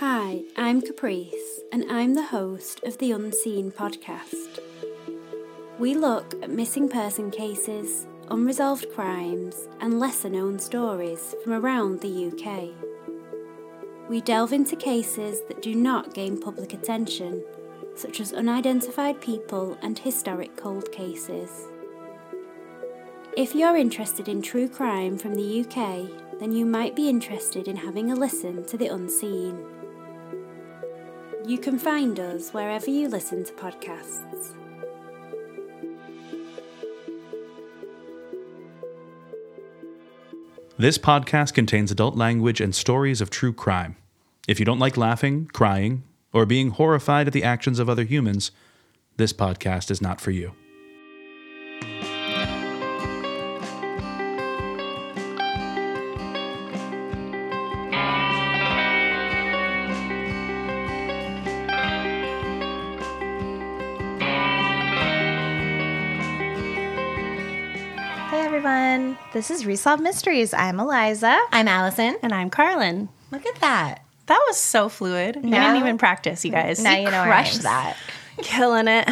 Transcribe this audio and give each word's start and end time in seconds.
Hi, 0.00 0.42
I'm 0.58 0.82
Caprice, 0.82 1.60
and 1.72 1.90
I'm 1.90 2.12
the 2.12 2.26
host 2.26 2.82
of 2.82 2.98
the 2.98 3.12
Unseen 3.12 3.72
podcast. 3.72 4.58
We 5.78 5.94
look 5.94 6.34
at 6.42 6.50
missing 6.50 6.90
person 6.90 7.30
cases, 7.30 8.06
unresolved 8.28 8.92
crimes, 8.92 9.68
and 9.80 9.98
lesser 9.98 10.28
known 10.28 10.58
stories 10.58 11.34
from 11.42 11.54
around 11.54 12.02
the 12.02 12.26
UK. 12.28 12.74
We 14.10 14.20
delve 14.20 14.52
into 14.52 14.76
cases 14.76 15.40
that 15.48 15.62
do 15.62 15.74
not 15.74 16.12
gain 16.12 16.38
public 16.42 16.74
attention, 16.74 17.42
such 17.94 18.20
as 18.20 18.34
unidentified 18.34 19.22
people 19.22 19.78
and 19.80 19.98
historic 19.98 20.58
cold 20.58 20.92
cases. 20.92 21.68
If 23.34 23.54
you're 23.54 23.78
interested 23.78 24.28
in 24.28 24.42
true 24.42 24.68
crime 24.68 25.16
from 25.16 25.36
the 25.36 25.60
UK, 25.64 26.38
then 26.38 26.52
you 26.52 26.66
might 26.66 26.94
be 26.94 27.08
interested 27.08 27.66
in 27.66 27.76
having 27.76 28.12
a 28.12 28.14
listen 28.14 28.62
to 28.66 28.76
The 28.76 28.88
Unseen. 28.88 29.75
You 31.46 31.58
can 31.58 31.78
find 31.78 32.18
us 32.18 32.50
wherever 32.50 32.90
you 32.90 33.06
listen 33.06 33.44
to 33.44 33.52
podcasts. 33.52 34.52
This 40.76 40.98
podcast 40.98 41.54
contains 41.54 41.92
adult 41.92 42.16
language 42.16 42.60
and 42.60 42.74
stories 42.74 43.20
of 43.20 43.30
true 43.30 43.52
crime. 43.52 43.94
If 44.48 44.58
you 44.58 44.66
don't 44.66 44.80
like 44.80 44.96
laughing, 44.96 45.48
crying, 45.52 46.02
or 46.32 46.46
being 46.46 46.70
horrified 46.70 47.28
at 47.28 47.32
the 47.32 47.44
actions 47.44 47.78
of 47.78 47.88
other 47.88 48.02
humans, 48.02 48.50
this 49.16 49.32
podcast 49.32 49.92
is 49.92 50.02
not 50.02 50.20
for 50.20 50.32
you. 50.32 50.52
This 69.36 69.50
is 69.50 69.66
Resolve 69.66 70.00
Mysteries. 70.00 70.54
I'm 70.54 70.80
Eliza. 70.80 71.38
I'm 71.52 71.68
Allison. 71.68 72.16
And 72.22 72.32
I'm 72.32 72.48
Carlin. 72.48 73.10
Look 73.30 73.44
at 73.44 73.56
that. 73.56 74.02
That 74.28 74.42
was 74.48 74.56
so 74.56 74.88
fluid. 74.88 75.36
I 75.36 75.40
didn't 75.42 75.76
even 75.76 75.98
practice, 75.98 76.42
you 76.42 76.50
guys. 76.50 76.82
Now 76.82 76.96
you 76.96 77.10
know 77.10 77.18
our 77.18 77.26
Crush 77.26 77.58
that. 77.58 77.98
Killing 78.38 78.88
it. 78.88 79.06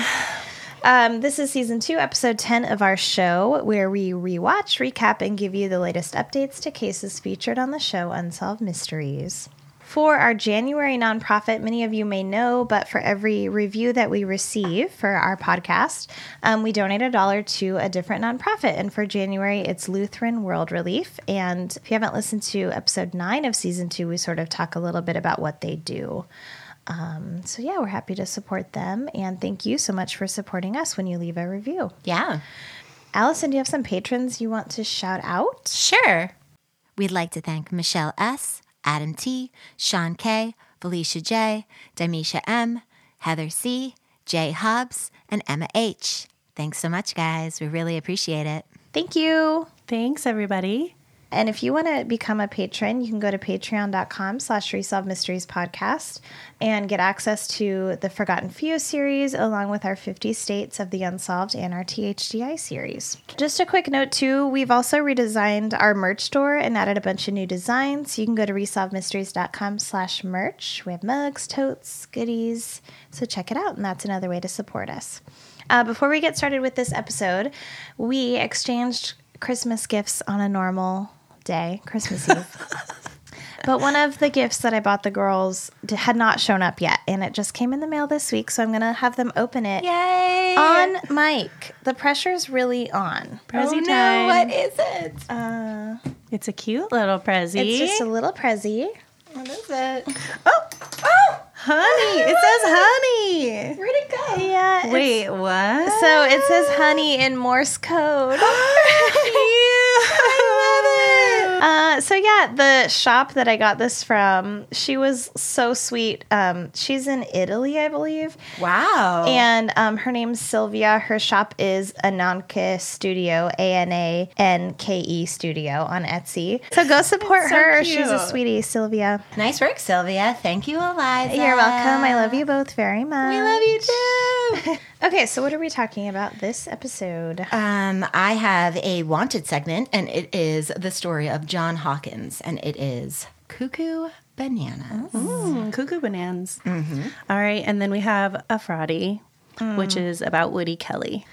Um, 0.82 1.20
this 1.20 1.38
is 1.38 1.50
season 1.50 1.78
two, 1.78 1.98
episode 1.98 2.38
10 2.38 2.64
of 2.64 2.80
our 2.80 2.96
show, 2.96 3.62
where 3.64 3.90
we 3.90 4.12
rewatch, 4.12 4.80
recap, 4.80 5.20
and 5.20 5.36
give 5.36 5.54
you 5.54 5.68
the 5.68 5.78
latest 5.78 6.14
updates 6.14 6.58
to 6.60 6.70
cases 6.70 7.20
featured 7.20 7.58
on 7.58 7.70
the 7.70 7.78
show 7.78 8.10
Unsolved 8.10 8.62
Mysteries. 8.62 9.50
For 9.94 10.16
our 10.16 10.34
January 10.34 10.98
nonprofit, 10.98 11.60
many 11.60 11.84
of 11.84 11.94
you 11.94 12.04
may 12.04 12.24
know, 12.24 12.64
but 12.64 12.88
for 12.88 13.00
every 13.00 13.48
review 13.48 13.92
that 13.92 14.10
we 14.10 14.24
receive 14.24 14.90
for 14.90 15.10
our 15.10 15.36
podcast, 15.36 16.08
um, 16.42 16.64
we 16.64 16.72
donate 16.72 17.00
a 17.00 17.10
dollar 17.10 17.44
to 17.44 17.76
a 17.76 17.88
different 17.88 18.24
nonprofit. 18.24 18.76
And 18.76 18.92
for 18.92 19.06
January, 19.06 19.60
it's 19.60 19.88
Lutheran 19.88 20.42
World 20.42 20.72
Relief. 20.72 21.20
And 21.28 21.76
if 21.76 21.88
you 21.88 21.94
haven't 21.94 22.12
listened 22.12 22.42
to 22.42 22.72
episode 22.72 23.14
nine 23.14 23.44
of 23.44 23.54
season 23.54 23.88
two, 23.88 24.08
we 24.08 24.16
sort 24.16 24.40
of 24.40 24.48
talk 24.48 24.74
a 24.74 24.80
little 24.80 25.00
bit 25.00 25.14
about 25.14 25.40
what 25.40 25.60
they 25.60 25.76
do. 25.76 26.24
Um, 26.88 27.44
so, 27.44 27.62
yeah, 27.62 27.78
we're 27.78 27.86
happy 27.86 28.16
to 28.16 28.26
support 28.26 28.72
them. 28.72 29.08
And 29.14 29.40
thank 29.40 29.64
you 29.64 29.78
so 29.78 29.92
much 29.92 30.16
for 30.16 30.26
supporting 30.26 30.76
us 30.76 30.96
when 30.96 31.06
you 31.06 31.18
leave 31.18 31.36
a 31.36 31.48
review. 31.48 31.92
Yeah. 32.02 32.40
Allison, 33.14 33.50
do 33.50 33.54
you 33.54 33.60
have 33.60 33.68
some 33.68 33.84
patrons 33.84 34.40
you 34.40 34.50
want 34.50 34.70
to 34.70 34.82
shout 34.82 35.20
out? 35.22 35.68
Sure. 35.68 36.32
We'd 36.98 37.12
like 37.12 37.30
to 37.30 37.40
thank 37.40 37.70
Michelle 37.70 38.12
S., 38.18 38.60
Adam 38.84 39.14
T., 39.14 39.50
Sean 39.76 40.14
K., 40.14 40.54
Felicia 40.80 41.20
J., 41.20 41.66
Damisha 41.96 42.40
M., 42.46 42.82
Heather 43.18 43.48
C., 43.48 43.94
Jay 44.26 44.52
Hobbs, 44.52 45.10
and 45.28 45.42
Emma 45.46 45.68
H. 45.74 46.26
Thanks 46.54 46.78
so 46.78 46.88
much, 46.88 47.14
guys. 47.14 47.60
We 47.60 47.66
really 47.68 47.96
appreciate 47.96 48.46
it. 48.46 48.64
Thank 48.92 49.16
you. 49.16 49.66
Thanks, 49.86 50.26
everybody. 50.26 50.94
And 51.34 51.48
if 51.48 51.64
you 51.64 51.72
want 51.72 51.88
to 51.88 52.04
become 52.04 52.38
a 52.38 52.46
patron, 52.46 53.00
you 53.00 53.08
can 53.08 53.18
go 53.18 53.28
to 53.28 53.38
patreon.com 53.38 54.38
slash 54.38 54.72
resolve 54.72 55.04
mysteries 55.04 55.44
podcast 55.44 56.20
and 56.60 56.88
get 56.88 57.00
access 57.00 57.48
to 57.48 57.96
the 58.00 58.08
Forgotten 58.08 58.50
Few 58.50 58.78
series 58.78 59.34
along 59.34 59.68
with 59.68 59.84
our 59.84 59.96
50 59.96 60.32
states 60.32 60.78
of 60.78 60.90
the 60.90 61.02
unsolved 61.02 61.56
and 61.56 61.74
our 61.74 61.82
THDI 61.82 62.56
series. 62.56 63.18
Just 63.36 63.58
a 63.58 63.66
quick 63.66 63.88
note 63.88 64.12
too, 64.12 64.46
we've 64.46 64.70
also 64.70 64.98
redesigned 64.98 65.76
our 65.76 65.92
merch 65.92 66.20
store 66.20 66.54
and 66.54 66.78
added 66.78 66.96
a 66.96 67.00
bunch 67.00 67.26
of 67.26 67.34
new 67.34 67.48
designs. 67.48 68.16
You 68.16 68.26
can 68.26 68.36
go 68.36 68.46
to 68.46 68.52
resolvemysteries.com 68.52 69.80
slash 69.80 70.22
merch. 70.22 70.84
We 70.86 70.92
have 70.92 71.02
mugs, 71.02 71.48
totes, 71.48 72.06
goodies. 72.06 72.80
So 73.10 73.26
check 73.26 73.50
it 73.50 73.56
out 73.56 73.74
and 73.74 73.84
that's 73.84 74.04
another 74.04 74.28
way 74.28 74.38
to 74.38 74.48
support 74.48 74.88
us. 74.88 75.20
Uh, 75.68 75.82
before 75.82 76.08
we 76.08 76.20
get 76.20 76.36
started 76.36 76.60
with 76.60 76.76
this 76.76 76.92
episode, 76.92 77.52
we 77.98 78.36
exchanged 78.36 79.14
Christmas 79.40 79.88
gifts 79.88 80.22
on 80.28 80.40
a 80.40 80.48
normal 80.48 81.10
day, 81.44 81.80
Christmas 81.86 82.28
Eve. 82.28 82.46
but 83.64 83.80
one 83.80 83.96
of 83.96 84.18
the 84.18 84.28
gifts 84.28 84.58
that 84.58 84.74
I 84.74 84.80
bought 84.80 85.02
the 85.02 85.10
girls 85.10 85.70
d- 85.84 85.96
had 85.96 86.16
not 86.16 86.40
shown 86.40 86.62
up 86.62 86.80
yet, 86.80 87.00
and 87.06 87.22
it 87.22 87.32
just 87.32 87.54
came 87.54 87.72
in 87.72 87.80
the 87.80 87.86
mail 87.86 88.06
this 88.06 88.32
week, 88.32 88.50
so 88.50 88.62
I'm 88.62 88.70
going 88.70 88.80
to 88.80 88.92
have 88.92 89.16
them 89.16 89.32
open 89.36 89.64
it 89.66 89.84
Yay! 89.84 90.54
on 90.58 90.96
mic. 91.14 91.74
The 91.84 91.94
pressure's 91.94 92.50
really 92.50 92.90
on. 92.90 93.40
Prezi 93.48 93.66
oh, 93.66 93.70
time. 93.72 93.84
no, 93.86 94.26
what 94.26 94.50
is 94.50 94.74
it? 94.78 95.14
Uh, 95.30 95.96
It's 96.30 96.48
a 96.48 96.52
cute 96.52 96.90
little 96.92 97.18
Prezi. 97.18 97.56
it's 97.60 97.78
just 97.78 98.00
a 98.00 98.04
little 98.06 98.32
Prezi. 98.32 98.88
What 99.32 99.48
is 99.48 99.68
it? 99.68 100.04
Oh, 100.46 100.60
oh, 101.02 101.40
honey. 101.54 102.20
It 102.20 102.28
says 102.28 102.62
honey. 102.64 103.74
Where'd 103.76 103.90
it 103.94 104.10
go? 104.10 104.36
yeah. 104.46 104.92
Wait, 104.92 105.28
what? 105.30 106.00
So 106.00 106.22
it 106.24 106.42
says 106.44 106.68
honey 106.76 107.16
in 107.20 107.36
Morse 107.36 107.76
code. 107.78 108.38
I 111.64 111.68
love 111.68 111.80
it. 111.80 111.84
Uh, 111.84 112.00
so 112.00 112.14
yeah, 112.14 112.52
the 112.54 112.88
shop 112.88 113.34
that 113.34 113.48
I 113.48 113.56
got 113.56 113.78
this 113.78 114.02
from, 114.02 114.66
she 114.72 114.96
was 114.96 115.30
so 115.36 115.74
sweet. 115.74 116.24
Um, 116.30 116.72
she's 116.74 117.06
in 117.06 117.24
Italy, 117.32 117.78
I 117.78 117.88
believe. 117.88 118.36
Wow. 118.60 119.24
And 119.28 119.72
um, 119.76 119.96
her 119.98 120.12
name's 120.12 120.40
Sylvia. 120.40 120.98
Her 120.98 121.18
shop 121.18 121.54
is 121.58 121.92
Ananke 122.04 122.80
Studio, 122.80 123.50
A 123.58 123.74
N 123.74 123.92
A 123.92 124.30
N 124.36 124.74
K 124.74 125.00
E 125.00 125.26
Studio 125.26 125.84
on 125.88 126.04
Etsy. 126.04 126.60
So 126.72 126.86
go 126.86 127.02
support 127.02 127.48
so 127.48 127.54
her. 127.54 127.84
She's 127.84 128.10
a 128.10 128.18
sweetie, 128.18 128.62
Sylvia. 128.62 129.22
nice 129.36 129.60
work, 129.60 129.78
Sylvia. 129.78 130.36
Thank 130.42 130.66
you, 130.68 130.78
Eliza. 130.78 131.36
You're 131.36 131.56
welcome. 131.56 132.04
I 132.04 132.14
love 132.14 132.34
you 132.34 132.44
both 132.44 132.74
very 132.74 133.04
much. 133.04 133.30
We 133.34 133.40
love 133.40 133.62
you 133.62 133.80
too. 133.80 134.76
Okay, 135.04 135.26
so 135.26 135.42
what 135.42 135.52
are 135.52 135.58
we 135.58 135.68
talking 135.68 136.08
about 136.08 136.38
this 136.38 136.66
episode? 136.66 137.40
Um, 137.52 138.06
I 138.14 138.32
have 138.32 138.74
a 138.78 139.02
wanted 139.02 139.46
segment, 139.46 139.90
and 139.92 140.08
it 140.08 140.34
is 140.34 140.68
the 140.68 140.90
story 140.90 141.28
of 141.28 141.44
John 141.54 141.76
Hawkins, 141.76 142.40
and 142.40 142.58
it 142.64 142.76
is 142.76 143.28
Cuckoo 143.46 144.08
Bananas. 144.34 145.12
Mm, 145.12 145.72
cuckoo 145.72 146.00
bananas. 146.00 146.58
All 146.66 147.36
right, 147.36 147.62
and 147.64 147.80
then 147.80 147.92
we 147.92 148.00
have 148.00 148.34
a 148.50 148.56
Fraudy, 148.56 149.20
which 149.76 149.96
is 149.96 150.20
about 150.20 150.50
Woody 150.50 150.74
Kelly. 150.74 151.24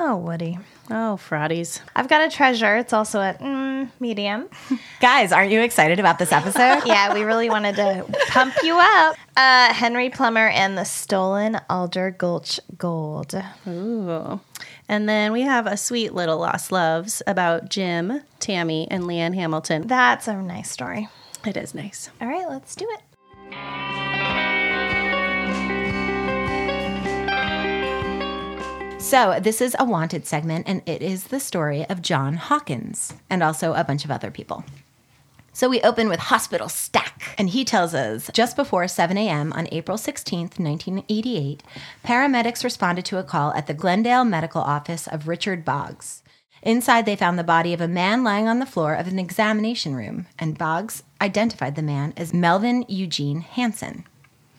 Oh, 0.00 0.16
Woody. 0.16 0.58
Oh, 0.90 1.16
Fraudies. 1.20 1.80
I've 1.94 2.08
got 2.08 2.26
a 2.26 2.28
treasure. 2.28 2.76
It's 2.76 2.92
also 2.92 3.20
at 3.20 3.38
mm, 3.38 3.88
medium. 4.00 4.48
Guys, 5.00 5.30
aren't 5.30 5.52
you 5.52 5.60
excited 5.60 6.00
about 6.00 6.18
this 6.18 6.32
episode? 6.32 6.82
yeah, 6.86 7.14
we 7.14 7.22
really 7.22 7.48
wanted 7.48 7.76
to 7.76 8.04
pump 8.30 8.54
you 8.64 8.76
up. 8.80 9.16
Uh, 9.36 9.72
Henry 9.72 10.10
Plummer 10.10 10.48
and 10.48 10.76
the 10.76 10.84
Stolen 10.84 11.60
Alder 11.70 12.10
Gulch 12.10 12.58
Gold. 12.76 13.40
Ooh. 13.68 14.40
And 14.88 15.06
then 15.08 15.32
we 15.32 15.42
have 15.42 15.66
a 15.66 15.76
sweet 15.76 16.14
little 16.14 16.38
Lost 16.38 16.72
Loves 16.72 17.22
about 17.26 17.68
Jim, 17.68 18.22
Tammy, 18.40 18.88
and 18.90 19.04
Leanne 19.04 19.34
Hamilton. 19.34 19.86
That's 19.86 20.26
a 20.28 20.34
nice 20.40 20.70
story. 20.70 21.08
It 21.46 21.58
is 21.58 21.74
nice. 21.74 22.10
All 22.20 22.28
right, 22.28 22.48
let's 22.48 22.74
do 22.74 22.88
it. 22.90 23.02
So, 29.00 29.38
this 29.40 29.60
is 29.60 29.76
a 29.78 29.84
wanted 29.84 30.26
segment, 30.26 30.68
and 30.68 30.82
it 30.86 31.02
is 31.02 31.24
the 31.24 31.40
story 31.40 31.88
of 31.88 32.02
John 32.02 32.34
Hawkins 32.34 33.14
and 33.30 33.42
also 33.42 33.72
a 33.72 33.84
bunch 33.84 34.04
of 34.04 34.10
other 34.10 34.30
people. 34.30 34.64
So, 35.58 35.68
we 35.68 35.80
open 35.80 36.08
with 36.08 36.20
Hospital 36.20 36.68
Stack, 36.68 37.34
and 37.36 37.48
he 37.48 37.64
tells 37.64 37.92
us 37.92 38.30
just 38.32 38.54
before 38.54 38.86
7 38.86 39.18
a.m. 39.18 39.52
on 39.54 39.66
April 39.72 39.98
16th, 39.98 40.56
1988, 40.60 41.64
paramedics 42.04 42.62
responded 42.62 43.04
to 43.06 43.18
a 43.18 43.24
call 43.24 43.52
at 43.54 43.66
the 43.66 43.74
Glendale 43.74 44.24
Medical 44.24 44.62
Office 44.62 45.08
of 45.08 45.26
Richard 45.26 45.64
Boggs. 45.64 46.22
Inside, 46.62 47.06
they 47.06 47.16
found 47.16 47.40
the 47.40 47.42
body 47.42 47.74
of 47.74 47.80
a 47.80 47.88
man 47.88 48.22
lying 48.22 48.46
on 48.46 48.60
the 48.60 48.66
floor 48.66 48.94
of 48.94 49.08
an 49.08 49.18
examination 49.18 49.96
room, 49.96 50.28
and 50.38 50.56
Boggs 50.56 51.02
identified 51.20 51.74
the 51.74 51.82
man 51.82 52.14
as 52.16 52.32
Melvin 52.32 52.84
Eugene 52.88 53.40
Hansen. 53.40 54.04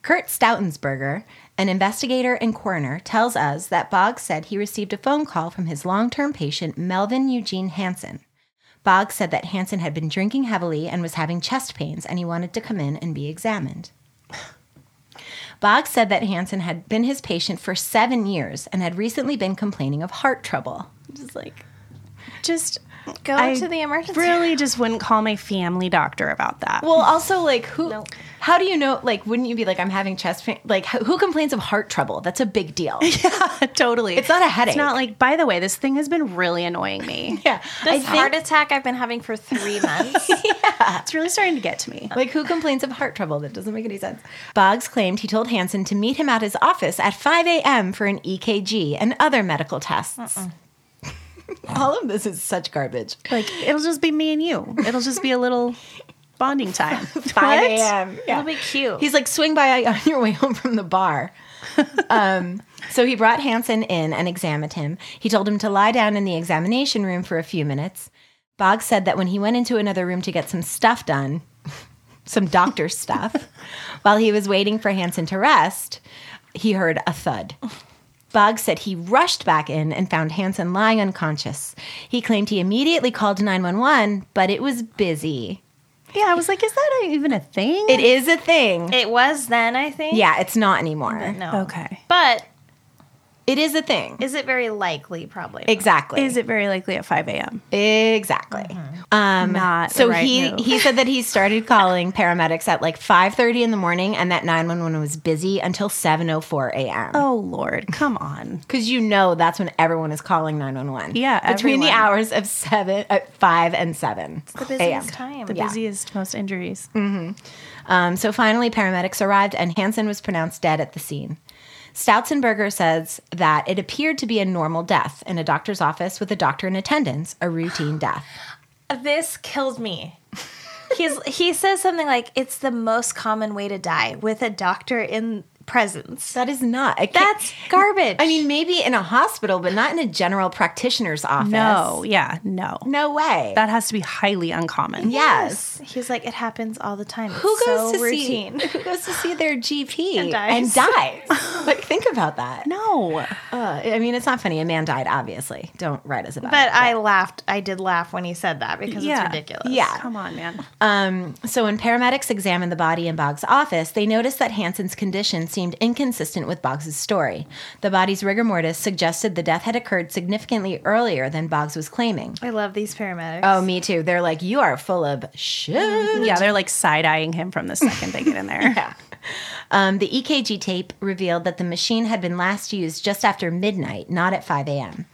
Kurt 0.01 0.25
Stoutensberger, 0.25 1.23
an 1.57 1.69
investigator 1.69 2.33
and 2.33 2.53
coroner, 2.53 2.99
tells 2.99 3.37
us 3.37 3.67
that 3.67 3.89
Boggs 3.89 4.23
said 4.23 4.47
he 4.47 4.57
received 4.57 4.91
a 4.91 4.97
phone 4.97 5.25
call 5.25 5.49
from 5.49 5.67
his 5.67 5.85
long 5.85 6.09
term 6.09 6.33
patient, 6.33 6.77
Melvin 6.77 7.29
Eugene 7.29 7.69
Hansen. 7.69 8.19
Boggs 8.83 9.15
said 9.15 9.31
that 9.31 9.45
Hansen 9.45 9.79
had 9.79 9.93
been 9.93 10.07
drinking 10.07 10.43
heavily 10.45 10.87
and 10.87 11.01
was 11.01 11.15
having 11.15 11.41
chest 11.41 11.75
pains, 11.75 12.05
and 12.05 12.17
he 12.17 12.25
wanted 12.25 12.53
to 12.53 12.61
come 12.61 12.79
in 12.79 12.97
and 12.97 13.13
be 13.13 13.27
examined. 13.27 13.91
Boggs 15.59 15.89
said 15.89 16.09
that 16.09 16.23
Hansen 16.23 16.61
had 16.61 16.87
been 16.87 17.03
his 17.03 17.19
patient 17.19 17.59
for 17.59 17.75
seven 17.75 18.25
years 18.25 18.67
and 18.67 18.81
had 18.81 18.97
recently 18.97 19.35
been 19.35 19.55
complaining 19.55 20.01
of 20.01 20.11
heart 20.11 20.43
trouble. 20.43 20.89
Just 21.13 21.35
like, 21.35 21.65
Just 22.41 22.79
Go 23.23 23.35
I 23.35 23.55
to 23.55 23.67
the 23.67 23.81
emergency. 23.81 24.19
really 24.19 24.55
just 24.55 24.79
wouldn't 24.79 25.01
call 25.01 25.21
my 25.21 25.35
family 25.35 25.89
doctor 25.89 26.29
about 26.29 26.59
that. 26.61 26.83
well, 26.83 27.01
also 27.01 27.41
like 27.41 27.65
who? 27.65 28.03
How 28.41 28.57
do 28.57 28.63
you 28.63 28.77
know? 28.77 29.01
Like, 29.03 29.25
wouldn't 29.25 29.49
you 29.49 29.55
be 29.55 29.65
like, 29.65 29.81
I'm 29.81 29.89
having 29.89 30.15
chest 30.15 30.45
pain? 30.45 30.59
Like, 30.63 30.85
who 30.85 30.99
who 31.03 31.17
complains 31.17 31.51
of 31.51 31.59
heart 31.59 31.89
trouble? 31.89 32.21
That's 32.21 32.39
a 32.39 32.45
big 32.45 32.73
deal. 32.73 32.97
yeah, 33.01 33.67
totally. 33.75 34.15
It's 34.15 34.29
not 34.29 34.41
a 34.41 34.47
headache. 34.47 34.71
It's 34.73 34.77
not 34.77 34.95
like, 34.95 35.19
by 35.19 35.35
the 35.35 35.45
way, 35.45 35.59
this 35.59 35.75
thing 35.75 35.95
has 35.95 36.07
been 36.07 36.35
really 36.35 36.63
annoying 36.63 37.05
me. 37.05 37.41
yeah, 37.45 37.61
I 37.83 37.97
This 37.97 38.05
heart 38.07 38.33
attack 38.33 38.71
I've 38.71 38.83
been 38.83 38.95
having 38.95 39.19
for 39.19 39.35
three 39.35 39.79
months. 39.81 40.29
yeah, 40.29 41.01
It's 41.01 41.13
really 41.13 41.27
starting 41.27 41.55
to 41.55 41.61
get 41.61 41.79
to 41.79 41.89
me. 41.89 42.09
Like, 42.15 42.29
who 42.31 42.45
complains 42.45 42.83
of 42.83 42.91
heart 42.91 43.13
trouble? 43.15 43.39
That 43.41 43.51
doesn't 43.51 43.73
make 43.73 43.83
any 43.85 43.97
sense. 43.97 44.21
Boggs 44.53 44.87
claimed 44.87 45.19
he 45.19 45.27
told 45.27 45.49
Hansen 45.49 45.83
to 45.85 45.95
meet 45.95 46.15
him 46.15 46.29
at 46.29 46.41
his 46.41 46.55
office 46.61 46.97
at 46.99 47.13
5 47.13 47.45
a.m. 47.45 47.91
for 47.91 48.05
an 48.05 48.19
EKG 48.19 48.95
and 48.99 49.15
other 49.19 49.43
medical 49.43 49.81
tests. 49.81 50.47
All 51.75 51.97
of 51.99 52.07
this 52.07 52.25
is 52.25 52.41
such 52.41 52.71
garbage. 52.71 53.15
Like, 53.31 53.49
it'll 53.63 53.81
just 53.81 54.01
be 54.01 54.11
me 54.11 54.33
and 54.33 54.41
you. 54.41 54.75
It'll 54.85 55.01
just 55.01 55.21
be 55.21 55.31
a 55.31 55.37
little 55.37 55.75
bonding 56.37 56.73
time. 56.73 57.05
5 57.05 57.63
a.m. 57.63 58.19
Yeah. 58.27 58.39
It'll 58.39 58.47
be 58.47 58.55
cute. 58.55 58.99
He's 58.99 59.13
like, 59.13 59.27
swing 59.27 59.53
by 59.53 59.83
on 59.85 59.97
your 60.05 60.19
way 60.19 60.31
home 60.31 60.53
from 60.53 60.75
the 60.75 60.83
bar. 60.83 61.31
um, 62.09 62.61
so 62.89 63.05
he 63.05 63.15
brought 63.15 63.41
Hansen 63.41 63.83
in 63.83 64.13
and 64.13 64.27
examined 64.27 64.73
him. 64.73 64.97
He 65.19 65.29
told 65.29 65.47
him 65.47 65.59
to 65.59 65.69
lie 65.69 65.91
down 65.91 66.15
in 66.15 66.23
the 66.25 66.35
examination 66.35 67.05
room 67.05 67.23
for 67.23 67.37
a 67.37 67.43
few 67.43 67.65
minutes. 67.65 68.09
Boggs 68.57 68.85
said 68.85 69.05
that 69.05 69.17
when 69.17 69.27
he 69.27 69.39
went 69.39 69.57
into 69.57 69.77
another 69.77 70.05
room 70.05 70.21
to 70.23 70.31
get 70.31 70.49
some 70.49 70.61
stuff 70.61 71.05
done, 71.05 71.41
some 72.25 72.45
doctor 72.45 72.89
stuff, 72.89 73.47
while 74.01 74.17
he 74.17 74.31
was 74.31 74.49
waiting 74.49 74.79
for 74.79 74.91
Hansen 74.91 75.25
to 75.27 75.37
rest, 75.37 75.99
he 76.53 76.71
heard 76.73 76.99
a 77.05 77.13
thud. 77.13 77.55
Boggs 78.31 78.61
said 78.61 78.79
he 78.79 78.95
rushed 78.95 79.45
back 79.45 79.69
in 79.69 79.91
and 79.91 80.09
found 80.09 80.31
Hansen 80.33 80.73
lying 80.73 81.01
unconscious. 81.01 81.75
He 82.07 82.21
claimed 82.21 82.49
he 82.49 82.59
immediately 82.59 83.11
called 83.11 83.41
911, 83.41 84.25
but 84.33 84.49
it 84.49 84.61
was 84.61 84.83
busy. 84.83 85.61
Yeah, 86.13 86.25
I 86.27 86.35
was 86.35 86.47
like, 86.47 86.63
is 86.63 86.71
that 86.71 87.01
even 87.05 87.31
a 87.33 87.39
thing? 87.39 87.85
It 87.87 87.99
is 87.99 88.27
a 88.27 88.37
thing. 88.37 88.91
It 88.93 89.09
was 89.09 89.47
then, 89.47 89.75
I 89.75 89.91
think. 89.91 90.17
Yeah, 90.17 90.39
it's 90.39 90.55
not 90.55 90.79
anymore. 90.79 91.33
No. 91.33 91.61
Okay. 91.61 91.99
But 92.07 92.45
It 93.49 93.57
is 93.57 93.73
a 93.75 93.81
thing. 93.81 94.17
is 94.21 94.35
it 94.35 94.45
very 94.45 94.69
likely? 94.69 95.25
Probably. 95.25 95.61
not. 95.63 95.69
Exactly. 95.69 96.23
Is 96.23 96.37
it 96.37 96.45
very 96.45 96.67
likely 96.67 96.95
at 96.95 97.05
5 97.05 97.27
a.m.? 97.27 97.61
Exactly. 97.71 98.65
Um, 99.11 99.53
Not 99.53 99.91
so 99.91 100.03
the 100.05 100.11
right 100.11 100.23
he 100.25 100.51
move. 100.51 100.59
he 100.59 100.77
said 100.77 100.97
that 100.97 101.07
he 101.07 101.23
started 101.23 101.65
calling 101.65 102.11
paramedics 102.11 102.67
at 102.67 102.79
like 102.81 102.99
5:30 102.99 103.63
in 103.63 103.71
the 103.71 103.77
morning, 103.77 104.15
and 104.15 104.31
that 104.31 104.45
911 104.45 104.99
was 104.99 105.17
busy 105.17 105.59
until 105.59 105.89
7:04 105.89 106.69
a.m. 106.75 107.11
Oh, 107.15 107.35
Lord. 107.37 107.87
Come 107.91 108.17
on. 108.17 108.57
Because 108.57 108.87
you 108.87 109.01
know 109.01 109.33
that's 109.33 109.57
when 109.57 109.71
everyone 109.79 110.11
is 110.11 110.21
calling 110.21 110.59
911. 110.59 111.15
Yeah, 111.15 111.51
between 111.53 111.79
the 111.79 111.89
hours 111.89 112.31
of 112.31 112.45
seven, 112.45 113.05
uh, 113.09 113.19
five 113.39 113.73
and 113.73 113.95
seven. 113.97 114.43
the 114.57 114.65
busiest 114.65 115.09
time. 115.09 115.47
The 115.47 115.55
Yeah. 115.55 115.63
busiest, 115.65 116.13
most 116.13 116.35
injuries. 116.35 116.87
Um, 117.87 118.15
so 118.15 118.31
finally, 118.31 118.69
paramedics 118.69 119.25
arrived, 119.25 119.55
and 119.55 119.75
Hansen 119.75 120.05
was 120.07 120.21
pronounced 120.21 120.61
dead 120.61 120.79
at 120.79 120.93
the 120.93 120.99
scene. 120.99 121.37
Stoutzenberger 121.99 122.71
says 122.71 123.21
that 123.31 123.67
it 123.67 123.77
appeared 123.77 124.17
to 124.19 124.25
be 124.25 124.39
a 124.39 124.45
normal 124.45 124.83
death 124.83 125.21
in 125.27 125.37
a 125.37 125.43
doctor's 125.43 125.81
office 125.81 126.21
with 126.21 126.31
a 126.31 126.35
doctor 126.35 126.65
in 126.65 126.77
attendance, 126.77 127.35
a 127.41 127.49
routine 127.49 127.97
death. 127.99 128.25
This 129.03 129.35
killed 129.35 129.79
me. 129.79 130.17
He's 130.95 131.21
he 131.23 131.51
says 131.51 131.81
something 131.81 132.07
like 132.07 132.31
it's 132.35 132.59
the 132.59 132.71
most 132.71 133.15
common 133.15 133.53
way 133.53 133.67
to 133.67 133.77
die 133.77 134.15
with 134.15 134.41
a 134.41 134.49
doctor 134.49 135.01
in 135.01 135.43
presence. 135.69 136.33
That 136.33 136.49
is 136.49 136.61
not. 136.61 136.99
I 136.99 137.05
can't- 137.05 137.37
That's 137.37 137.53
garbage. 137.69 138.17
I 138.19 138.25
mean, 138.27 138.47
maybe 138.47 138.81
in 138.81 138.93
a 138.93 139.01
hospital, 139.03 139.59
but 139.59 139.73
not 139.73 139.91
in 139.91 139.99
a 139.99 140.07
general 140.07 140.49
practitioner's 140.49 141.23
office. 141.23 141.51
No, 141.51 142.03
yeah, 142.03 142.39
no. 142.43 142.77
No 142.85 143.13
way. 143.13 143.53
That 143.55 143.69
has 143.69 143.87
to 143.87 143.93
be 143.93 143.99
highly 143.99 144.51
uncommon. 144.51 145.11
yes. 145.11 145.79
He's 145.83 146.09
like 146.09 146.25
it 146.25 146.33
happens 146.33 146.77
all 146.81 146.95
the 146.95 147.05
time. 147.05 147.31
It's 147.31 147.39
Who 147.41 147.55
goes 147.65 147.91
so 147.91 147.93
to 147.93 148.03
routine. 148.03 148.59
see 148.59 148.67
who 148.73 148.83
goes 148.83 149.05
to 149.05 149.13
see 149.13 149.33
their 149.35 149.55
GP 149.57 150.17
And 150.17 150.31
dies. 150.31 150.51
and 150.57 150.73
dies? 150.73 151.21
like 151.67 151.81
think 151.83 152.05
about 152.11 152.35
that. 152.37 152.65
No. 152.67 153.19
Uh, 153.51 153.81
I 153.85 153.99
mean, 153.99 154.15
it's 154.15 154.25
not 154.25 154.41
funny. 154.41 154.59
A 154.59 154.65
man 154.65 154.85
died, 154.85 155.07
obviously. 155.07 155.71
Don't 155.77 156.01
write 156.03 156.25
us 156.25 156.35
about 156.35 156.51
But 156.51 156.67
it. 156.67 156.73
I 156.75 156.93
laughed. 156.93 157.43
I 157.47 157.59
did 157.59 157.79
laugh 157.79 158.11
when 158.11 158.23
he 158.23 158.33
said 158.33 158.59
that 158.61 158.79
because 158.79 159.03
Yeah. 159.03 159.25
it's 159.25 159.33
ridiculous. 159.35 159.67
Yeah. 159.73 159.97
Come 159.99 160.15
on, 160.15 160.35
man. 160.35 160.65
Um, 160.81 161.35
so 161.45 161.63
when 161.65 161.77
paramedics 161.77 162.31
examined 162.31 162.71
the 162.71 162.75
body 162.75 163.07
in 163.07 163.15
Boggs' 163.15 163.43
office, 163.47 163.91
they 163.91 164.05
noticed 164.07 164.39
that 164.39 164.51
Hansen's 164.51 164.95
condition 164.95 165.45
seemed 165.47 165.58
inconsistent 165.79 166.47
with 166.47 166.61
Boggs' 166.61 166.95
story. 166.95 167.47
The 167.81 167.89
body's 167.91 168.23
rigor 168.23 168.43
mortis 168.43 168.77
suggested 168.77 169.35
the 169.35 169.43
death 169.43 169.63
had 169.63 169.75
occurred 169.75 170.11
significantly 170.11 170.81
earlier 170.85 171.29
than 171.29 171.47
Boggs 171.47 171.75
was 171.75 171.89
claiming. 171.89 172.37
I 172.41 172.49
love 172.49 172.73
these 172.73 172.95
paramedics. 172.95 173.41
Oh, 173.43 173.61
me 173.61 173.81
too. 173.81 174.03
They're 174.03 174.21
like, 174.21 174.41
you 174.41 174.59
are 174.59 174.77
full 174.77 175.05
of 175.05 175.25
shit. 175.35 176.25
Yeah, 176.25 176.37
they're 176.39 176.53
like 176.53 176.69
side 176.69 177.05
eyeing 177.05 177.33
him 177.33 177.51
from 177.51 177.67
the 177.67 177.75
second 177.75 178.13
they 178.13 178.23
get 178.23 178.35
in 178.37 178.47
there. 178.47 178.59
Yeah. 178.79 178.93
Um, 179.71 179.97
the 179.97 180.07
EKG 180.07 180.61
tape 180.61 180.93
revealed 181.01 181.43
that 181.43 181.57
the 181.57 181.63
machine 181.65 182.05
had 182.05 182.21
been 182.21 182.37
last 182.37 182.71
used 182.71 183.03
just 183.03 183.25
after 183.25 183.51
midnight, 183.51 184.09
not 184.09 184.33
at 184.33 184.45
5 184.45 184.67
a.m. 184.69 185.05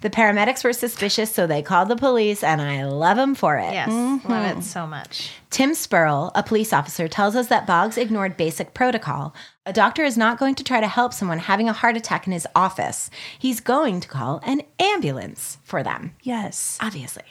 The 0.00 0.10
paramedics 0.10 0.62
were 0.62 0.72
suspicious, 0.72 1.32
so 1.32 1.46
they 1.46 1.62
called 1.62 1.88
the 1.88 1.96
police, 1.96 2.44
and 2.44 2.62
I 2.62 2.84
love 2.84 3.16
them 3.16 3.34
for 3.34 3.56
it. 3.58 3.72
Yes, 3.72 3.88
love 4.28 4.58
it 4.58 4.62
so 4.62 4.86
much. 4.86 5.32
Tim 5.50 5.72
Spurl, 5.72 6.30
a 6.34 6.42
police 6.42 6.72
officer, 6.72 7.08
tells 7.08 7.34
us 7.34 7.48
that 7.48 7.66
Boggs 7.66 7.98
ignored 7.98 8.36
basic 8.36 8.74
protocol. 8.74 9.34
A 9.68 9.72
doctor 9.74 10.02
is 10.02 10.16
not 10.16 10.38
going 10.38 10.54
to 10.54 10.64
try 10.64 10.80
to 10.80 10.88
help 10.88 11.12
someone 11.12 11.40
having 11.40 11.68
a 11.68 11.74
heart 11.74 11.94
attack 11.94 12.26
in 12.26 12.32
his 12.32 12.46
office. 12.56 13.10
He's 13.38 13.60
going 13.60 14.00
to 14.00 14.08
call 14.08 14.40
an 14.46 14.62
ambulance 14.78 15.58
for 15.62 15.82
them. 15.82 16.14
Yes. 16.22 16.78
Obviously. 16.80 17.24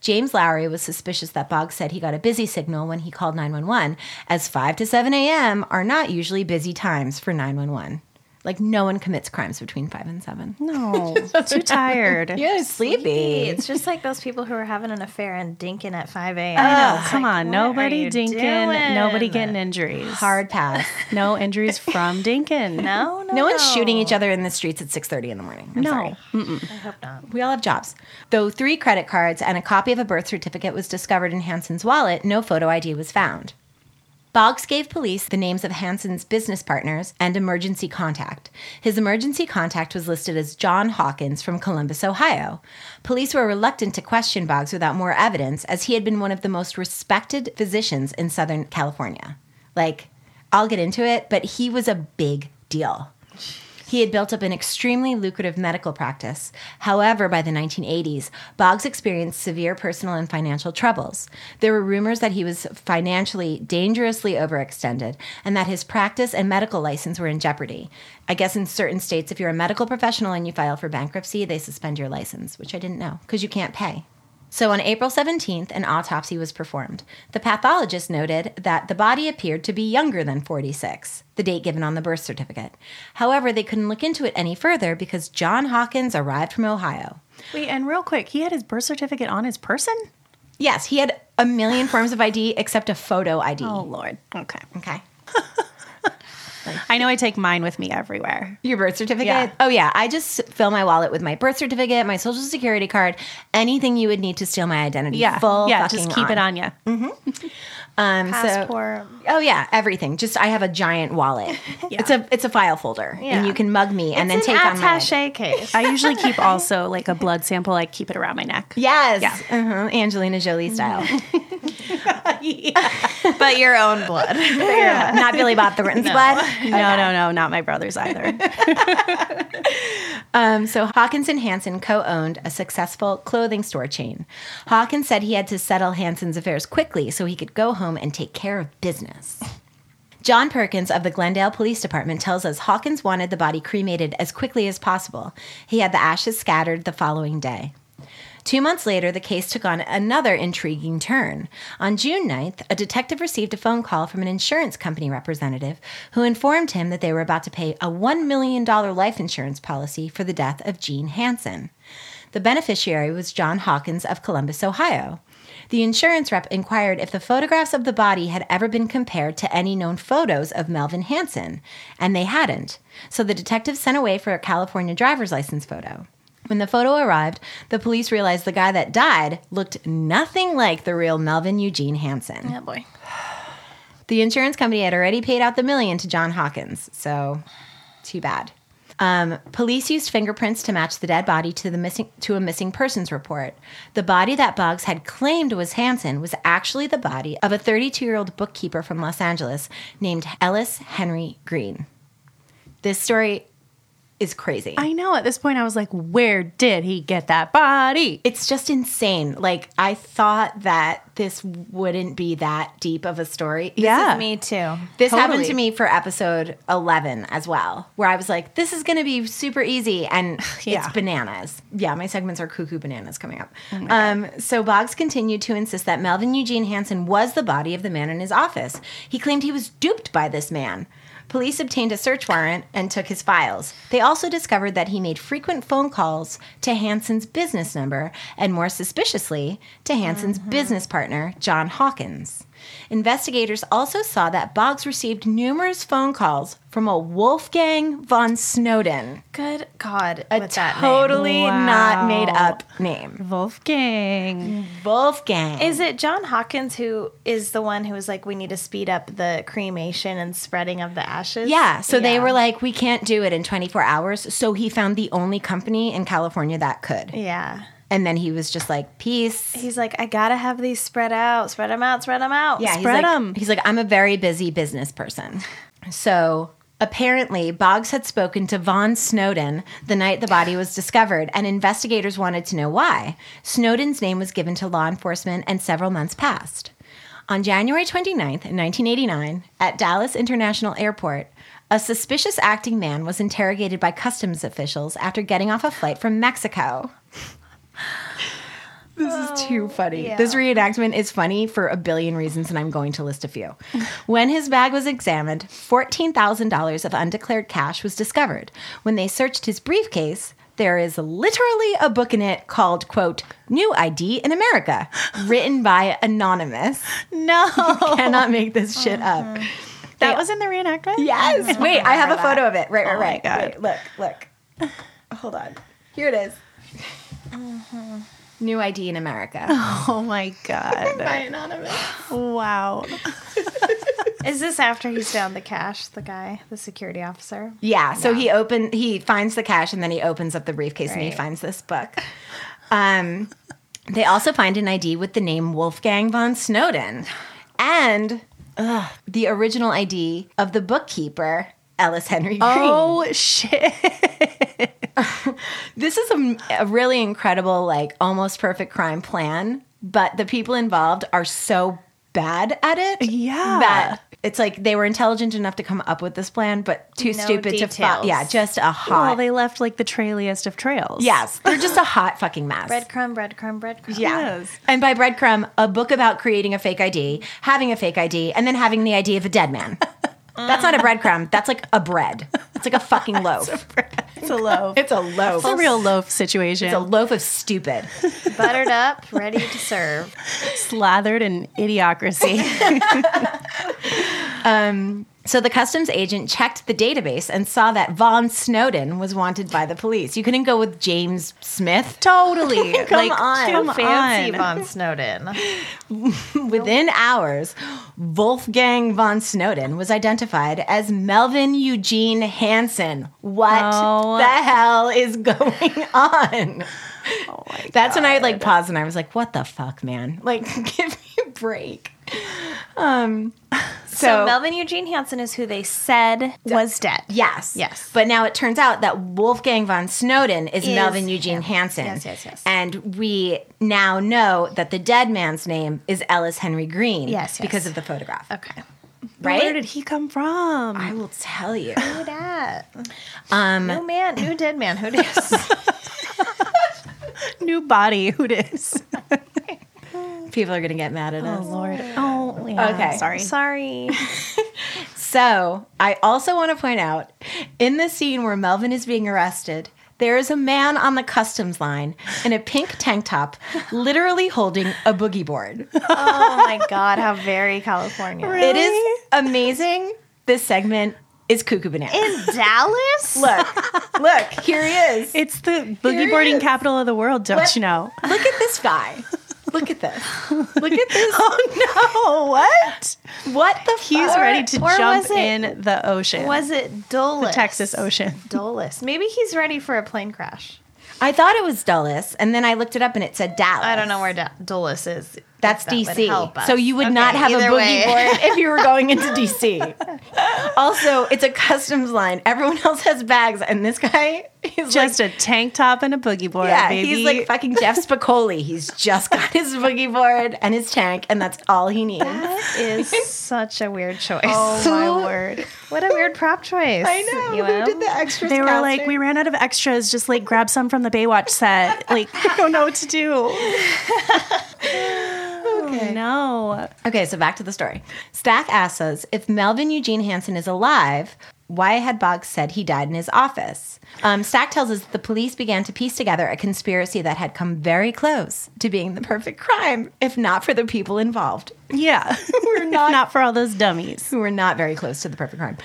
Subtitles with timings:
[0.00, 3.34] James Lowry was suspicious that Boggs said he got a busy signal when he called
[3.34, 3.96] 911,
[4.28, 5.66] as 5 to 7 a.m.
[5.68, 8.02] are not usually busy times for 911.
[8.44, 10.56] Like, no one commits crimes between 5 and 7.
[10.60, 11.14] No,
[11.46, 12.38] too tired.
[12.44, 13.48] Yeah, sleepy.
[13.48, 16.58] It's just like those people who are having an affair and dinking at 5 a.m.
[16.58, 16.62] I
[16.94, 17.00] know.
[17.00, 18.94] It's Come like, on, nobody dinking, doing?
[18.94, 20.12] nobody getting injuries.
[20.12, 20.86] Hard pass.
[21.12, 22.82] No injuries from dinking.
[22.82, 25.72] No, no, No one's shooting each other in the streets at 6.30 in the morning.
[25.76, 25.90] I'm No.
[25.90, 26.16] sorry.
[26.34, 27.32] I hope not.
[27.32, 27.94] We all have jobs.
[28.30, 31.84] Though three credit cards and a copy of a birth certificate was discovered in Hanson's
[31.84, 33.54] wallet, no photo ID was found.
[34.34, 38.50] Boggs gave police the names of Hansen's business partners and emergency contact.
[38.80, 42.60] His emergency contact was listed as John Hawkins from Columbus, Ohio.
[43.04, 46.40] Police were reluctant to question Boggs without more evidence, as he had been one of
[46.40, 49.38] the most respected physicians in Southern California.
[49.76, 50.08] Like,
[50.52, 53.12] I'll get into it, but he was a big deal.
[53.94, 56.50] He had built up an extremely lucrative medical practice.
[56.80, 61.28] However, by the 1980s, Boggs experienced severe personal and financial troubles.
[61.60, 66.80] There were rumors that he was financially dangerously overextended and that his practice and medical
[66.80, 67.88] license were in jeopardy.
[68.28, 71.44] I guess in certain states, if you're a medical professional and you file for bankruptcy,
[71.44, 74.06] they suspend your license, which I didn't know because you can't pay.
[74.54, 77.02] So on April 17th, an autopsy was performed.
[77.32, 81.82] The pathologist noted that the body appeared to be younger than 46, the date given
[81.82, 82.70] on the birth certificate.
[83.14, 87.18] However, they couldn't look into it any further because John Hawkins arrived from Ohio.
[87.52, 89.96] Wait, and real quick, he had his birth certificate on his person?
[90.56, 93.64] Yes, he had a million forms of ID except a photo ID.
[93.64, 94.18] Oh, Lord.
[94.36, 94.60] Okay.
[94.76, 95.02] Okay.
[96.88, 98.58] I know I take mine with me everywhere.
[98.62, 99.26] Your birth certificate?
[99.26, 99.52] Yeah.
[99.60, 99.90] Oh, yeah.
[99.94, 103.16] I just fill my wallet with my birth certificate, my social security card,
[103.52, 105.18] anything you would need to steal my identity.
[105.18, 105.38] Yeah.
[105.38, 106.70] Full yeah, just keep it on you.
[107.96, 109.06] Um, so- Passport.
[109.26, 110.18] Oh yeah, everything.
[110.18, 111.58] Just I have a giant wallet.
[111.90, 113.38] It's a it's a file folder, Yeah.
[113.38, 115.74] and you can mug me and it's then an take on my attaché case.
[115.74, 118.72] I usually keep also like a blood sample, I keep it around my neck.
[118.76, 119.58] yes, Yeah.
[119.58, 119.96] uh-huh.
[119.96, 121.06] Angelina Jolie style.
[123.38, 124.34] but your own blood.
[124.36, 126.44] Not Billy Bob Thornton's blood.
[126.64, 128.36] No, no, no, not my brother's either.
[130.34, 134.26] Um, so Hawkins and Hansen co-owned a successful clothing store chain.
[134.66, 138.12] Hawkins said he had to settle Hansen's affairs quickly so he could go home and
[138.12, 139.40] take care of business.
[140.22, 144.32] John Perkins of the Glendale Police Department tells us Hawkins wanted the body cremated as
[144.32, 145.34] quickly as possible.
[145.66, 147.74] He had the ashes scattered the following day.
[148.44, 151.48] Two months later, the case took on another intriguing turn.
[151.80, 155.80] On June 9th, a detective received a phone call from an insurance company representative
[156.12, 160.08] who informed him that they were about to pay a $1 million life insurance policy
[160.08, 161.70] for the death of Gene Hansen.
[162.32, 165.20] The beneficiary was John Hawkins of Columbus, Ohio.
[165.74, 169.52] The insurance rep inquired if the photographs of the body had ever been compared to
[169.52, 171.60] any known photos of Melvin Hansen,
[171.98, 172.78] and they hadn't.
[173.10, 176.06] So the detective sent away for a California driver's license photo.
[176.46, 177.40] When the photo arrived,
[177.70, 182.54] the police realized the guy that died looked nothing like the real Melvin Eugene Hansen.
[182.54, 182.86] Oh boy.
[184.06, 187.42] The insurance company had already paid out the million to John Hawkins, so
[188.04, 188.52] too bad.
[188.98, 192.70] Um, police used fingerprints to match the dead body to the missing to a missing
[192.70, 193.56] persons report.
[193.94, 198.36] The body that Boggs had claimed was Hansen was actually the body of a 32-year-old
[198.36, 199.68] bookkeeper from Los Angeles
[200.00, 201.86] named Ellis Henry Green.
[202.82, 203.46] This story
[204.24, 204.74] is crazy.
[204.76, 208.20] I know at this point I was like, where did he get that body?
[208.24, 209.34] it's just insane.
[209.34, 213.72] Like I thought that this wouldn't be that deep of a story.
[213.76, 214.16] Yeah.
[214.18, 214.74] Me too.
[214.98, 218.82] This happened to me for episode 11 as well, where I was like, this is
[218.82, 220.06] going to be super easy.
[220.06, 220.84] And Yeah.
[220.84, 221.62] it's bananas.
[221.72, 223.52] Yeah, my segments are cuckoo bananas coming up.
[223.72, 227.90] um, so Boggs continued to insist that Melvin Eugene Hansen was the body of the
[227.90, 228.80] man in his office.
[229.08, 230.86] He claimed he was duped by this man.
[231.34, 233.74] Police obtained a search warrant and took his files.
[233.90, 238.68] They also discovered that he made frequent phone calls to Hansen's business number and, more
[238.68, 240.50] suspiciously, to Hansen's mm-hmm.
[240.50, 242.44] business partner, John Hawkins.
[242.90, 249.68] Investigators also saw that Boggs received numerous phone calls from a Wolfgang von Snowden, Good
[249.78, 250.26] God.
[250.30, 250.82] a with that name.
[250.82, 253.26] totally not made up name.
[253.30, 254.66] Wolfgang.
[254.84, 255.60] Wolfgang.
[255.60, 258.90] Is it John Hawkins who is the one who was like, we need to speed
[258.90, 261.48] up the cremation and spreading of the ashes?
[261.48, 264.34] Yeah, so they were like, we can't do it in 24 hours.
[264.34, 267.12] So he found the only company in California that could.
[267.14, 267.62] Yeah.
[267.94, 269.52] And then he was just like, peace.
[269.52, 272.60] He's like, I gotta have these spread out, spread them out, spread them out.
[272.60, 273.34] Yeah, he's Spread like, 'em.
[273.36, 275.42] He's like, I'm a very busy business person.
[275.92, 281.46] So apparently, Boggs had spoken to Von Snowden the night the body was discovered, and
[281.46, 283.16] investigators wanted to know why.
[283.44, 286.72] Snowden's name was given to law enforcement, and several months passed.
[287.28, 291.28] On January 29th, 1989, at Dallas International Airport,
[291.70, 296.18] a suspicious acting man was interrogated by customs officials after getting off a flight from
[296.20, 296.90] Mexico.
[298.96, 300.14] This is too oh, funny.
[300.16, 303.56] This reenactment is funny for a billion reasons, and I'm going to list a few.
[304.06, 308.52] when his bag was examined, $14,000 of undeclared cash was discovered.
[308.84, 313.72] When they searched his briefcase, there is literally a book in it called, quote, New
[313.74, 314.88] ID in America,
[315.26, 316.80] written by Anonymous.
[317.10, 317.46] No.
[317.56, 319.26] You cannot make this shit up.
[319.26, 319.44] Uh-huh.
[319.98, 320.98] That was in the reenactment?
[320.98, 321.58] Yes.
[321.58, 322.70] Wait, I have a remember photo of it.
[322.70, 323.60] Right, right, Oh right.
[323.60, 324.28] Wait, look,
[324.60, 324.70] look.
[325.14, 325.54] Hold on.
[325.94, 326.34] Here it is.
[328.40, 329.46] New ID in America.
[329.86, 330.72] Oh my god.
[330.98, 331.72] By Anonymous.
[332.10, 332.84] Wow.
[334.24, 337.52] Is this after he's found the cash, the guy, the security officer?
[337.60, 337.92] Yeah.
[337.92, 341.02] So he open he finds the cash and then he opens up the briefcase and
[341.02, 341.90] he finds this book.
[342.70, 343.28] Um,
[343.90, 347.04] they also find an ID with the name Wolfgang von Snowden,
[347.58, 348.22] and
[348.56, 351.48] ugh, the original ID of the bookkeeper
[351.78, 352.40] Ellis Henry Green.
[352.42, 353.74] Oh shit.
[355.76, 361.04] this is a, a really incredible, like almost perfect crime plan, but the people involved
[361.12, 361.78] are so
[362.12, 363.10] bad at it.
[363.10, 363.58] Yeah.
[363.60, 367.12] That it's like they were intelligent enough to come up with this plan, but too
[367.12, 368.06] No stupid to follow.
[368.06, 369.08] Yeah, just a hot.
[369.08, 371.04] Well, they left like the trailiest of trails.
[371.04, 372.70] yes, they're just a hot fucking mess.
[372.70, 373.98] Breadcrumb, breadcrumb, breadcrumb.
[373.98, 374.38] Yeah.
[374.38, 374.58] Yes.
[374.66, 378.46] And by breadcrumb, a book about creating a fake ID, having a fake ID, and
[378.46, 379.76] then having the ID of a dead man.
[380.36, 381.30] That's not a breadcrumb.
[381.30, 382.26] That's like a bread.
[382.54, 383.66] It's like a fucking loaf.
[384.16, 384.76] It's a loaf.
[384.76, 385.44] It's a loaf.
[385.44, 386.68] It's a real loaf situation.
[386.68, 387.86] It's a loaf of stupid.
[388.36, 390.14] Buttered up, ready to serve.
[390.56, 392.40] slathered in idiocracy.
[394.46, 399.50] Um, So the customs agent checked the database and saw that Von Snowden was wanted
[399.50, 400.18] by the police.
[400.18, 401.96] You couldn't go with James Smith.
[402.00, 402.72] totally.
[402.86, 403.50] Come like, on.
[403.50, 404.56] Come Fancy on.
[404.56, 405.28] Von Snowden.
[406.50, 407.54] Within hours,
[407.96, 413.08] Wolfgang von Snowden was identified as Melvin Eugene Hansen.
[413.22, 414.18] What No.
[414.18, 416.64] the hell is going on?
[417.28, 420.20] Oh That's when I like paused and I was like, "What the fuck, man?
[420.22, 420.44] Like,
[420.76, 421.92] give me a break."
[422.76, 423.32] Um,
[423.86, 427.02] so, So, Melvin Eugene Hansen is who they said was dead.
[427.08, 427.54] Yes.
[427.56, 427.88] Yes.
[427.94, 431.42] But now it turns out that Wolfgang von Snowden is, Is Melvin Eugene.
[431.42, 431.86] Hansen.
[431.86, 432.42] Yes, yes, yes.
[432.44, 437.08] And we now know that the dead man's name is Ellis Henry Green.
[437.08, 437.40] Yes, yes.
[437.40, 438.28] Because of the photograph.
[438.30, 438.62] Okay.
[439.20, 439.40] Right?
[439.42, 440.76] Where did he come from?
[440.76, 441.74] I will tell you.
[441.74, 442.74] Who dat?
[443.30, 444.76] Um, New man, new dead man.
[444.78, 445.32] Who dis?
[447.40, 448.10] New body.
[448.10, 448.82] Who dis?
[450.32, 451.46] people are going to get mad at oh, us.
[451.46, 451.80] Oh, Lord.
[451.96, 452.70] Oh, yeah.
[452.70, 452.96] Okay.
[452.96, 453.18] Sorry.
[453.18, 453.90] Sorry.
[455.14, 457.12] So I also want to point out
[457.60, 461.60] in the scene where Melvin is being arrested, there is a man on the customs
[461.60, 463.36] line in a pink tank top,
[463.72, 465.68] literally holding a boogie board.
[465.72, 468.28] Oh my God, how very California.
[468.28, 469.94] It is amazing.
[470.26, 470.96] This segment
[471.28, 471.92] is cuckoo banana.
[471.94, 473.16] In Dallas?
[473.16, 475.14] look, look, here he is.
[475.14, 476.42] It's the boogie he boarding is.
[476.42, 477.54] capital of the world, don't What?
[477.54, 477.88] you know?
[478.02, 479.04] Look at this guy.
[479.54, 480.30] Look at this.
[480.30, 481.14] Look at this.
[481.18, 482.26] Oh, no!
[482.30, 482.96] what?
[483.34, 484.18] What the He's fuck?
[484.18, 486.26] ready to Or jump was it- in the ocean.
[486.26, 487.26] Was it Dulles?
[487.26, 488.12] the Texas Ocean?
[488.28, 488.82] Dulles.
[488.82, 490.60] Maybe he's ready for a plane crash.
[491.00, 493.64] I thought it was Dulles, and then I looked it up and it said Dallas.
[493.64, 495.16] I don't know where da- Dulles is.
[495.44, 496.46] That's that DC.
[496.46, 497.84] So you would Okay, not have a boogie way.
[497.86, 499.74] board if you were going into DC.
[500.56, 502.20] also, it's a customs line.
[502.26, 505.98] Everyone else has bags, and this guy is Just like, a tank top and a
[505.98, 506.88] boogie board, yeah, baby.
[506.88, 508.40] he's like fucking Jeff Spicoli.
[508.42, 512.04] He's just got his boogie board and his tank, and that's all he needs.
[512.04, 514.20] That is such a weird choice.
[514.24, 515.46] oh my word.
[515.70, 516.84] What a weird prop choice.
[516.86, 517.32] I know.
[517.34, 518.30] You Who did the extras?
[518.30, 519.90] They were like, we ran out of extras.
[519.90, 521.88] Just like grab some from the Baywatch set.
[521.90, 523.30] Like, I don't know what to do.
[525.44, 525.92] Okay.
[525.92, 526.68] No.
[526.86, 527.82] Okay, so back to the story.
[528.12, 532.88] Stack asks us if Melvin Eugene Hansen is alive, why had Boggs said he died
[532.88, 533.78] in his office?
[534.02, 537.34] Um, Stack tells us that the police began to piece together a conspiracy that had
[537.34, 541.52] come very close to being the perfect crime, if not for the people involved.
[541.76, 542.16] Yeah.
[542.44, 544.08] We're not, not for all those dummies.
[544.10, 545.58] Who were not very close to the perfect crime.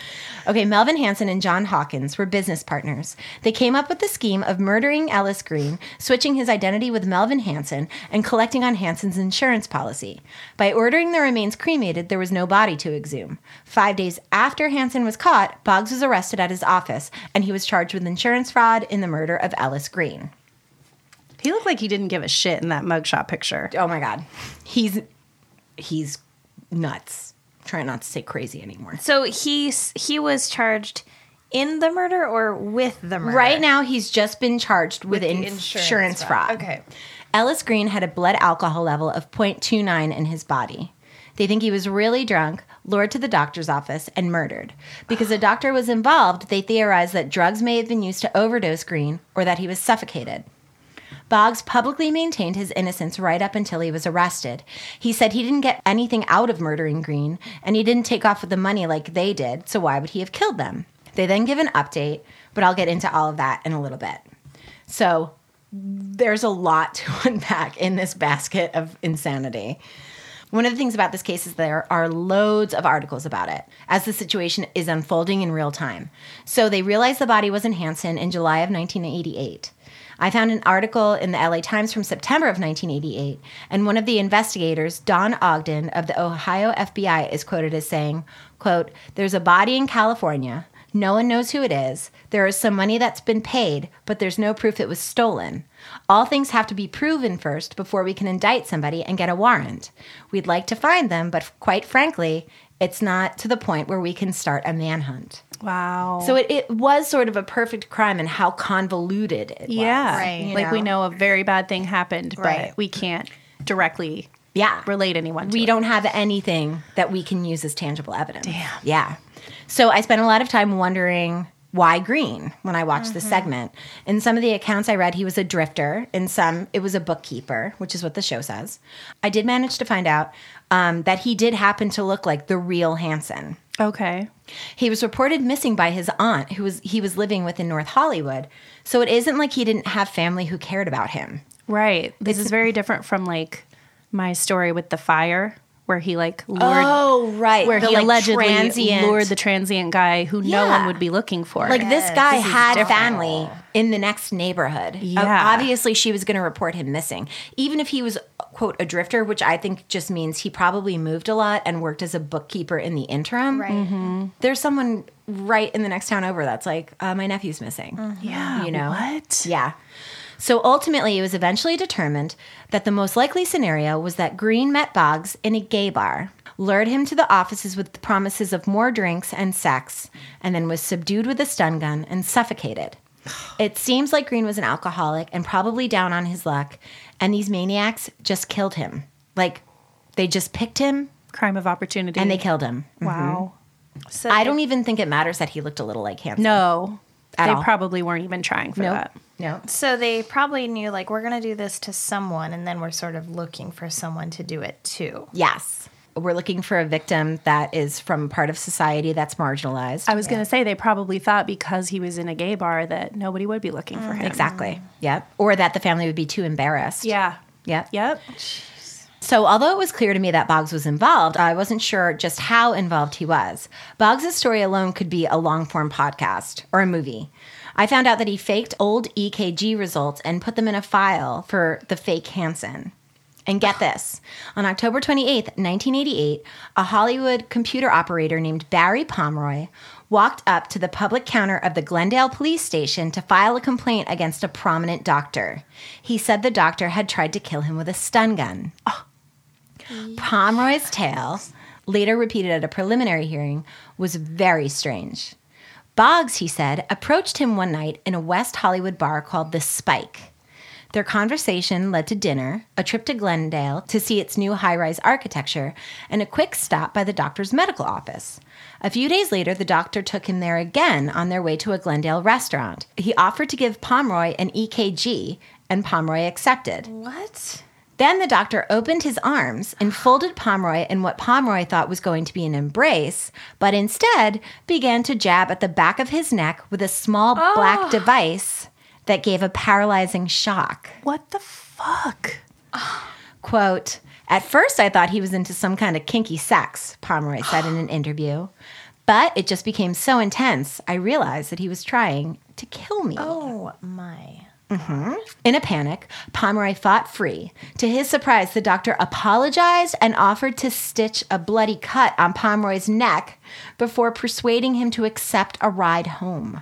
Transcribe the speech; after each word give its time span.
Okay, 0.47 0.65
Melvin 0.65 0.97
Hansen 0.97 1.29
and 1.29 1.41
John 1.41 1.65
Hawkins 1.65 2.17
were 2.17 2.25
business 2.25 2.63
partners. 2.63 3.15
They 3.43 3.51
came 3.51 3.75
up 3.75 3.89
with 3.89 3.99
the 3.99 4.07
scheme 4.07 4.41
of 4.43 4.59
murdering 4.59 5.11
Ellis 5.11 5.41
Green, 5.41 5.77
switching 5.97 6.35
his 6.35 6.49
identity 6.49 6.89
with 6.89 7.05
Melvin 7.05 7.39
Hansen, 7.39 7.87
and 8.11 8.25
collecting 8.25 8.63
on 8.63 8.75
Hansen's 8.75 9.17
insurance 9.17 9.67
policy. 9.67 10.21
By 10.57 10.73
ordering 10.73 11.11
the 11.11 11.19
remains 11.19 11.55
cremated, 11.55 12.09
there 12.09 12.19
was 12.19 12.31
no 12.31 12.47
body 12.47 12.75
to 12.77 12.95
exhume. 12.95 13.37
Five 13.65 13.95
days 13.95 14.19
after 14.31 14.69
Hansen 14.69 15.05
was 15.05 15.17
caught, 15.17 15.63
Boggs 15.63 15.91
was 15.91 16.01
arrested 16.01 16.39
at 16.39 16.49
his 16.49 16.63
office, 16.63 17.11
and 17.35 17.43
he 17.43 17.51
was 17.51 17.65
charged 17.65 17.93
with 17.93 18.07
insurance 18.07 18.51
fraud 18.51 18.87
in 18.89 19.01
the 19.01 19.07
murder 19.07 19.35
of 19.35 19.53
Ellis 19.57 19.87
Green. 19.87 20.31
He 21.41 21.51
looked 21.51 21.65
like 21.65 21.79
he 21.79 21.87
didn't 21.87 22.09
give 22.09 22.23
a 22.23 22.27
shit 22.27 22.61
in 22.61 22.69
that 22.69 22.83
mugshot 22.83 23.27
picture. 23.27 23.69
Oh 23.77 23.87
my 23.87 23.99
God. 23.99 24.25
He's 24.63 24.99
he's 25.79 26.19
nuts. 26.71 27.33
Trying 27.65 27.85
not 27.85 28.01
to 28.01 28.07
say 28.07 28.21
crazy 28.21 28.61
anymore. 28.61 28.97
So 28.99 29.23
he's 29.23 29.93
he 29.95 30.17
was 30.17 30.49
charged 30.49 31.03
in 31.51 31.79
the 31.79 31.91
murder 31.91 32.25
or 32.25 32.55
with 32.55 32.99
the 33.01 33.19
murder? 33.19 33.35
Right 33.35 33.59
now, 33.59 33.81
he's 33.81 34.09
just 34.09 34.39
been 34.39 34.59
charged 34.59 35.05
with, 35.05 35.21
the 35.21 35.29
insurance, 35.29 35.75
insurance 35.75 36.23
fraud. 36.23 36.47
fraud. 36.47 36.61
Okay. 36.61 36.81
Ellis 37.33 37.63
Green 37.63 37.87
had 37.87 38.03
a 38.03 38.07
blood 38.07 38.35
alcohol 38.39 38.83
level 38.83 39.09
of 39.09 39.29
0.29 39.31 40.15
in 40.15 40.25
his 40.25 40.43
body. 40.43 40.93
They 41.35 41.47
think 41.47 41.61
he 41.61 41.71
was 41.71 41.87
really 41.87 42.25
drunk, 42.25 42.63
lured 42.83 43.11
to 43.11 43.19
the 43.19 43.27
doctor's 43.27 43.69
office, 43.69 44.09
and 44.15 44.31
murdered. 44.31 44.73
Because 45.07 45.31
a 45.31 45.37
doctor 45.37 45.71
was 45.71 45.87
involved, 45.87 46.49
they 46.49 46.61
theorized 46.61 47.13
that 47.13 47.29
drugs 47.29 47.61
may 47.61 47.77
have 47.77 47.87
been 47.87 48.03
used 48.03 48.21
to 48.21 48.37
overdose 48.37 48.83
Green 48.83 49.19
or 49.35 49.45
that 49.45 49.59
he 49.59 49.67
was 49.67 49.79
suffocated. 49.79 50.43
Boggs 51.29 51.61
publicly 51.61 52.09
maintained 52.09 52.55
his 52.55 52.73
innocence 52.75 53.19
right 53.19 53.41
up 53.41 53.53
until 53.53 53.79
he 53.79 53.91
was 53.91 54.07
arrested. 54.07 54.63
He 54.99 55.13
said 55.13 55.31
he 55.31 55.43
didn't 55.43 55.61
get 55.61 55.81
anything 55.85 56.25
out 56.27 56.49
of 56.49 56.59
murdering 56.59 57.03
Green, 57.03 57.37
and 57.63 57.75
he 57.75 57.83
didn't 57.83 58.07
take 58.07 58.25
off 58.25 58.41
with 58.41 58.49
the 58.49 58.57
money 58.57 58.87
like 58.87 59.13
they 59.13 59.33
did, 59.33 59.69
so 59.69 59.79
why 59.79 59.99
would 59.99 60.09
he 60.09 60.19
have 60.19 60.31
killed 60.31 60.57
them? 60.57 60.85
They 61.13 61.27
then 61.27 61.45
give 61.45 61.59
an 61.59 61.67
update, 61.67 62.21
but 62.53 62.63
I'll 62.63 62.73
get 62.73 62.87
into 62.87 63.13
all 63.13 63.29
of 63.29 63.37
that 63.37 63.61
in 63.63 63.73
a 63.73 63.81
little 63.81 63.97
bit. 63.97 64.17
So 64.87 65.33
there's 65.71 66.43
a 66.43 66.49
lot 66.49 66.93
to 66.95 67.11
unpack 67.25 67.77
in 67.77 67.95
this 67.95 68.13
basket 68.13 68.71
of 68.73 68.97
insanity. 69.01 69.79
One 70.49 70.65
of 70.65 70.71
the 70.71 70.77
things 70.77 70.95
about 70.95 71.11
this 71.11 71.21
case 71.21 71.45
is 71.45 71.53
there 71.53 71.85
are 71.93 72.09
loads 72.09 72.73
of 72.73 72.83
articles 72.83 73.23
about 73.27 73.49
it 73.49 73.63
as 73.87 74.05
the 74.05 74.13
situation 74.13 74.65
is 74.73 74.87
unfolding 74.87 75.43
in 75.43 75.51
real 75.51 75.71
time. 75.71 76.09
So 76.43 76.69
they 76.69 76.81
realized 76.81 77.19
the 77.19 77.27
body 77.27 77.51
was 77.51 77.65
in 77.65 77.73
Hanson 77.73 78.17
in 78.17 78.31
July 78.31 78.59
of 78.59 78.71
1988. 78.71 79.71
I 80.19 80.29
found 80.29 80.51
an 80.51 80.61
article 80.65 81.13
in 81.13 81.31
the 81.31 81.37
LA 81.37 81.61
Times 81.61 81.93
from 81.93 82.03
September 82.03 82.47
of 82.47 82.59
1988, 82.59 83.39
and 83.69 83.85
one 83.85 83.95
of 83.95 84.05
the 84.05 84.19
investigators, 84.19 84.99
Don 84.99 85.35
Ogden 85.35 85.89
of 85.89 86.07
the 86.07 86.21
Ohio 86.21 86.73
FBI, 86.73 87.31
is 87.31 87.45
quoted 87.45 87.73
as 87.73 87.87
saying, 87.87 88.25
quote, 88.59 88.91
There's 89.15 89.33
a 89.33 89.39
body 89.39 89.77
in 89.77 89.87
California. 89.87 90.67
No 90.93 91.13
one 91.13 91.27
knows 91.27 91.51
who 91.51 91.61
it 91.61 91.71
is. 91.71 92.11
There 92.31 92.47
is 92.47 92.57
some 92.57 92.73
money 92.73 92.97
that's 92.97 93.21
been 93.21 93.41
paid, 93.41 93.89
but 94.05 94.19
there's 94.19 94.39
no 94.39 94.53
proof 94.53 94.79
it 94.79 94.89
was 94.89 94.99
stolen. 94.99 95.63
All 96.09 96.25
things 96.25 96.49
have 96.49 96.67
to 96.67 96.75
be 96.75 96.87
proven 96.87 97.37
first 97.37 97.75
before 97.75 98.03
we 98.03 98.13
can 98.13 98.27
indict 98.27 98.67
somebody 98.67 99.03
and 99.03 99.17
get 99.17 99.29
a 99.29 99.35
warrant. 99.35 99.91
We'd 100.31 100.47
like 100.47 100.67
to 100.67 100.75
find 100.75 101.09
them, 101.09 101.29
but 101.29 101.51
quite 101.59 101.85
frankly, 101.85 102.47
it's 102.79 103.01
not 103.01 103.37
to 103.37 103.47
the 103.47 103.57
point 103.57 103.87
where 103.87 103.99
we 103.99 104.13
can 104.13 104.33
start 104.33 104.63
a 104.65 104.73
manhunt. 104.73 105.43
Wow. 105.61 106.21
So 106.25 106.35
it, 106.35 106.49
it 106.49 106.69
was 106.69 107.07
sort 107.07 107.27
of 107.27 107.35
a 107.35 107.43
perfect 107.43 107.89
crime 107.89 108.19
and 108.19 108.27
how 108.27 108.51
convoluted 108.51 109.51
it 109.51 109.67
was. 109.67 109.69
yeah, 109.69 110.37
you 110.37 110.55
like 110.55 110.71
we 110.71 110.81
know? 110.81 111.01
know 111.01 111.07
a 111.07 111.09
very 111.09 111.43
bad 111.43 111.67
thing 111.67 111.83
happened, 111.83 112.35
but 112.37 112.75
we 112.77 112.87
can't 112.87 113.29
directly 113.63 114.29
yeah 114.53 114.81
relate 114.87 115.17
anyone. 115.17 115.49
To 115.49 115.53
we 115.53 115.63
it. 115.63 115.67
don't 115.67 115.83
have 115.83 116.05
anything 116.13 116.81
that 116.95 117.11
we 117.11 117.23
can 117.23 117.45
use 117.45 117.65
as 117.65 117.75
tangible 117.75 118.13
evidence. 118.13 118.45
Damn. 118.45 118.79
Yeah. 118.83 119.15
So 119.67 119.89
I 119.89 120.01
spent 120.01 120.21
a 120.21 120.25
lot 120.25 120.41
of 120.41 120.49
time 120.49 120.77
wondering 120.77 121.47
why 121.71 121.99
green 121.99 122.51
when 122.63 122.75
I 122.75 122.83
watched 122.83 123.13
the 123.13 123.19
mm-hmm. 123.19 123.29
segment. 123.29 123.71
In 124.07 124.21
some 124.21 124.35
of 124.35 124.41
the 124.41 124.53
accounts 124.53 124.89
I 124.89 124.95
read, 124.95 125.13
he 125.13 125.23
was 125.23 125.37
a 125.37 125.43
drifter. 125.43 126.07
In 126.13 126.27
some, 126.27 126.67
it 126.73 126.79
was 126.79 126.95
a 126.95 126.99
bookkeeper, 126.99 127.75
which 127.77 127.93
is 127.93 128.01
what 128.01 128.15
the 128.15 128.21
show 128.21 128.41
says. 128.41 128.79
I 129.21 129.29
did 129.29 129.45
manage 129.45 129.77
to 129.77 129.85
find 129.85 130.07
out 130.07 130.31
um, 130.71 131.03
that 131.03 131.19
he 131.19 131.35
did 131.35 131.53
happen 131.53 131.89
to 131.91 132.03
look 132.03 132.25
like 132.25 132.47
the 132.47 132.57
real 132.57 132.95
Hanson. 132.95 133.57
Okay. 133.79 134.27
He 134.75 134.89
was 134.89 135.03
reported 135.03 135.41
missing 135.41 135.75
by 135.75 135.91
his 135.91 136.11
aunt, 136.19 136.53
who 136.53 136.63
was 136.63 136.79
he 136.81 136.99
was 137.01 137.17
living 137.17 137.45
with 137.45 137.59
in 137.59 137.67
North 137.67 137.87
Hollywood. 137.87 138.47
So 138.83 139.01
it 139.01 139.09
isn't 139.09 139.37
like 139.37 139.53
he 139.53 139.63
didn't 139.63 139.87
have 139.87 140.09
family 140.09 140.45
who 140.45 140.57
cared 140.57 140.87
about 140.87 141.11
him. 141.11 141.41
Right. 141.67 142.13
This 142.19 142.39
is 142.39 142.49
very 142.49 142.71
different 142.71 143.05
from 143.05 143.25
like 143.25 143.65
my 144.11 144.33
story 144.33 144.71
with 144.71 144.89
the 144.89 144.97
fire, 144.97 145.55
where 145.89 145.97
he 145.97 146.15
like 146.15 146.43
lured. 146.47 146.61
Oh, 146.63 147.31
right. 147.31 147.65
Where 147.65 147.79
The, 147.79 147.87
he 147.87 147.95
like, 147.95 148.03
allegedly 148.03 148.45
transient- 148.45 149.07
lured 149.07 149.25
the 149.25 149.35
transient 149.35 149.91
guy 149.91 150.23
who 150.25 150.43
no 150.43 150.67
one 150.67 150.85
would 150.85 150.99
be 150.99 151.09
looking 151.09 151.43
for. 151.43 151.67
Like 151.67 151.89
this 151.89 152.07
guy 152.11 152.37
This 152.37 152.45
had 152.45 152.75
different. 152.75 152.89
family 152.99 153.49
in 153.73 153.89
the 153.89 153.97
next 153.97 154.31
neighborhood. 154.31 154.97
Yeah. 154.97 155.51
obviously, 155.53 155.95
she 155.95 156.11
was 156.11 156.23
going 156.23 156.35
to 156.35 156.41
report 156.41 156.75
him 156.75 156.91
missing. 156.91 157.27
Even 157.57 157.79
if 157.79 157.87
he 157.87 158.03
was, 158.03 158.19
quote, 158.37 158.75
a 158.79 158.85
drifter, 158.85 159.23
which 159.23 159.41
I 159.41 159.57
think 159.57 159.87
just 159.87 160.11
means 160.11 160.37
he 160.39 160.51
probably 160.51 160.95
moved 160.97 161.27
a 161.27 161.33
lot 161.35 161.63
and 161.65 161.81
worked 161.81 162.03
as 162.03 162.13
a 162.13 162.19
bookkeeper 162.19 162.77
in 162.77 162.93
the 162.93 163.03
interim. 163.03 163.59
Right. 163.59 163.71
Mm-hmm. 163.71 164.25
There's 164.41 164.59
someone 164.59 165.05
right 165.27 165.73
in 165.75 165.81
the 165.83 165.89
next 165.89 166.07
town 166.09 166.23
over 166.23 166.45
that's 166.45 166.65
like, 166.67 166.93
uh, 166.99 167.13
my 167.15 167.25
nephew's 167.27 167.61
missing. 167.61 167.95
Mm-hmm. 167.97 168.27
Yeah. 168.27 168.63
You 168.65 168.71
know? 168.71 168.89
What? 168.89 169.43
Yeah. 169.47 169.73
So 170.39 170.61
ultimately, 170.63 171.17
it 171.17 171.21
was 171.21 171.33
eventually 171.33 171.75
determined 171.77 172.35
that 172.71 172.85
the 172.85 172.91
most 172.91 173.15
likely 173.15 173.43
scenario 173.45 173.99
was 173.99 174.15
that 174.15 174.37
Green 174.37 174.71
met 174.71 174.93
Boggs 174.93 175.37
in 175.43 175.53
a 175.53 175.59
gay 175.59 175.89
bar, 175.89 176.31
lured 176.57 176.87
him 176.87 177.05
to 177.05 177.15
the 177.15 177.31
offices 177.31 177.75
with 177.75 177.91
the 177.93 177.99
promises 177.99 178.53
of 178.53 178.65
more 178.65 178.89
drinks 178.89 179.33
and 179.33 179.53
sex, 179.53 180.09
and 180.41 180.55
then 180.55 180.67
was 180.67 180.79
subdued 180.81 181.27
with 181.27 181.39
a 181.41 181.45
stun 181.45 181.77
gun 181.77 182.05
and 182.09 182.25
suffocated. 182.25 182.95
It 183.59 183.77
seems 183.77 184.13
like 184.13 184.29
Green 184.29 184.45
was 184.45 184.57
an 184.57 184.63
alcoholic 184.63 185.27
and 185.33 185.43
probably 185.45 185.87
down 185.89 186.13
on 186.13 186.25
his 186.25 186.45
luck, 186.45 186.79
and 187.19 187.33
these 187.33 187.49
maniacs 187.49 188.09
just 188.23 188.47
killed 188.49 188.75
him. 188.75 189.03
Like, 189.35 189.61
they 190.15 190.25
just 190.25 190.53
picked 190.53 190.77
him 190.79 191.09
Crime 191.33 191.57
of 191.57 191.67
opportunity. 191.67 192.19
and 192.19 192.31
they 192.31 192.37
killed 192.37 192.61
him. 192.61 192.85
Wow. 193.01 193.53
Mm-hmm. 193.97 194.09
So 194.09 194.29
I 194.29 194.43
don't 194.45 194.59
even 194.59 194.83
think 194.85 194.99
it 194.99 195.07
matters 195.09 195.37
that 195.39 195.49
he 195.49 195.59
looked 195.61 195.79
a 195.79 195.83
little 195.83 196.01
like 196.01 196.21
Hanson. 196.21 196.43
No. 196.43 196.99
They 197.37 197.43
all. 197.43 197.61
probably 197.63 198.01
weren't 198.01 198.23
even 198.23 198.41
trying 198.41 198.71
for 198.73 198.81
Nope. 198.83 198.93
that. 198.93 199.11
No. 199.39 199.61
So 199.67 199.97
they 199.97 200.21
probably 200.21 200.67
knew 200.67 200.91
like 200.91 201.09
we're 201.09 201.23
gonna 201.23 201.41
do 201.41 201.55
this 201.55 201.79
to 201.81 201.93
someone, 201.93 202.53
and 202.53 202.67
then 202.67 202.79
we're 202.81 202.91
sort 202.91 203.15
of 203.15 203.29
looking 203.29 203.71
for 203.71 203.89
someone 203.89 204.29
to 204.31 204.43
do 204.43 204.61
it 204.61 204.83
too. 204.83 205.27
Yes. 205.33 205.89
We're 206.15 206.33
looking 206.33 206.61
for 206.61 206.79
a 206.79 206.85
victim 206.85 207.39
that 207.45 207.73
is 207.73 207.99
from 207.99 208.27
part 208.27 208.49
of 208.49 208.57
society 208.57 209.13
that's 209.13 209.35
marginalized. 209.35 210.09
I 210.09 210.15
was 210.15 210.27
going 210.27 210.39
to 210.39 210.45
say 210.45 210.63
they 210.63 210.75
probably 210.75 211.17
thought 211.17 211.47
because 211.47 211.87
he 211.87 212.01
was 212.01 212.17
in 212.17 212.27
a 212.27 212.35
gay 212.35 212.55
bar 212.55 212.85
that 212.85 213.15
nobody 213.15 213.45
would 213.45 213.61
be 213.61 213.71
looking 213.71 213.99
for 213.99 214.05
mm, 214.05 214.17
him. 214.17 214.25
Exactly. 214.25 214.81
Yep. 214.99 215.31
Or 215.37 215.55
that 215.55 215.73
the 215.73 215.79
family 215.79 216.07
would 216.07 216.15
be 216.15 216.25
too 216.25 216.43
embarrassed. 216.43 217.05
Yeah. 217.05 217.35
Yep. 217.65 217.89
Yep. 217.93 218.21
So, 219.21 219.45
although 219.45 219.71
it 219.71 219.77
was 219.77 219.91
clear 219.91 220.13
to 220.13 220.19
me 220.19 220.31
that 220.31 220.47
Boggs 220.47 220.73
was 220.73 220.85
involved, 220.85 221.37
I 221.37 221.53
wasn't 221.53 221.81
sure 221.81 222.13
just 222.13 222.39
how 222.39 222.73
involved 222.73 223.15
he 223.15 223.25
was. 223.25 223.69
Boggs' 223.97 224.33
story 224.33 224.61
alone 224.61 224.91
could 224.93 225.09
be 225.09 225.25
a 225.25 225.37
long 225.37 225.65
form 225.65 225.89
podcast 225.89 226.63
or 226.71 226.81
a 226.81 226.85
movie. 226.85 227.29
I 227.79 227.87
found 227.87 228.07
out 228.07 228.17
that 228.17 228.27
he 228.27 228.35
faked 228.35 228.75
old 228.77 229.07
EKG 229.15 229.79
results 229.79 230.19
and 230.25 230.41
put 230.41 230.57
them 230.57 230.67
in 230.67 230.75
a 230.75 230.81
file 230.81 231.43
for 231.43 231.79
the 231.87 231.95
fake 231.95 232.27
Hansen. 232.27 232.91
And 233.47 233.61
get 233.61 233.79
this 233.79 234.19
on 234.57 234.65
October 234.65 234.99
28th, 234.99 235.55
1988, 235.55 236.43
a 236.75 236.83
Hollywood 236.83 237.49
computer 237.49 237.89
operator 237.89 238.41
named 238.41 238.69
Barry 238.69 239.05
Pomeroy 239.05 239.69
walked 240.09 240.43
up 240.45 240.67
to 240.67 240.79
the 240.79 240.89
public 240.89 241.25
counter 241.25 241.55
of 241.55 241.73
the 241.73 241.81
Glendale 241.81 242.27
police 242.27 242.61
station 242.61 243.11
to 243.11 243.21
file 243.21 243.55
a 243.55 243.61
complaint 243.61 244.09
against 244.11 244.43
a 244.43 244.49
prominent 244.49 245.05
doctor. 245.05 245.63
He 246.01 246.17
said 246.17 246.43
the 246.43 246.51
doctor 246.51 246.89
had 246.89 247.07
tried 247.07 247.31
to 247.31 247.39
kill 247.39 247.61
him 247.61 247.77
with 247.77 247.87
a 247.87 247.93
stun 247.93 248.35
gun. 248.35 248.73
Oh. 248.87 249.05
Pomeroy's 250.17 250.89
tale, 250.89 251.39
later 251.85 252.17
repeated 252.17 252.51
at 252.51 252.65
a 252.65 252.67
preliminary 252.67 253.25
hearing, 253.25 253.63
was 253.97 254.15
very 254.15 254.67
strange. 254.67 255.35
Boggs, 255.99 256.37
he 256.37 256.47
said, 256.47 256.85
approached 256.89 257.39
him 257.39 257.57
one 257.57 257.73
night 257.73 257.99
in 258.05 258.15
a 258.15 258.21
West 258.21 258.55
Hollywood 258.55 258.97
bar 258.97 259.21
called 259.21 259.51
The 259.51 259.59
Spike. 259.59 260.31
Their 260.93 261.03
conversation 261.03 261.91
led 261.91 262.07
to 262.07 262.15
dinner, 262.15 262.65
a 262.77 262.85
trip 262.85 263.03
to 263.07 263.13
Glendale 263.13 263.81
to 263.89 263.99
see 263.99 264.21
its 264.21 264.37
new 264.37 264.53
high 264.53 264.77
rise 264.77 264.99
architecture, 264.99 265.73
and 266.09 266.21
a 266.21 266.25
quick 266.25 266.55
stop 266.55 266.93
by 266.93 267.03
the 267.03 267.11
doctor's 267.11 267.51
medical 267.51 267.83
office. 267.83 268.39
A 268.79 268.89
few 268.89 269.09
days 269.09 269.33
later, 269.33 269.53
the 269.53 269.65
doctor 269.65 270.01
took 270.01 270.27
him 270.27 270.39
there 270.39 270.55
again 270.55 271.09
on 271.09 271.27
their 271.27 271.43
way 271.43 271.57
to 271.57 271.73
a 271.73 271.77
Glendale 271.77 272.23
restaurant. 272.23 272.85
He 272.95 273.13
offered 273.15 273.49
to 273.49 273.57
give 273.57 273.81
Pomeroy 273.81 274.35
an 274.39 274.51
EKG, 274.51 275.37
and 275.69 275.83
Pomeroy 275.83 276.21
accepted. 276.21 276.87
What? 276.87 277.61
Then 277.99 278.19
the 278.19 278.27
doctor 278.27 278.65
opened 278.69 279.03
his 279.03 279.19
arms 279.23 279.75
and 279.77 279.93
folded 279.93 280.37
Pomeroy 280.37 280.87
in 280.89 281.03
what 281.03 281.17
Pomeroy 281.17 281.65
thought 281.65 281.89
was 281.89 281.99
going 281.99 282.23
to 282.23 282.33
be 282.33 282.45
an 282.45 282.55
embrace, 282.55 283.29
but 283.59 283.73
instead 283.73 284.39
began 284.67 285.03
to 285.03 285.15
jab 285.15 285.51
at 285.51 285.59
the 285.59 285.67
back 285.67 285.99
of 285.99 286.07
his 286.07 286.31
neck 286.31 286.63
with 286.71 286.81
a 286.81 286.87
small 286.87 287.35
black 287.35 287.79
oh. 287.81 287.89
device 287.91 288.69
that 289.05 289.21
gave 289.21 289.43
a 289.43 289.49
paralyzing 289.49 290.27
shock. 290.27 290.89
What 291.03 291.29
the 291.31 291.39
fuck? 291.39 292.37
Quote, 293.41 293.99
At 294.29 294.45
first 294.45 294.79
I 294.79 294.87
thought 294.87 295.09
he 295.09 295.19
was 295.19 295.33
into 295.33 295.53
some 295.53 295.75
kind 295.75 295.97
of 295.97 296.05
kinky 296.05 296.37
sex, 296.37 296.95
Pomeroy 297.01 297.41
said 297.41 297.65
in 297.65 297.75
an 297.75 297.89
interview. 297.89 298.47
But 299.05 299.37
it 299.37 299.45
just 299.45 299.65
became 299.65 299.93
so 299.93 300.19
intense, 300.19 300.79
I 300.87 300.93
realized 300.93 301.49
that 301.49 301.59
he 301.59 301.67
was 301.67 301.83
trying 301.83 302.37
to 302.55 302.65
kill 302.65 303.03
me. 303.03 303.17
Oh 303.19 303.73
my. 303.81 304.45
In 305.43 305.55
a 305.55 305.61
panic, 305.61 306.07
Pomeroy 306.31 306.75
fought 306.75 307.13
free. 307.13 307.51
To 307.79 307.89
his 307.89 308.09
surprise, 308.09 308.53
the 308.53 308.61
doctor 308.61 308.95
apologized 308.99 309.95
and 309.99 310.15
offered 310.15 310.57
to 310.57 310.69
stitch 310.69 311.23
a 311.31 311.39
bloody 311.39 311.75
cut 311.75 312.13
on 312.19 312.33
Pomeroy's 312.33 312.87
neck 312.87 313.39
before 313.77 314.11
persuading 314.11 314.75
him 314.75 314.91
to 314.91 315.05
accept 315.05 315.57
a 315.61 315.69
ride 315.69 316.07
home. 316.07 316.61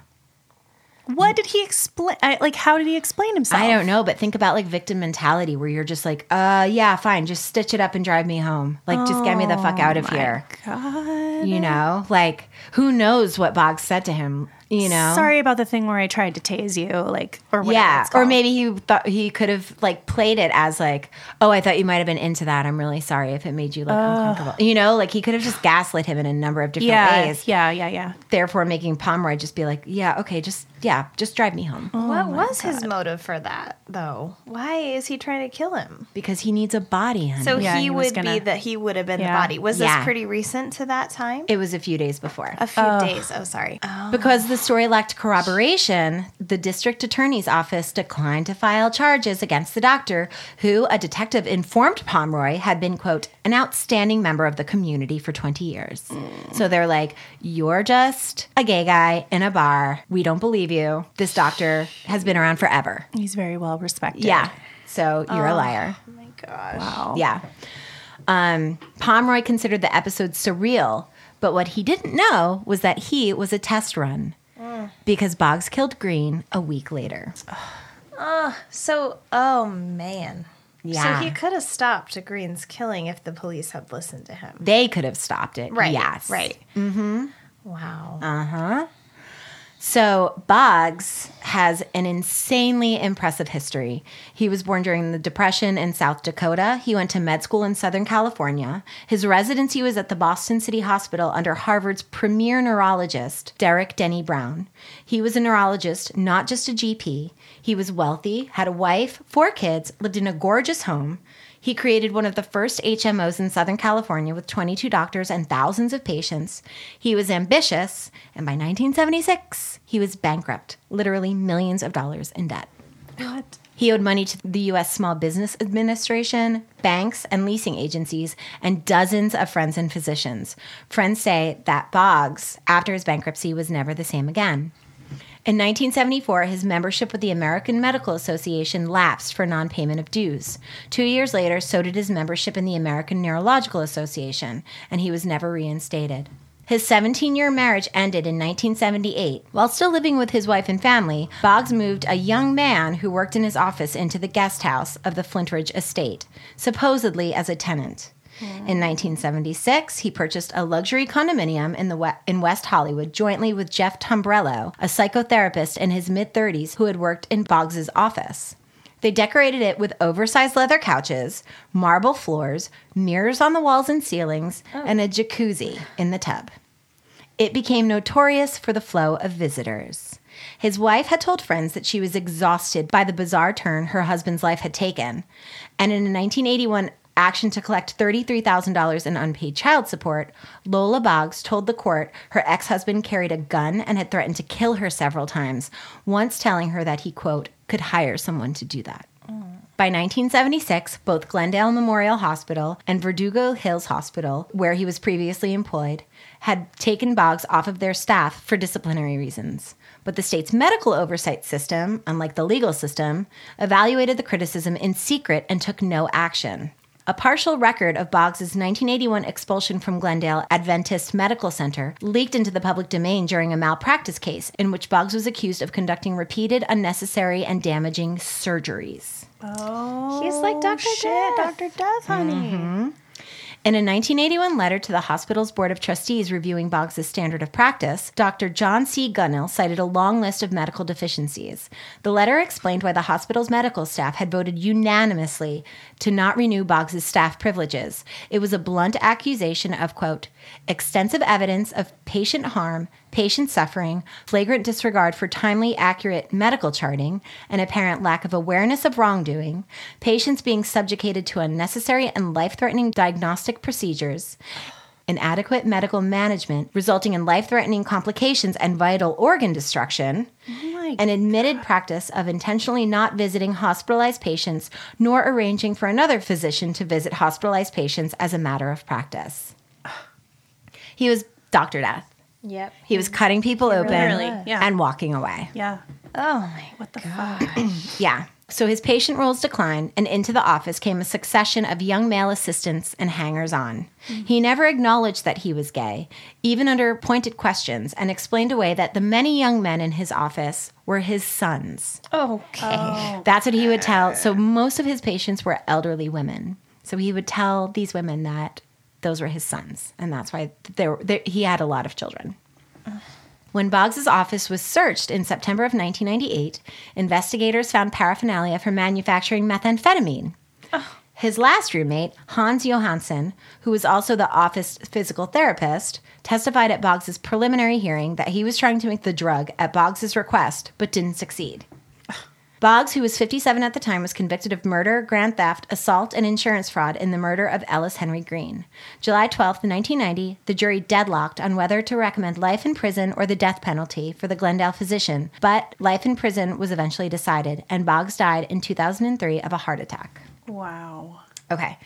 What 1.05 1.37
did 1.37 1.47
he 1.47 1.63
explain? 1.63 2.17
Like, 2.41 2.55
how 2.55 2.77
did 2.77 2.85
he 2.85 2.97
explain 2.97 3.33
himself? 3.33 3.61
I 3.61 3.67
don't 3.67 3.85
know, 3.85 4.03
but 4.03 4.17
think 4.17 4.35
about 4.35 4.55
like 4.55 4.65
victim 4.65 4.99
mentality 4.99 5.55
where 5.55 5.69
you're 5.69 5.85
just 5.85 6.03
like, 6.03 6.25
uh, 6.29 6.67
yeah, 6.69 6.97
fine, 6.97 7.25
just 7.25 7.45
stitch 7.45 7.73
it 7.73 7.79
up 7.79 7.95
and 7.95 8.03
drive 8.03 8.25
me 8.25 8.39
home. 8.39 8.79
Like, 8.87 9.07
just 9.07 9.23
get 9.23 9.37
me 9.37 9.45
the 9.45 9.57
fuck 9.57 9.79
out 9.79 9.95
of 9.95 10.09
here. 10.09 10.45
God. 10.65 11.47
You 11.47 11.61
know, 11.61 12.05
like, 12.09 12.49
who 12.73 12.91
knows 12.91 13.39
what 13.39 13.53
Boggs 13.53 13.83
said 13.83 14.03
to 14.05 14.11
him? 14.11 14.49
You 14.69 14.89
know, 14.89 15.13
Sorry 15.15 15.39
about 15.39 15.57
the 15.57 15.65
thing 15.65 15.87
where 15.87 15.97
I 15.97 16.07
tried 16.07 16.35
to 16.35 16.41
tase 16.41 16.75
you, 16.75 16.89
like, 16.89 17.39
or 17.51 17.61
whatever 17.61 17.73
yeah, 17.73 18.01
it's 18.01 18.13
or 18.15 18.25
maybe 18.25 18.49
he 18.49 18.71
thought 18.71 19.07
he 19.07 19.29
could 19.29 19.49
have 19.49 19.73
like 19.81 20.05
played 20.05 20.39
it 20.39 20.51
as 20.53 20.79
like, 20.79 21.09
oh, 21.39 21.49
I 21.51 21.61
thought 21.61 21.77
you 21.77 21.85
might 21.85 21.97
have 21.97 22.05
been 22.05 22.17
into 22.17 22.45
that. 22.45 22.65
I'm 22.65 22.77
really 22.77 22.99
sorry 22.99 23.31
if 23.31 23.45
it 23.45 23.53
made 23.53 23.75
you 23.75 23.85
like 23.85 23.95
uncomfortable. 23.95 24.55
You 24.65 24.75
know, 24.75 24.95
like 24.97 25.11
he 25.11 25.21
could 25.21 25.33
have 25.35 25.43
just 25.43 25.61
gaslit 25.61 26.05
him 26.05 26.17
in 26.17 26.25
a 26.25 26.33
number 26.33 26.61
of 26.61 26.71
different 26.73 26.89
yeah, 26.89 27.25
ways. 27.27 27.47
yeah, 27.47 27.69
yeah, 27.71 27.87
yeah. 27.87 28.13
Therefore, 28.29 28.65
making 28.65 28.97
Pomeroy 28.97 29.37
just 29.37 29.55
be 29.55 29.65
like, 29.65 29.83
yeah, 29.85 30.19
okay, 30.19 30.41
just 30.41 30.67
yeah, 30.81 31.07
just 31.17 31.35
drive 31.35 31.55
me 31.55 31.63
home 31.63 31.89
oh 31.95 32.07
what 32.07 32.27
was 32.27 32.61
his 32.61 32.83
motive 32.83 33.19
for 33.19 33.39
that, 33.39 33.79
though? 33.89 34.35
Why 34.45 34.75
is 34.75 35.07
he 35.07 35.17
trying 35.17 35.49
to 35.49 35.55
kill 35.55 35.73
him? 35.75 36.07
because 36.13 36.41
he 36.41 36.51
needs 36.51 36.73
a 36.75 36.79
body. 36.81 37.29
Honey. 37.29 37.43
So 37.43 37.57
Yeah, 37.57 37.75
he, 37.77 37.83
he 37.83 37.89
would 37.89 38.09
be 38.13 38.21
gonna- 38.21 38.39
that 38.41 38.57
he 38.57 38.75
would 38.77 38.95
have 38.95 39.05
been 39.05 39.19
Yeah. 39.19 39.31
the 39.31 39.37
body. 39.41 39.59
Was 39.59 39.79
Yeah. 39.79 39.97
this 39.97 40.03
pretty 40.03 40.25
recent 40.25 40.73
to 40.73 40.85
that 40.87 41.09
time? 41.09 41.45
it 41.47 41.57
was 41.57 41.73
a 41.73 41.79
few 41.79 41.97
days 41.97 42.19
before. 42.19 42.53
a 42.57 42.67
few 42.67 42.83
days. 42.99 43.31
Oh, 43.33 43.43
sorry. 43.43 43.79
Because 44.11 44.47
the 44.47 44.56
story 44.57 44.87
lacked 44.87 45.15
corroboration, 45.15 46.25
the 46.39 46.57
district 46.57 47.03
attorney's 47.03 47.47
office 47.47 47.91
declined 47.91 48.45
to 48.47 48.53
file 48.53 48.91
charges 48.91 49.41
against 49.41 49.73
the 49.73 49.81
doctor, 49.81 50.29
who 50.59 50.85
a 50.89 50.97
detective 50.97 51.47
informed 51.47 52.05
Pomeroy 52.05 52.57
had 52.57 52.79
been, 52.79 52.97
quote, 52.97 53.27
an 53.45 53.53
outstanding 53.53 54.21
member 54.21 54.45
of 54.45 54.55
the 54.55 54.63
community 54.63 55.19
for 55.19 55.31
20 55.31 55.63
years. 55.63 56.11
So 56.53 56.67
they're 56.67 56.87
like, 56.87 57.15
You're 57.41 57.83
just 57.83 58.47
a 58.57 58.63
gay 58.63 58.83
guy 58.83 59.25
in 59.31 59.41
a 59.43 59.51
bar. 59.51 60.03
We 60.09 60.23
don't 60.23 60.39
believe 60.39 60.71
you. 60.71 61.05
This 61.17 61.33
doctor 61.33 61.87
has 62.05 62.23
been 62.23 62.37
around 62.37 62.57
forever. 62.57 63.05
He's 63.13 63.35
very 63.35 63.57
well 63.57 63.77
respected. 63.77 64.25
Yeah. 64.25 64.49
So 64.85 65.25
you're 65.29 65.45
a 65.45 65.55
liar. 65.55 65.95
Oh 66.07 66.11
my 66.11 66.27
gosh. 66.41 66.79
Wow. 66.79 67.15
Yeah. 67.17 67.41
Um, 68.27 68.77
Pomeroy 68.99 69.41
considered 69.41 69.81
the 69.81 69.95
episode 69.95 70.31
surreal, 70.31 71.07
but 71.39 71.53
what 71.53 71.69
he 71.69 71.83
didn't 71.83 72.13
know 72.15 72.63
was 72.65 72.81
that 72.81 72.99
he 73.05 73.31
was 73.33 73.53
a 73.53 73.59
test 73.59 73.95
run 73.95 74.35
because 75.05 75.35
Boggs 75.35 75.69
killed 75.69 75.97
Green 75.99 76.43
a 76.51 76.61
week 76.61 76.91
later. 76.91 77.33
Oh, 78.17 78.57
so, 78.69 79.19
oh 79.31 79.67
man. 79.67 80.45
Yeah. 80.83 81.19
So 81.19 81.25
he 81.25 81.31
could 81.31 81.53
have 81.53 81.63
stopped 81.63 82.23
Green's 82.25 82.65
killing 82.65 83.07
if 83.07 83.23
the 83.23 83.31
police 83.31 83.71
had 83.71 83.91
listened 83.91 84.25
to 84.27 84.33
him. 84.33 84.57
They 84.59 84.87
could 84.87 85.03
have 85.03 85.17
stopped 85.17 85.57
it. 85.57 85.73
Right. 85.73 85.91
Yes. 85.91 86.29
Right. 86.29 86.57
Mm-hmm. 86.75 87.27
Wow. 87.63 88.89
So 89.89 90.43
Boggs 90.47 91.31
has 91.39 91.81
an 91.95 92.05
insanely 92.05 93.01
impressive 93.01 93.47
history. 93.47 94.03
He 94.33 94.49
was 94.49 94.61
born 94.61 94.81
during 94.81 95.13
the 95.13 95.17
Depression 95.17 95.77
in 95.77 95.93
South 95.93 96.23
Dakota. 96.23 96.81
He 96.83 96.93
went 96.93 97.09
to 97.11 97.21
med 97.21 97.41
school 97.41 97.63
in 97.63 97.73
Southern 97.73 98.03
California. 98.03 98.83
His 99.07 99.25
residency 99.25 99.81
was 99.81 99.95
at 99.95 100.09
the 100.09 100.15
Boston 100.15 100.59
City 100.59 100.81
Hospital 100.81 101.29
under 101.29 101.53
Harvard's 101.53 102.01
premier 102.01 102.61
neurologist, 102.61 103.53
Derek 103.57 103.95
Denny 103.95 104.21
Brown. 104.21 104.67
He 105.05 105.21
was 105.21 105.37
a 105.37 105.39
neurologist, 105.39 106.17
not 106.17 106.47
just 106.47 106.67
a 106.67 106.73
GP. 106.73 107.31
He 107.61 107.73
was 107.73 107.89
wealthy, 107.89 108.49
had 108.51 108.67
a 108.67 108.73
wife, 108.73 109.23
four 109.25 109.51
kids, 109.51 109.93
lived 110.01 110.17
in 110.17 110.27
a 110.27 110.33
gorgeous 110.33 110.81
home. 110.81 111.19
He 111.67 111.75
created 111.75 112.13
one 112.13 112.25
of 112.25 112.35
the 112.35 112.43
first 112.43 112.81
HMOs 112.81 113.41
in 113.41 113.49
Southern 113.49 113.75
California 113.75 114.33
with 114.33 114.47
22 114.47 114.89
doctors 114.89 115.29
and 115.29 115.49
thousands 115.49 115.91
of 115.91 116.05
patients. 116.05 116.63
He 116.97 117.13
was 117.13 117.29
ambitious, 117.29 118.09
and 118.33 118.45
by 118.45 118.53
1976, 118.53 119.81
he 119.85 119.99
was 119.99 120.15
bankrupt, 120.15 120.77
literally 120.89 121.33
millions 121.33 121.83
of 121.83 121.91
dollars 121.91 122.31
in 122.37 122.47
debt. 122.47 122.69
What? 123.17 123.57
He 123.75 123.91
owed 123.91 123.99
money 123.99 124.23
to 124.23 124.37
the 124.45 124.61
U.S. 124.71 124.93
Small 124.93 125.13
Business 125.15 125.57
Administration, 125.59 126.65
banks, 126.81 127.25
and 127.25 127.43
leasing 127.43 127.75
agencies, 127.75 128.37
and 128.61 128.85
dozens 128.85 129.35
of 129.35 129.49
friends 129.49 129.77
and 129.77 129.91
physicians. 129.91 130.55
Friends 130.87 131.19
say 131.19 131.57
that 131.65 131.91
Boggs, 131.91 132.57
after 132.67 132.93
his 132.93 133.03
bankruptcy, 133.03 133.53
was 133.53 133.69
never 133.69 133.93
the 133.93 134.05
same 134.05 134.29
again. 134.29 134.71
In 135.47 135.55
1974, 135.55 136.43
his 136.43 136.65
membership 136.65 137.13
with 137.13 137.21
the 137.21 137.31
American 137.31 137.79
Medical 137.79 138.13
Association 138.13 138.89
lapsed 138.89 139.33
for 139.33 139.45
non 139.45 139.69
payment 139.69 139.97
of 139.97 140.11
dues. 140.11 140.59
Two 140.89 141.05
years 141.05 141.33
later, 141.33 141.61
so 141.61 141.81
did 141.81 141.95
his 141.95 142.11
membership 142.11 142.57
in 142.57 142.65
the 142.65 142.75
American 142.75 143.21
Neurological 143.21 143.79
Association, 143.79 144.61
and 144.91 144.99
he 144.99 145.09
was 145.09 145.25
never 145.25 145.49
reinstated. 145.49 146.27
His 146.65 146.85
17 146.85 147.37
year 147.37 147.49
marriage 147.49 147.87
ended 147.93 148.27
in 148.27 148.35
1978. 148.37 149.45
While 149.53 149.69
still 149.69 149.89
living 149.89 150.17
with 150.17 150.31
his 150.31 150.49
wife 150.49 150.67
and 150.67 150.81
family, 150.81 151.29
Boggs 151.41 151.71
moved 151.71 152.03
a 152.09 152.15
young 152.15 152.53
man 152.53 152.95
who 152.95 153.09
worked 153.09 153.37
in 153.37 153.45
his 153.45 153.55
office 153.55 153.95
into 153.95 154.19
the 154.19 154.27
guest 154.27 154.63
house 154.63 154.97
of 155.05 155.15
the 155.15 155.23
Flintridge 155.23 155.73
estate, 155.73 156.27
supposedly 156.57 157.33
as 157.33 157.47
a 157.47 157.55
tenant. 157.55 158.11
In 158.39 158.79
1976, 158.79 159.99
he 159.99 160.11
purchased 160.11 160.51
a 160.53 160.63
luxury 160.63 161.07
condominium 161.07 161.75
in, 161.75 161.89
the 161.89 161.97
we- 161.97 162.09
in 162.27 162.41
West 162.41 162.67
Hollywood 162.67 163.13
jointly 163.13 163.53
with 163.53 163.71
Jeff 163.71 163.99
Tombrello, 163.99 164.73
a 164.79 164.85
psychotherapist 164.85 165.77
in 165.77 165.91
his 165.91 166.09
mid 166.09 166.33
30s 166.33 166.75
who 166.75 166.85
had 166.85 166.97
worked 166.97 167.27
in 167.29 167.43
Boggs's 167.43 167.89
office. 167.95 168.55
They 169.01 169.11
decorated 169.11 169.61
it 169.61 169.79
with 169.79 169.93
oversized 170.01 170.55
leather 170.55 170.77
couches, 170.79 171.43
marble 171.71 172.13
floors, 172.13 172.69
mirrors 172.95 173.41
on 173.41 173.53
the 173.53 173.61
walls 173.61 173.89
and 173.89 174.03
ceilings, 174.03 174.63
oh. 174.73 174.83
and 174.85 174.99
a 174.99 175.07
jacuzzi 175.07 175.79
in 175.97 176.11
the 176.11 176.19
tub. 176.19 176.49
It 177.37 177.53
became 177.53 177.87
notorious 177.87 178.57
for 178.57 178.73
the 178.73 178.81
flow 178.81 179.15
of 179.17 179.31
visitors. 179.31 180.19
His 180.57 180.79
wife 180.79 181.07
had 181.07 181.21
told 181.21 181.41
friends 181.41 181.73
that 181.73 181.85
she 181.85 181.99
was 181.99 182.15
exhausted 182.15 182.89
by 182.89 183.03
the 183.03 183.13
bizarre 183.13 183.53
turn 183.53 183.87
her 183.87 184.03
husband's 184.03 184.43
life 184.43 184.59
had 184.59 184.73
taken. 184.73 185.23
And 185.77 185.91
in 185.91 186.07
a 186.07 186.19
1981 186.19 186.89
action 187.17 187.49
to 187.49 187.61
collect 187.61 187.97
$33,000 187.97 189.05
in 189.05 189.17
unpaid 189.17 189.55
child 189.55 189.87
support, 189.87 190.31
Lola 190.65 191.01
Boggs 191.01 191.43
told 191.43 191.67
the 191.67 191.73
court 191.73 192.11
her 192.29 192.43
ex 192.45 192.67
husband 192.67 193.03
carried 193.03 193.31
a 193.31 193.37
gun 193.37 193.81
and 193.81 193.97
had 193.97 194.11
threatened 194.11 194.37
to 194.37 194.43
kill 194.43 194.75
her 194.75 194.89
several 194.89 195.25
times, 195.25 195.69
once 196.05 196.39
telling 196.39 196.69
her 196.69 196.83
that 196.83 197.01
he, 197.01 197.11
quote, 197.11 197.49
could 197.67 197.81
hire 197.81 198.17
someone 198.17 198.53
to 198.53 198.63
do 198.63 198.83
that. 198.83 199.09
By 199.77 199.89
1976, 199.89 200.97
both 201.05 201.27
Glendale 201.27 201.71
Memorial 201.71 202.17
Hospital 202.17 202.79
and 202.87 202.99
Verdugo 202.99 203.53
Hills 203.53 203.85
Hospital, 203.85 204.49
where 204.51 204.73
he 204.73 204.85
was 204.85 204.97
previously 204.97 205.53
employed, 205.53 206.01
had 206.39 206.73
taken 206.77 207.13
Boggs 207.13 207.45
off 207.47 207.67
of 207.67 207.77
their 207.77 207.93
staff 207.93 208.43
for 208.43 208.57
disciplinary 208.57 209.19
reasons. 209.19 209.75
But 210.03 210.15
the 210.15 210.23
state's 210.23 210.51
medical 210.51 210.93
oversight 210.93 211.45
system, 211.45 212.01
unlike 212.07 212.33
the 212.33 212.43
legal 212.43 212.73
system, 212.73 213.27
evaluated 213.59 214.17
the 214.17 214.23
criticism 214.23 214.75
in 214.77 214.95
secret 214.95 215.45
and 215.47 215.61
took 215.61 215.83
no 215.83 216.09
action. 216.11 216.71
A 217.09 217.13
partial 217.13 217.57
record 217.57 217.95
of 217.95 218.11
Boggs' 218.11 218.41
1981 218.41 219.23
expulsion 219.23 219.79
from 219.79 219.97
Glendale 219.97 220.45
Adventist 220.51 221.13
Medical 221.13 221.51
Center 221.51 221.95
leaked 222.01 222.35
into 222.35 222.51
the 222.51 222.59
public 222.59 222.89
domain 222.89 223.25
during 223.25 223.53
a 223.53 223.57
malpractice 223.57 224.19
case 224.19 224.51
in 224.59 224.71
which 224.71 224.89
Boggs 224.89 225.13
was 225.13 225.25
accused 225.25 225.61
of 225.61 225.71
conducting 225.71 226.17
repeated, 226.17 226.65
unnecessary, 226.67 227.45
and 227.45 227.63
damaging 227.63 228.17
surgeries. 228.17 229.23
Oh, 229.41 230.21
he's 230.21 230.35
like 230.35 230.59
Dr. 230.59 230.83
Death. 231.01 231.37
Dr. 231.37 231.69
Death, 231.77 232.07
honey. 232.07 232.33
Mm-hmm. 232.33 232.89
In 233.67 233.75
a 233.75 233.83
1981 233.83 234.55
letter 234.55 234.79
to 234.79 234.93
the 234.93 235.01
hospital's 235.01 235.51
Board 235.51 235.71
of 235.71 235.81
Trustees 235.81 236.31
reviewing 236.31 236.69
Boggs' 236.69 237.05
standard 237.05 237.43
of 237.43 237.51
practice, 237.51 238.13
Dr. 238.15 238.47
John 238.47 238.85
C. 238.85 239.11
Gunnell 239.11 239.49
cited 239.49 239.77
a 239.77 239.83
long 239.83 240.21
list 240.21 240.41
of 240.41 240.53
medical 240.53 240.85
deficiencies. 240.85 241.69
The 242.03 242.13
letter 242.13 242.39
explained 242.39 242.83
why 242.83 242.93
the 242.93 243.01
hospital's 243.01 243.49
medical 243.49 243.85
staff 243.85 244.15
had 244.15 244.31
voted 244.31 244.57
unanimously 244.57 245.65
to 245.99 246.11
not 246.11 246.37
renew 246.37 246.63
Boggs' 246.63 247.03
staff 247.03 247.39
privileges. 247.39 248.05
It 248.29 248.39
was 248.39 248.53
a 248.53 248.57
blunt 248.57 248.95
accusation 249.01 249.73
of, 249.73 249.95
quote, 249.95 250.29
extensive 250.69 251.21
evidence 251.23 251.73
of 251.73 251.91
patient 252.05 252.45
harm, 252.45 252.87
patient 253.17 253.49
suffering, 253.49 254.03
flagrant 254.27 254.63
disregard 254.63 255.15
for 255.15 255.27
timely, 255.27 255.75
accurate 255.75 256.31
medical 256.31 256.71
charting, 256.71 257.19
an 257.49 257.59
apparent 257.59 258.03
lack 258.03 258.23
of 258.23 258.31
awareness 258.31 258.85
of 258.85 258.99
wrongdoing, 258.99 259.63
patients 259.99 260.43
being 260.43 260.63
subjugated 260.63 261.25
to 261.25 261.39
unnecessary 261.39 262.09
and 262.09 262.35
life 262.35 262.55
threatening 262.55 262.91
diagnostic 262.91 263.63
procedures, 263.63 264.37
inadequate 265.07 265.65
medical 265.65 265.99
management 265.99 266.69
resulting 266.75 267.13
in 267.13 267.25
life 267.25 267.49
threatening 267.49 267.83
complications 267.83 268.55
and 268.57 268.77
vital 268.77 269.15
organ 269.17 269.51
destruction, 269.51 270.27
an 270.99 271.09
admitted 271.09 271.63
practice 271.63 272.11
of 272.11 272.27
intentionally 272.27 272.85
not 272.85 273.15
visiting 273.15 273.53
hospitalized 273.53 274.21
patients 274.21 274.69
nor 274.99 275.27
arranging 275.27 275.73
for 275.73 275.87
another 275.87 276.19
physician 276.19 276.71
to 276.71 276.85
visit 276.85 277.13
hospitalized 277.13 277.73
patients 277.73 278.13
as 278.19 278.35
a 278.35 278.37
matter 278.37 278.69
of 278.69 278.85
practice. 278.85 279.55
He 280.95 281.09
was 281.09 281.25
Dr. 281.49 281.81
Death. 281.81 282.13
Yep. 282.49 282.73
He 282.85 282.97
was 282.97 283.09
cutting 283.09 283.41
people 283.41 283.69
open 283.69 283.91
Literally, 283.91 284.43
yeah. 284.45 284.59
and 284.65 284.79
walking 284.79 285.13
away. 285.13 285.49
Yeah. 285.53 285.79
Oh 286.15 286.39
my 286.39 286.65
What 286.77 286.93
the 286.93 287.01
fuck? 287.01 287.43
Yeah. 287.99 288.25
So 288.49 288.65
his 288.65 288.79
patient 288.79 289.19
rolls 289.19 289.41
declined, 289.41 289.91
and 289.97 290.07
into 290.07 290.31
the 290.31 290.41
office 290.41 290.79
came 290.79 291.01
a 291.01 291.05
succession 291.05 291.65
of 291.65 291.81
young 291.81 292.07
male 292.07 292.29
assistants 292.29 292.95
and 292.97 293.09
hangers 293.09 293.51
on. 293.51 293.89
Mm-hmm. 294.07 294.23
He 294.23 294.39
never 294.39 294.65
acknowledged 294.65 295.25
that 295.25 295.39
he 295.39 295.51
was 295.51 295.69
gay, 295.69 296.07
even 296.43 296.69
under 296.69 296.95
pointed 296.95 297.35
questions, 297.35 297.93
and 297.93 298.09
explained 298.09 298.53
away 298.53 298.73
that 298.73 298.93
the 298.93 299.01
many 299.01 299.37
young 299.37 299.61
men 299.61 299.81
in 299.81 299.91
his 299.93 300.13
office 300.13 300.71
were 300.85 300.99
his 300.99 301.25
sons. 301.25 302.01
Oh, 302.13 302.41
okay. 302.53 303.21
That's 303.25 303.45
what 303.45 303.53
he 303.53 303.67
would 303.67 303.81
tell. 303.81 304.15
So 304.15 304.33
most 304.33 304.79
of 304.79 304.85
his 304.85 305.01
patients 305.01 305.43
were 305.43 305.59
elderly 305.67 306.07
women. 306.07 306.55
So 306.83 306.95
he 306.95 307.11
would 307.11 307.27
tell 307.27 307.67
these 307.67 307.93
women 307.93 308.23
that 308.23 308.61
those 309.07 309.21
were 309.21 309.27
his 309.27 309.43
sons, 309.45 309.93
and 309.97 310.11
that's 310.11 310.33
why 310.33 310.51
there, 310.75 310.97
there 311.01 311.21
he 311.25 311.43
had 311.43 311.61
a 311.61 311.65
lot 311.65 311.85
of 311.85 311.95
children. 311.95 312.35
When 313.53 313.69
Boggs's 313.69 314.05
office 314.05 314.49
was 314.49 314.61
searched 314.61 315.09
in 315.09 315.23
September 315.23 315.63
of 315.63 315.73
1998, 315.73 316.59
investigators 316.93 317.71
found 317.71 317.93
paraphernalia 317.93 318.59
for 318.59 318.69
manufacturing 318.69 319.47
methamphetamine. 319.47 320.33
His 321.13 321.37
last 321.37 321.73
roommate, 321.73 322.13
Hans 322.27 322.65
Johansson, 322.65 323.31
who 323.61 323.71
was 323.71 323.85
also 323.85 324.17
the 324.17 324.29
office 324.29 324.77
physical 324.79 325.25
therapist, 325.25 326.01
testified 326.21 326.69
at 326.69 326.81
Boggs's 326.81 327.17
preliminary 327.17 327.79
hearing 327.79 328.17
that 328.17 328.27
he 328.27 328.43
was 328.43 328.57
trying 328.57 328.79
to 328.81 328.87
make 328.87 329.03
the 329.03 329.13
drug 329.13 329.51
at 329.57 329.71
Boggs's 329.71 330.17
request, 330.17 330.73
but 330.77 330.91
didn't 330.91 331.15
succeed. 331.15 331.65
Boggs, 332.59 332.93
who 332.93 333.01
was 333.01 333.19
57 333.19 333.61
at 333.61 333.75
the 333.75 333.79
time, 333.79 334.01
was 334.01 334.13
convicted 334.13 334.51
of 334.51 334.65
murder, 334.65 335.03
grand 335.03 335.37
theft, 335.37 335.67
assault, 335.69 336.15
and 336.15 336.25
insurance 336.25 336.71
fraud 336.71 336.95
in 336.95 337.11
the 337.11 337.17
murder 337.17 337.45
of 337.45 337.63
Ellis 337.67 337.97
Henry 337.97 338.21
Green. 338.21 338.65
July 338.99 339.27
12, 339.27 339.57
1990, 339.57 340.39
the 340.47 340.55
jury 340.55 340.79
deadlocked 340.79 341.39
on 341.39 341.55
whether 341.55 341.83
to 341.83 341.95
recommend 341.95 342.39
life 342.39 342.65
in 342.65 342.73
prison 342.73 343.13
or 343.15 343.27
the 343.27 343.35
death 343.35 343.61
penalty 343.61 344.11
for 344.11 344.27
the 344.27 344.35
Glendale 344.35 344.71
physician, 344.71 345.29
but 345.39 345.75
life 345.77 346.03
in 346.03 346.15
prison 346.15 346.57
was 346.57 346.71
eventually 346.71 347.09
decided, 347.09 347.63
and 347.69 347.85
Boggs 347.85 348.17
died 348.17 348.47
in 348.49 348.59
2003 348.59 349.39
of 349.41 349.53
a 349.53 349.57
heart 349.57 349.79
attack. 349.79 350.21
Wow. 350.47 351.19
Okay. 351.51 351.77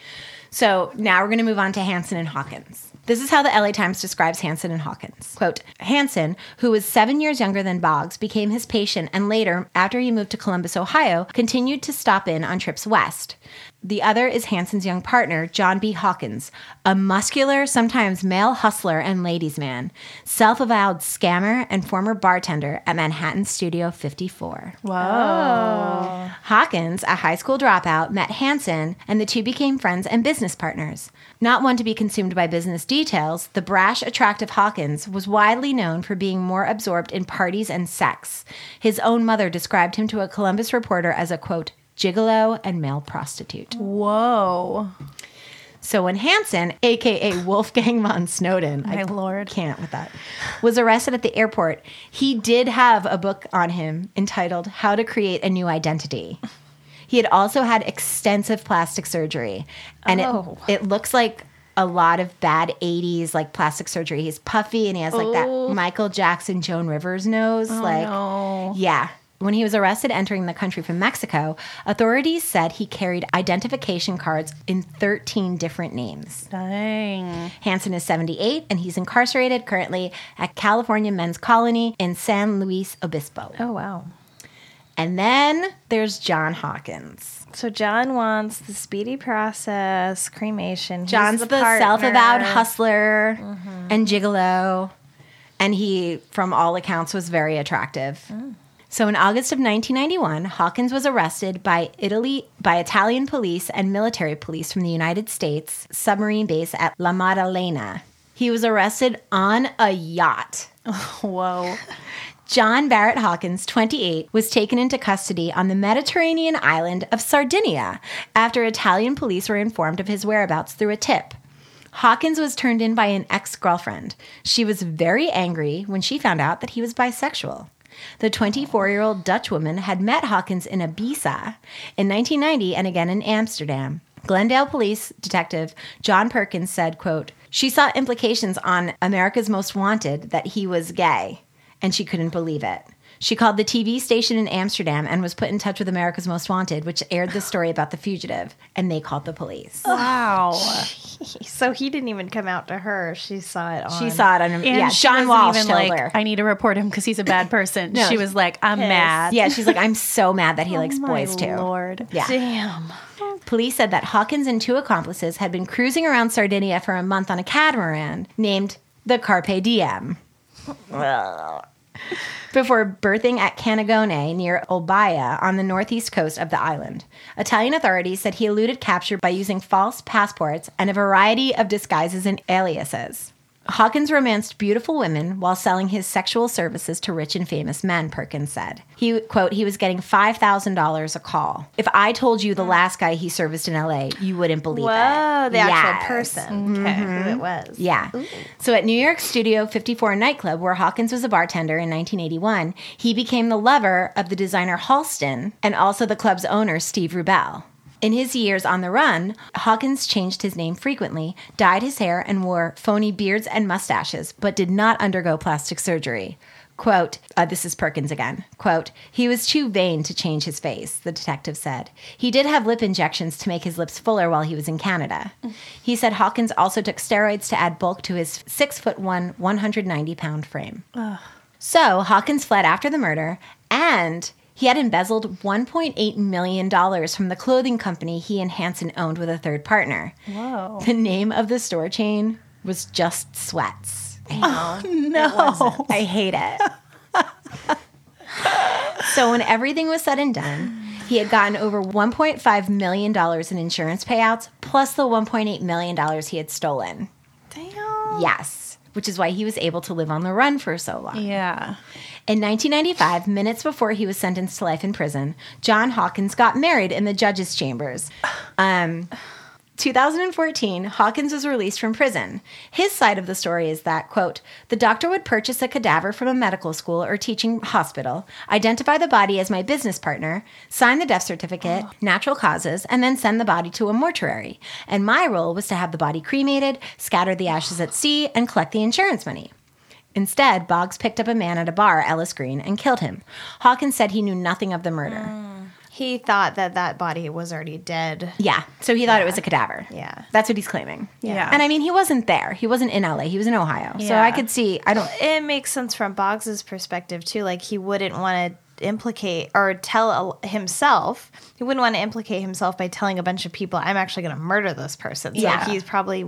So 0.51 0.93
now 0.95 1.21
we're 1.21 1.27
going 1.27 1.39
to 1.39 1.43
move 1.43 1.59
on 1.59 1.73
to 1.73 1.81
Hanson 1.81 2.17
and 2.17 2.29
Hawkins. 2.29 2.90
This 3.07 3.21
is 3.21 3.31
how 3.31 3.41
the 3.41 3.49
LA 3.49 3.71
Times 3.71 3.99
describes 3.99 4.41
Hansen 4.41 4.71
and 4.71 4.81
Hawkins. 4.81 5.33
Quote 5.35 5.61
Hansen, 5.79 6.37
who 6.57 6.69
was 6.69 6.85
seven 6.85 7.19
years 7.19 7.39
younger 7.39 7.63
than 7.63 7.79
Boggs, 7.79 8.15
became 8.15 8.51
his 8.51 8.67
patient 8.67 9.09
and 9.11 9.27
later, 9.27 9.69
after 9.73 9.99
he 9.99 10.11
moved 10.11 10.29
to 10.31 10.37
Columbus, 10.37 10.77
Ohio, 10.77 11.25
continued 11.33 11.81
to 11.83 11.93
stop 11.93 12.27
in 12.27 12.43
on 12.43 12.59
trips 12.59 12.85
west. 12.85 13.37
The 13.83 14.03
other 14.03 14.27
is 14.27 14.45
Hansen's 14.45 14.85
young 14.85 15.01
partner, 15.01 15.47
John 15.47 15.79
B. 15.79 15.93
Hawkins, 15.93 16.51
a 16.85 16.93
muscular, 16.93 17.65
sometimes 17.65 18.23
male 18.23 18.53
hustler 18.53 18.99
and 18.99 19.23
ladies' 19.23 19.57
man, 19.57 19.91
self 20.23 20.59
avowed 20.59 20.99
scammer 20.99 21.65
and 21.67 21.87
former 21.87 22.13
bartender 22.13 22.83
at 22.85 22.95
Manhattan 22.95 23.43
Studio 23.45 23.89
54. 23.89 24.75
Whoa. 24.83 26.29
Hawkins, 26.43 27.01
a 27.03 27.15
high 27.15 27.33
school 27.33 27.57
dropout, 27.57 28.11
met 28.11 28.29
Hansen, 28.29 28.97
and 29.07 29.19
the 29.19 29.25
two 29.25 29.41
became 29.41 29.79
friends 29.79 30.05
and 30.05 30.23
business 30.23 30.53
partners. 30.53 31.11
Not 31.39 31.63
one 31.63 31.77
to 31.77 31.83
be 31.83 31.95
consumed 31.95 32.35
by 32.35 32.45
business 32.45 32.85
details, 32.85 33.47
the 33.53 33.63
brash, 33.63 34.03
attractive 34.03 34.51
Hawkins 34.51 35.07
was 35.07 35.27
widely 35.27 35.73
known 35.73 36.03
for 36.03 36.13
being 36.13 36.39
more 36.39 36.65
absorbed 36.65 37.11
in 37.11 37.25
parties 37.25 37.71
and 37.71 37.89
sex. 37.89 38.45
His 38.79 38.99
own 38.99 39.25
mother 39.25 39.49
described 39.49 39.95
him 39.95 40.07
to 40.09 40.21
a 40.21 40.27
Columbus 40.27 40.71
reporter 40.71 41.11
as 41.11 41.31
a 41.31 41.37
quote, 41.39 41.71
gigolo 42.01 42.59
and 42.63 42.81
male 42.81 43.01
prostitute. 43.01 43.75
Whoa. 43.75 44.89
So 45.83 46.03
when 46.03 46.15
Hansen, 46.15 46.73
aka 46.83 47.37
Wolfgang 47.43 48.01
von 48.03 48.27
Snowden, 48.27 48.83
My 48.85 48.99
I 49.01 49.03
lord. 49.03 49.49
can't 49.49 49.79
with 49.79 49.91
that, 49.91 50.11
was 50.61 50.77
arrested 50.77 51.13
at 51.13 51.21
the 51.21 51.35
airport, 51.35 51.83
he 52.09 52.35
did 52.35 52.67
have 52.67 53.05
a 53.05 53.17
book 53.17 53.45
on 53.53 53.71
him 53.71 54.09
entitled 54.15 54.67
How 54.67 54.95
to 54.95 55.03
Create 55.03 55.43
a 55.43 55.49
New 55.49 55.67
Identity. 55.67 56.39
He 57.07 57.17
had 57.17 57.25
also 57.27 57.63
had 57.63 57.83
extensive 57.83 58.63
plastic 58.63 59.05
surgery, 59.05 59.65
and 60.03 60.21
Oh. 60.21 60.57
it 60.67 60.81
it 60.81 60.87
looks 60.87 61.13
like 61.13 61.45
a 61.77 61.85
lot 61.85 62.19
of 62.19 62.37
bad 62.41 62.73
80s 62.81 63.33
like 63.33 63.53
plastic 63.53 63.87
surgery. 63.87 64.21
He's 64.21 64.39
puffy 64.39 64.87
and 64.87 64.95
he 64.97 65.03
has 65.03 65.13
like 65.13 65.31
that 65.33 65.47
oh. 65.47 65.73
Michael 65.73 66.09
Jackson 66.09 66.61
Joan 66.61 66.87
Rivers 66.87 67.25
nose 67.25 67.71
oh, 67.71 67.81
like 67.81 68.07
no. 68.07 68.73
yeah. 68.75 69.09
When 69.41 69.55
he 69.55 69.63
was 69.63 69.73
arrested 69.73 70.11
entering 70.11 70.45
the 70.45 70.53
country 70.53 70.83
from 70.83 70.99
Mexico, 70.99 71.55
authorities 71.87 72.43
said 72.43 72.73
he 72.73 72.85
carried 72.85 73.25
identification 73.33 74.19
cards 74.19 74.53
in 74.67 74.83
13 74.83 75.57
different 75.57 75.95
names. 75.95 76.47
Dang. 76.51 77.49
Hansen 77.61 77.95
is 77.95 78.03
78 78.03 78.65
and 78.69 78.79
he's 78.79 78.97
incarcerated 78.97 79.65
currently 79.65 80.11
at 80.37 80.53
California 80.55 81.11
Men's 81.11 81.39
Colony 81.39 81.95
in 81.97 82.13
San 82.13 82.59
Luis 82.59 82.97
Obispo. 83.01 83.51
Oh, 83.59 83.71
wow. 83.71 84.05
And 84.95 85.17
then 85.17 85.73
there's 85.89 86.19
John 86.19 86.53
Hawkins. 86.53 87.47
So 87.53 87.71
John 87.71 88.13
wants 88.13 88.59
the 88.59 88.73
speedy 88.75 89.17
process, 89.17 90.29
cremation. 90.29 91.01
He's 91.01 91.11
John's 91.11 91.39
the, 91.39 91.47
partner. 91.47 91.79
self-avowed 91.79 92.41
hustler 92.43 93.37
mm-hmm. 93.39 93.87
and 93.89 94.07
gigolo, 94.07 94.91
and 95.59 95.73
he, 95.73 96.17
from 96.31 96.53
all 96.53 96.75
accounts, 96.75 97.13
was 97.13 97.29
very 97.29 97.57
attractive. 97.57 98.23
Mm. 98.29 98.53
So 98.91 99.07
in 99.07 99.15
August 99.15 99.53
of 99.53 99.57
1991, 99.57 100.43
Hawkins 100.43 100.91
was 100.91 101.05
arrested 101.05 101.63
by 101.63 101.91
Italy 101.97 102.47
by 102.59 102.75
Italian 102.75 103.25
police 103.25 103.69
and 103.69 103.93
military 103.93 104.35
police 104.35 104.73
from 104.73 104.81
the 104.81 104.89
United 104.89 105.29
States 105.29 105.87
submarine 105.93 106.45
base 106.45 106.75
at 106.77 106.93
La 106.97 107.13
Maddalena. 107.13 108.03
He 108.33 108.51
was 108.51 108.65
arrested 108.65 109.21
on 109.31 109.69
a 109.79 109.91
yacht. 109.91 110.69
Whoa. 111.21 111.77
John 112.45 112.89
Barrett 112.89 113.17
Hawkins, 113.17 113.65
28, 113.65 114.27
was 114.33 114.49
taken 114.49 114.77
into 114.77 114.97
custody 114.97 115.53
on 115.53 115.69
the 115.69 115.75
Mediterranean 115.75 116.57
island 116.61 117.07
of 117.13 117.21
Sardinia 117.21 118.01
after 118.35 118.65
Italian 118.65 119.15
police 119.15 119.47
were 119.47 119.55
informed 119.55 120.01
of 120.01 120.09
his 120.09 120.25
whereabouts 120.25 120.73
through 120.73 120.89
a 120.89 120.97
tip. 120.97 121.33
Hawkins 121.91 122.41
was 122.41 122.55
turned 122.55 122.81
in 122.81 122.93
by 122.93 123.05
an 123.05 123.25
ex 123.29 123.55
girlfriend. 123.55 124.15
She 124.43 124.65
was 124.65 124.81
very 124.81 125.29
angry 125.29 125.83
when 125.83 126.01
she 126.01 126.19
found 126.19 126.41
out 126.41 126.59
that 126.59 126.71
he 126.71 126.81
was 126.81 126.93
bisexual. 126.93 127.69
The 128.19 128.29
24 128.29 128.89
year 128.89 129.01
old 129.01 129.23
Dutch 129.23 129.51
woman 129.51 129.77
had 129.77 130.01
met 130.01 130.25
Hawkins 130.25 130.65
in 130.65 130.79
Ibiza 130.79 131.55
in 131.97 132.09
1990 132.09 132.75
and 132.75 132.87
again 132.87 133.09
in 133.09 133.21
Amsterdam. 133.21 134.01
Glendale 134.27 134.65
police 134.65 135.11
detective 135.19 135.73
John 136.01 136.29
Perkins 136.29 136.69
said, 136.69 136.97
quote, 136.97 137.31
She 137.49 137.69
saw 137.69 137.91
implications 137.95 138.57
on 138.59 138.93
America's 139.01 139.49
Most 139.49 139.75
Wanted 139.75 140.29
that 140.29 140.47
he 140.47 140.67
was 140.67 140.91
gay, 140.91 141.41
and 141.81 141.93
she 141.93 142.05
couldn't 142.05 142.29
believe 142.29 142.63
it. 142.63 142.83
She 143.23 143.35
called 143.35 143.55
the 143.55 143.63
TV 143.63 143.99
station 144.01 144.35
in 144.37 144.47
Amsterdam 144.47 145.05
and 145.07 145.21
was 145.21 145.35
put 145.35 145.49
in 145.49 145.59
touch 145.59 145.77
with 145.77 145.87
America's 145.87 146.27
Most 146.27 146.49
Wanted, 146.49 146.85
which 146.85 147.03
aired 147.11 147.29
the 147.33 147.39
story 147.39 147.69
about 147.69 147.91
the 147.91 147.97
fugitive, 147.97 148.55
and 148.75 148.89
they 148.91 148.99
called 148.99 149.25
the 149.25 149.31
police. 149.31 149.83
Wow. 149.85 150.53
So 150.53 151.71
he 151.71 151.91
didn't 151.91 152.09
even 152.09 152.31
come 152.31 152.47
out 152.47 152.67
to 152.69 152.79
her. 152.79 153.13
She 153.15 153.39
saw 153.39 153.75
it 153.75 153.85
on. 153.85 153.99
She 154.01 154.09
saw 154.09 154.37
it 154.37 154.41
on 154.41 154.49
And 154.51 154.65
yeah, 154.65 154.89
she 154.89 155.05
Sean 155.07 155.27
wasn't 155.27 155.29
Walsh 155.29 155.55
even 155.57 155.67
told 155.67 155.89
like, 155.89 155.99
her. 155.99 156.11
I 156.15 156.23
need 156.23 156.37
to 156.37 156.43
report 156.43 156.77
him 156.77 156.89
because 156.89 157.05
he's 157.05 157.19
a 157.19 157.23
bad 157.23 157.49
person. 157.51 157.93
No, 157.93 158.09
she 158.09 158.17
was 158.17 158.33
like, 158.33 158.57
I'm 158.63 158.79
pissed. 158.79 158.89
mad. 158.89 159.33
Yeah, 159.35 159.49
she's 159.49 159.67
like, 159.67 159.77
I'm 159.77 159.93
so 159.93 160.33
mad 160.33 160.55
that 160.55 160.65
he 160.65 160.75
oh 160.77 160.79
likes 160.79 160.95
Oh, 160.97 161.01
my 161.01 161.07
boys 161.07 161.35
too. 161.35 161.55
Lord. 161.55 162.07
Yeah. 162.11 162.25
Damn. 162.27 162.91
Police 163.45 163.75
said 163.75 163.91
that 163.91 164.03
Hawkins 164.05 164.47
and 164.47 164.59
two 164.59 164.77
accomplices 164.77 165.37
had 165.37 165.51
been 165.51 165.67
cruising 165.67 166.07
around 166.07 166.31
Sardinia 166.31 166.79
for 166.79 166.95
a 166.95 167.03
month 167.03 167.29
on 167.29 167.37
a 167.37 167.43
catamaran 167.43 168.27
named 168.35 168.77
the 169.05 169.19
Carpe 169.19 169.61
Diem. 169.61 170.17
Before 172.53 172.83
berthing 172.83 173.39
at 173.39 173.57
Cannigione 173.57 174.35
near 174.35 174.63
Olbia 174.69 175.41
on 175.41 175.55
the 175.55 175.63
northeast 175.63 176.11
coast 176.11 176.37
of 176.37 176.49
the 176.49 176.61
island. 176.61 177.05
Italian 177.37 177.73
authorities 177.73 178.19
said 178.19 178.35
he 178.35 178.45
eluded 178.45 178.81
capture 178.81 179.17
by 179.17 179.29
using 179.29 179.61
false 179.61 180.01
passports 180.01 180.69
and 180.77 180.89
a 180.89 180.93
variety 180.93 181.55
of 181.55 181.69
disguises 181.69 182.25
and 182.25 182.41
aliases. 182.49 183.30
Hawkins 183.71 184.11
romanced 184.11 184.57
beautiful 184.57 184.97
women 184.99 185.39
while 185.39 185.55
selling 185.55 185.87
his 185.89 186.05
sexual 186.05 186.47
services 186.47 186.99
to 187.01 187.13
rich 187.13 187.35
and 187.35 187.47
famous 187.47 187.83
men, 187.83 188.09
Perkins 188.09 188.51
said. 188.51 188.81
He, 188.97 189.19
quote, 189.21 189.53
he 189.53 189.65
was 189.65 189.77
getting 189.77 189.99
$5,000 189.99 191.15
a 191.15 191.19
call. 191.19 191.67
If 191.77 191.87
I 191.93 192.11
told 192.11 192.43
you 192.43 192.53
the 192.53 192.63
last 192.65 192.99
guy 192.99 193.15
he 193.15 193.29
serviced 193.29 193.67
in 193.67 193.73
LA, 193.73 194.09
you 194.19 194.37
wouldn't 194.37 194.63
believe 194.63 194.85
Whoa, 194.85 195.45
it. 195.47 195.51
the 195.51 195.57
actual 195.59 195.71
Yes. 195.71 196.07
person. 196.07 196.75
Mm-hmm. 196.75 196.85
Okay, 196.85 197.23
who 197.23 197.29
it 197.31 197.39
was. 197.39 197.79
Yeah. 197.79 198.11
So 198.59 198.73
at 198.73 198.85
New 198.85 198.99
York 198.99 199.19
Studio 199.19 199.65
54 199.65 200.15
nightclub, 200.15 200.59
where 200.59 200.75
Hawkins 200.75 201.11
was 201.11 201.23
a 201.23 201.29
bartender 201.29 201.77
in 201.77 201.89
1981, 201.89 202.73
he 202.97 203.13
became 203.13 203.49
the 203.49 203.57
lover 203.57 204.11
of 204.15 204.29
the 204.29 204.35
designer 204.35 204.77
Halston 204.77 205.53
and 205.63 205.73
also 205.75 206.05
the 206.05 206.15
club's 206.15 206.45
owner, 206.45 206.79
Steve 206.79 207.11
Rubell. 207.13 207.63
In 208.01 208.13
his 208.13 208.35
years 208.35 208.65
on 208.65 208.81
the 208.81 208.89
run, 208.89 209.35
Hawkins 209.55 210.07
changed 210.07 210.41
his 210.41 210.55
name 210.55 210.73
frequently, 210.73 211.35
dyed 211.55 211.83
his 211.83 211.99
hair, 211.99 212.19
and 212.25 212.43
wore 212.43 212.73
phony 212.75 213.11
beards 213.11 213.45
and 213.45 213.67
mustaches, 213.67 214.33
but 214.39 214.55
did 214.55 214.71
not 214.71 214.99
undergo 214.99 215.37
plastic 215.37 215.79
surgery. 215.79 216.39
Quote, 216.77 217.19
uh, 217.37 217.45
this 217.45 217.63
is 217.63 217.75
Perkins 217.75 218.11
again. 218.11 218.43
Quote, 218.57 218.89
he 219.11 219.27
was 219.27 219.45
too 219.45 219.69
vain 219.69 220.01
to 220.01 220.15
change 220.15 220.45
his 220.45 220.59
face, 220.59 220.97
the 220.97 221.11
detective 221.11 221.55
said. 221.55 221.91
He 222.17 222.31
did 222.31 222.47
have 222.47 222.65
lip 222.65 222.81
injections 222.81 223.37
to 223.37 223.49
make 223.49 223.63
his 223.63 223.77
lips 223.77 223.99
fuller 223.99 224.31
while 224.31 224.41
he 224.41 224.55
was 224.55 224.67
in 224.67 224.79
Canada. 224.79 225.31
He 225.83 225.95
said 225.95 226.13
Hawkins 226.13 226.51
also 226.57 226.81
took 226.81 226.97
steroids 226.97 227.49
to 227.49 227.59
add 227.59 227.77
bulk 227.77 228.01
to 228.03 228.15
his 228.15 228.43
six 228.47 228.79
foot 228.79 228.97
one, 228.97 229.35
190 229.37 230.15
pound 230.15 230.47
frame. 230.47 230.83
So 231.59 232.01
Hawkins 232.01 232.45
fled 232.45 232.65
after 232.65 232.89
the 232.89 232.97
murder 232.97 233.37
and 233.69 234.31
he 234.61 234.67
had 234.67 234.77
embezzled 234.77 235.39
$1.8 235.39 236.17
million 236.17 236.69
from 237.07 237.29
the 237.29 237.35
clothing 237.35 237.79
company 237.79 238.19
he 238.19 238.39
and 238.39 238.51
Hansen 238.51 238.91
owned 238.95 239.17
with 239.17 239.27
a 239.27 239.39
third 239.39 239.65
partner. 239.65 240.13
Whoa. 240.27 240.79
The 240.85 240.93
name 240.93 241.31
of 241.31 241.47
the 241.47 241.57
store 241.57 241.89
chain 241.89 242.37
was 242.63 242.85
Just 242.85 243.35
Sweats. 243.35 244.19
Oh, 244.29 244.81
no. 244.85 245.85
I 245.89 246.03
hate 246.03 246.35
it. 246.37 246.61
so 249.15 249.31
when 249.31 249.41
everything 249.41 249.89
was 249.89 250.03
said 250.03 250.19
and 250.19 250.33
done, 250.33 250.79
he 251.07 251.17
had 251.17 251.31
gotten 251.31 251.57
over 251.57 251.81
$1.5 251.81 252.69
million 252.69 253.17
in 253.17 253.57
insurance 253.57 254.05
payouts, 254.05 254.49
plus 254.61 254.93
the 254.93 255.03
$1.8 255.03 255.61
million 255.61 256.21
he 256.21 256.37
had 256.37 256.51
stolen. 256.51 257.09
Damn. 257.49 258.21
Yes, 258.21 258.77
which 258.93 259.09
is 259.09 259.17
why 259.17 259.31
he 259.31 259.43
was 259.43 259.57
able 259.57 259.81
to 259.81 259.95
live 259.95 260.11
on 260.11 260.21
the 260.21 260.33
run 260.33 260.59
for 260.59 260.77
so 260.77 260.99
long. 260.99 261.19
Yeah. 261.19 261.75
In 262.27 262.39
1995, 262.39 263.27
minutes 263.27 263.63
before 263.63 263.91
he 263.91 264.05
was 264.05 264.15
sentenced 264.15 264.59
to 264.59 264.65
life 264.65 264.83
in 264.83 264.93
prison, 264.93 265.35
John 265.61 265.89
Hawkins 265.89 266.35
got 266.35 266.55
married 266.55 266.91
in 266.91 267.05
the 267.05 267.13
judge's 267.13 267.55
chambers. 267.55 268.11
Um, 268.59 269.09
2014, 269.77 270.83
Hawkins 270.83 271.33
was 271.33 271.47
released 271.47 271.79
from 271.79 271.93
prison. 271.93 272.41
His 272.69 272.91
side 272.91 273.17
of 273.17 273.25
the 273.25 273.33
story 273.33 273.71
is 273.71 273.81
that, 273.81 274.11
quote, 274.11 274.41
the 274.69 274.75
doctor 274.75 275.09
would 275.09 275.25
purchase 275.25 275.63
a 275.63 275.67
cadaver 275.67 276.13
from 276.13 276.27
a 276.27 276.35
medical 276.35 276.73
school 276.73 277.03
or 277.03 277.17
teaching 277.17 277.59
hospital, 277.61 278.27
identify 278.51 278.99
the 278.99 279.07
body 279.07 279.39
as 279.39 279.49
my 279.49 279.63
business 279.63 279.97
partner, 279.97 280.45
sign 280.69 280.99
the 280.99 281.07
death 281.07 281.23
certificate, 281.23 281.85
natural 282.01 282.35
causes, 282.35 282.85
and 282.85 283.01
then 283.01 283.17
send 283.17 283.41
the 283.41 283.45
body 283.45 283.71
to 283.71 283.89
a 283.89 283.93
mortuary. 283.93 284.59
And 284.87 285.03
my 285.03 285.25
role 285.25 285.55
was 285.55 285.67
to 285.69 285.75
have 285.75 285.91
the 285.91 285.97
body 285.97 286.21
cremated, 286.21 286.77
scatter 286.97 287.33
the 287.33 287.47
ashes 287.47 287.81
at 287.81 287.95
sea, 287.95 288.27
and 288.35 288.47
collect 288.47 288.73
the 288.73 288.83
insurance 288.83 289.25
money. 289.25 289.51
Instead, 290.15 290.67
Boggs 290.67 290.97
picked 290.97 291.19
up 291.19 291.27
a 291.27 291.35
man 291.35 291.57
at 291.57 291.69
a 291.69 291.71
bar, 291.71 292.01
Ellis 292.05 292.33
Green, 292.33 292.59
and 292.59 292.77
killed 292.77 292.99
him. 292.99 293.21
Hawkins 293.61 293.95
said 293.95 294.11
he 294.11 294.21
knew 294.21 294.35
nothing 294.35 294.73
of 294.73 294.83
the 294.83 294.91
murder. 294.91 295.21
Hmm. 295.23 295.47
He 295.93 296.17
thought 296.17 296.55
that 296.55 296.73
that 296.75 296.97
body 296.97 297.29
was 297.29 297.51
already 297.51 297.77
dead. 297.77 298.31
Yeah, 298.37 298.63
so 298.79 298.95
he 298.95 299.05
thought 299.05 299.21
it 299.21 299.25
was 299.25 299.37
a 299.37 299.41
cadaver. 299.41 299.85
Yeah. 299.91 300.23
That's 300.31 300.47
what 300.49 300.55
he's 300.57 300.67
claiming. 300.67 301.09
Yeah. 301.21 301.49
And 301.51 301.61
I 301.61 301.67
mean, 301.67 301.81
he 301.81 301.91
wasn't 301.91 302.27
there. 302.27 302.53
He 302.53 302.65
wasn't 302.65 302.91
in 302.91 303.03
LA. 303.03 303.23
He 303.25 303.37
was 303.37 303.45
in 303.45 303.53
Ohio. 303.53 303.97
So 303.99 304.15
I 304.15 304.31
could 304.31 304.49
see, 304.49 304.79
I 304.87 304.93
don't, 304.93 305.09
It 305.21 305.43
makes 305.43 305.71
sense 305.71 305.93
from 305.93 306.13
Boggs's 306.13 306.63
perspective 306.63 307.25
too. 307.25 307.43
Like 307.43 307.61
he 307.61 307.77
wouldn't 307.77 308.15
want 308.17 308.53
to 308.79 308.85
implicate 308.87 309.51
or 309.53 309.73
tell 309.75 310.39
himself. 310.43 311.29
He 311.57 311.63
wouldn't 311.63 311.81
want 311.81 311.95
to 311.95 312.01
implicate 312.01 312.41
himself 312.41 312.77
by 312.77 312.87
telling 312.87 313.19
a 313.19 313.23
bunch 313.23 313.45
of 313.45 313.51
people, 313.51 313.77
"I'm 313.77 313.97
actually 313.97 314.23
going 314.23 314.35
to 314.35 314.41
murder 314.41 314.73
this 314.73 314.95
person." 314.95 315.35
So 315.35 315.41
Yeah. 315.41 315.65
he's 315.65 315.83
probably 315.83 316.23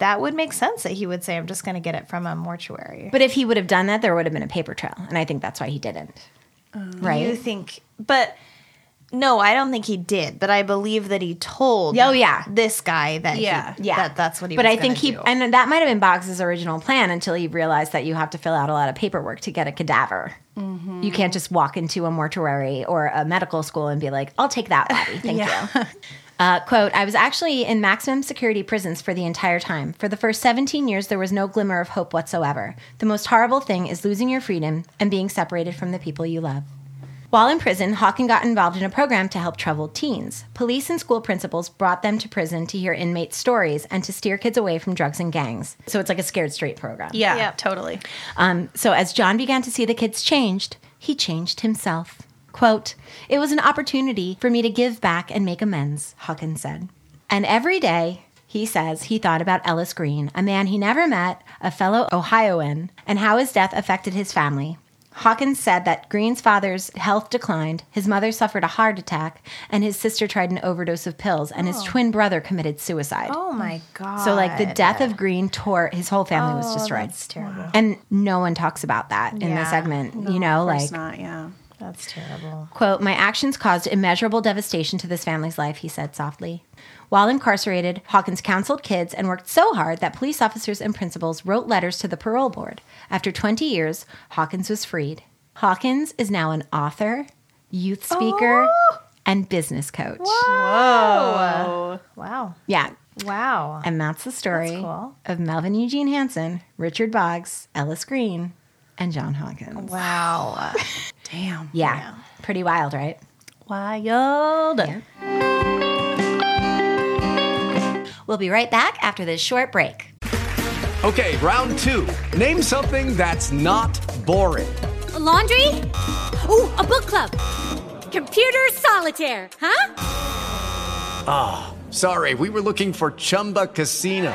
that 0.00 0.20
would 0.20 0.34
make 0.34 0.52
sense 0.52 0.82
that 0.82 0.92
he 0.92 1.06
would 1.06 1.22
say, 1.24 1.36
"I'm 1.36 1.46
just 1.46 1.64
going 1.64 1.76
to 1.76 1.80
get 1.80 1.94
it 1.94 2.08
from 2.08 2.26
a 2.26 2.34
mortuary." 2.34 3.08
but 3.12 3.22
if 3.22 3.32
he 3.32 3.44
would 3.44 3.56
have 3.56 3.66
done 3.68 3.86
that, 3.86 4.02
there 4.02 4.14
would 4.14 4.26
have 4.26 4.32
been 4.32 4.42
a 4.42 4.48
paper 4.48 4.74
trail. 4.74 4.94
And 5.08 5.16
I 5.16 5.24
think 5.24 5.40
that's 5.40 5.60
why 5.60 5.68
he 5.68 5.78
didn't. 5.78 6.28
right? 6.74 7.20
You 7.26 7.34
think, 7.36 7.80
but 7.98 8.36
no, 9.12 9.40
I 9.40 9.54
don't 9.54 9.72
think 9.72 9.86
he 9.86 9.96
did. 9.96 10.38
But 10.38 10.50
I 10.50 10.62
believe 10.62 11.08
that 11.08 11.20
he 11.20 11.34
told. 11.34 11.98
Oh, 11.98 12.12
yeah. 12.12 12.44
this 12.48 12.80
guy 12.80 13.18
that 13.18 13.38
Yeah. 13.38 13.74
he, 13.74 13.84
Yeah. 13.84 13.96
that 13.96 14.14
that's 14.16 14.40
what 14.40 14.50
he. 14.52 14.56
but 14.56 14.66
I 14.66 14.76
think 14.76 14.96
he, 14.98 15.10
do. 15.12 15.20
and 15.26 15.52
that 15.52 15.68
might 15.68 15.78
have 15.78 15.88
been 15.88 15.98
Boggs's 15.98 16.40
original 16.40 16.78
plan 16.80 17.10
until 17.10 17.34
he 17.34 17.48
realized 17.48 17.90
that 17.92 18.04
you 18.04 18.14
have 18.14 18.30
to 18.30 18.38
fill 18.38 18.54
out 18.54 18.70
a 18.70 18.72
lot 18.72 18.88
of 18.88 18.94
paperwork 18.94 19.40
to 19.40 19.50
get 19.50 19.66
a 19.66 19.72
cadaver. 19.72 20.36
Mm-hmm. 20.56 21.02
You 21.02 21.10
can't 21.10 21.32
just 21.32 21.50
walk 21.50 21.76
into 21.76 22.06
a 22.06 22.10
mortuary 22.12 22.84
or 22.84 23.06
a 23.06 23.24
medical 23.24 23.62
school 23.64 23.88
and 23.88 24.00
be 24.00 24.10
like, 24.10 24.32
I'll 24.38 24.48
take 24.48 24.68
that 24.68 24.88
body. 24.88 25.18
Thank 25.22 25.40
you. 25.74 25.82
Uh, 26.40 26.58
quote, 26.60 26.90
I 26.94 27.04
was 27.04 27.14
actually 27.14 27.64
in 27.66 27.82
maximum 27.82 28.22
security 28.22 28.62
prisons 28.62 29.02
for 29.02 29.12
the 29.12 29.26
entire 29.26 29.60
time. 29.60 29.92
For 29.92 30.08
the 30.08 30.16
first 30.16 30.40
17 30.40 30.88
years, 30.88 31.08
there 31.08 31.18
was 31.18 31.30
no 31.30 31.46
glimmer 31.46 31.80
of 31.80 31.90
hope 31.90 32.14
whatsoever. 32.14 32.74
The 32.96 33.04
most 33.04 33.26
horrible 33.26 33.60
thing 33.60 33.86
is 33.86 34.06
losing 34.06 34.30
your 34.30 34.40
freedom 34.40 34.84
and 34.98 35.10
being 35.10 35.28
separated 35.28 35.74
from 35.74 35.92
the 35.92 35.98
people 35.98 36.24
you 36.24 36.40
love. 36.40 36.64
While 37.28 37.48
in 37.48 37.58
prison, 37.58 37.94
Hawken 37.94 38.26
got 38.26 38.42
involved 38.42 38.78
in 38.78 38.82
a 38.84 38.90
program 38.90 39.28
to 39.28 39.38
help 39.38 39.58
troubled 39.58 39.94
teens. 39.94 40.44
Police 40.54 40.88
and 40.88 40.98
school 40.98 41.20
principals 41.20 41.68
brought 41.68 42.02
them 42.02 42.18
to 42.18 42.28
prison 42.28 42.66
to 42.68 42.78
hear 42.78 42.94
inmates' 42.94 43.36
stories 43.36 43.84
and 43.90 44.02
to 44.02 44.12
steer 44.12 44.38
kids 44.38 44.56
away 44.56 44.78
from 44.78 44.94
drugs 44.94 45.20
and 45.20 45.30
gangs. 45.30 45.76
So 45.86 46.00
it's 46.00 46.08
like 46.08 46.18
a 46.18 46.22
scared 46.24 46.52
straight 46.54 46.76
program. 46.76 47.10
Yeah, 47.12 47.36
Yep. 47.36 47.58
totally. 47.58 48.00
Um, 48.38 48.70
so 48.74 48.92
as 48.92 49.12
John 49.12 49.36
began 49.36 49.60
to 49.62 49.70
see 49.70 49.84
the 49.84 49.94
kids 49.94 50.22
changed, 50.22 50.78
he 50.98 51.14
changed 51.14 51.60
himself. 51.60 52.22
Quote, 52.60 52.94
It 53.30 53.38
was 53.38 53.52
an 53.52 53.58
opportunity 53.58 54.36
for 54.38 54.50
me 54.50 54.60
to 54.60 54.68
give 54.68 55.00
back 55.00 55.30
and 55.34 55.46
make 55.46 55.62
amends, 55.62 56.14
Hawkins 56.18 56.60
said. 56.60 56.90
And 57.30 57.46
every 57.46 57.80
day, 57.80 58.24
he 58.46 58.66
says, 58.66 59.04
he 59.04 59.16
thought 59.16 59.40
about 59.40 59.62
Ellis 59.66 59.94
Green, 59.94 60.30
a 60.34 60.42
man 60.42 60.66
he 60.66 60.76
never 60.76 61.08
met, 61.08 61.40
a 61.62 61.70
fellow 61.70 62.06
Ohioan, 62.12 62.90
and 63.06 63.18
how 63.18 63.38
his 63.38 63.50
death 63.50 63.72
affected 63.74 64.12
his 64.12 64.34
family. 64.34 64.76
Hawkins 65.14 65.58
said 65.58 65.86
that 65.86 66.10
Green's 66.10 66.42
father's 66.42 66.90
health 66.96 67.30
declined, 67.30 67.82
his 67.90 68.06
mother 68.06 68.30
suffered 68.30 68.62
a 68.62 68.66
heart 68.76 68.98
attack, 68.98 69.42
and 69.70 69.82
his 69.82 69.96
sister 69.96 70.28
tried 70.28 70.50
an 70.50 70.60
overdose 70.62 71.06
of 71.06 71.16
pills, 71.16 71.50
and 71.50 71.66
his 71.66 71.78
oh. 71.78 71.84
twin 71.86 72.10
brother 72.10 72.42
committed 72.42 72.78
suicide. 72.78 73.30
oh 73.32 73.52
my 73.52 73.80
god! 73.94 74.18
So, 74.18 74.34
like, 74.34 74.58
the 74.58 74.66
death 74.74 75.00
of 75.00 75.16
Green 75.16 75.48
tore 75.48 75.88
his 75.94 76.10
whole 76.10 76.26
family 76.26 76.56
was 76.56 76.70
Oh, 76.70 76.74
destroyed. 76.74 77.08
That's 77.08 77.26
terrible. 77.26 77.70
And 77.72 77.96
no 78.10 78.38
one 78.38 78.54
talks 78.54 78.84
about 78.84 79.08
that 79.08 79.32
in 79.32 79.38
the 79.38 79.46
Yeah. 79.48 79.70
segment. 79.70 80.28
you 80.28 80.38
know, 80.38 80.66
like, 80.66 80.92
not, 80.92 81.18
yeah. 81.18 81.48
That's 81.80 82.06
terrible. 82.12 82.68
quote, 82.72 83.00
my 83.00 83.12
actions 83.12 83.56
caused 83.56 83.86
immeasurable 83.86 84.40
devastation 84.40 84.98
to 85.00 85.06
this 85.06 85.24
family's 85.24 85.58
life, 85.58 85.78
he 85.78 85.88
said 85.88 86.14
softly. 86.14 86.62
While 87.08 87.26
incarcerated, 87.28 88.02
Hawkins 88.08 88.40
counseled 88.40 88.82
kids 88.82 89.14
and 89.14 89.26
worked 89.26 89.48
so 89.48 89.74
hard 89.74 89.98
that 89.98 90.14
police 90.14 90.40
officers 90.40 90.80
and 90.80 90.94
principals 90.94 91.44
wrote 91.44 91.66
letters 91.66 91.98
to 91.98 92.08
the 92.08 92.16
parole 92.16 92.50
board. 92.50 92.82
After 93.10 93.32
20 93.32 93.64
years, 93.64 94.06
Hawkins 94.30 94.70
was 94.70 94.84
freed. 94.84 95.22
Hawkins 95.56 96.14
is 96.18 96.30
now 96.30 96.52
an 96.52 96.64
author, 96.72 97.26
youth 97.70 98.04
speaker, 98.04 98.68
oh! 98.70 98.98
and 99.26 99.48
business 99.48 99.90
coach. 99.90 100.20
Whoa! 100.20 102.00
Wow! 102.16 102.54
Yeah. 102.66 102.90
Wow! 103.24 103.82
And 103.84 104.00
that's 104.00 104.24
the 104.24 104.32
story 104.32 104.70
That's 104.70 104.82
cool. 104.82 105.16
of 105.26 105.40
Melvin 105.40 105.74
Eugene 105.74 106.08
Hansen, 106.08 106.62
Richard 106.78 107.10
Boggs, 107.10 107.68
Ellis 107.74 108.04
Green, 108.04 108.52
and 108.96 109.12
John 109.12 109.34
Hawkins. 109.34 109.90
Wow! 109.90 110.72
Damn. 111.30 111.70
Yeah. 111.72 112.14
Pretty 112.42 112.62
wild, 112.62 112.94
right? 112.94 113.18
Wild. 113.68 114.80
We'll 118.26 118.38
be 118.38 118.50
right 118.50 118.70
back 118.70 118.98
after 119.02 119.24
this 119.24 119.40
short 119.40 119.72
break. 119.72 120.14
Okay, 121.04 121.36
round 121.38 121.78
two. 121.78 122.06
Name 122.36 122.62
something 122.62 123.16
that's 123.16 123.52
not 123.52 123.98
boring. 124.26 124.68
A 125.14 125.18
laundry? 125.18 125.66
Ooh, 126.48 126.68
a 126.78 126.84
book 126.84 127.06
club. 127.06 127.30
Computer 128.12 128.68
solitaire, 128.72 129.48
huh? 129.60 129.94
Ah, 131.26 131.74
sorry, 131.90 132.34
we 132.34 132.50
were 132.50 132.60
looking 132.60 132.92
for 132.92 133.12
Chumba 133.12 133.66
Casino. 133.68 134.34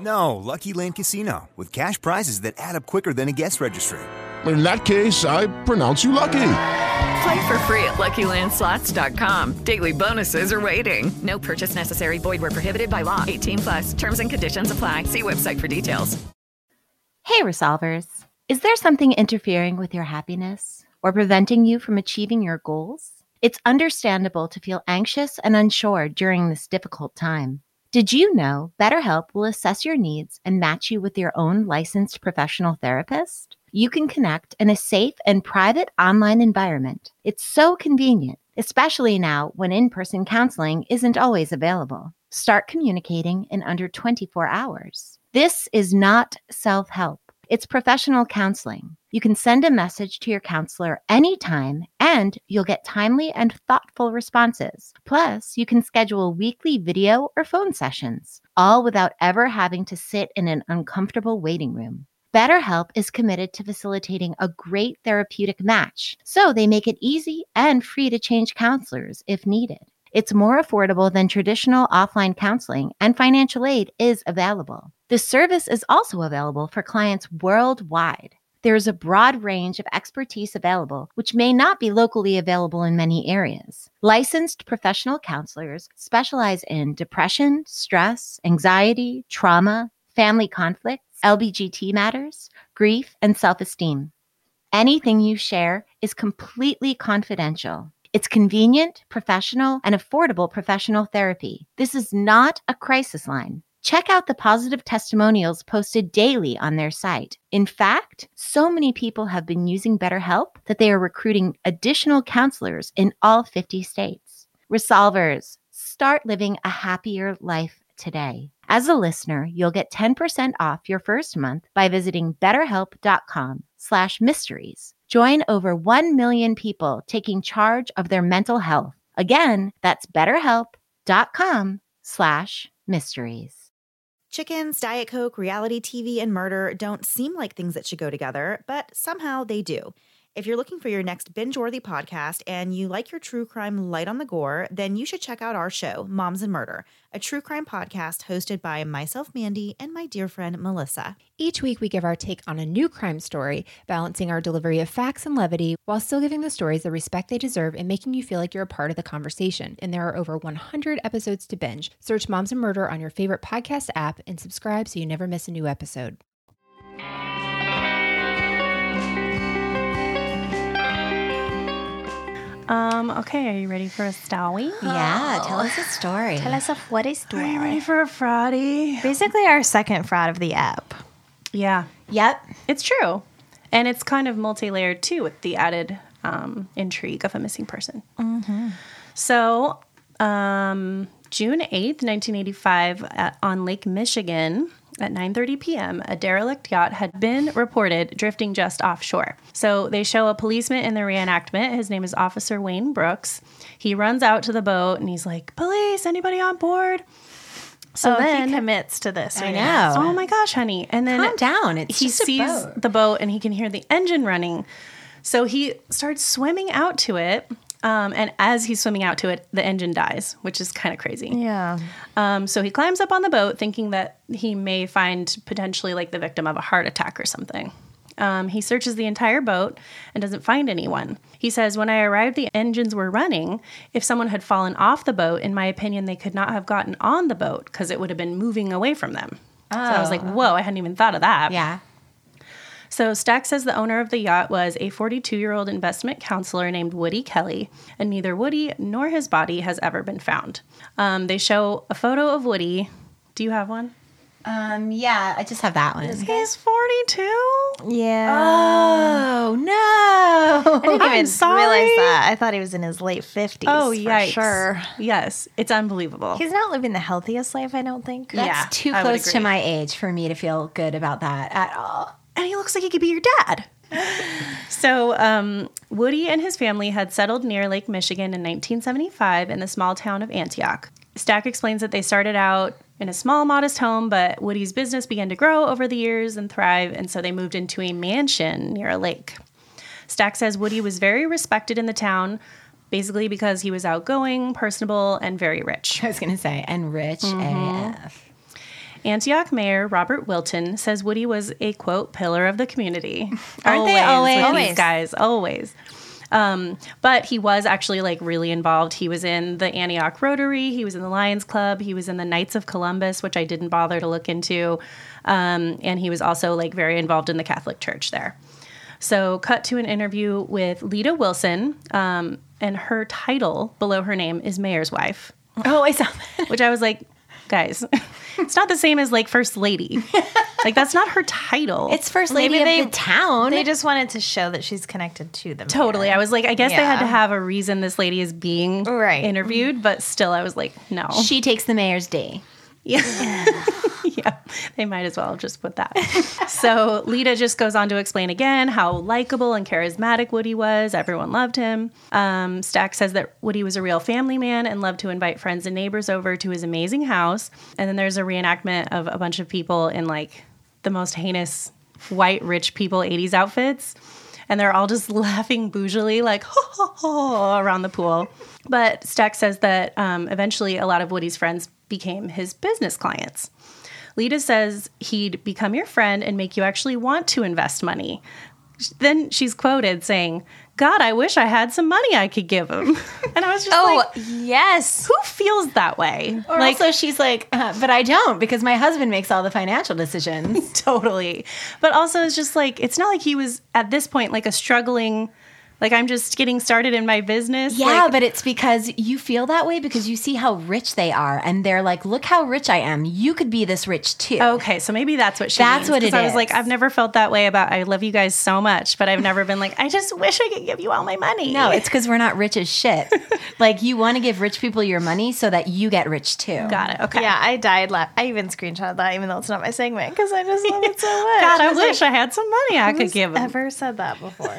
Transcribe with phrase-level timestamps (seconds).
[0.00, 3.98] No, Lucky Land Casino, with cash prizes that add up quicker than a guest registry.
[4.46, 6.50] In that case, I pronounce you lucky.
[7.22, 9.64] Play for free at LuckyLandSlots.com.
[9.64, 11.10] Daily bonuses are waiting.
[11.22, 12.18] No purchase necessary.
[12.18, 13.24] Void where prohibited by law.
[13.26, 13.92] 18 plus.
[13.94, 15.02] Terms and conditions apply.
[15.04, 16.16] See website for details.
[17.26, 18.06] Hey, Resolvers.
[18.48, 23.10] Is there something interfering with your happiness or preventing you from achieving your goals?
[23.42, 27.60] It's understandable to feel anxious and unsure during this difficult time.
[27.90, 32.20] Did you know BetterHelp will assess your needs and match you with your own licensed
[32.20, 33.56] professional therapist?
[33.72, 37.12] You can connect in a safe and private online environment.
[37.24, 42.12] It's so convenient, especially now when in person counseling isn't always available.
[42.28, 45.18] Start communicating in under 24 hours.
[45.32, 48.96] This is not self help, it's professional counseling.
[49.10, 54.12] You can send a message to your counselor anytime and you'll get timely and thoughtful
[54.12, 54.92] responses.
[55.06, 60.30] Plus, you can schedule weekly video or phone sessions, all without ever having to sit
[60.36, 62.06] in an uncomfortable waiting room.
[62.34, 67.82] BetterHelp is committed to facilitating a great therapeutic match, so they make it easy and
[67.82, 69.78] free to change counselors if needed.
[70.12, 74.92] It's more affordable than traditional offline counseling, and financial aid is available.
[75.08, 78.34] This service is also available for clients worldwide.
[78.62, 82.96] There is a broad range of expertise available, which may not be locally available in
[82.96, 83.88] many areas.
[84.02, 93.36] Licensed professional counselors specialize in depression, stress, anxiety, trauma, family conflicts, LBGT matters, grief, and
[93.36, 94.10] self esteem.
[94.72, 97.92] Anything you share is completely confidential.
[98.12, 101.66] It's convenient, professional, and affordable professional therapy.
[101.76, 103.62] This is not a crisis line.
[103.82, 107.38] Check out the positive testimonials posted daily on their site.
[107.52, 112.92] In fact, so many people have been using BetterHelp that they are recruiting additional counselors
[112.96, 114.46] in all 50 states.
[114.72, 118.50] Resolvers, start living a happier life today.
[118.68, 124.94] As a listener, you'll get 10% off your first month by visiting betterhelp.com slash mysteries.
[125.08, 128.94] Join over 1 million people taking charge of their mental health.
[129.16, 133.70] Again, that's betterhelp.com slash mysteries.
[134.30, 138.62] Chickens, Diet Coke, reality TV, and murder don't seem like things that should go together,
[138.66, 139.94] but somehow they do.
[140.34, 143.90] If you're looking for your next binge worthy podcast and you like your true crime
[143.90, 147.18] light on the gore, then you should check out our show, Moms and Murder, a
[147.18, 151.16] true crime podcast hosted by myself, Mandy, and my dear friend, Melissa.
[151.38, 154.88] Each week, we give our take on a new crime story, balancing our delivery of
[154.88, 158.22] facts and levity while still giving the stories the respect they deserve and making you
[158.22, 159.76] feel like you're a part of the conversation.
[159.80, 161.90] And there are over 100 episodes to binge.
[161.98, 165.48] Search Moms and Murder on your favorite podcast app and subscribe so you never miss
[165.48, 166.18] a new episode.
[172.68, 174.70] Um, okay, are you ready for a story?
[174.82, 176.36] Yeah, tell us a story.
[176.36, 177.44] Tell us a what is story.
[177.44, 179.02] Are you ready for a fraudy?
[179.02, 180.94] Basically, our second fraud of the app.
[181.52, 181.84] Yeah.
[182.10, 182.46] Yep.
[182.68, 183.22] It's true.
[183.72, 187.66] And it's kind of multi layered too with the added um, intrigue of a missing
[187.66, 188.02] person.
[188.18, 188.68] Mm-hmm.
[189.14, 189.80] So,
[190.20, 194.70] um, June 8th, 1985, at, on Lake Michigan,
[195.00, 199.36] at 9:30 p.m., a derelict yacht had been reported drifting just offshore.
[199.52, 201.74] So they show a policeman in the reenactment.
[201.74, 203.40] His name is Officer Wayne Brooks.
[203.76, 207.02] He runs out to the boat and he's like, "Police, anybody on board?"
[207.94, 209.42] So oh, then he commits to this.
[209.42, 209.94] I know.
[209.96, 210.86] Oh my gosh, honey!
[210.90, 211.78] And then calm down.
[211.78, 212.82] It's he just a sees boat.
[212.82, 214.64] the boat and he can hear the engine running.
[215.22, 217.50] So he starts swimming out to it.
[217.82, 220.98] Um, and as he's swimming out to it, the engine dies, which is kind of
[220.98, 221.28] crazy.
[221.28, 221.78] Yeah.
[222.16, 226.10] Um, so he climbs up on the boat, thinking that he may find potentially like
[226.10, 227.70] the victim of a heart attack or something.
[228.18, 229.78] Um, he searches the entire boat
[230.12, 231.18] and doesn't find anyone.
[231.38, 233.60] He says, When I arrived, the engines were running.
[233.94, 236.96] If someone had fallen off the boat, in my opinion, they could not have gotten
[237.00, 239.38] on the boat because it would have been moving away from them.
[239.72, 240.32] So I was like, Oh.
[240.32, 241.52] Whoa, I hadn't even thought of that.
[241.52, 241.78] Yeah.
[242.98, 246.68] So Stack says the owner of the yacht was a 42 year old investment counselor
[246.72, 250.62] named Woody Kelly, and neither Woody nor his body has ever been found.
[250.96, 252.90] Um, they show a photo of Woody.
[253.36, 253.94] Do you have one?
[254.44, 256.06] Um, yeah, I just have that one.
[256.08, 257.22] He's 42.
[257.86, 258.34] Yeah.
[259.46, 259.72] Oh no!
[260.74, 261.60] I didn't I'm even sorry.
[261.60, 262.28] realize that.
[262.32, 263.68] I thought he was in his late fifties.
[263.70, 264.32] Oh, for yikes.
[264.32, 264.82] sure.
[264.98, 266.36] Yes, it's unbelievable.
[266.36, 268.32] He's not living the healthiest life, I don't think.
[268.32, 271.76] That's Yeah, too close to my age for me to feel good about that at
[271.76, 272.17] all.
[272.38, 273.64] And he looks like he could be your dad.
[274.68, 279.66] so, um, Woody and his family had settled near Lake Michigan in 1975 in the
[279.66, 280.90] small town of Antioch.
[281.16, 285.28] Stack explains that they started out in a small, modest home, but Woody's business began
[285.30, 288.90] to grow over the years and thrive, and so they moved into a mansion near
[288.90, 289.36] a lake.
[290.06, 292.38] Stack says Woody was very respected in the town,
[292.90, 296.02] basically because he was outgoing, personable, and very rich.
[296.04, 297.94] I was going to say, and rich Mhm.
[298.04, 298.27] AF.
[299.04, 303.30] Antioch Mayor Robert Wilton says Woody was a quote pillar of the community.
[303.64, 304.68] Aren't they with always?
[304.68, 305.14] these guys?
[305.14, 305.74] Always.
[306.30, 308.92] Um, but he was actually like really involved.
[308.92, 310.70] He was in the Antioch Rotary.
[310.70, 311.80] He was in the Lions Club.
[311.80, 314.78] He was in the Knights of Columbus, which I didn't bother to look into.
[315.24, 318.36] Um, and he was also like very involved in the Catholic Church there.
[319.00, 324.40] So, cut to an interview with Lita Wilson, um, and her title below her name
[324.40, 325.30] is Mayor's Wife.
[325.64, 326.04] Oh, I saw
[326.36, 326.50] that.
[326.50, 327.02] Which I was like,
[327.46, 327.84] guys,
[328.38, 330.02] it's not the same as like First Lady.
[330.64, 331.88] like, that's not her title.
[331.92, 333.50] It's First Lady of the town.
[333.50, 335.68] They just wanted to show that she's connected to them.
[335.68, 336.10] Totally.
[336.10, 338.84] I was like, I guess they had to have a reason this lady is being
[338.84, 339.24] right.
[339.24, 341.08] interviewed, but still, I was like, no.
[341.24, 342.42] She takes the mayor's day.
[342.88, 343.44] Yeah.
[344.04, 344.38] yeah.
[344.76, 345.96] They might as well just put that.
[346.48, 350.94] so Lita just goes on to explain again how likable and charismatic Woody was.
[350.94, 351.90] Everyone loved him.
[352.12, 355.66] Um, Stack says that Woody was a real family man and loved to invite friends
[355.66, 357.50] and neighbors over to his amazing house.
[357.76, 360.44] And then there's a reenactment of a bunch of people in like
[360.82, 361.70] the most heinous
[362.08, 363.94] white rich people 80s outfits.
[364.48, 368.28] And they're all just laughing bougily, like, ho, ho, ho, around the pool.
[368.66, 373.50] But Stack says that um, eventually a lot of Woody's friends became his business clients.
[374.16, 378.20] Lita says he'd become your friend and make you actually want to invest money.
[379.00, 380.44] Then she's quoted saying,
[380.76, 382.96] God, I wish I had some money I could give him.
[383.36, 385.06] And I was just Oh, like, yes.
[385.06, 386.42] Who feels that way?
[386.48, 389.94] Or also she's like, uh, but I don't because my husband makes all the financial
[389.94, 390.72] decisions.
[390.80, 391.44] totally.
[391.80, 394.50] But also, it's just like, it's not like he was at this point like a
[394.52, 395.28] struggling,
[395.80, 397.78] like I'm just getting started in my business.
[397.78, 401.12] Yeah, Like, but it's because you feel that way because you see how rich they
[401.12, 403.04] are, and they're like, "Look how rich I am.
[403.04, 406.02] You could be this rich too." Okay, so maybe that's what she That's means, what
[406.02, 408.34] 'cause it I was like, I've never felt that way about I love you guys
[408.34, 411.04] so much, but I've never been like, I just wish I could give you all
[411.04, 411.52] my money.
[411.52, 413.06] No, it's because we're not rich as shit.
[413.58, 416.66] like you want to give rich people your money so that you get rich too.
[416.68, 417.00] Got it.
[417.02, 417.20] Okay.
[417.22, 417.90] Yeah, I died.
[417.90, 420.82] La- I even screenshot that, even though it's not my segment, because I just love
[420.84, 421.40] it so much.
[421.40, 423.36] God, I was wish like, I had some money I could give him.
[423.36, 424.56] Ever said that before?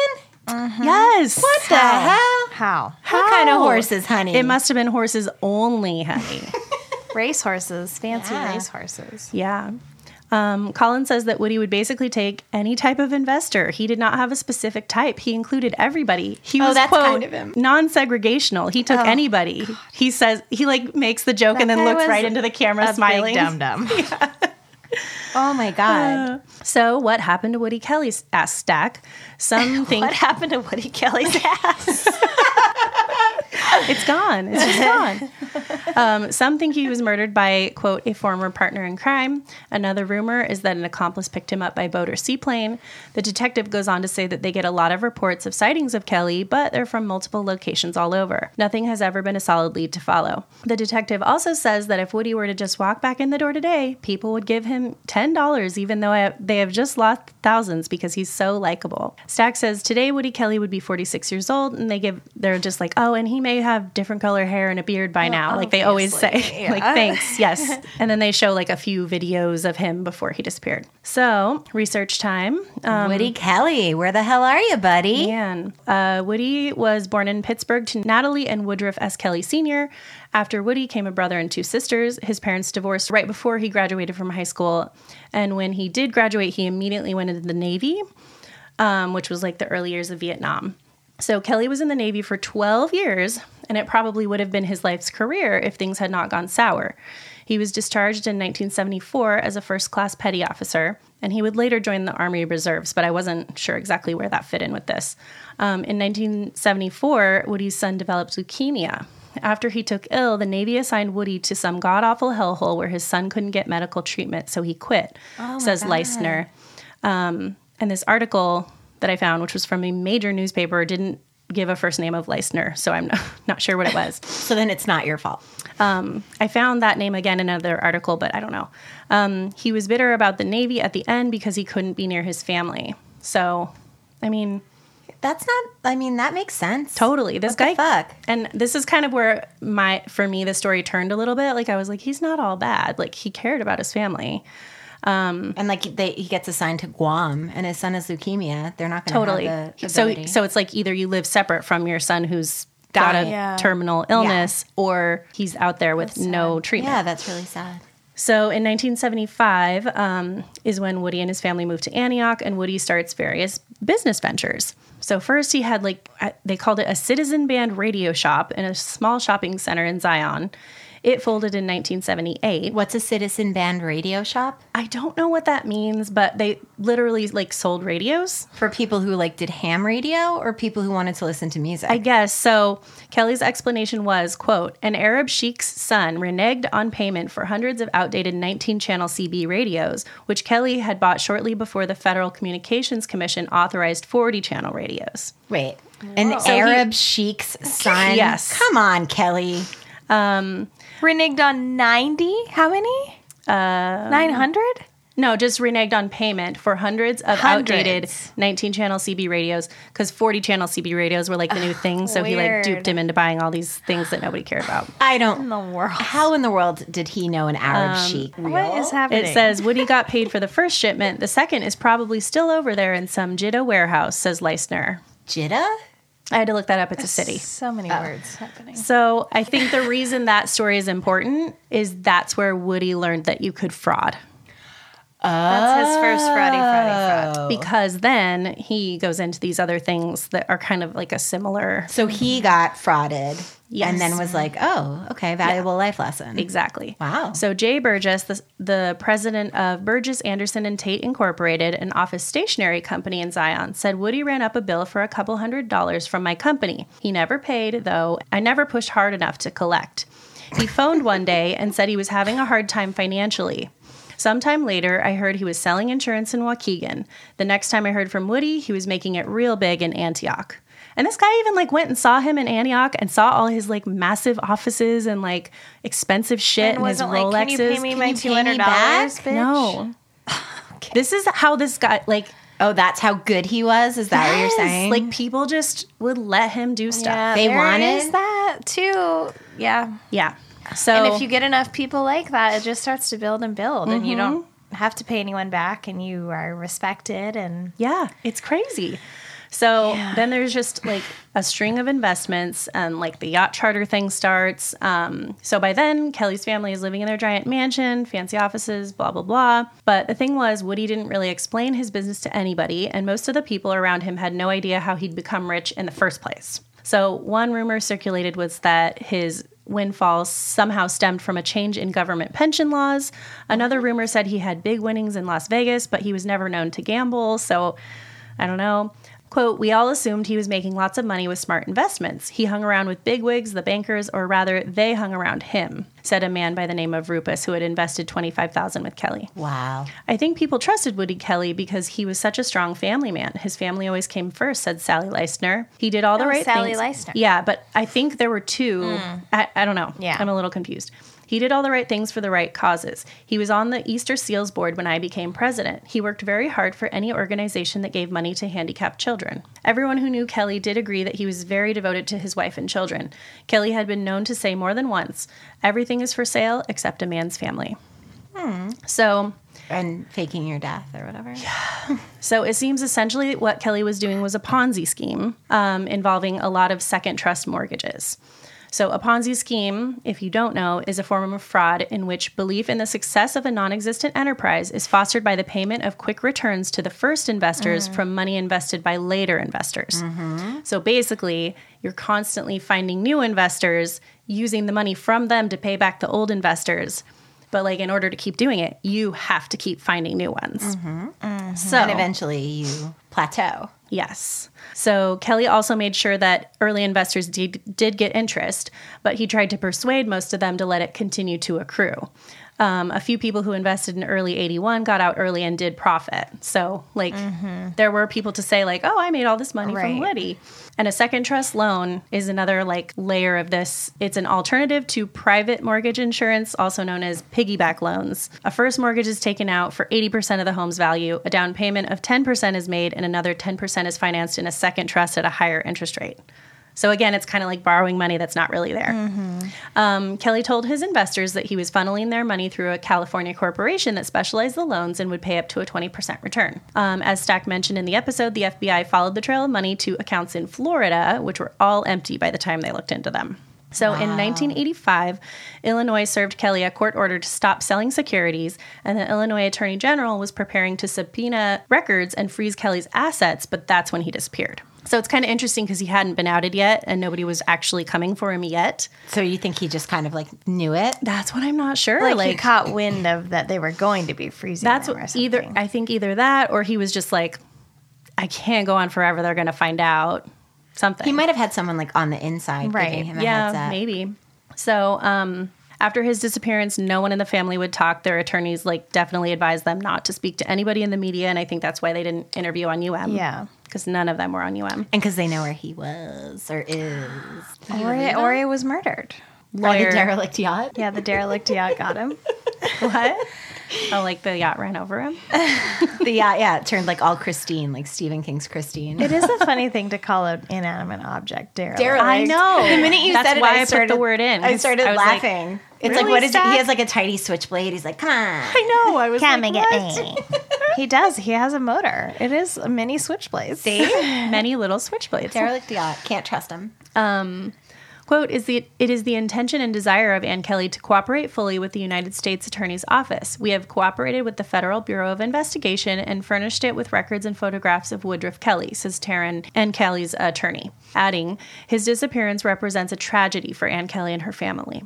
[0.46, 0.84] Mm-hmm.
[0.84, 1.42] Yes.
[1.42, 2.48] What the hell?
[2.52, 2.94] How?
[3.10, 4.36] What kind of horses, honey?
[4.36, 6.44] It must have been horses only, honey.
[7.16, 8.54] Race horses, fancy Yeah.
[8.54, 9.30] race horses.
[9.32, 9.72] yeah.
[10.34, 13.70] Um, Colin says that Woody would basically take any type of investor.
[13.70, 15.20] He did not have a specific type.
[15.20, 16.40] He included everybody.
[16.42, 17.54] He Oh, was that's quote kind of him.
[17.58, 18.72] non-segregational.
[18.72, 19.04] He took Oh.
[19.04, 19.68] anybody.
[19.92, 23.36] He says he like makes the joke and then looks right into the camera smiling.
[23.36, 23.90] Dum dum.
[25.34, 26.42] Oh my god.
[26.64, 29.02] So what happened to Woody Kelly's ass Stack.
[29.38, 32.08] Some think What happened to Woody Kelly's ass?
[33.90, 34.48] it's gone.
[34.50, 35.30] It's just gone.
[35.96, 39.44] Um, some think he was murdered by, quote, a former partner in crime.
[39.72, 42.80] Another rumor is that an accomplice picked him up by boat or seaplane.
[43.14, 45.94] The detective goes on to say that they get a lot of reports of sightings
[45.94, 48.52] of Kelly, but they're from multiple locations all over.
[48.58, 50.46] Nothing has ever been a solid lead to follow.
[50.66, 53.54] The detective also says that if Woody were to just walk back in the door
[53.54, 58.14] today, people would give him $10, even though I- they have just lost thousands because
[58.14, 59.18] he's so likable.
[59.28, 62.80] Stack says today Woody Kelly would be 46 years old, and they give, they're just
[62.80, 65.56] like, oh, and he may have different color hair and a beard by now.
[65.56, 67.80] Like they always say, obviously, like, thanks, yes.
[68.00, 70.88] And then they show like a few videos of him before he disappeared.
[71.04, 72.60] So, research time.
[72.84, 75.28] Um, Woody Kelly, where the hell are you, buddy?
[75.28, 79.16] Man, uh, Woody was born in Pittsburgh to Natalie and Woodruff S.
[79.18, 79.90] Kelly Sr.
[80.34, 82.18] After Woody came a brother and two sisters.
[82.24, 84.94] His parents divorced right before he graduated from high school.
[85.34, 88.02] And when he did graduate, he immediately went into the Navy,
[88.80, 90.76] um, which was like the early years of Vietnam.
[91.20, 94.64] So Kelly was in the Navy for 12 years, and it probably would have been
[94.64, 96.96] his life's career if things had not gone sour.
[97.46, 101.80] He was discharged in 1974 as a first class petty officer, and he would later
[101.80, 105.16] join the Army Reserves, but I wasn't sure exactly where that fit in with this.
[105.60, 109.06] Um, in 1974, Woody's son developed leukemia.
[109.42, 113.04] After he took ill, the Navy assigned Woody to some god awful hellhole where his
[113.04, 115.92] son couldn't get medical treatment, so he quit, Oh says God.
[115.92, 116.48] Leistner.
[117.04, 121.20] Um, and this article that I found, which was from a major newspaper, didn't
[121.52, 124.22] give a first name of Leistner, so I'm not, not sure what it was.
[124.24, 125.44] so then it's not your fault.
[125.80, 128.70] Um, I found that name again in another article, but I don't know.
[129.10, 132.24] Um, he was bitter about the Navy at the end because he couldn't be near
[132.24, 132.94] his family.
[133.20, 133.74] So,
[134.22, 134.62] I mean,
[135.22, 135.66] That's not.
[135.92, 136.96] I mean, that makes sense.
[136.96, 137.38] totally.
[137.38, 138.12] This What guy, fuck?
[138.28, 141.54] and this is kind of where my, for me, the story turned a little bit.
[141.54, 142.98] Like I was like, he's not all bad.
[142.98, 144.44] Like he cared about his family.
[145.04, 148.76] Um, and like they, he gets assigned to Guam, and his son has leukemia.
[148.78, 149.46] They're not going to totally.
[149.48, 150.28] have the so, ability.
[150.28, 153.58] so it's like either you live separate from your son who's got a Yeah.
[153.58, 156.94] terminal illness, or he's out there with no treatment.
[156.94, 157.80] yeah, that's really sad.
[158.22, 162.78] So in 1975 um, is when Woody and his family moved to Antioch, and Woody
[162.78, 164.76] starts various business ventures.
[165.00, 166.08] So first he had like
[166.46, 170.52] they called it a citizen band radio shop in a small shopping center in Zion.
[171.04, 172.76] It folded in 1978.
[172.76, 174.62] What's a citizen band radio shop?
[174.76, 179.16] I don't know what that means, but they literally like sold radios for people who
[179.16, 181.90] like did ham radio or people who wanted to listen to music.
[181.90, 182.32] I guess.
[182.34, 187.90] So Kelly's explanation was, quote, an Arab sheik's son reneged on payment for hundreds of
[187.96, 194.08] outdated 19-channel CB radios, which Kelly had bought shortly before the Federal Communications Commission authorized
[194.08, 195.34] 40-channel radios.
[195.50, 195.78] Wait,
[196.16, 198.16] an So he- Arab sheik's son?
[198.16, 198.56] Yes.
[198.56, 199.64] Come on, Kelly.
[200.10, 200.70] Um,
[201.02, 202.46] Reneged on 90?
[202.50, 203.18] How many?
[203.48, 204.64] Uh, 900?
[205.18, 207.72] No, just reneged on payment for hundreds of Hundreds.
[207.72, 212.08] outdated 19 channel CB radios because 40 channel CB radios were like the new thing.
[212.08, 212.64] So he like weird.
[212.64, 214.88] duped him into buying all these things that nobody cared about.
[215.02, 215.42] I don't.
[215.42, 215.92] In the world.
[215.92, 218.36] How in the world did he know an Arab Um, sheik?
[218.38, 219.26] What is happening?
[219.26, 221.20] It says Woody got paid for the first shipment.
[221.20, 225.02] The second is probably still over there in some Jidda warehouse, says Leistner.
[225.28, 225.66] Jidda?
[226.32, 226.92] I had to look that up.
[226.92, 227.38] It's a city.
[227.38, 228.02] So many oh.
[228.02, 228.76] words happening.
[228.76, 233.42] So I think the reason that story is important is that's where Woody learned that
[233.42, 234.18] you could fraud.
[235.22, 237.48] That's his first fraudy, fraudy, Oh.
[237.48, 241.86] Because then he goes into these other things that are kind of like a similar.
[241.90, 243.90] So he got frauded Yes.
[243.90, 246.38] and then was like, oh, okay, valuable life lesson.
[246.40, 246.98] Exactly.
[247.00, 247.32] Wow.
[247.34, 252.82] So Jay Burgess, the, the president of Burgess Anderson and Tate Incorporated, an office stationery
[252.82, 256.22] company in Zion, said Woody ran up a bill for a couple hundred dollars from
[256.24, 256.88] my company.
[257.00, 258.20] He never paid, though.
[258.32, 260.06] I never pushed hard enough to collect.
[260.58, 263.70] He phoned one day and said he was having a hard time financially.
[264.22, 267.06] Sometime later, I heard he was selling insurance in Waukegan.
[267.38, 270.58] The next time I heard from Woody, he was making it real big in Antioch.
[270.96, 273.68] And this guy even like went and saw him in Antioch and saw all his
[273.70, 275.52] like massive offices and like
[275.84, 277.48] expensive shit And and, his wasn't like, Rolexes.
[277.48, 279.10] "Can you pay me my you pay me $200, back?
[279.12, 279.34] bitch?
[279.34, 279.94] No.
[280.94, 282.28] This is how this guy like
[282.60, 283.98] Oh, that's how good he was?
[283.98, 284.92] Is that what you're saying?
[284.92, 287.08] Like people just would let him do stuff.
[287.08, 289.30] Yeah, They there wanted- is that too.
[289.58, 289.94] Yeah.
[290.12, 290.36] Yeah.
[290.76, 293.56] So and if you get enough people like that, it just starts to build and
[293.56, 297.36] build, and you don't have to pay anyone back, and you are respected.
[297.36, 299.00] And Yeah, it's crazy.
[299.54, 301.04] So then there's just like
[301.36, 304.74] a string of investments, and like the yacht charter thing starts.
[304.80, 309.12] Um, so by then, Kelly's family is living in their giant mansion, fancy offices, blah,
[309.12, 309.66] blah, blah.
[309.84, 313.34] But the thing was, Woody didn't really explain his business to anybody, and most of
[313.34, 316.62] the people around him had no idea how he'd become rich in the first place.
[316.84, 322.34] So one rumor circulated was that his windfall somehow stemmed from a change in government
[322.34, 323.12] pension laws.
[323.50, 326.72] Another rumor said he had big winnings in Las Vegas, but he was never known
[326.72, 327.38] to gamble.
[327.38, 327.76] So
[328.38, 328.94] I don't know.
[329.32, 332.28] Quote, we all assumed he was making lots of money with smart investments.
[332.30, 336.28] He hung around with bigwigs, the bankers, or rather, they hung around him, said a
[336.30, 339.30] man by the name of Rupus who had invested 25000 with Kelly.
[339.36, 339.86] wow.
[340.08, 343.32] I think people trusted Woody Kelly because he was such a strong family man.
[343.40, 345.66] His family always came first, said Sally Leistner.
[345.78, 346.80] He did all the Oh, right Sally things.
[347.06, 347.14] Leistner.
[347.16, 348.98] Yeah, but I think there were two.
[348.98, 349.20] Hmm.
[349.32, 349.94] I, I don't know.
[349.98, 350.18] Yeah.
[350.20, 350.92] I'm a little confused.
[351.32, 353.06] He did all the right things for the right causes.
[353.26, 355.88] He was on the Easter Seals board when I became president.
[355.88, 359.42] He worked very hard for any organization that gave money to handicapped children.
[359.64, 362.68] Everyone who knew Kelly did agree that he was very devoted to his wife and
[362.68, 363.12] children.
[363.48, 365.30] Kelly had been known to say more than once,
[365.64, 367.78] everything is for sale except a man's family.
[368.36, 368.72] Hmm.
[368.86, 369.32] So
[369.70, 371.32] And faking your death or whatever.
[371.32, 371.98] Yeah.
[372.20, 376.50] so it seems essentially what Kelly was doing was a Ponzi scheme um, involving a
[376.50, 378.18] lot of second trust mortgages.
[378.74, 382.38] So, a Ponzi scheme, if you don't know, is a form of fraud in which
[382.38, 385.98] belief in the success of a non existent enterprise is fostered by the payment of
[385.98, 387.96] quick returns to the first investors mm-hmm.
[387.96, 390.02] from money invested by later investors.
[390.02, 390.60] Mm-hmm.
[390.64, 396.00] So, basically, you're constantly finding new investors using the money from them to pay back
[396.00, 397.04] the old investors.
[397.52, 400.78] But, like, in order to keep doing it, you have to keep finding new ones.
[400.78, 401.56] Mm-hmm.
[401.56, 403.70] So, and eventually you plateau.
[403.92, 404.50] Yes.
[404.74, 408.72] So Kelly also made sure that early investors did, did get interest,
[409.04, 412.10] but he tried to persuade most of them to let it continue to accrue.
[412.58, 416.28] Um, a few people who invested in early 81 got out early and did profit.
[416.42, 417.16] So, like,
[417.76, 420.38] there were people to say, like, oh, I made all this money from Right.
[420.82, 423.92] And a second trust loan is another, like, layer of this.
[424.00, 428.32] It's an alternative to private mortgage insurance, also known as piggyback loans.
[428.44, 431.92] A first mortgage is taken out for 80% of the home's value, a down payment
[431.92, 435.30] of 10% is made, and another 10% is financed in a second trust at a
[435.30, 436.18] higher interest rate.
[436.82, 438.90] So again, it's kind of like borrowing money that's not really there.
[439.76, 443.94] Um, Kelly told his investors that he was funneling their money through a California corporation
[443.94, 446.60] that specialized the loans and would pay up to a 20% return.
[446.74, 449.96] Um, as Stack mentioned in the episode, the FBI followed the trail of money to
[450.00, 453.38] accounts in Florida, which were all empty by the time they looked into them.
[453.70, 455.20] So in 1985,
[455.64, 460.18] Illinois served Kelly a court order to stop selling securities, and the Illinois Attorney General
[460.18, 464.64] was preparing to subpoena records and freeze Kelly's assets, but that's when he disappeared.
[464.86, 467.84] So it's kind of interesting because he hadn't been outed yet and nobody was actually
[467.84, 468.88] coming for him yet.
[469.08, 470.96] So you think he just kind of like knew it?
[471.02, 472.02] That's what I'm not sure.
[472.02, 474.66] Like, Like, he caught wind of that they were going to be freezing.
[474.66, 475.46] that's them or what, either.
[475.56, 477.40] I think either that or he was just like,
[478.18, 479.22] I can't go on forever.
[479.22, 480.28] They're going to find out
[480.74, 481.06] something.
[481.06, 483.70] He might have had someone like on the inside giving him a yeah, heads up.
[483.70, 484.14] maybe.
[484.56, 488.04] So, um, after his disappearance, no one in the family would talk.
[488.04, 491.40] Their attorneys like definitely advised them not to speak to anybody in the media, and
[491.40, 493.16] I think that's why they didn't interview on UM.
[493.16, 493.48] Yeah.
[493.72, 496.60] Because none of them were on UM, and because they know where he was or
[496.68, 496.92] is.
[497.72, 499.16] Ori, Ori was murdered.
[499.54, 500.74] By the derelict yacht?
[500.76, 502.12] Yeah, the derelict yacht got him.
[502.80, 503.28] what?
[503.94, 505.16] Oh, like the yacht ran over him.
[506.04, 509.00] the yacht, yeah, it turned like all Christine, like Stephen King's Christine.
[509.02, 511.80] It is a funny thing to call an inanimate object derelict.
[511.80, 512.04] Derelict.
[512.06, 512.64] I know.
[512.64, 514.44] The minute you That's said it, why I I put started the word in.
[514.44, 515.60] I started I was like, laughing.
[515.82, 516.42] It's really, like what is it?
[516.42, 517.74] He has like a tiny switchblade.
[517.74, 518.16] He's like, come on.
[518.16, 518.98] I know.
[518.98, 520.32] I was Come like, and get what?
[520.32, 520.40] me.
[520.76, 521.18] he does.
[521.18, 522.14] He has a motor.
[522.20, 523.58] It is a mini switchblade.
[523.58, 523.82] See?
[524.30, 525.32] Many little switchblades.
[525.32, 525.98] Derelict yacht.
[526.04, 526.74] Can't trust him.
[526.96, 527.54] Um,
[528.06, 531.58] quote is the it is the intention and desire of Ann Kelly to cooperate fully
[531.58, 533.40] with the United States Attorney's Office.
[533.40, 537.38] We have cooperated with the Federal Bureau of Investigation and furnished it with records and
[537.38, 543.54] photographs of Woodruff Kelly, says Taryn Ann Kelly's attorney, adding, his disappearance represents a tragedy
[543.54, 544.84] for Ann Kelly and her family.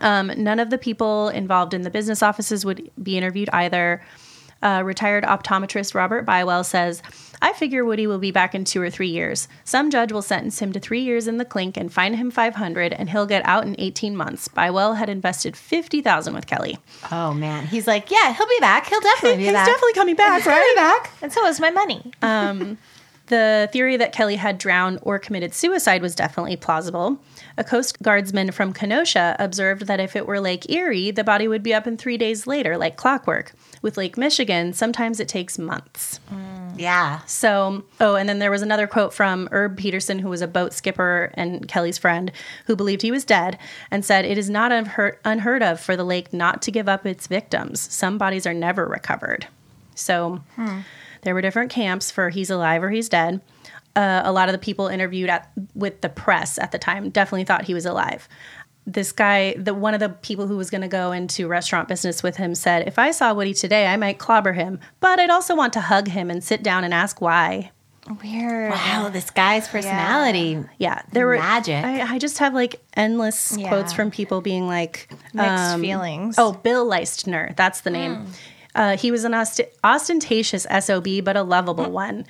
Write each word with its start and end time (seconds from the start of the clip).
Um, 0.00 0.32
none 0.36 0.58
of 0.58 0.70
the 0.70 0.78
people 0.78 1.28
involved 1.28 1.74
in 1.74 1.82
the 1.82 1.90
business 1.90 2.22
offices 2.22 2.64
would 2.64 2.90
be 3.02 3.16
interviewed 3.16 3.50
either. 3.52 4.02
Uh, 4.62 4.82
retired 4.84 5.24
optometrist 5.24 5.94
Robert 5.94 6.26
Bywell 6.26 6.62
says, 6.64 7.02
I 7.40 7.54
figure 7.54 7.82
Woody 7.82 8.06
will 8.06 8.18
be 8.18 8.30
back 8.30 8.54
in 8.54 8.64
two 8.64 8.82
or 8.82 8.90
three 8.90 9.08
years. 9.08 9.48
Some 9.64 9.90
judge 9.90 10.12
will 10.12 10.20
sentence 10.20 10.58
him 10.58 10.70
to 10.74 10.78
three 10.80 11.00
years 11.00 11.26
in 11.26 11.38
the 11.38 11.46
clink 11.46 11.78
and 11.78 11.90
fine 11.90 12.12
him 12.12 12.30
500 12.30 12.92
and 12.92 13.08
he'll 13.08 13.24
get 13.24 13.42
out 13.46 13.64
in 13.64 13.74
18 13.78 14.14
months. 14.14 14.48
Bywell 14.48 14.94
had 14.96 15.08
invested 15.08 15.56
50000 15.56 16.34
with 16.34 16.46
Kelly. 16.46 16.76
Oh 17.10 17.32
man, 17.32 17.68
he's 17.68 17.86
like, 17.86 18.10
yeah, 18.10 18.34
he'll 18.34 18.46
be 18.46 18.58
back. 18.60 18.86
He'll 18.86 19.00
definitely 19.00 19.38
be 19.38 19.44
He's 19.44 19.52
back. 19.54 19.64
definitely 19.66 19.94
coming 19.94 20.16
back, 20.16 20.34
He's 20.42 20.44
coming 20.44 20.58
right? 20.58 20.74
back. 20.76 21.10
And 21.22 21.32
so 21.32 21.46
is 21.46 21.58
my 21.58 21.70
money. 21.70 22.12
Um, 22.20 22.76
the 23.30 23.68
theory 23.72 23.96
that 23.96 24.12
Kelly 24.12 24.36
had 24.36 24.58
drowned 24.58 24.98
or 25.02 25.18
committed 25.18 25.54
suicide 25.54 26.02
was 26.02 26.14
definitely 26.14 26.56
plausible. 26.56 27.18
A 27.56 27.64
Coast 27.64 28.02
Guardsman 28.02 28.50
from 28.50 28.72
Kenosha 28.72 29.36
observed 29.38 29.86
that 29.86 30.00
if 30.00 30.16
it 30.16 30.26
were 30.26 30.40
Lake 30.40 30.68
Erie, 30.70 31.10
the 31.10 31.24
body 31.24 31.48
would 31.48 31.62
be 31.62 31.72
up 31.72 31.86
in 31.86 31.96
three 31.96 32.18
days 32.18 32.46
later, 32.46 32.76
like 32.76 32.96
clockwork. 32.96 33.52
With 33.82 33.96
Lake 33.96 34.18
Michigan, 34.18 34.72
sometimes 34.72 35.20
it 35.20 35.28
takes 35.28 35.58
months. 35.58 36.20
Mm. 36.30 36.78
Yeah. 36.78 37.20
So, 37.26 37.84
oh, 38.00 38.16
and 38.16 38.28
then 38.28 38.40
there 38.40 38.50
was 38.50 38.62
another 38.62 38.86
quote 38.86 39.14
from 39.14 39.48
Herb 39.52 39.76
Peterson, 39.76 40.18
who 40.18 40.28
was 40.28 40.42
a 40.42 40.48
boat 40.48 40.72
skipper 40.72 41.30
and 41.34 41.66
Kelly's 41.68 41.98
friend, 41.98 42.32
who 42.66 42.76
believed 42.76 43.02
he 43.02 43.10
was 43.10 43.24
dead, 43.24 43.58
and 43.90 44.04
said, 44.04 44.24
It 44.24 44.38
is 44.38 44.50
not 44.50 44.72
unheard, 44.72 45.18
unheard 45.24 45.62
of 45.62 45.80
for 45.80 45.96
the 45.96 46.04
lake 46.04 46.32
not 46.32 46.60
to 46.62 46.70
give 46.70 46.88
up 46.88 47.06
its 47.06 47.26
victims. 47.26 47.80
Some 47.80 48.18
bodies 48.18 48.46
are 48.46 48.54
never 48.54 48.86
recovered. 48.86 49.46
So, 49.94 50.42
hmm. 50.56 50.80
There 51.22 51.34
were 51.34 51.42
different 51.42 51.70
camps 51.70 52.10
for 52.10 52.30
he's 52.30 52.50
alive 52.50 52.82
or 52.82 52.90
he's 52.90 53.08
dead. 53.08 53.40
Uh, 53.96 54.22
a 54.24 54.32
lot 54.32 54.48
of 54.48 54.52
the 54.52 54.58
people 54.58 54.86
interviewed 54.86 55.28
at, 55.28 55.50
with 55.74 56.00
the 56.00 56.08
press 56.08 56.58
at 56.58 56.70
the 56.72 56.78
time 56.78 57.10
definitely 57.10 57.44
thought 57.44 57.64
he 57.64 57.74
was 57.74 57.84
alive. 57.86 58.28
This 58.86 59.12
guy, 59.12 59.54
the 59.58 59.74
one 59.74 59.94
of 59.94 60.00
the 60.00 60.08
people 60.08 60.46
who 60.46 60.56
was 60.56 60.70
going 60.70 60.80
to 60.80 60.88
go 60.88 61.12
into 61.12 61.46
restaurant 61.48 61.86
business 61.88 62.22
with 62.22 62.36
him, 62.36 62.54
said, 62.54 62.88
"If 62.88 62.98
I 62.98 63.10
saw 63.10 63.34
Woody 63.34 63.52
today, 63.52 63.86
I 63.86 63.96
might 63.96 64.18
clobber 64.18 64.52
him, 64.52 64.80
but 65.00 65.18
I'd 65.20 65.30
also 65.30 65.54
want 65.54 65.72
to 65.74 65.80
hug 65.80 66.08
him 66.08 66.30
and 66.30 66.42
sit 66.42 66.62
down 66.62 66.82
and 66.84 66.94
ask 66.94 67.20
why." 67.20 67.72
Weird. 68.22 68.70
Wow, 68.72 69.10
this 69.12 69.30
guy's 69.30 69.68
personality. 69.68 70.64
Yeah, 70.78 71.02
there 71.12 71.26
were 71.26 71.36
Magic. 71.36 71.84
I, 71.84 72.14
I 72.14 72.18
just 72.18 72.38
have 72.38 72.54
like 72.54 72.80
endless 72.94 73.54
Yeah. 73.56 73.68
quotes 73.68 73.92
from 73.92 74.10
people 74.10 74.40
being 74.40 74.66
like 74.66 75.08
um, 75.38 75.46
Mixed 75.46 75.80
feelings. 75.80 76.34
Oh, 76.38 76.52
Bill 76.54 76.86
Leistner, 76.88 77.54
that's 77.56 77.82
the 77.82 77.90
name. 77.90 78.26
Uh, 78.74 78.96
he 78.96 79.10
was 79.10 79.24
an 79.24 79.34
ost- 79.34 79.60
ostentatious 79.82 80.66
sob, 80.80 81.06
but 81.24 81.36
a 81.36 81.42
lovable 81.42 81.90
one. 81.90 82.26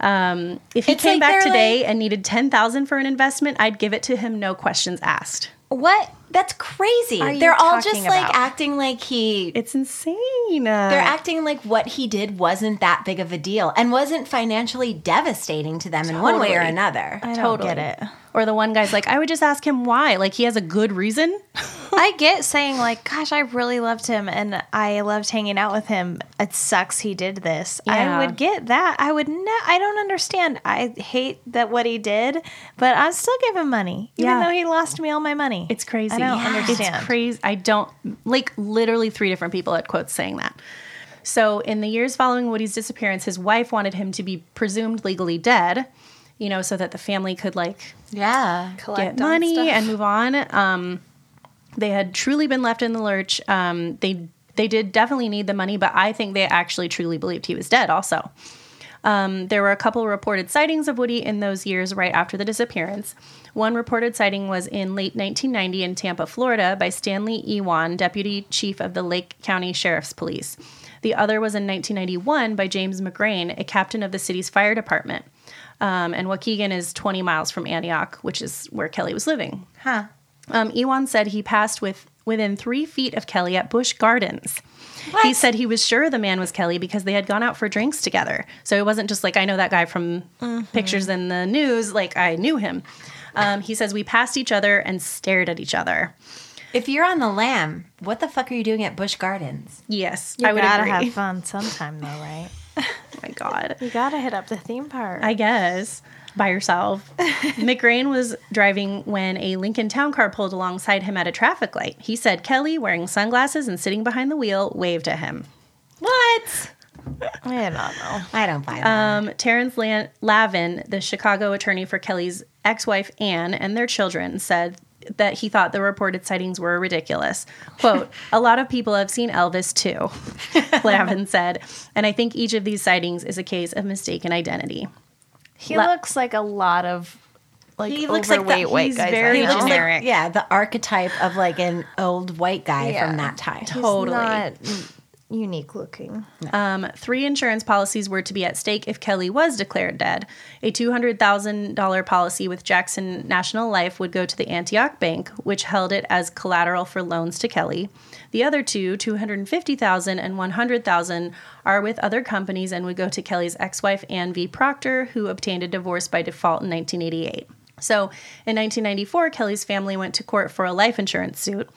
Um, 0.00 0.60
if 0.74 0.86
he 0.86 0.92
It's 0.92 1.02
came 1.02 1.20
like 1.20 1.28
back 1.30 1.42
today 1.44 1.84
and 1.84 1.98
needed 1.98 2.24
ten 2.24 2.50
thousand 2.50 2.86
for 2.86 2.98
an 2.98 3.06
investment, 3.06 3.56
I'd 3.60 3.78
give 3.78 3.94
it 3.94 4.02
to 4.04 4.16
him, 4.16 4.38
no 4.38 4.54
questions 4.54 5.00
asked. 5.02 5.50
What? 5.68 6.10
That's 6.30 6.52
crazy. 6.54 7.38
They're 7.38 7.54
all 7.54 7.80
just 7.80 8.04
like 8.04 8.34
acting 8.34 8.76
like 8.76 9.00
he. 9.00 9.48
It's 9.50 9.74
insane. 9.74 10.64
They're 10.64 11.00
acting 11.00 11.44
like 11.44 11.60
what 11.62 11.86
he 11.86 12.08
did 12.08 12.38
wasn't 12.38 12.80
that 12.80 13.02
big 13.04 13.20
of 13.20 13.32
a 13.32 13.38
deal 13.38 13.72
and 13.76 13.92
wasn't 13.92 14.26
financially 14.26 14.92
devastating 14.92 15.78
to 15.80 15.90
them 15.90 16.08
in 16.08 16.20
one 16.20 16.40
way 16.40 16.56
or 16.56 16.60
another. 16.60 17.20
I 17.22 17.34
don't 17.34 17.60
get 17.60 17.78
it. 17.78 18.08
Or 18.34 18.44
the 18.44 18.52
one 18.54 18.72
guy's 18.72 18.92
like, 18.92 19.06
I 19.06 19.18
would 19.20 19.28
just 19.28 19.44
ask 19.44 19.64
him 19.64 19.84
why. 19.84 20.16
Like 20.16 20.34
he 20.34 20.42
has 20.42 20.56
a 20.56 20.60
good 20.60 20.90
reason. 20.92 21.38
I 21.92 22.12
get 22.18 22.44
saying 22.44 22.78
like, 22.78 23.08
"Gosh, 23.08 23.30
I 23.30 23.38
really 23.38 23.78
loved 23.78 24.08
him, 24.08 24.28
and 24.28 24.60
I 24.72 25.02
loved 25.02 25.30
hanging 25.30 25.56
out 25.56 25.72
with 25.72 25.86
him." 25.86 26.18
It 26.40 26.52
sucks 26.52 26.98
he 26.98 27.14
did 27.14 27.36
this. 27.36 27.80
Yeah. 27.86 28.18
I 28.20 28.26
would 28.26 28.36
get 28.36 28.66
that. 28.66 28.96
I 28.98 29.12
would. 29.12 29.28
Ne- 29.28 29.36
I 29.66 29.78
don't 29.78 29.98
understand. 30.00 30.60
I 30.64 30.88
hate 30.96 31.38
that 31.52 31.70
what 31.70 31.86
he 31.86 31.98
did, 31.98 32.38
but 32.76 32.96
I'd 32.96 33.14
still 33.14 33.36
give 33.44 33.54
him 33.54 33.70
money, 33.70 34.10
even 34.16 34.28
Yeah. 34.32 34.44
though 34.44 34.50
he 34.52 34.64
lost 34.64 34.98
me 35.00 35.10
all 35.10 35.20
my 35.20 35.34
money. 35.34 35.68
It's 35.70 35.84
crazy. 35.84 36.16
I 36.16 36.18
don't 36.18 36.38
Yeah. 36.38 36.46
understand. 36.58 36.96
It's 36.96 37.04
crazy. 37.04 37.38
I 37.44 37.54
don't 37.54 37.88
like 38.24 38.52
literally 38.56 39.10
three 39.10 39.28
different 39.28 39.52
people 39.52 39.74
had 39.74 39.86
quotes 39.86 40.12
saying 40.12 40.38
that. 40.38 40.60
So 41.22 41.60
in 41.60 41.80
the 41.80 41.88
years 41.88 42.16
following 42.16 42.50
Woody's 42.50 42.74
disappearance, 42.74 43.24
his 43.24 43.38
wife 43.38 43.70
wanted 43.70 43.94
him 43.94 44.10
to 44.12 44.22
be 44.24 44.42
presumed 44.54 45.04
legally 45.04 45.38
dead, 45.38 45.86
you 46.38 46.48
know, 46.48 46.62
so 46.62 46.76
that 46.76 46.90
the 46.90 46.98
family 46.98 47.34
could 47.34 47.56
like 47.56 47.94
Yeah. 48.10 48.72
Collect 48.78 49.16
get 49.16 49.24
money 49.24 49.54
stuff. 49.54 49.68
and 49.68 49.86
move 49.86 50.00
on. 50.00 50.54
Um, 50.54 51.00
they 51.76 51.90
had 51.90 52.14
truly 52.14 52.46
been 52.46 52.62
left 52.62 52.82
in 52.82 52.92
the 52.92 53.02
lurch. 53.02 53.40
Um, 53.48 53.96
they 53.96 54.28
they 54.56 54.68
did 54.68 54.92
definitely 54.92 55.28
need 55.28 55.48
the 55.48 55.54
money, 55.54 55.76
but 55.76 55.90
I 55.94 56.12
think 56.12 56.34
they 56.34 56.44
actually 56.44 56.88
truly 56.88 57.18
believed 57.18 57.46
he 57.46 57.56
was 57.56 57.68
dead. 57.68 57.90
Also, 57.90 58.30
um, 59.02 59.48
there 59.48 59.62
were 59.62 59.72
a 59.72 59.76
couple 59.76 60.06
reported 60.06 60.48
sightings 60.50 60.86
of 60.86 60.96
Woody 60.96 61.22
in 61.22 61.40
those 61.40 61.66
years 61.66 61.92
right 61.92 62.12
after 62.12 62.36
the 62.36 62.44
disappearance. 62.44 63.16
One 63.52 63.74
reported 63.74 64.14
sighting 64.16 64.48
was 64.48 64.66
in 64.68 64.94
late 64.94 65.16
1990 65.16 65.82
in 65.82 65.94
Tampa, 65.94 66.26
Florida, 66.26 66.76
by 66.78 66.88
Stanley 66.88 67.40
Ewan, 67.44 67.96
deputy 67.96 68.46
chief 68.48 68.80
of 68.80 68.94
the 68.94 69.02
Lake 69.02 69.34
County 69.42 69.72
Sheriff's 69.72 70.12
Police. 70.12 70.56
The 71.02 71.14
other 71.14 71.40
was 71.40 71.54
in 71.54 71.66
1991 71.66 72.54
by 72.54 72.66
James 72.66 73.00
McGrain, 73.00 73.58
a 73.58 73.64
captain 73.64 74.02
of 74.02 74.12
the 74.12 74.18
city's 74.18 74.48
fire 74.48 74.74
department. 74.74 75.24
Um, 75.80 76.14
and 76.14 76.28
Waukegan 76.28 76.70
is 76.70 76.92
20 76.92 77.22
miles 77.22 77.50
from 77.50 77.66
Antioch, 77.66 78.18
which 78.22 78.40
is 78.40 78.66
where 78.66 78.88
Kelly 78.88 79.12
was 79.14 79.26
living. 79.26 79.66
Huh. 79.80 80.04
Um, 80.50 80.70
Ewan 80.72 81.06
said 81.06 81.28
he 81.28 81.42
passed 81.42 81.80
with 81.82 82.06
within 82.24 82.56
three 82.56 82.86
feet 82.86 83.14
of 83.14 83.26
Kelly 83.26 83.56
at 83.56 83.70
Busch 83.70 83.92
Gardens. 83.94 84.60
He 85.22 85.34
said 85.34 85.54
he 85.54 85.66
was 85.66 85.84
sure 85.84 86.08
the 86.08 86.18
man 86.18 86.40
was 86.40 86.50
Kelly 86.50 86.78
because 86.78 87.04
they 87.04 87.12
had 87.12 87.26
gone 87.26 87.42
out 87.42 87.56
for 87.58 87.68
drinks 87.68 88.00
together. 88.00 88.46
So 88.62 88.76
it 88.76 88.86
wasn't 88.86 89.10
just 89.10 89.22
like 89.22 89.36
I 89.36 89.44
know 89.44 89.56
that 89.58 89.70
guy 89.70 89.84
from 89.84 90.22
pictures 90.72 91.08
in 91.08 91.28
the 91.28 91.44
news. 91.44 91.92
Like 91.92 92.16
I 92.16 92.36
knew 92.36 92.56
him. 92.56 92.82
Um, 93.34 93.60
he 93.60 93.74
says 93.74 93.92
we 93.92 94.04
passed 94.04 94.36
each 94.38 94.52
other 94.52 94.78
and 94.78 95.02
stared 95.02 95.48
at 95.50 95.60
each 95.60 95.74
other. 95.74 96.14
If 96.72 96.88
you're 96.88 97.04
on 97.04 97.18
the 97.18 97.28
lam, 97.28 97.84
what 98.00 98.20
the 98.20 98.28
fuck 98.28 98.50
are 98.50 98.54
you 98.54 98.64
doing 98.64 98.82
at 98.82 98.96
Busch 98.96 99.16
Gardens? 99.16 99.82
Yes, 99.88 100.34
You 100.38 100.48
I 100.48 100.52
would 100.52 100.62
gotta 100.62 100.82
agree. 100.84 100.92
have 101.06 101.14
fun 101.14 101.44
sometime, 101.44 102.00
though, 102.00 102.06
right? 102.06 102.48
Oh 102.76 102.82
my 103.22 103.28
god. 103.30 103.76
You 103.80 103.90
gotta 103.90 104.18
hit 104.18 104.34
up 104.34 104.48
the 104.48 104.56
theme 104.56 104.88
park. 104.88 105.22
I 105.22 105.34
guess 105.34 106.02
by 106.36 106.48
yourself. 106.48 107.12
McGrain 107.18 108.08
was 108.10 108.34
driving 108.52 109.02
when 109.04 109.36
a 109.36 109.56
Lincoln 109.56 109.88
Town 109.88 110.12
car 110.12 110.30
pulled 110.30 110.52
alongside 110.52 111.04
him 111.04 111.16
at 111.16 111.26
a 111.26 111.32
traffic 111.32 111.76
light. 111.76 111.96
He 112.00 112.16
said 112.16 112.42
Kelly, 112.42 112.76
wearing 112.78 113.06
sunglasses 113.06 113.68
and 113.68 113.78
sitting 113.78 114.02
behind 114.02 114.30
the 114.30 114.36
wheel, 114.36 114.72
waved 114.74 115.06
at 115.08 115.20
him. 115.20 115.44
What? 116.00 116.72
I 117.44 117.70
don't 117.70 117.72
know. 117.74 118.20
I 118.32 118.46
don't 118.46 118.64
buy 118.66 118.80
that. 118.80 119.18
Um, 119.18 119.30
Terrence 119.36 119.76
Lan- 119.76 120.08
Lavin, 120.22 120.82
the 120.88 121.00
Chicago 121.00 121.52
attorney 121.52 121.84
for 121.84 121.98
Kelly's 121.98 122.42
ex 122.64 122.86
wife 122.86 123.10
Anne 123.18 123.54
and 123.54 123.76
their 123.76 123.86
children, 123.86 124.38
said 124.38 124.76
that 125.16 125.34
he 125.34 125.48
thought 125.48 125.72
the 125.72 125.80
reported 125.80 126.26
sightings 126.26 126.58
were 126.60 126.78
ridiculous. 126.80 127.46
Quote, 127.80 128.10
a 128.32 128.40
lot 128.40 128.58
of 128.58 128.68
people 128.68 128.94
have 128.94 129.10
seen 129.10 129.30
Elvis 129.30 129.72
too, 129.74 130.10
Lavin 130.86 131.26
said, 131.26 131.60
and 131.94 132.04
I 132.06 132.12
think 132.12 132.34
each 132.34 132.54
of 132.54 132.64
these 132.64 132.82
sightings 132.82 133.24
is 133.24 133.38
a 133.38 133.42
case 133.42 133.72
of 133.72 133.84
mistaken 133.84 134.32
identity. 134.32 134.88
He 135.56 135.76
Le- 135.76 135.84
looks 135.84 136.16
like 136.16 136.34
a 136.34 136.40
lot 136.40 136.84
of 136.84 137.16
like 137.78 137.92
he 137.92 138.06
looks 138.06 138.28
like 138.28 138.40
the, 138.46 138.64
white 138.66 138.86
he's 138.86 138.96
guys. 138.96 139.10
Very 139.10 139.44
I 139.44 139.52
know. 139.54 139.60
generic. 139.60 140.04
yeah, 140.04 140.28
the 140.28 140.46
archetype 140.50 141.10
of 141.22 141.36
like 141.36 141.58
an 141.58 141.84
old 141.98 142.38
white 142.38 142.64
guy 142.64 142.90
Yeah. 142.90 143.06
from 143.08 143.16
that 143.16 143.36
time. 143.36 143.60
He's 143.60 143.70
Totally. 143.70 144.16
not 144.16 144.52
unique 145.30 145.74
looking. 145.74 146.24
Um, 146.52 146.86
three 146.96 147.24
insurance 147.24 147.64
policies 147.64 148.08
were 148.08 148.22
to 148.22 148.34
be 148.34 148.44
at 148.44 148.56
stake 148.56 148.86
if 148.86 149.00
Kelly 149.00 149.30
was 149.30 149.56
declared 149.56 149.98
dead. 149.98 150.26
A 150.62 150.70
$200,000 150.70 152.06
policy 152.06 152.48
with 152.48 152.64
Jackson 152.64 153.26
National 153.26 153.70
Life 153.70 153.98
would 153.98 154.12
go 154.12 154.26
to 154.26 154.36
the 154.36 154.48
Antioch 154.48 155.00
Bank, 155.00 155.30
which 155.42 155.64
held 155.64 155.92
it 155.92 156.04
as 156.08 156.30
collateral 156.30 156.84
for 156.84 157.02
loans 157.02 157.38
to 157.40 157.48
Kelly. 157.48 157.88
The 158.30 158.44
other 158.44 158.62
two, 158.62 158.96
$250,000 158.96 160.18
and 160.18 160.34
$100,000, 160.34 161.32
are 161.64 161.80
with 161.80 161.98
other 162.00 162.22
companies 162.22 162.72
and 162.72 162.84
would 162.84 162.96
go 162.96 163.08
to 163.08 163.22
Kelly's 163.22 163.56
ex 163.58 163.82
wife, 163.82 164.04
Ann 164.10 164.32
V. 164.32 164.46
Proctor, 164.46 165.06
who 165.06 165.28
obtained 165.28 165.62
a 165.62 165.68
divorce 165.68 166.08
by 166.08 166.22
default 166.22 166.62
in 166.62 166.70
1988. 166.70 167.48
So 167.80 168.04
in 168.46 168.56
1994, 168.56 169.30
Kelly's 169.30 169.64
family 169.64 169.96
went 169.96 170.14
to 170.14 170.22
court 170.22 170.50
for 170.50 170.64
a 170.64 170.72
life 170.72 170.98
insurance 170.98 171.40
suit. 171.40 171.68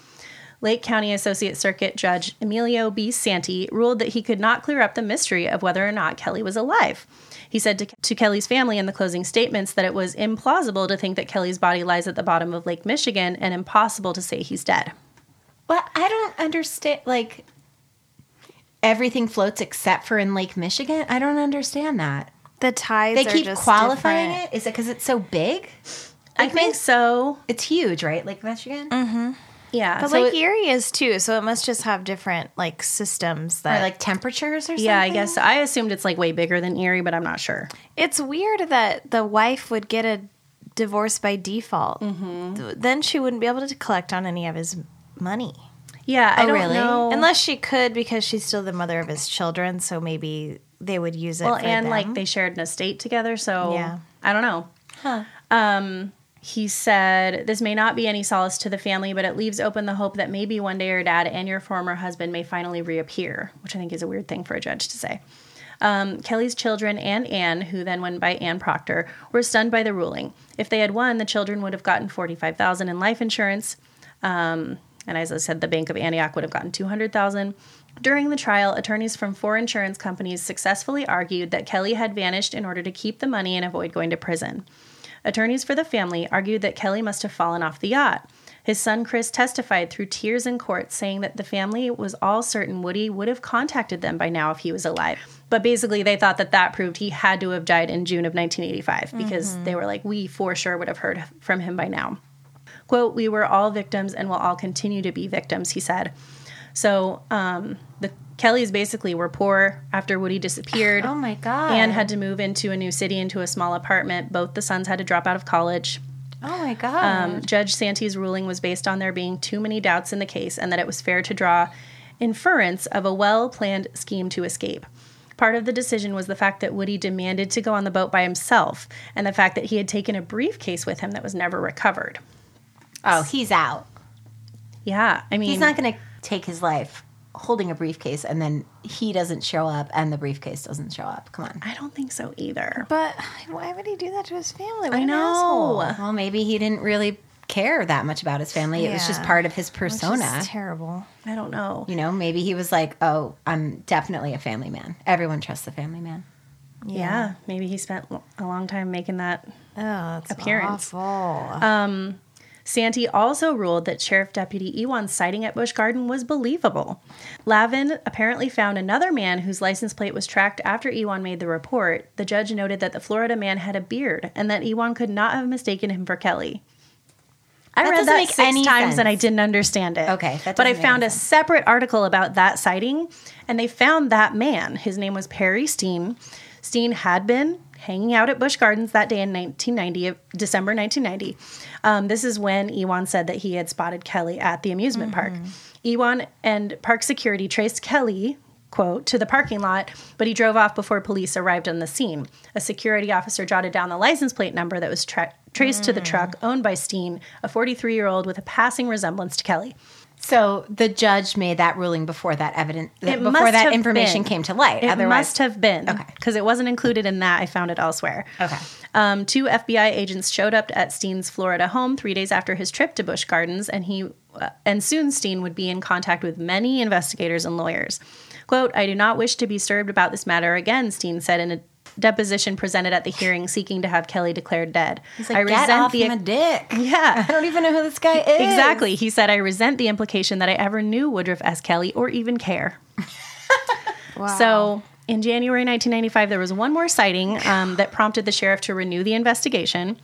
Lake 0.59 0.81
County 0.81 1.13
Associate 1.13 1.55
Circuit 1.55 1.95
Judge 1.95 2.35
Emilio 2.41 2.89
B. 2.89 3.11
Santi 3.11 3.69
ruled 3.71 3.99
that 3.99 4.09
he 4.09 4.23
could 4.23 4.39
not 4.39 4.63
clear 4.63 4.81
up 4.81 4.95
the 4.95 5.01
mystery 5.01 5.47
of 5.47 5.61
whether 5.61 5.87
or 5.87 5.91
not 5.91 6.17
Kelly 6.17 6.41
was 6.41 6.55
alive. 6.55 7.05
He 7.49 7.59
said 7.59 7.77
to, 7.79 7.85
to 7.85 8.15
Kelly's 8.15 8.47
family 8.47 8.77
in 8.77 8.87
the 8.87 8.91
closing 8.91 9.23
statements 9.23 9.73
that 9.73 9.85
it 9.85 9.93
was 9.93 10.15
implausible 10.15 10.87
to 10.87 10.97
think 10.97 11.15
that 11.15 11.27
Kelly's 11.27 11.59
body 11.59 11.83
lies 11.83 12.07
at 12.07 12.15
the 12.15 12.23
bottom 12.23 12.53
of 12.53 12.65
Lake 12.65 12.85
Michigan 12.85 13.35
and 13.35 13.53
impossible 13.53 14.13
to 14.13 14.21
say 14.21 14.41
he's 14.41 14.63
dead. 14.63 14.91
Well, 15.67 15.83
I 15.95 16.09
don't 16.09 16.39
understand. 16.39 17.01
Like 17.05 17.45
everything 18.81 19.27
floats 19.27 19.61
except 19.61 20.07
for 20.07 20.17
in 20.17 20.33
Lake 20.33 20.57
Michigan. 20.57 21.05
I 21.07 21.19
don't 21.19 21.37
understand 21.37 21.99
that. 21.99 22.31
The 22.59 22.71
tides. 22.71 23.23
They 23.23 23.29
are 23.29 23.33
keep 23.33 23.45
just 23.45 23.63
qualifying 23.63 24.29
different. 24.31 24.53
it. 24.53 24.57
Is 24.57 24.67
it 24.67 24.71
because 24.71 24.87
it's 24.87 25.05
so 25.05 25.19
big? 25.19 25.69
I 26.35 26.49
think 26.49 26.75
so. 26.75 27.39
It's 27.47 27.63
huge, 27.63 28.03
right? 28.03 28.25
Lake 28.25 28.43
Michigan. 28.43 28.89
Mm-hmm. 28.89 29.31
Yeah. 29.71 29.99
But 30.01 30.09
so 30.09 30.21
Lake 30.21 30.33
it- 30.33 30.37
Erie 30.37 30.69
is 30.69 30.91
too, 30.91 31.19
so 31.19 31.37
it 31.37 31.43
must 31.43 31.65
just 31.65 31.83
have 31.83 32.03
different 32.03 32.51
like 32.55 32.81
systems 32.83 33.61
that 33.61 33.79
Or 33.79 33.83
like 33.83 33.97
temperatures 33.99 34.65
or 34.65 34.67
something. 34.67 34.85
yeah, 34.85 34.99
I 35.01 35.09
guess 35.09 35.37
I 35.37 35.55
assumed 35.55 35.91
it's 35.91 36.05
like 36.05 36.17
way 36.17 36.31
bigger 36.31 36.61
than 36.61 36.77
Erie, 36.77 37.01
but 37.01 37.13
I'm 37.13 37.23
not 37.23 37.39
sure. 37.39 37.67
It's 37.95 38.19
weird 38.19 38.69
that 38.69 39.11
the 39.11 39.25
wife 39.25 39.69
would 39.69 39.87
get 39.89 40.05
a 40.05 40.21
divorce 40.75 41.19
by 41.19 41.35
default. 41.35 41.99
Th- 42.01 42.75
Then 42.77 43.01
she 43.01 43.19
wouldn't 43.19 43.41
be 43.41 43.47
able 43.47 43.67
to 43.67 43.75
collect 43.75 44.13
on 44.13 44.25
any 44.25 44.47
of 44.47 44.55
his 44.55 44.77
money. 45.19 45.53
Yeah, 46.05 46.33
I 46.37 46.43
Oh, 46.43 46.45
don't 46.47 46.55
really? 46.55 46.73
know. 46.75 47.11
Unless 47.11 47.37
she 47.37 47.57
could, 47.57 47.93
because 47.93 48.23
she's 48.23 48.45
still 48.45 48.63
the 48.63 48.71
mother 48.71 48.99
of 48.99 49.07
his 49.09 49.27
children, 49.27 49.79
so 49.81 49.99
maybe 49.99 50.59
they 50.79 50.99
would 50.99 51.15
use 51.15 51.41
it. 51.41 51.45
well, 51.45 51.55
and 51.55 51.89
like 51.89 52.13
they 52.13 52.23
shared 52.23 52.53
an 52.53 52.59
estate 52.61 52.99
together, 52.99 53.35
so 53.35 53.73
Yeah. 53.73 53.97
I 54.23 54.31
don't 54.31 54.43
know. 54.43 54.67
Huh. 55.01 55.23
Um, 55.51 56.13
he 56.47 56.69
said, 56.69 57.45
This 57.45 57.61
may 57.61 57.75
not 57.75 57.97
be 57.97 58.07
any 58.07 58.23
solace 58.23 58.57
to 58.59 58.69
the 58.69 58.77
family, 58.77 59.11
but 59.11 59.25
it 59.25 59.35
leaves 59.35 59.59
open 59.59 59.85
the 59.85 59.95
hope 59.95 60.15
that 60.15 60.29
maybe 60.29 60.61
one 60.61 60.77
day 60.77 60.87
your 60.87 61.03
dad 61.03 61.27
and 61.27 61.45
your 61.45 61.59
former 61.59 61.95
husband 61.95 62.31
may 62.31 62.41
finally 62.41 62.81
reappear, 62.81 63.51
which 63.61 63.75
I 63.75 63.79
think 63.79 63.91
is 63.91 64.01
a 64.01 64.07
weird 64.07 64.29
thing 64.29 64.45
for 64.45 64.53
a 64.53 64.61
judge 64.61 64.87
to 64.87 64.97
say. 64.97 65.19
Um, 65.81 66.21
Kelly's 66.21 66.55
children 66.55 66.97
and 66.97 67.27
Anne, 67.27 67.59
who 67.59 67.83
then 67.83 67.99
went 67.99 68.21
by 68.21 68.35
Anne 68.35 68.59
Proctor, 68.59 69.09
were 69.33 69.43
stunned 69.43 69.71
by 69.71 69.83
the 69.83 69.93
ruling. 69.93 70.33
If 70.57 70.69
they 70.69 70.79
had 70.79 70.91
won, 70.91 71.17
the 71.17 71.25
children 71.25 71.61
would 71.63 71.73
have 71.73 71.83
gotten 71.83 72.07
forty-five 72.07 72.55
thousand 72.55 72.87
in 72.87 72.97
life 72.97 73.21
insurance, 73.21 73.75
um, 74.23 74.77
and 75.05 75.17
as 75.17 75.33
I 75.33 75.37
said, 75.37 75.59
the 75.59 75.67
Bank 75.67 75.89
of 75.89 75.97
Antioch 75.97 76.33
would 76.33 76.45
have 76.45 76.51
gotten 76.51 76.71
two 76.71 76.85
hundred 76.85 77.11
thousand. 77.11 77.55
During 78.01 78.29
the 78.29 78.37
trial, 78.37 78.71
attorneys 78.73 79.17
from 79.17 79.33
four 79.33 79.57
insurance 79.57 79.97
companies 79.97 80.41
successfully 80.41 81.05
argued 81.05 81.51
that 81.51 81.65
Kelly 81.65 81.93
had 81.93 82.15
vanished 82.15 82.53
in 82.53 82.63
order 82.63 82.81
to 82.83 82.91
keep 82.91 83.19
the 83.19 83.27
money 83.27 83.57
and 83.57 83.65
avoid 83.65 83.91
going 83.91 84.11
to 84.11 84.17
prison. 84.17 84.65
Attorneys 85.27 85.65
for 85.65 85.75
the 85.75 85.83
family 85.83 86.25
argued 86.31 86.61
that 86.61 86.77
Kelly 86.77 87.01
must 87.01 87.21
have 87.23 87.33
fallen 87.33 87.61
off 87.61 87.81
the 87.81 87.89
yacht. 87.89 88.29
His 88.63 88.79
son 88.79 89.03
Chris 89.03 89.29
testified 89.29 89.89
through 89.89 90.05
tears 90.05 90.45
in 90.45 90.57
court, 90.57 90.93
saying 90.93 91.19
that 91.19 91.35
the 91.35 91.43
family 91.43 91.91
was 91.91 92.15
all 92.21 92.41
certain 92.41 92.81
Woody 92.81 93.09
would 93.09 93.27
have 93.27 93.41
contacted 93.41 93.99
them 93.99 94.17
by 94.17 94.29
now 94.29 94.51
if 94.51 94.59
he 94.59 94.71
was 94.71 94.85
alive. 94.85 95.19
But 95.49 95.63
basically, 95.63 96.01
they 96.01 96.15
thought 96.15 96.37
that 96.37 96.51
that 96.51 96.71
proved 96.71 96.95
he 96.97 97.09
had 97.09 97.41
to 97.41 97.49
have 97.49 97.65
died 97.65 97.89
in 97.89 98.05
June 98.05 98.25
of 98.25 98.33
1985 98.33 99.13
because 99.17 99.57
Mhm. 99.57 99.65
they 99.65 99.75
were 99.75 99.85
like, 99.85 100.05
we 100.05 100.27
for 100.27 100.55
sure 100.55 100.77
would 100.77 100.87
have 100.87 100.99
heard 100.99 101.21
from 101.41 101.59
him 101.59 101.75
by 101.75 101.89
now. 101.89 102.19
Quote, 102.87 103.13
we 103.13 103.27
were 103.27 103.45
all 103.45 103.69
victims 103.69 104.13
and 104.13 104.29
will 104.29 104.37
all 104.37 104.55
continue 104.55 105.01
to 105.01 105.11
be 105.11 105.27
victims, 105.27 105.71
he 105.71 105.81
said. 105.81 106.13
So 106.77 107.23
um, 107.31 107.79
the 108.01 108.11
Kellys 108.37 108.69
basically 108.69 109.15
were 109.15 109.29
poor 109.29 109.83
after 109.91 110.19
Woody 110.19 110.37
disappeared. 110.37 111.07
Oh 111.07 111.15
my 111.15 111.33
god. 111.33 111.71
Anne 111.71 111.89
had 111.89 112.07
to 112.09 112.17
move 112.17 112.39
into 112.39 112.71
a 112.71 112.77
new 112.77 112.91
city 112.91 113.17
into 113.17 113.41
a 113.41 113.47
small 113.47 113.73
apartment. 113.73 114.31
Both 114.31 114.53
the 114.53 114.61
sons 114.61 114.87
had 114.87 114.99
to 114.99 115.03
drop 115.03 115.25
out 115.25 115.35
of 115.35 115.43
college. 115.43 115.99
Oh 116.43 116.55
my 116.59 116.75
god. 116.75 117.03
Um, 117.03 117.41
Judge 117.41 117.73
Santi's 117.73 118.15
ruling 118.15 118.45
was 118.45 118.59
based 118.59 118.87
on 118.87 118.99
there 118.99 119.11
being 119.11 119.39
too 119.39 119.59
many 119.59 119.79
doubts 119.79 120.13
in 120.13 120.19
the 120.19 120.25
case 120.27 120.59
and 120.59 120.71
that 120.71 120.77
it 120.77 120.85
was 120.85 121.01
fair 121.01 121.23
to 121.23 121.33
draw 121.33 121.69
inference 122.19 122.85
of 122.85 123.07
a 123.07 123.13
well 123.13 123.49
planned 123.49 123.87
scheme 123.95 124.29
to 124.29 124.43
escape. 124.43 124.85
Part 125.35 125.55
of 125.55 125.65
the 125.65 125.73
decision 125.73 126.13
was 126.13 126.27
the 126.27 126.35
fact 126.35 126.59
that 126.59 126.75
Woody 126.75 126.99
demanded 126.99 127.49
to 127.51 127.61
go 127.61 127.73
on 127.73 127.85
the 127.85 127.91
boat 127.91 128.11
by 128.11 128.21
himself 128.21 128.87
and 129.15 129.25
the 129.25 129.33
fact 129.33 129.55
that 129.55 129.65
he 129.65 129.77
had 129.77 129.87
taken 129.87 130.15
a 130.15 130.21
briefcase 130.21 130.85
with 130.85 130.99
him 130.99 131.09
that 131.11 131.23
was 131.23 131.33
never 131.33 131.59
recovered. 131.59 132.19
oh, 133.03 133.23
he's 133.23 133.49
out. 133.49 133.87
Yeah, 134.83 135.23
I 135.31 135.37
mean, 135.39 135.49
he's 135.49 135.59
not 135.59 135.75
going 135.75 135.91
to 135.93 135.99
take 136.27 136.45
his 136.45 136.61
life 136.61 137.03
holding 137.35 137.69
a 137.69 137.75
briefcase 137.75 138.25
and 138.25 138.41
then 138.41 138.65
he 138.83 139.13
doesn't 139.13 139.43
show 139.43 139.67
up 139.67 139.89
and 139.93 140.11
the 140.11 140.17
briefcase 140.17 140.63
doesn't 140.63 140.91
show 140.91 141.03
up. 141.03 141.31
Come 141.31 141.45
on. 141.45 141.59
I 141.63 141.75
don't 141.75 141.93
think 141.93 142.11
so 142.11 142.33
either. 142.35 142.85
But 142.89 143.13
why 143.49 143.73
would 143.73 143.85
he 143.85 143.95
do 143.95 144.09
that 144.11 144.25
to 144.25 144.33
his 144.35 144.51
family? 144.51 144.89
What 144.89 144.93
I 144.99 145.03
know. 145.03 145.15
asshole. 145.15 145.77
Well, 146.03 146.13
maybe 146.13 146.43
he 146.43 146.57
didn't 146.57 146.81
really 146.81 147.19
care 147.47 147.85
that 147.85 148.05
much 148.05 148.23
about 148.23 148.39
his 148.39 148.51
family. 148.51 148.85
It 148.85 148.91
was 148.91 149.05
just 149.07 149.21
part 149.23 149.45
of 149.45 149.53
his 149.53 149.69
Which 149.69 149.93
is 149.93 149.99
persona. 149.99 150.39
terrible. 150.43 151.05
I 151.25 151.35
don't 151.35 151.51
know. 151.51 151.85
You 151.87 151.95
know, 151.95 152.11
maybe 152.11 152.41
he 152.43 152.55
was 152.55 152.71
like, 152.71 152.97
"Oh, 153.01 153.35
I'm 153.45 153.81
definitely 153.85 154.33
a 154.33 154.39
family 154.39 154.69
man. 154.69 154.95
Everyone 155.05 155.39
trusts 155.39 155.63
the 155.65 155.71
family 155.71 156.01
man." 156.01 156.25
Yeah, 156.85 157.35
maybe 157.47 157.67
he 157.67 157.77
spent 157.77 158.05
a 158.11 158.43
long 158.45 158.67
time 158.67 158.91
making 158.91 159.17
that 159.17 159.45
Oh, 159.47 159.51
that's 159.81 160.31
appearance. 160.31 160.93
awful. 160.93 161.63
Um, 161.63 162.19
Santi 162.67 163.07
also 163.07 163.53
ruled 163.53 163.85
that 163.85 164.01
Sheriff 164.01 164.33
Deputy 164.33 164.69
Ewan's 164.77 165.13
sighting 165.13 165.45
at 165.45 165.55
Busch 165.55 165.71
Garden 165.71 166.09
was 166.09 166.25
believable. 166.25 167.01
Lavin 167.45 167.97
apparently 168.05 168.49
found 168.49 168.77
another 168.77 169.09
man 169.09 169.39
whose 169.39 169.61
license 169.61 169.93
plate 169.93 170.13
was 170.13 170.27
tracked 170.27 170.59
after 170.65 170.91
Ewan 170.91 171.23
made 171.23 171.39
the 171.39 171.47
report. 171.47 172.09
The 172.17 172.25
judge 172.25 172.51
noted 172.51 172.81
that 172.81 172.91
the 172.91 172.99
Florida 172.99 173.37
man 173.37 173.59
had 173.59 173.77
a 173.77 173.81
beard 173.81 174.31
and 174.35 174.51
that 174.51 174.65
Ewan 174.65 174.95
could 174.95 175.09
not 175.09 175.31
have 175.31 175.47
mistaken 175.47 175.91
him 175.91 176.05
for 176.05 176.17
Kelly. 176.17 176.61
I 177.73 177.85
That 177.85 177.89
read 177.91 178.07
that 178.07 178.17
make 178.17 178.27
six 178.31 178.39
any 178.39 178.65
times 178.65 178.99
and 178.99 179.07
I 179.07 179.15
didn't 179.15 179.39
understand 179.39 179.97
it. 179.97 180.09
Okay, 180.09 180.37
but 180.43 180.59
I 180.59 180.73
found 180.73 181.05
a 181.05 181.09
separate 181.09 181.63
article 181.65 182.03
about 182.03 182.33
that 182.33 182.59
sighting, 182.59 183.07
and 183.47 183.57
they 183.57 183.67
found 183.67 184.11
that 184.11 184.35
man. 184.35 184.75
His 184.75 184.97
name 184.97 185.13
was 185.13 185.27
Perry 185.27 185.67
Steen. 185.67 186.17
Steen 186.61 186.91
had 186.91 187.25
been 187.25 187.61
hanging 187.77 188.13
out 188.13 188.29
at 188.29 188.39
Busch 188.39 188.57
Gardens 188.57 188.91
that 188.91 189.07
day 189.07 189.21
in 189.21 189.31
1990, 189.31 190.19
December 190.35 190.75
1990. 190.75 191.37
Um, 191.87 192.09
this 192.09 192.25
is 192.25 192.37
when 192.37 192.67
Ewan 192.67 193.05
said 193.05 193.27
that 193.27 193.37
he 193.37 193.53
had 193.53 193.69
spotted 193.69 194.03
Kelly 194.03 194.37
at 194.41 194.61
the 194.61 194.71
amusement 194.73 195.13
park. 195.13 195.31
Ewan 195.83 196.27
and 196.43 196.77
park 196.81 197.01
security 197.01 197.47
traced 197.47 197.81
Kelly, 197.81 198.37
quote, 198.71 199.05
to 199.05 199.17
the 199.17 199.25
parking 199.25 199.61
lot, 199.61 199.89
but 200.17 200.27
he 200.27 200.33
drove 200.33 200.57
off 200.57 200.75
before 200.75 200.99
police 200.99 201.37
arrived 201.37 201.69
on 201.69 201.79
the 201.79 201.87
scene. 201.87 202.27
A 202.53 202.59
security 202.59 203.09
officer 203.09 203.45
jotted 203.45 203.71
down 203.71 203.87
the 203.87 203.97
license 203.97 204.33
plate 204.33 204.53
number 204.53 204.81
that 204.81 204.89
was 204.89 205.05
tra- 205.05 205.33
traced 205.53 205.85
to 205.85 205.93
the 205.93 206.01
truck 206.01 206.35
owned 206.43 206.61
by 206.61 206.73
Steen, 206.73 207.21
a 207.41 207.47
43 207.47 207.95
year 207.95 208.07
old 208.07 208.25
with 208.25 208.37
a 208.37 208.41
passing 208.41 208.89
resemblance 208.89 209.37
to 209.37 209.45
Kelly. 209.45 209.73
So 210.19 210.65
the 210.67 210.89
judge 210.89 211.37
made 211.37 211.57
that 211.59 211.77
ruling 211.77 212.05
before 212.05 212.35
that 212.35 212.55
evidence, 212.55 212.91
before 212.99 213.51
that 213.51 213.71
information 213.71 214.23
been. 214.23 214.29
came 214.29 214.43
to 214.43 214.53
light. 214.53 214.83
It 214.83 214.87
Otherwise, 214.87 215.09
must 215.09 215.37
have 215.37 215.61
been 215.61 215.85
because 216.15 216.35
it 216.35 216.43
wasn't 216.43 216.69
included 216.69 217.05
in 217.05 217.19
that. 217.19 217.41
I 217.41 217.45
found 217.45 217.71
it 217.71 217.79
elsewhere. 217.79 218.25
Okay. 218.41 218.57
Um, 218.93 219.25
two 219.25 219.45
FBI 219.45 219.91
agents 219.91 220.29
showed 220.29 220.53
up 220.53 220.71
at 220.75 220.91
Steen's 220.91 221.29
Florida 221.29 221.67
home 221.67 221.95
three 221.95 222.13
days 222.13 222.31
after 222.31 222.55
his 222.55 222.71
trip 222.71 222.95
to 222.95 223.03
Busch 223.03 223.25
Gardens, 223.25 223.69
and 223.69 223.85
he 223.85 224.09
uh, 224.35 224.49
and 224.65 224.83
soon 224.83 225.11
Steen 225.11 225.41
would 225.41 225.55
be 225.55 225.69
in 225.69 225.81
contact 225.81 226.23
with 226.23 226.37
many 226.37 226.81
investigators 226.81 227.45
and 227.45 227.55
lawyers. 227.55 227.99
"Quote: 228.47 228.71
I 228.75 228.85
do 228.85 228.95
not 228.95 229.17
wish 229.17 229.35
to 229.35 229.47
be 229.47 229.55
disturbed 229.55 229.89
about 229.89 230.11
this 230.11 230.25
matter 230.25 230.55
again," 230.55 230.89
Steen 230.91 231.21
said 231.21 231.39
in 231.39 231.51
a 231.51 231.61
deposition 231.99 232.55
presented 232.55 232.93
at 232.93 233.03
the 233.03 233.11
hearing, 233.11 233.47
seeking 233.47 233.81
to 233.81 233.87
have 233.87 234.07
Kelly 234.07 234.33
declared 234.33 234.71
dead. 234.71 235.01
He's 235.17 235.29
like, 235.29 235.47
"Get 235.47 235.69
off 235.69 235.93
my 235.93 236.15
dick." 236.15 236.73
Yeah. 236.77 237.25
I 237.29 237.31
don't 237.31 237.45
even 237.45 237.63
know 237.63 237.73
who 237.73 237.83
this 237.83 237.99
guy 237.99 238.17
is. 238.27 238.41
Exactly. 238.41 238.95
He 238.95 239.09
said, 239.09 239.29
I 239.29 239.35
resent 239.35 239.77
the 239.77 239.87
implication 239.87 240.39
that 240.39 240.49
I 240.49 240.53
ever 240.53 240.81
knew 240.81 241.09
Woodruff 241.09 241.41
S. 241.43 241.61
Kelly 241.61 241.93
or 241.93 242.09
even 242.09 242.37
care. 242.37 242.79
So 244.37 244.81
in 245.07 245.21
January 245.21 245.61
1995, 245.63 246.29
there 246.29 246.39
was 246.39 246.51
one 246.51 246.73
more 246.73 246.87
sighting 246.87 247.37
um, 247.45 247.75
that 247.75 247.91
prompted 247.91 248.25
the 248.25 248.31
sheriff 248.31 248.61
to 248.61 248.73
renew 248.73 249.03
the 249.03 249.13
investigation. 249.13 249.97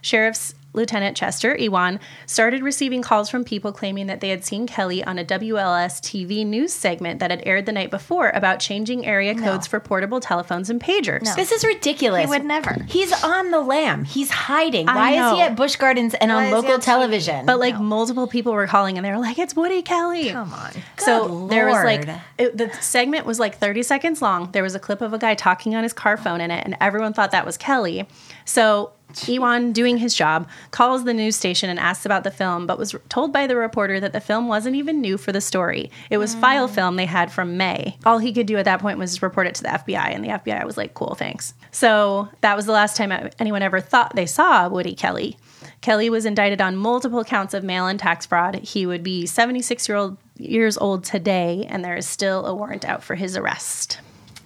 Sheriff's 0.00 0.54
Lieutenant 0.74 1.16
Chester 1.16 1.56
Ewan 1.56 2.00
started 2.26 2.62
receiving 2.62 3.02
calls 3.02 3.28
from 3.28 3.44
people 3.44 3.72
claiming 3.72 4.06
that 4.06 4.20
they 4.20 4.30
had 4.30 4.44
seen 4.44 4.66
Kelly 4.66 5.04
on 5.04 5.18
a 5.18 5.24
WLS 5.24 6.00
TV 6.00 6.46
news 6.46 6.72
segment 6.72 7.20
that 7.20 7.30
had 7.30 7.42
aired 7.44 7.66
the 7.66 7.72
night 7.72 7.90
before 7.90 8.30
about 8.30 8.58
changing 8.58 9.04
area 9.04 9.34
codes 9.34 9.66
for 9.66 9.80
portable 9.80 10.20
telephones 10.20 10.70
and 10.70 10.80
pagers. 10.80 11.34
This 11.36 11.52
is 11.52 11.64
ridiculous. 11.64 12.24
He 12.24 12.28
would 12.28 12.44
never. 12.44 12.84
He's 12.88 13.12
on 13.22 13.50
the 13.50 13.60
lam. 13.60 14.04
He's 14.04 14.30
hiding. 14.30 14.88
I 14.88 14.94
Why 14.94 15.10
is 15.10 15.36
he 15.36 15.42
at 15.42 15.56
Busch 15.56 15.76
Gardens 15.76 16.14
and 16.14 16.30
Why 16.30 16.46
on 16.46 16.52
local 16.52 16.78
television? 16.78 17.46
But 17.46 17.58
like 17.58 17.78
multiple 17.78 18.26
people 18.26 18.52
were 18.52 18.66
calling 18.66 18.96
and 18.96 19.04
they 19.04 19.10
were 19.10 19.18
like, 19.18 19.38
"It's 19.38 19.54
Woody 19.54 19.82
Kelly." 19.82 20.30
Come 20.30 20.52
on. 20.52 20.72
So 20.98 21.28
Good 21.28 21.50
there 21.50 21.66
was 21.66 21.84
like 21.84 22.08
it, 22.38 22.56
the 22.56 22.72
segment 22.80 23.26
was 23.26 23.38
like 23.38 23.56
30 23.56 23.82
seconds 23.82 24.22
long. 24.22 24.50
There 24.52 24.62
was 24.62 24.74
a 24.74 24.80
clip 24.80 25.00
of 25.00 25.12
a 25.12 25.18
guy 25.18 25.34
talking 25.34 25.74
on 25.74 25.82
his 25.82 25.92
car 25.92 26.16
phone 26.16 26.40
in 26.40 26.50
it, 26.50 26.64
and 26.64 26.76
everyone 26.80 27.12
thought 27.12 27.32
that 27.32 27.44
was 27.44 27.56
Kelly. 27.56 28.08
So 28.44 28.92
Ewan, 29.26 29.72
doing 29.72 29.98
his 29.98 30.14
job, 30.14 30.48
calls 30.70 31.04
the 31.04 31.14
news 31.14 31.36
station 31.36 31.70
and 31.70 31.78
asks 31.78 32.06
about 32.06 32.24
the 32.24 32.30
film, 32.30 32.66
but 32.66 32.78
was 32.78 32.94
told 33.08 33.32
by 33.32 33.46
the 33.46 33.56
reporter 33.56 34.00
that 34.00 34.12
the 34.12 34.20
film 34.20 34.48
wasn't 34.48 34.76
even 34.76 35.00
new 35.00 35.16
for 35.16 35.32
the 35.32 35.40
story. 35.40 35.90
It 36.10 36.18
was 36.18 36.34
file 36.34 36.68
mm. 36.68 36.74
film 36.74 36.96
they 36.96 37.06
had 37.06 37.32
from 37.32 37.56
May. 37.56 37.96
All 38.04 38.18
he 38.18 38.32
could 38.32 38.46
do 38.46 38.56
at 38.56 38.64
that 38.64 38.80
point 38.80 38.98
was 38.98 39.22
report 39.22 39.46
it 39.46 39.54
to 39.56 39.62
the 39.62 39.68
FBI, 39.68 40.14
and 40.14 40.24
the 40.24 40.28
FBI 40.28 40.64
was 40.64 40.76
like, 40.76 40.94
"Cool, 40.94 41.14
thanks." 41.14 41.54
So 41.70 42.28
that 42.40 42.56
was 42.56 42.66
the 42.66 42.72
last 42.72 42.96
time 42.96 43.30
anyone 43.38 43.62
ever 43.62 43.80
thought 43.80 44.14
they 44.14 44.26
saw 44.26 44.68
Woody 44.68 44.94
Kelly. 44.94 45.36
Kelly 45.80 46.10
was 46.10 46.24
indicted 46.24 46.60
on 46.60 46.76
multiple 46.76 47.24
counts 47.24 47.54
of 47.54 47.64
mail-in 47.64 47.98
tax 47.98 48.24
fraud. 48.24 48.54
He 48.56 48.86
would 48.86 49.02
be 49.02 49.26
76 49.26 49.88
year 49.88 49.98
old 49.98 50.16
years 50.38 50.78
old 50.78 51.04
today, 51.04 51.66
and 51.68 51.84
there 51.84 51.96
is 51.96 52.06
still 52.06 52.46
a 52.46 52.54
warrant 52.54 52.84
out 52.84 53.02
for 53.02 53.14
his 53.14 53.36
arrest. 53.36 53.98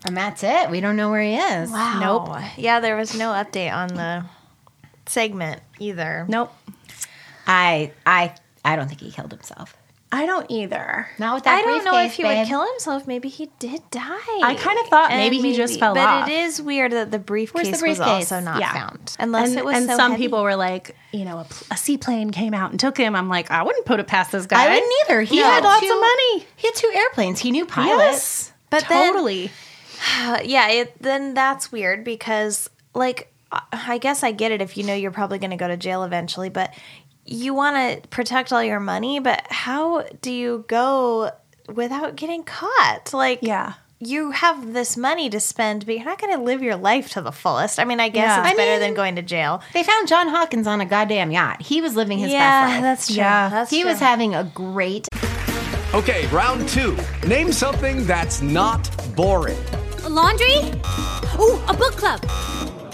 and 0.05 0.16
that's 0.16 0.44
it. 0.44 0.70
We 0.70 0.80
don't 0.80 0.97
know 0.97 1.10
where 1.10 1.22
he 1.22 1.36
is. 1.36 1.70
Wow. 1.70 1.98
Nope. 2.01 2.43
Yeah, 2.56 2.80
there 2.80 2.97
was 2.97 3.18
no 3.18 3.32
update 3.32 3.74
on 3.74 3.88
the 3.88 4.24
segment 5.07 5.61
either. 5.78 6.27
Nope. 6.28 6.53
I 7.47 7.93
I 8.05 8.35
I 8.65 8.77
don't 8.77 8.89
think 8.89 9.01
he 9.01 9.11
killed 9.11 9.31
himself. 9.33 9.77
I 10.12 10.24
don't 10.24 10.49
either. 10.51 11.09
Not 11.19 11.35
with 11.35 11.45
that 11.45 11.59
I 11.59 11.62
don't 11.62 11.85
know 11.85 11.99
if 12.01 12.15
he 12.15 12.23
babe. 12.23 12.39
would 12.39 12.47
kill 12.47 12.65
himself. 12.65 13.09
Maybe 13.09 13.28
he 13.28 13.51
did 13.59 13.83
die. 13.91 14.05
I 14.43 14.55
kind 14.59 14.78
of 14.78 14.87
thought 14.87 15.11
And 15.11 15.19
maybe 15.20 15.41
he 15.41 15.53
just 15.55 15.81
fell 15.81 15.95
but 15.95 16.07
off. 16.07 16.28
it 16.28 16.33
is 16.33 16.62
weird 16.62 16.93
that 16.93 17.11
the 17.11 17.19
briefcase, 17.19 17.70
was 17.73 17.81
briefcase? 17.81 18.31
also 18.31 18.39
not 18.41 18.61
Yeah. 18.61 18.73
found. 18.73 19.16
Unless 19.19 19.51
and, 19.51 19.59
it 19.59 19.65
was 19.65 19.77
and 19.77 19.87
so 19.91 19.97
some 19.97 20.12
heavy. 20.12 20.23
people 20.23 20.45
were 20.45 20.55
like, 20.55 20.95
you 21.12 21.24
know, 21.24 21.39
a, 21.39 21.47
a 21.73 21.77
seaplane 21.77 22.31
came 22.31 22.55
out 22.55 22.70
and 22.70 22.78
took 22.78 22.97
him. 22.97 23.16
I'm 23.16 23.28
like, 23.28 23.51
I 23.51 23.65
wouldn't 23.65 23.85
put 23.85 23.99
it 23.99 24.07
past 24.07 24.31
this 24.31 24.47
guy. 24.47 24.65
I 24.66 24.74
wouldn't 24.74 24.93
either. 25.07 25.23
He 25.23 25.35
He 25.37 25.41
had 25.43 25.55
had 25.55 25.65
lots 25.65 25.81
two- 25.85 25.93
of 25.93 26.01
money. 26.01 26.47
He 26.55 26.69
had 26.69 26.74
two 26.77 26.91
airplanes. 26.95 27.41
He 27.41 27.51
knew 27.51 27.66
pilots. 27.66 27.99
Yes, 27.99 28.53
But 28.70 28.87
then- 28.89 29.12
totally. 29.12 29.51
yeah, 30.45 30.69
it, 30.69 31.03
then 31.03 31.35
that's 31.35 31.73
weird 31.73 32.05
because, 32.05 32.70
like, 32.95 33.33
I- 33.52 33.62
I 33.73 33.98
guess 33.98 34.23
I 34.23 34.32
get 34.32 34.52
it 34.52 34.60
if 34.60 34.77
you 34.77 34.82
know 34.85 34.94
you're 34.94 35.10
probably 35.12 35.39
going 35.39 35.51
to 35.51 35.56
go 35.56 35.68
to 35.68 35.77
jail 35.77 36.02
eventually, 36.02 36.48
but 36.48 36.74
you 37.24 37.55
want 37.55 37.77
to 38.02 38.09
protect 38.09 38.52
all 38.52 38.62
your 38.62 38.81
money. 38.81 39.18
But 39.20 39.47
how 39.51 40.05
do 40.23 40.31
you 40.32 40.64
go 40.68 41.31
without 41.73 42.16
getting 42.16 42.43
caught? 42.44 43.10
Like, 43.12 43.40
yeah. 43.43 43.74
You 43.98 44.31
have 44.32 44.74
this 44.74 44.94
money 44.94 45.31
to 45.31 45.40
spend, 45.40 45.86
but 45.86 45.94
you're 45.97 46.05
not 46.05 46.20
going 46.20 46.36
to 46.36 46.43
live 46.43 46.62
your 46.62 46.77
life 46.77 47.12
to 47.12 47.23
the 47.23 47.32
fullest. 47.32 47.78
I 47.81 47.85
mean, 47.86 47.98
I 47.98 48.10
guess 48.10 48.27
Yeah. 48.28 48.40
it's 48.40 48.52
I 48.52 48.55
better 48.55 48.73
mean, 48.73 48.81
than 48.81 48.94
going 48.94 49.16
to 49.16 49.23
jail. 49.23 49.62
They 49.73 49.82
found 49.82 50.06
John 50.06 50.28
Hawkins 50.28 50.66
on 50.66 50.82
a 50.82 50.85
goddamn 50.85 51.31
yacht. 51.31 51.62
He 51.62 51.81
was 51.81 51.97
living 51.97 52.18
his 52.18 52.31
Yeah, 52.31 52.39
best 52.66 52.73
life. 52.74 52.82
that's 52.82 53.06
true. 53.06 53.16
Yeah. 53.16 53.48
That's 53.48 53.70
he 53.70 53.81
true. 53.81 53.90
was 53.93 53.98
having 53.98 54.35
a 54.35 54.44
great. 54.44 55.09
Okay, 55.94 56.27
round 56.27 56.68
two. 56.68 56.94
Name 57.27 57.51
something 57.52 58.05
that's 58.06 58.43
not 58.43 58.90
boring. 59.16 59.56
laundry? 60.06 60.56
Ooh, 61.40 61.59
a 61.66 61.74
book 61.74 61.97
club. 61.97 62.20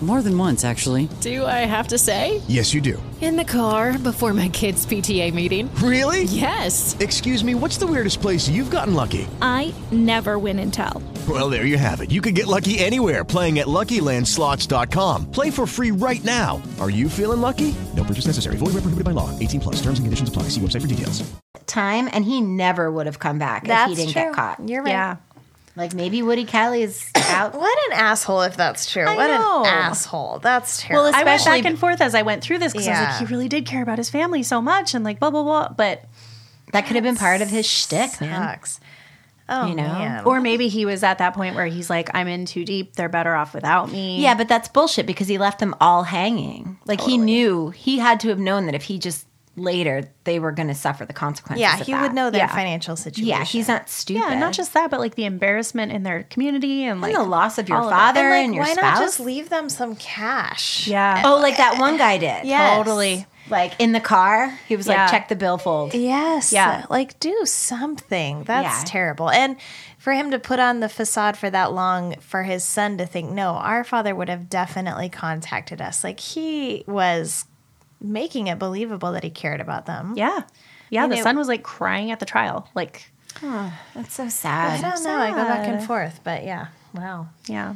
More 0.00 0.22
than 0.22 0.36
once, 0.38 0.64
actually. 0.64 1.10
Do 1.20 1.44
I 1.44 1.66
have 1.68 1.88
to 1.88 1.98
say? 1.98 2.40
Yes, 2.48 2.72
you 2.72 2.80
do. 2.80 3.02
In 3.20 3.36
the 3.36 3.44
car 3.44 3.98
before 3.98 4.32
my 4.32 4.48
kids' 4.48 4.86
PTA 4.86 5.34
meeting. 5.34 5.68
Really? 5.74 6.22
Yes. 6.24 6.96
Excuse 7.00 7.44
me, 7.44 7.54
what's 7.54 7.76
the 7.76 7.86
weirdest 7.86 8.22
place 8.22 8.48
you've 8.48 8.70
gotten 8.70 8.94
lucky? 8.94 9.28
I 9.42 9.74
never 9.92 10.38
win 10.38 10.58
and 10.58 10.72
tell. 10.72 11.02
Well, 11.28 11.50
there 11.50 11.66
you 11.66 11.76
have 11.76 12.00
it. 12.00 12.10
You 12.10 12.22
can 12.22 12.32
get 12.32 12.46
lucky 12.46 12.78
anywhere 12.78 13.24
playing 13.24 13.58
at 13.58 13.66
LuckyLandSlots.com. 13.66 15.30
Play 15.30 15.50
for 15.50 15.66
free 15.66 15.90
right 15.90 16.24
now. 16.24 16.62
Are 16.80 16.88
you 16.90 17.10
feeling 17.10 17.42
lucky? 17.42 17.74
No 17.94 18.02
purchase 18.02 18.26
necessary. 18.26 18.56
Void 18.56 18.68
where 18.72 18.80
prohibited 18.80 19.04
by 19.04 19.10
law. 19.10 19.28
18 19.38 19.60
plus. 19.60 19.76
Terms 19.82 19.98
and 19.98 20.06
conditions 20.06 20.30
apply. 20.30 20.44
See 20.44 20.62
website 20.62 20.80
for 20.80 20.86
details. 20.86 21.22
Time 21.66 22.08
and 22.12 22.24
he 22.24 22.40
never 22.40 22.90
would 22.90 23.06
have 23.06 23.18
come 23.20 23.38
back 23.38 23.64
That's 23.66 23.92
if 23.92 23.98
he 23.98 24.04
didn't 24.06 24.14
true. 24.14 24.22
get 24.30 24.34
caught. 24.34 24.68
You're 24.68 24.82
right. 24.82 24.90
Yeah. 24.90 25.16
Like 25.76 25.94
maybe 25.94 26.22
Woody 26.22 26.44
Kelly 26.44 26.82
is 26.82 27.08
out. 27.16 27.54
What 27.54 27.78
an 27.90 27.98
asshole 27.98 28.42
if 28.42 28.56
that's 28.56 28.90
true. 28.90 29.04
I 29.04 29.14
what 29.16 29.26
know. 29.28 29.60
an 29.60 29.66
asshole. 29.66 30.40
That's 30.40 30.82
terrible. 30.82 31.04
Well, 31.04 31.14
I 31.14 31.24
went 31.24 31.44
back 31.44 31.64
and 31.64 31.78
forth 31.78 32.00
as 32.00 32.14
I 32.14 32.22
went 32.22 32.42
through 32.42 32.58
this 32.58 32.72
because 32.72 32.88
I 32.88 32.90
was 32.90 33.00
like, 33.20 33.28
he 33.28 33.32
really 33.34 33.48
did 33.48 33.66
care 33.66 33.82
about 33.82 33.98
his 33.98 34.10
family 34.10 34.42
so 34.42 34.60
much 34.60 34.94
and 34.94 35.04
like 35.04 35.20
blah 35.20 35.30
blah 35.30 35.42
blah. 35.42 35.68
But 35.70 36.04
that 36.72 36.86
could 36.86 36.96
have 36.96 37.04
been 37.04 37.16
part 37.16 37.40
of 37.40 37.48
his 37.48 37.66
shtick, 37.66 38.20
man. 38.20 38.40
Sucks. 38.54 38.80
Oh, 39.52 39.66
You 39.66 39.74
know? 39.74 39.82
man. 39.82 40.24
or 40.26 40.40
maybe 40.40 40.68
he 40.68 40.86
was 40.86 41.02
at 41.02 41.18
that 41.18 41.34
point 41.34 41.56
where 41.56 41.66
he's 41.66 41.90
like, 41.90 42.08
I'm 42.14 42.28
in 42.28 42.46
too 42.46 42.64
deep. 42.64 42.94
They're 42.94 43.08
better 43.08 43.34
off 43.34 43.52
without 43.52 43.90
me. 43.90 44.22
Yeah, 44.22 44.36
but 44.36 44.46
that's 44.48 44.68
bullshit 44.68 45.06
because 45.06 45.26
he 45.26 45.38
left 45.38 45.58
them 45.58 45.74
all 45.80 46.04
hanging. 46.04 46.78
Like 46.86 47.00
he 47.00 47.18
knew 47.18 47.70
he 47.70 47.98
had 47.98 48.20
to 48.20 48.28
have 48.28 48.38
known 48.38 48.66
that 48.66 48.76
if 48.76 48.84
he 48.84 48.98
just 49.00 49.26
later 49.56 50.10
they 50.24 50.38
were 50.38 50.52
going 50.52 50.68
to 50.68 50.74
suffer 50.74 51.04
the 51.04 51.12
consequences. 51.12 51.60
yeah, 51.60 51.76
he 51.76 51.94
would 51.94 52.14
know 52.14 52.30
their 52.30 52.42
Yeah. 52.42 52.54
financial 52.54 52.96
situation. 52.96 53.26
Yeah, 53.28 53.44
he's 53.44 53.68
not 53.68 53.88
stupid. 53.88 54.20
Yeah, 54.28 54.38
not 54.38 54.52
just 54.52 54.72
that, 54.74 54.90
but 54.90 55.00
like 55.00 55.16
the 55.16 55.24
embarrassment 55.24 55.92
in 55.92 56.02
their 56.04 56.22
community 56.24 56.84
and 56.84 57.00
like 57.00 57.14
and 57.14 57.22
the 57.24 57.28
loss 57.28 57.58
of 57.58 57.68
your 57.68 57.78
all 57.78 57.84
of 57.84 57.90
father 57.90 58.20
and, 58.20 58.30
like, 58.30 58.44
and 58.44 58.54
your 58.54 58.64
why 58.64 58.72
spouse. 58.74 58.98
not 58.98 59.04
just 59.04 59.20
leave 59.20 59.48
them 59.50 59.68
some 59.68 59.96
cash? 59.96 60.86
Yeah. 60.86 61.22
oh, 61.24 61.38
like 61.40 61.56
that 61.56 61.78
one 61.78 61.96
guy 61.96 62.16
did. 62.18 62.44
Yes. 62.44 62.76
Totally. 62.76 63.26
Like 63.48 63.72
in 63.80 63.90
the 63.92 64.00
car, 64.00 64.56
he 64.68 64.76
was 64.76 64.86
Yeah. 64.86 65.02
like, 65.02 65.10
"Check 65.10 65.28
the 65.28 65.34
billfold." 65.34 65.92
Yes. 65.94 66.52
Yeah. 66.52 66.84
Like 66.88 67.18
do 67.18 67.44
something. 67.44 68.44
That's 68.44 68.78
Yeah. 68.78 68.84
terrible. 68.86 69.28
And 69.30 69.56
for 69.98 70.12
him 70.12 70.30
to 70.30 70.38
put 70.38 70.60
on 70.60 70.78
the 70.80 70.88
facade 70.88 71.36
for 71.36 71.50
that 71.50 71.72
long 71.72 72.14
for 72.20 72.44
his 72.44 72.62
son 72.64 72.96
to 72.98 73.06
think, 73.06 73.30
no, 73.30 73.54
our 73.54 73.82
father 73.82 74.14
would 74.14 74.28
have 74.28 74.48
definitely 74.48 75.08
contacted 75.08 75.80
us. 75.82 76.04
Like 76.04 76.20
he 76.20 76.84
was 76.86 77.44
making 78.00 78.46
it 78.46 78.58
believable 78.58 79.12
that 79.12 79.22
he 79.24 79.30
cared 79.30 79.60
about 79.60 79.86
them. 79.86 80.14
Yeah. 80.16 80.42
Yeah. 80.90 81.04
And 81.04 81.12
the 81.12 81.18
it- 81.18 81.22
son 81.22 81.36
was 81.36 81.48
like 81.48 81.62
crying 81.62 82.10
at 82.10 82.20
the 82.20 82.26
trial. 82.26 82.68
Like, 82.74 83.10
oh, 83.42 83.72
That's 83.94 84.14
so 84.14 84.28
sad. 84.28 84.84
I 84.84 84.90
don't 84.90 85.04
know. 85.04 85.16
I 85.16 85.30
go 85.30 85.36
back 85.36 85.66
and 85.66 85.82
forth, 85.86 86.20
but 86.24 86.44
yeah. 86.44 86.68
Wow. 86.94 87.28
yeah. 87.46 87.74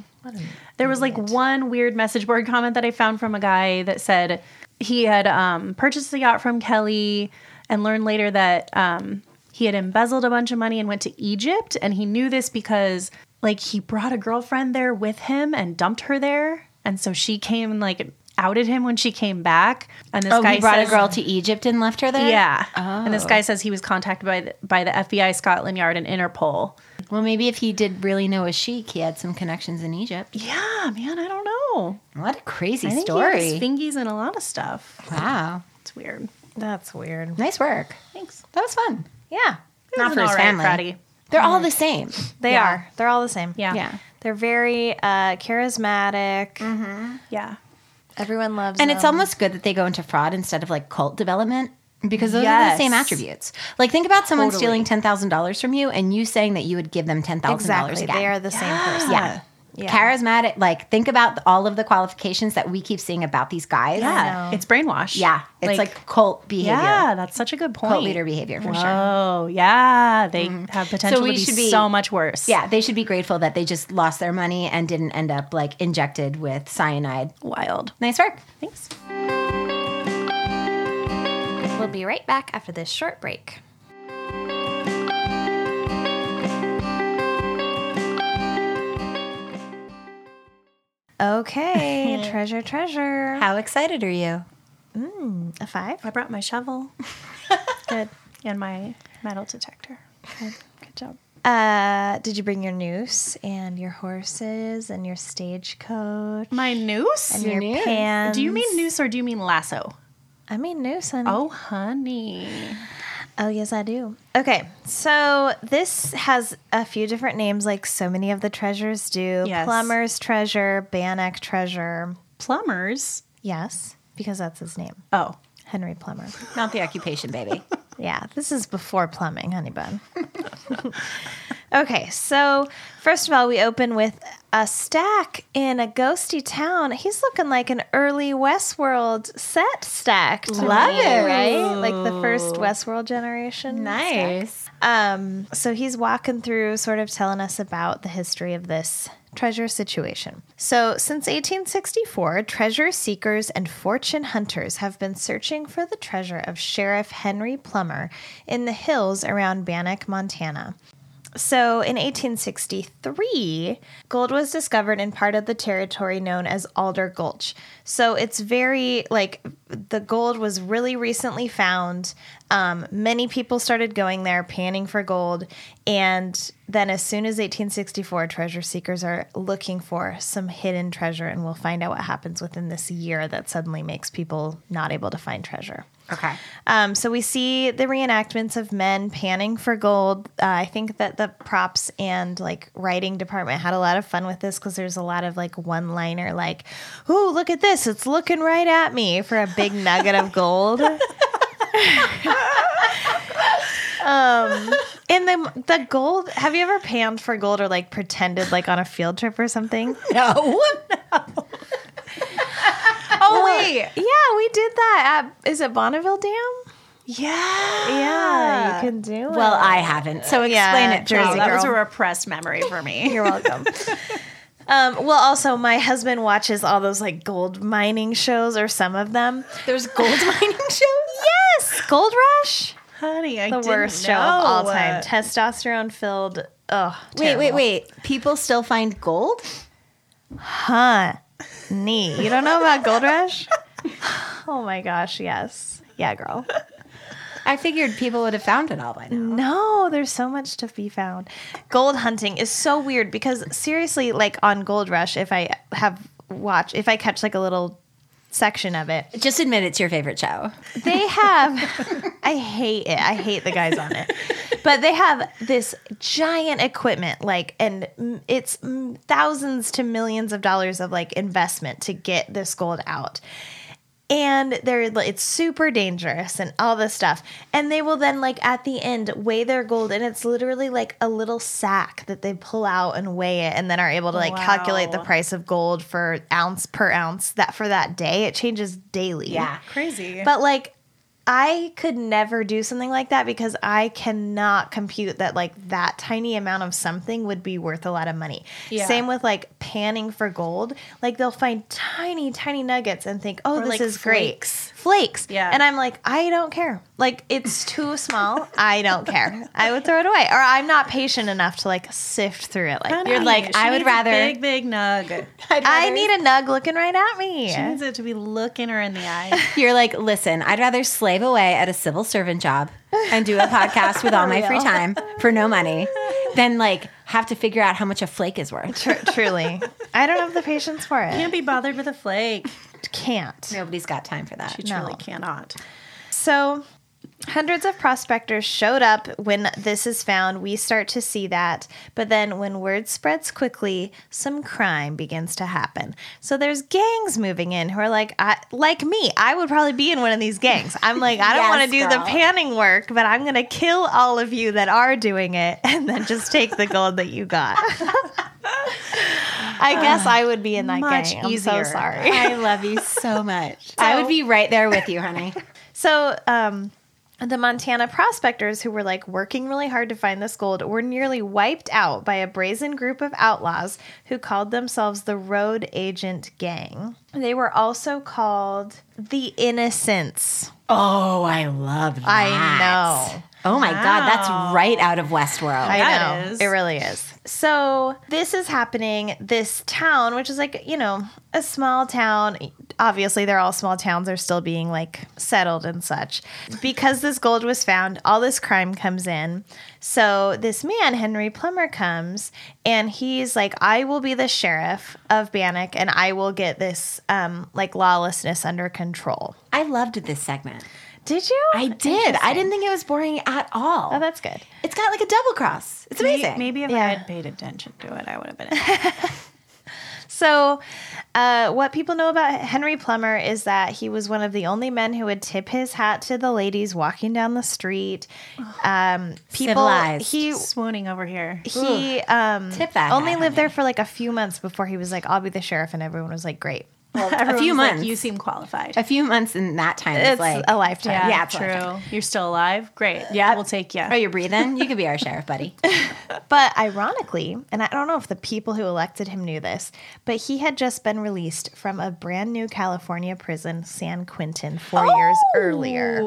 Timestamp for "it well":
219.12-219.54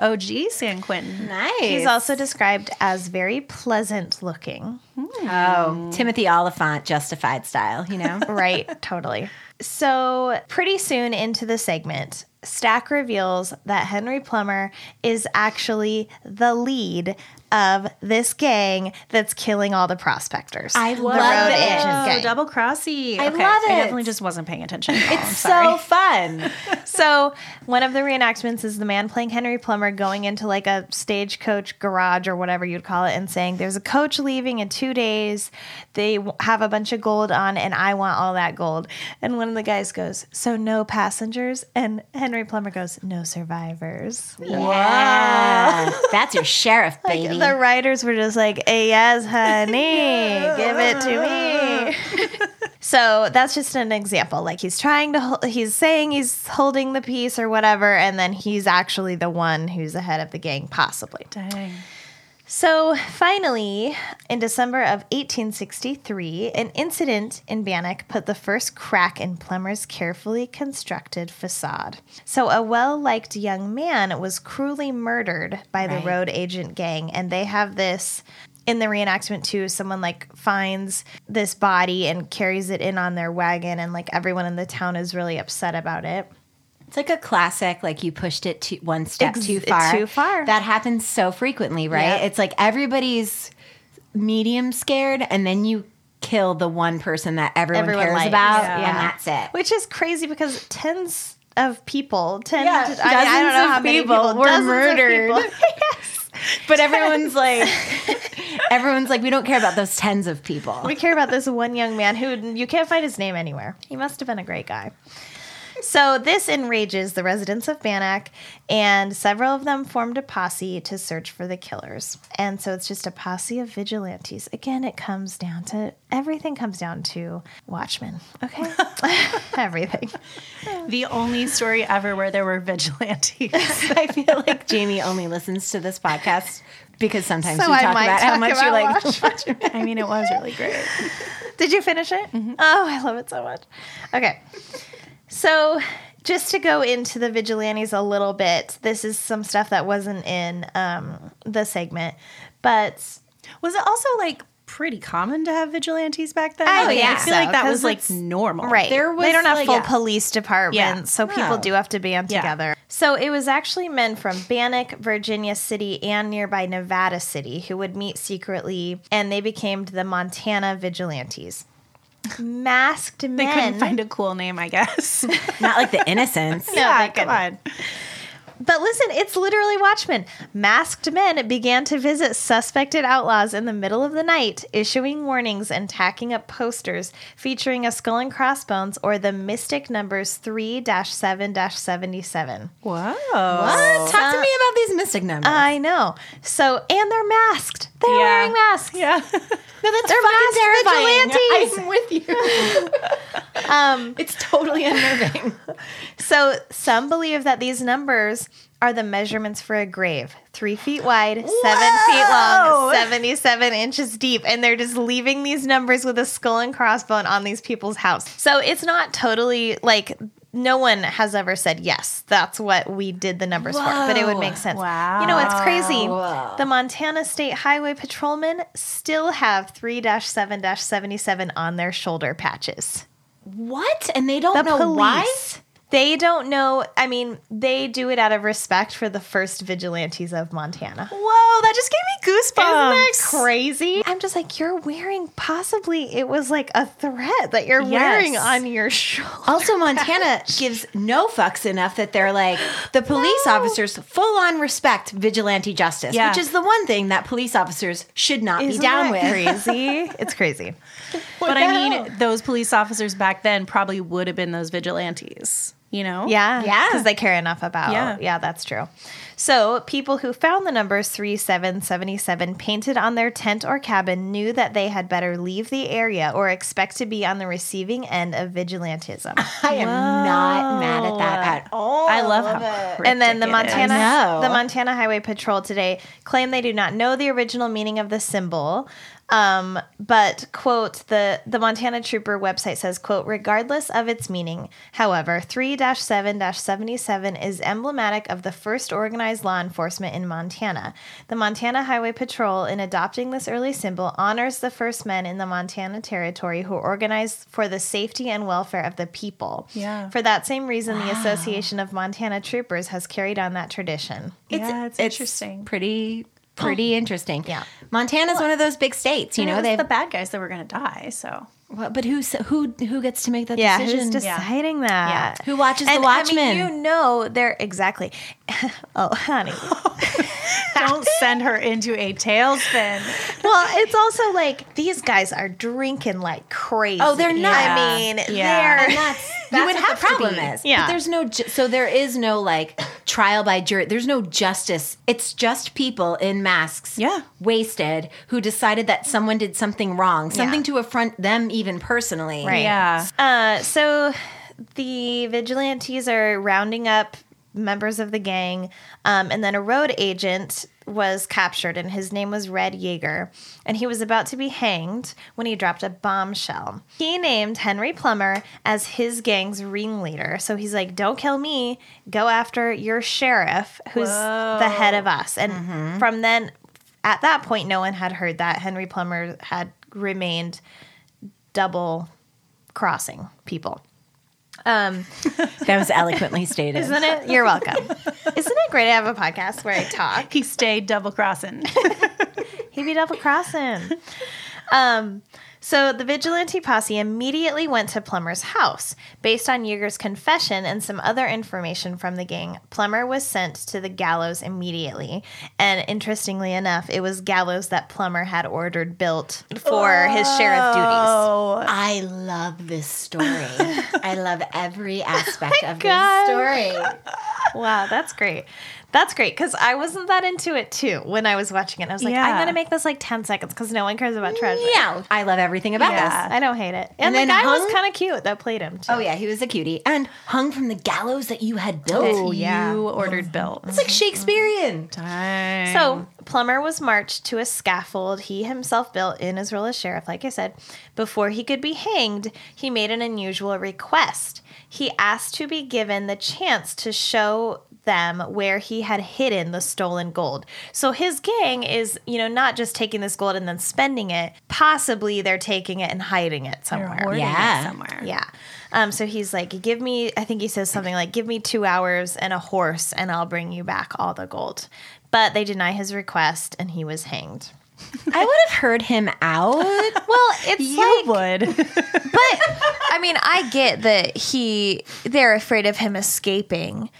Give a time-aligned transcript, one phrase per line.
[0.00, 1.28] OG San Quentin.
[1.28, 1.60] Nice.
[1.60, 4.80] He's also described as very pleasant looking.
[4.96, 7.86] Oh Timothy Olyphant justified style.
[7.86, 8.20] You know.
[8.28, 9.30] right, totally.
[9.60, 17.14] So, pretty soon into the segment, Stack reveals that Henry Plummer is actually the lead
[17.52, 20.74] of this gang that's killing all the prospectors.
[20.74, 21.62] I love the love road it.
[21.62, 22.22] agent gang.
[22.22, 23.18] double crossy.
[23.18, 23.36] I okay.
[23.36, 23.76] love I it.
[23.76, 24.94] definitely just wasn't paying attention.
[24.96, 25.12] at.
[25.12, 25.66] I'm It's sorry.
[25.66, 26.50] so fun.
[26.84, 27.32] So,
[27.64, 31.78] one of the reenactments is the man playing Henry Plummer going into like a stagecoach
[31.78, 35.50] garage or whatever you'd call it and saying, There's a coach leaving in two days.
[35.94, 38.88] They have a bunch of gold on, and I want all that gold.
[39.22, 41.64] And one of the guys goes, So, no passengers?
[41.74, 44.36] And Henry Plummer goes, No survivors.
[44.38, 45.90] Yeah.
[46.10, 47.34] That's your sheriff, baby.
[47.42, 52.48] The writers were just like, hey, yes, honey, give it to me.
[52.80, 54.42] so that's just an example.
[54.42, 58.66] Like he's trying to, he's saying he's holding the peace or whatever, and then he's
[58.66, 61.26] actually the one who's the head of the gang, possibly.
[61.30, 61.72] Dang.
[62.54, 63.96] So finally,
[64.28, 70.46] in December of 1863, an incident in Bannack put the first crack in Plummer's carefully
[70.46, 72.00] constructed facade.
[72.26, 76.04] So a well-liked young man was cruelly murdered by the Right.
[76.04, 78.22] road agent gang, and they have this
[78.66, 79.66] in the reenactment too.
[79.66, 84.44] Someone like finds this body and carries it in on their wagon, and like everyone
[84.44, 86.30] in the town is really upset about it.
[86.92, 89.92] It's like a classic, like you pushed it to one step Ex- too far.
[89.96, 90.44] too far.
[90.44, 92.02] That happens so frequently, right?
[92.02, 92.16] Yeah.
[92.26, 93.50] It's like everybody's
[94.12, 95.84] medium scared, and then you
[96.20, 98.28] kill the one person that everyone, Everyone cares likes.
[98.28, 98.88] about, Yeah.
[98.90, 99.54] and that's it.
[99.54, 103.72] Which is crazy because tens of people, tens, Yeah, to, I, mean, I don't know
[103.72, 105.28] how many people people were murdered.
[105.60, 106.30] yes.
[106.68, 107.66] But everyone's like,
[108.70, 110.78] everyone's like, we don't care about those tens of people.
[110.84, 113.78] We care about this one young man who you can't find his name anywhere.
[113.88, 114.92] He must have been a great guy.
[115.82, 118.28] So this enrages the residents of Bannack,
[118.68, 122.18] and several of them formed a posse to search for the killers.
[122.36, 124.48] And so it's just a posse of vigilantes.
[124.52, 128.20] Again, it comes down to everything comes down to Watchmen.
[128.42, 128.64] Okay,
[129.56, 130.08] everything.
[130.86, 133.50] The only story ever where there were vigilantes.
[133.52, 136.62] I feel like Jamie only listens to this podcast
[136.98, 139.56] because sometimes So you talk about how talk much you like Watchmen.
[139.74, 140.76] I mean, it was really great.
[141.56, 142.30] Did you finish it?
[142.32, 142.54] Mm-hmm.
[142.58, 143.62] Oh, I love it so much.
[144.14, 144.40] Okay.
[145.32, 145.80] So,
[146.24, 150.26] just to go into the vigilantes a little bit, this is some stuff that wasn't
[150.26, 152.14] in um, the segment,
[152.60, 152.96] but
[153.62, 156.68] Was it also like pretty common to have vigilantes back then?
[156.68, 158.68] I I feel so, like that was like normal.
[158.68, 158.90] Right.
[158.90, 159.86] There was, they don't have like, full yeah.
[159.86, 161.04] police departments, Yeah.
[161.04, 162.40] so people do have to band Yeah.
[162.42, 162.76] together.
[162.88, 167.96] So it was actually men from Bannack, Virginia City, and nearby Nevada City who would
[167.96, 171.64] meet secretly, and they became the Montana Vigilantes.
[172.38, 173.36] Masked men.
[173.36, 173.54] They men.
[173.54, 175.24] couldn't find a cool name, I guess.
[175.60, 176.68] Not like the innocents.
[176.68, 177.58] No, yeah, come on.
[178.64, 180.24] But listen, it's literally Watchmen.
[180.54, 185.70] Masked men began to visit suspected outlaws in the middle of the night, issuing warnings
[185.70, 191.54] and tacking up posters featuring a skull and crossbones or the mystic numbers 3 7
[191.70, 192.70] 77.
[192.82, 192.92] Whoa.
[192.92, 194.10] What?
[194.10, 195.52] Talk to me about these mystic numbers.
[195.52, 196.14] I know.
[196.42, 197.88] So, and they're masked.
[198.02, 198.18] They're Yeah.
[198.18, 198.94] wearing masks.
[198.96, 199.20] Yeah.
[199.84, 201.30] No, that's They're fucking terrifying.
[201.30, 201.78] vigilantes.
[201.78, 202.88] I'm with you.
[203.68, 205.52] Um, it's totally unnerving.
[206.18, 208.48] So some believe that these numbers
[208.80, 210.34] are the measurements for a grave.
[210.52, 211.48] Three feet wide, seven
[212.06, 214.42] feet long, 77 inches deep.
[214.46, 218.28] And they're just leaving these numbers with a skull and crossbone on these people's house.
[218.40, 220.18] So it's not totally like
[220.52, 224.26] no one has ever said, yes, that's what we did the numbers for, but it
[224.26, 224.78] would make sense.
[224.78, 225.22] Wow.
[225.22, 226.08] You know, it's crazy.
[226.08, 226.54] Wow.
[226.58, 233.06] The Montana State Highway Patrolmen still have 3 7 77 on their shoulder patches.
[233.44, 234.10] What?
[234.14, 235.26] And they don't know why?
[235.92, 236.84] They don't know.
[236.96, 241.08] I mean, they do it out of respect for the first vigilantes of Montana.
[241.12, 242.92] Whoa, that just gave me goosebumps.
[242.92, 244.02] Isn't that crazy?
[244.06, 247.90] I'm just like, you're wearing possibly it was like a threat that you're Yes.
[247.92, 249.30] wearing on your shoulder.
[249.46, 252.58] Also, Montana gives no fucks enough that they're like,
[252.92, 256.30] the police officers full on respect vigilante justice, Yeah.
[256.30, 259.30] which is the one thing that police officers should not be Isn't down that with.
[259.64, 260.10] crazy?
[260.18, 260.72] it's crazy.
[261.38, 262.06] but I mean, hell?
[262.18, 265.74] those police officers back then probably would have been those vigilantes.
[265.92, 266.26] You know?
[266.26, 266.64] Yeah.
[266.64, 266.88] Yeah.
[266.88, 267.92] Because they care enough about.
[267.92, 268.16] Yeah.
[268.20, 268.38] Yeah.
[268.38, 268.88] that's true.
[269.36, 274.72] So people who found the numbers 3777 painted on their tent or cabin knew that
[274.72, 278.50] they had better leave the area or expect to be on the receiving end of
[278.52, 279.34] vigilantism.
[279.62, 282.08] I am not mad at that at all.
[282.08, 283.88] I love how and then the cryptic it is.
[283.90, 288.08] Montana the Montana Highway Patrol today claim they do not know the original meaning of
[288.08, 288.88] the symbol.
[289.32, 295.40] Um, but quote the the Montana Trooper website says quote regardless of its meaning, however,
[295.40, 300.92] 3-7-77 is emblematic of the first organized law enforcement in Montana.
[301.28, 305.46] The Montana Highway Patrol in adopting this early symbol honors the first men in the
[305.46, 309.66] Montana territory who organized for the safety and welfare of the people.
[309.72, 310.10] Yeah.
[310.10, 314.32] For that same reason, the Association of Montana Troopers has carried on that tradition.
[314.50, 315.64] yeah, it's, interesting.
[315.64, 316.26] Pretty,
[316.56, 317.44] pretty oh, interesting.
[317.46, 317.64] Yeah.
[317.90, 319.62] Montana's one of those big states, you know.
[319.62, 321.10] They've the bad guys that were going to die.
[321.10, 322.68] So Well, but who's who?
[322.78, 324.00] Who gets to make that Yeah, decision?
[324.00, 325.38] who's deciding that?
[325.44, 326.38] Who watches the Watchmen?
[326.38, 328.12] I mean, you know, they're exactly.
[328.96, 329.52] oh, honey.
[330.74, 333.00] don't send her into a tailspin.
[333.44, 337.00] well, it's also like these guys are drinking like crazy.
[337.02, 337.54] Oh, they're not.
[337.54, 338.24] I mean, Yeah.
[338.76, 338.86] they're.
[338.88, 340.40] and that's, That's you would have the to problem be.
[340.40, 340.64] is.
[340.64, 340.82] Yeah.
[340.86, 343.84] But there's no ju- so there is no like trial by jury.
[343.86, 344.96] There's no justice.
[345.06, 347.20] It's just people in masks, Yeah.
[347.40, 352.44] wasted, who decided that someone did something wrong, something to affront them even personally.
[352.46, 352.62] Right.
[352.62, 353.06] Yeah.
[353.18, 354.12] Uh, so
[354.74, 357.16] the vigilantes are rounding up
[357.54, 358.70] members of the gang,
[359.04, 363.28] um, and then a road agent was captured, and his name was Red Yeager,
[363.66, 366.82] and he was about to be hanged when he dropped a bombshell.
[366.98, 371.78] He named Henry Plummer as his gang's ringleader, so he's like, "Don't kill me,
[372.08, 376.52] go after your sheriff, who's the head of us." And from then,
[377.04, 380.60] at that point, no one had heard that Henry Plummer had remained
[381.52, 382.08] double
[382.74, 383.80] crossing people.
[384.64, 385.04] Um,
[385.66, 386.78] That was eloquently stated.
[386.80, 387.28] isn't it?
[387.30, 387.76] You're welcome.
[387.84, 390.32] Isn't it great to have a podcast where I talk?
[390.32, 391.62] He stayed double crossing.
[392.72, 393.80] He'd be double crossing.
[394.70, 395.22] Um,
[395.64, 398.96] so the vigilante posse immediately went to Plummer's house.
[399.22, 403.80] Based on Yeager's confession and some other information from the gang, Plummer was sent to
[403.80, 405.22] the gallows immediately.
[405.60, 411.68] And interestingly enough, it was gallows that Plummer had ordered built for his sheriff duties.
[411.68, 413.26] I love this story.
[413.28, 416.26] I love every aspect of God.
[416.26, 416.94] this story.
[417.54, 418.46] Wow, that's great.
[418.92, 421.88] That's great because I wasn't that into it too when I was watching it.
[421.88, 422.24] I was like, Yeah.
[422.24, 424.62] I'm gonna make this like 10 seconds because no one cares about treasure.
[424.74, 426.36] Yeah, I love everything about Yeah, this.
[426.36, 426.92] I don't hate it.
[426.98, 428.92] And, And the then guy was kind of cute that played him too.
[428.92, 432.04] Oh yeah, he was a cutie and hung from the gallows that you had built.
[432.04, 432.74] Oh, yeah.
[432.74, 433.32] You ordered mm-hmm.
[433.32, 433.64] built.
[433.66, 433.92] It's like mm-hmm.
[433.92, 434.88] Shakespearean.
[434.88, 435.72] Time.
[435.72, 440.06] So Plummer was marched to a scaffold he himself built in his role as sheriff,
[440.06, 440.54] like I said.
[440.94, 444.42] Before he could be hanged, he made an unusual request.
[444.68, 449.60] He asked to be given the chance to show them where he had hidden the
[449.60, 450.46] stolen gold.
[450.72, 454.32] So his gang is, you know, not just taking this gold and then spending it.
[454.48, 456.96] Possibly they're taking it and hiding it somewhere.
[457.02, 457.64] hoarding it Yeah.
[457.68, 458.00] somewhere.
[458.04, 458.24] Yeah.
[458.72, 461.64] Um, so he's like, give me, I think he says something like, give me two
[461.64, 464.68] hours and a horse and I'll bring you back all the gold.
[465.10, 467.50] But they deny his request and he was hanged.
[468.14, 469.56] I would have heard him out.
[470.08, 471.56] Well, it's You like, would.
[471.56, 472.40] but
[472.90, 476.90] I mean, I get that he, they're afraid of him escaping.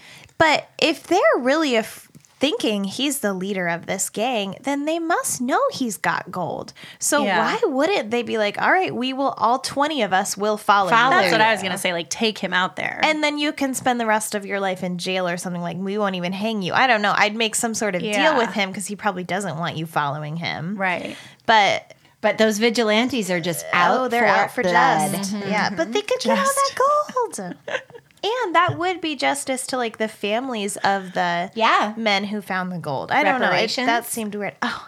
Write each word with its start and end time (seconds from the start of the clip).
But 0.43 0.67
if 0.77 1.07
they're 1.07 1.19
really, 1.39 1.75
af- 1.75 2.09
thinking 2.39 2.83
he's 2.83 3.19
the 3.19 3.33
leader 3.33 3.69
of 3.69 3.85
this 3.85 4.09
gang, 4.09 4.57
then 4.63 4.83
they 4.83 4.99
must 4.99 5.39
know 5.39 5.61
he's 5.71 5.95
got 5.95 6.29
gold. 6.29 6.73
So 6.99 7.23
Yeah. 7.23 7.39
why 7.39 7.59
wouldn't 7.63 8.11
they 8.11 8.21
be 8.21 8.37
like, 8.37 8.61
all 8.61 8.69
right, 8.69 8.93
we 8.93 9.13
will, 9.13 9.29
all 9.37 9.59
20 9.59 10.01
of 10.01 10.11
us 10.11 10.35
will 10.35 10.57
follow, 10.57 10.89
you. 10.89 10.95
That's 10.97 11.31
what 11.31 11.39
I 11.39 11.53
was 11.53 11.61
gonna 11.63 11.77
say. 11.77 11.93
Like, 11.93 12.09
take 12.09 12.37
him 12.37 12.53
out 12.53 12.75
there. 12.75 12.99
And 13.01 13.23
then 13.23 13.37
you 13.37 13.53
can 13.53 13.73
spend 13.73 13.97
the 13.97 14.05
rest 14.05 14.35
of 14.35 14.45
your 14.45 14.59
life 14.59 14.83
in 14.83 14.97
jail 14.97 15.25
or 15.25 15.37
something 15.37 15.61
like 15.61 15.77
we 15.77 15.97
won't 15.97 16.15
even 16.15 16.33
hang 16.33 16.61
you. 16.61 16.73
I 16.73 16.85
don't 16.87 17.01
know. 17.01 17.13
I'd 17.15 17.33
make 17.35 17.55
some 17.55 17.73
sort 17.73 17.95
of 17.95 18.01
Yeah. 18.01 18.31
deal 18.31 18.37
with 18.37 18.51
him 18.53 18.71
because 18.71 18.87
he 18.87 18.97
probably 18.97 19.23
doesn't 19.23 19.57
want 19.57 19.77
you 19.77 19.85
following 19.85 20.35
him. 20.35 20.75
Right. 20.75 21.15
But 21.45 21.93
But 22.19 22.37
those 22.37 22.57
vigilantes 22.57 23.31
are 23.31 23.39
just 23.39 23.65
out. 23.71 23.97
oh, 23.97 24.07
they're 24.09 24.21
for 24.21 24.27
out 24.27 24.51
for 24.51 24.63
blood. 24.63 25.11
just. 25.13 25.33
Mm-hmm. 25.33 25.49
Yeah, 25.49 25.69
but 25.69 25.93
they 25.93 26.01
could 26.01 26.19
get 26.19 26.37
all 26.37 26.43
that 26.43 26.71
gold. 26.75 27.55
And 28.23 28.55
that 28.55 28.77
would 28.77 29.01
be 29.01 29.15
justice 29.15 29.67
to 29.67 29.77
like 29.77 29.97
the 29.97 30.07
families 30.07 30.77
of 30.77 31.13
the 31.13 31.51
yeah 31.55 31.93
men 31.97 32.23
who 32.23 32.41
found 32.41 32.71
the 32.71 32.77
gold. 32.77 33.11
I 33.11 33.23
don't 33.23 33.41
know. 33.41 33.51
It, 33.51 33.75
that 33.75 34.05
seemed 34.05 34.33
weird. 34.35 34.55
Oh, 34.61 34.87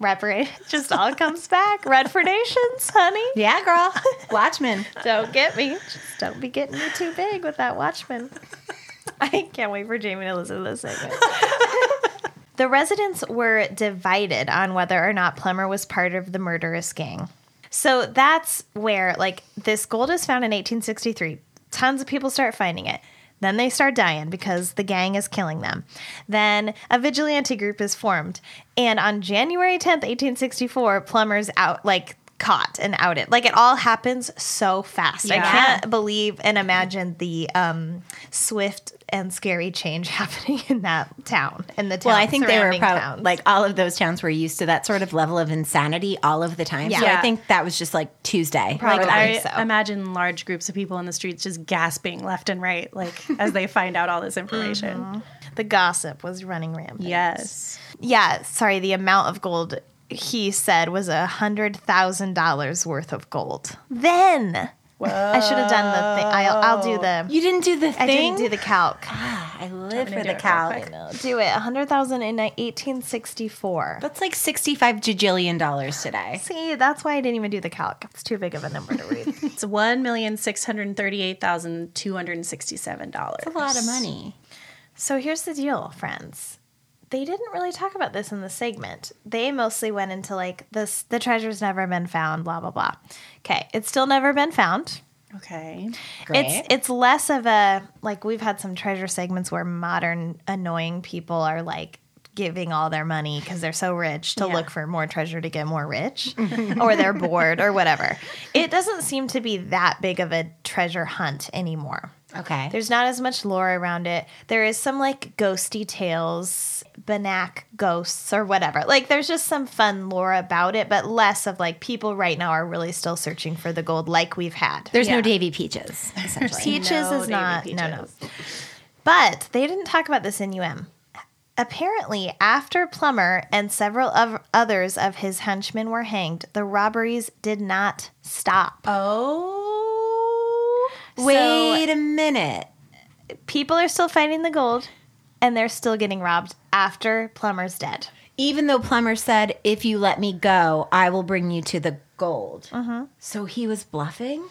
reparations 0.00 0.58
just 0.68 0.92
all 0.92 1.14
comes 1.14 1.46
back. 1.48 1.82
Redfordations, 1.84 2.90
honey. 2.90 3.24
Yeah, 3.36 3.62
girl. 3.64 3.92
Watchmen. 4.30 4.86
don't 5.04 5.32
get 5.32 5.56
me. 5.56 5.70
Just 5.70 5.98
don't 6.18 6.40
be 6.40 6.48
getting 6.48 6.78
me 6.78 6.84
too 6.94 7.12
big 7.14 7.44
with 7.44 7.56
that 7.58 7.76
Watchman. 7.76 8.30
I 9.20 9.48
can't 9.52 9.72
wait 9.72 9.86
for 9.86 9.98
Jamie 9.98 10.26
to 10.26 10.34
listen 10.34 10.58
to 10.58 10.70
this 10.70 10.80
segment. 10.82 11.14
the 12.56 12.68
residents 12.68 13.26
were 13.28 13.66
divided 13.68 14.48
on 14.48 14.74
whether 14.74 15.02
or 15.06 15.12
not 15.12 15.36
Plummer 15.36 15.66
was 15.66 15.84
part 15.84 16.14
of 16.14 16.32
the 16.32 16.38
murderous 16.38 16.92
gang. 16.92 17.28
So 17.70 18.06
that's 18.06 18.64
where, 18.72 19.14
like, 19.18 19.42
this 19.56 19.84
gold 19.86 20.10
is 20.10 20.24
found 20.24 20.44
in 20.44 20.52
1863. 20.52 21.38
Tons 21.70 22.00
of 22.00 22.06
people 22.06 22.30
start 22.30 22.54
finding 22.54 22.86
it. 22.86 23.00
Then 23.40 23.56
they 23.56 23.70
start 23.70 23.94
dying 23.94 24.30
because 24.30 24.72
the 24.72 24.82
gang 24.82 25.14
is 25.14 25.28
killing 25.28 25.60
them. 25.60 25.84
Then 26.28 26.74
a 26.90 26.98
vigilante 26.98 27.56
group 27.56 27.80
is 27.80 27.94
formed. 27.94 28.40
And 28.76 28.98
on 28.98 29.20
January 29.20 29.78
10th, 29.78 30.02
1864, 30.02 31.02
Plummer's 31.02 31.50
out, 31.56 31.84
like, 31.84 32.16
caught 32.38 32.78
and 32.80 32.94
outed. 32.98 33.30
Like, 33.30 33.44
it 33.46 33.54
all 33.56 33.76
happens 33.76 34.30
so 34.40 34.82
fast. 34.82 35.30
I 35.30 35.38
can't 35.40 35.90
believe 35.90 36.40
and 36.44 36.56
imagine 36.58 37.16
the 37.18 37.48
um, 37.54 38.02
swift 38.30 38.92
and 39.10 39.32
scary 39.32 39.70
change 39.70 40.08
happening 40.20 40.60
in 40.68 40.82
that 40.82 41.08
town, 41.24 41.64
in 41.76 41.88
the 41.88 41.96
town. 41.98 42.10
Well, 42.10 42.16
I 42.16 42.26
think 42.26 42.46
they 42.46 42.58
were 42.58 42.64
surrounding 42.72 42.80
probably 42.80 43.00
towns. 43.00 43.22
like 43.22 43.40
all 43.46 43.64
of 43.64 43.74
those 43.74 43.96
towns 43.96 44.22
were 44.22 44.28
used 44.30 44.58
to 44.58 44.66
that 44.66 44.84
sort 44.86 45.02
of 45.02 45.12
level 45.12 45.38
of 45.38 45.50
insanity 45.50 46.18
all 46.22 46.42
of 46.42 46.56
the 46.56 46.64
time. 46.64 46.90
So 46.92 47.00
Yeah. 47.02 47.18
I 47.18 47.22
think 47.22 47.46
that 47.48 47.64
was 47.64 47.78
just 47.78 47.94
like 47.94 48.22
Tuesday. 48.22 48.78
Like, 48.82 49.02
for 49.02 49.10
I 49.10 49.38
them. 49.38 49.60
imagine 49.62 50.12
large 50.12 50.44
groups 50.44 50.68
of 50.68 50.74
people 50.74 50.98
in 50.98 51.06
the 51.06 51.12
streets 51.12 51.42
just 51.42 51.64
gasping 51.66 52.22
left 52.22 52.48
and 52.50 52.60
right, 52.60 52.94
like 52.94 53.14
as 53.38 53.52
they 53.52 53.66
find 53.66 53.96
out 53.96 54.08
all 54.10 54.20
this 54.20 54.36
information. 54.36 54.98
Mhm. 54.98 55.22
The 55.54 55.64
gossip 55.64 56.22
was 56.22 56.44
running 56.44 56.74
rampant. 56.74 57.00
Yes. 57.00 57.78
Yeah, 57.98 58.42
sorry, 58.42 58.78
the 58.78 58.92
amount 58.92 59.28
of 59.28 59.40
gold 59.40 59.80
he 60.10 60.50
said 60.50 60.88
was 60.88 61.08
a 61.08 61.26
hundred 61.26 61.76
thousand 61.76 62.34
dollars 62.34 62.86
worth 62.86 63.12
of 63.12 63.28
gold. 63.30 63.76
Then 63.90 64.70
I 65.00 65.40
should 65.40 65.58
have 65.58 65.70
done 65.70 65.86
the 65.86 66.20
thing. 66.20 66.26
I'll, 66.26 66.56
I'll 66.56 66.82
do 66.82 66.98
the. 66.98 67.26
You 67.32 67.40
didn't 67.40 67.62
do 67.62 67.78
the 67.78 67.92
thing. 67.92 68.02
I 68.02 68.06
didn't 68.06 68.38
do 68.38 68.48
the 68.48 68.56
calc. 68.56 68.98
Ah, 69.06 69.56
I 69.60 69.68
live 69.68 70.08
for 70.08 70.16
the 70.16 70.22
do 70.22 70.28
it 70.28 70.32
real 70.32 70.36
calc. 70.36 71.20
Do 71.20 71.38
it. 71.38 71.46
A 71.46 71.60
hundred 71.60 71.88
thousand 71.88 72.22
in 72.22 72.40
eighteen 72.58 73.02
sixty 73.02 73.46
four. 73.48 73.98
That's 74.00 74.20
like 74.20 74.34
sixty-five 74.34 74.96
jajillion 74.96 75.58
dollars 75.58 76.02
today. 76.02 76.40
See, 76.42 76.74
that's 76.74 77.04
why 77.04 77.14
I 77.14 77.20
didn't 77.20 77.36
even 77.36 77.50
do 77.50 77.60
the 77.60 77.70
calc. 77.70 78.04
It's 78.10 78.22
too 78.24 78.38
big 78.38 78.54
of 78.54 78.64
a 78.64 78.70
number 78.70 78.96
to 78.96 79.04
read. 79.04 79.34
It's 79.58 79.64
one 79.64 80.02
million 80.02 80.36
six 80.36 80.64
hundred 80.64 80.96
thirty-eight 80.96 81.40
thousand 81.40 81.94
two 81.94 82.14
hundred 82.14 82.44
sixty-seven 82.44 83.10
dollars. 83.10 83.40
That's 83.44 83.56
a 83.56 83.58
lot 83.58 83.78
of 83.78 83.86
money. 83.86 84.36
So 84.94 85.18
here's 85.20 85.42
the 85.42 85.54
deal, 85.54 85.90
friends. 85.96 86.57
They 87.10 87.24
didn't 87.24 87.52
really 87.52 87.72
talk 87.72 87.94
about 87.94 88.12
this 88.12 88.32
in 88.32 88.40
the 88.42 88.50
segment. 88.50 89.12
They 89.24 89.50
mostly 89.50 89.90
went 89.90 90.12
into 90.12 90.34
like 90.36 90.66
this 90.70 91.02
the 91.04 91.18
treasure's 91.18 91.60
never 91.60 91.86
been 91.86 92.06
found, 92.06 92.44
blah 92.44 92.60
blah 92.60 92.70
blah. 92.70 92.92
Okay, 93.38 93.68
it's 93.72 93.88
still 93.88 94.06
never 94.06 94.32
been 94.32 94.52
found. 94.52 95.00
Okay. 95.36 95.90
Great. 96.26 96.46
It's 96.46 96.66
it's 96.70 96.88
less 96.90 97.28
of 97.30 97.46
a 97.46 97.82
like 98.02 98.24
we've 98.24 98.40
had 98.40 98.60
some 98.60 98.74
treasure 98.74 99.06
segments 99.08 99.52
where 99.52 99.64
modern 99.64 100.40
annoying 100.48 101.02
people 101.02 101.36
are 101.36 101.62
like 101.62 102.00
giving 102.34 102.72
all 102.72 102.88
their 102.88 103.04
money 103.04 103.40
because 103.40 103.60
they're 103.60 103.72
so 103.72 103.92
rich 103.94 104.36
to 104.36 104.46
Yeah. 104.46 104.54
look 104.54 104.70
for 104.70 104.86
more 104.86 105.06
treasure 105.08 105.40
to 105.40 105.50
get 105.50 105.66
more 105.66 105.86
rich 105.86 106.34
or 106.80 106.94
they're 106.94 107.12
bored 107.12 107.60
or 107.60 107.72
whatever. 107.72 108.16
It 108.54 108.70
doesn't 108.70 109.02
seem 109.02 109.26
to 109.28 109.40
be 109.40 109.56
that 109.56 109.98
big 110.00 110.20
of 110.20 110.32
a 110.32 110.50
treasure 110.62 111.04
hunt 111.04 111.50
anymore. 111.52 112.10
Okay. 112.36 112.68
There's 112.70 112.90
not 112.90 113.06
as 113.06 113.20
much 113.20 113.44
lore 113.44 113.74
around 113.74 114.06
it. 114.06 114.26
There 114.48 114.64
is 114.64 114.76
some 114.76 114.98
like 114.98 115.34
ghosty 115.38 115.86
tales, 115.86 116.84
Bannack 117.00 117.64
ghosts 117.76 118.32
or 118.34 118.44
whatever. 118.44 118.84
Like 118.86 119.08
there's 119.08 119.26
just 119.28 119.46
some 119.46 119.66
fun 119.66 120.10
lore 120.10 120.34
about 120.34 120.76
it, 120.76 120.88
but 120.90 121.06
less 121.06 121.46
of 121.46 121.58
like 121.58 121.80
people 121.80 122.14
right 122.16 122.36
now 122.38 122.50
are 122.50 122.66
really 122.66 122.92
still 122.92 123.16
searching 123.16 123.56
for 123.56 123.72
the 123.72 123.82
gold 123.82 124.08
like 124.10 124.36
we've 124.36 124.52
had. 124.54 124.90
There's 124.92 125.08
Yeah. 125.08 125.16
no 125.16 125.22
Davy 125.22 125.50
Peaches. 125.50 126.12
Essentially. 126.22 126.60
Peaches 126.62 127.10
No 127.10 127.22
is 127.22 127.28
Davy 127.28 127.30
not 127.30 127.66
no 127.66 127.88
no. 127.88 128.06
But 129.04 129.48
they 129.52 129.66
didn't 129.66 129.86
talk 129.86 130.06
about 130.08 130.22
this 130.22 130.40
in 130.40 130.58
UM. 130.58 130.86
Apparently, 131.56 132.32
after 132.40 132.86
Plummer 132.86 133.42
and 133.50 133.72
several 133.72 134.10
of 134.10 134.40
others 134.54 134.96
of 134.96 135.16
his 135.16 135.40
henchmen 135.40 135.90
were 135.90 136.04
hanged, 136.04 136.44
the 136.52 136.62
robberies 136.62 137.32
did 137.42 137.60
not 137.60 138.10
stop. 138.22 138.80
Oh. 138.84 139.57
Wait 141.18 141.90
a 141.90 141.96
minute. 141.96 142.66
People 143.46 143.76
are 143.76 143.88
still 143.88 144.08
finding 144.08 144.42
the 144.42 144.50
gold 144.50 144.88
and 145.40 145.56
they're 145.56 145.68
still 145.68 145.96
getting 145.96 146.20
robbed 146.20 146.54
after 146.72 147.30
Plummer's 147.34 147.78
dead. 147.78 148.08
Even 148.36 148.66
though 148.68 148.78
Plummer 148.78 149.16
said, 149.16 149.58
"If 149.64 149.84
you 149.84 149.98
let 149.98 150.20
me 150.20 150.32
go, 150.32 150.88
I 150.92 151.10
will 151.10 151.24
bring 151.24 151.50
you 151.50 151.60
to 151.62 151.80
the 151.80 151.98
gold." 152.16 152.68
Mm-hmm. 152.72 153.04
So 153.18 153.44
he 153.46 153.66
was 153.66 153.84
bluffing. 153.84 154.44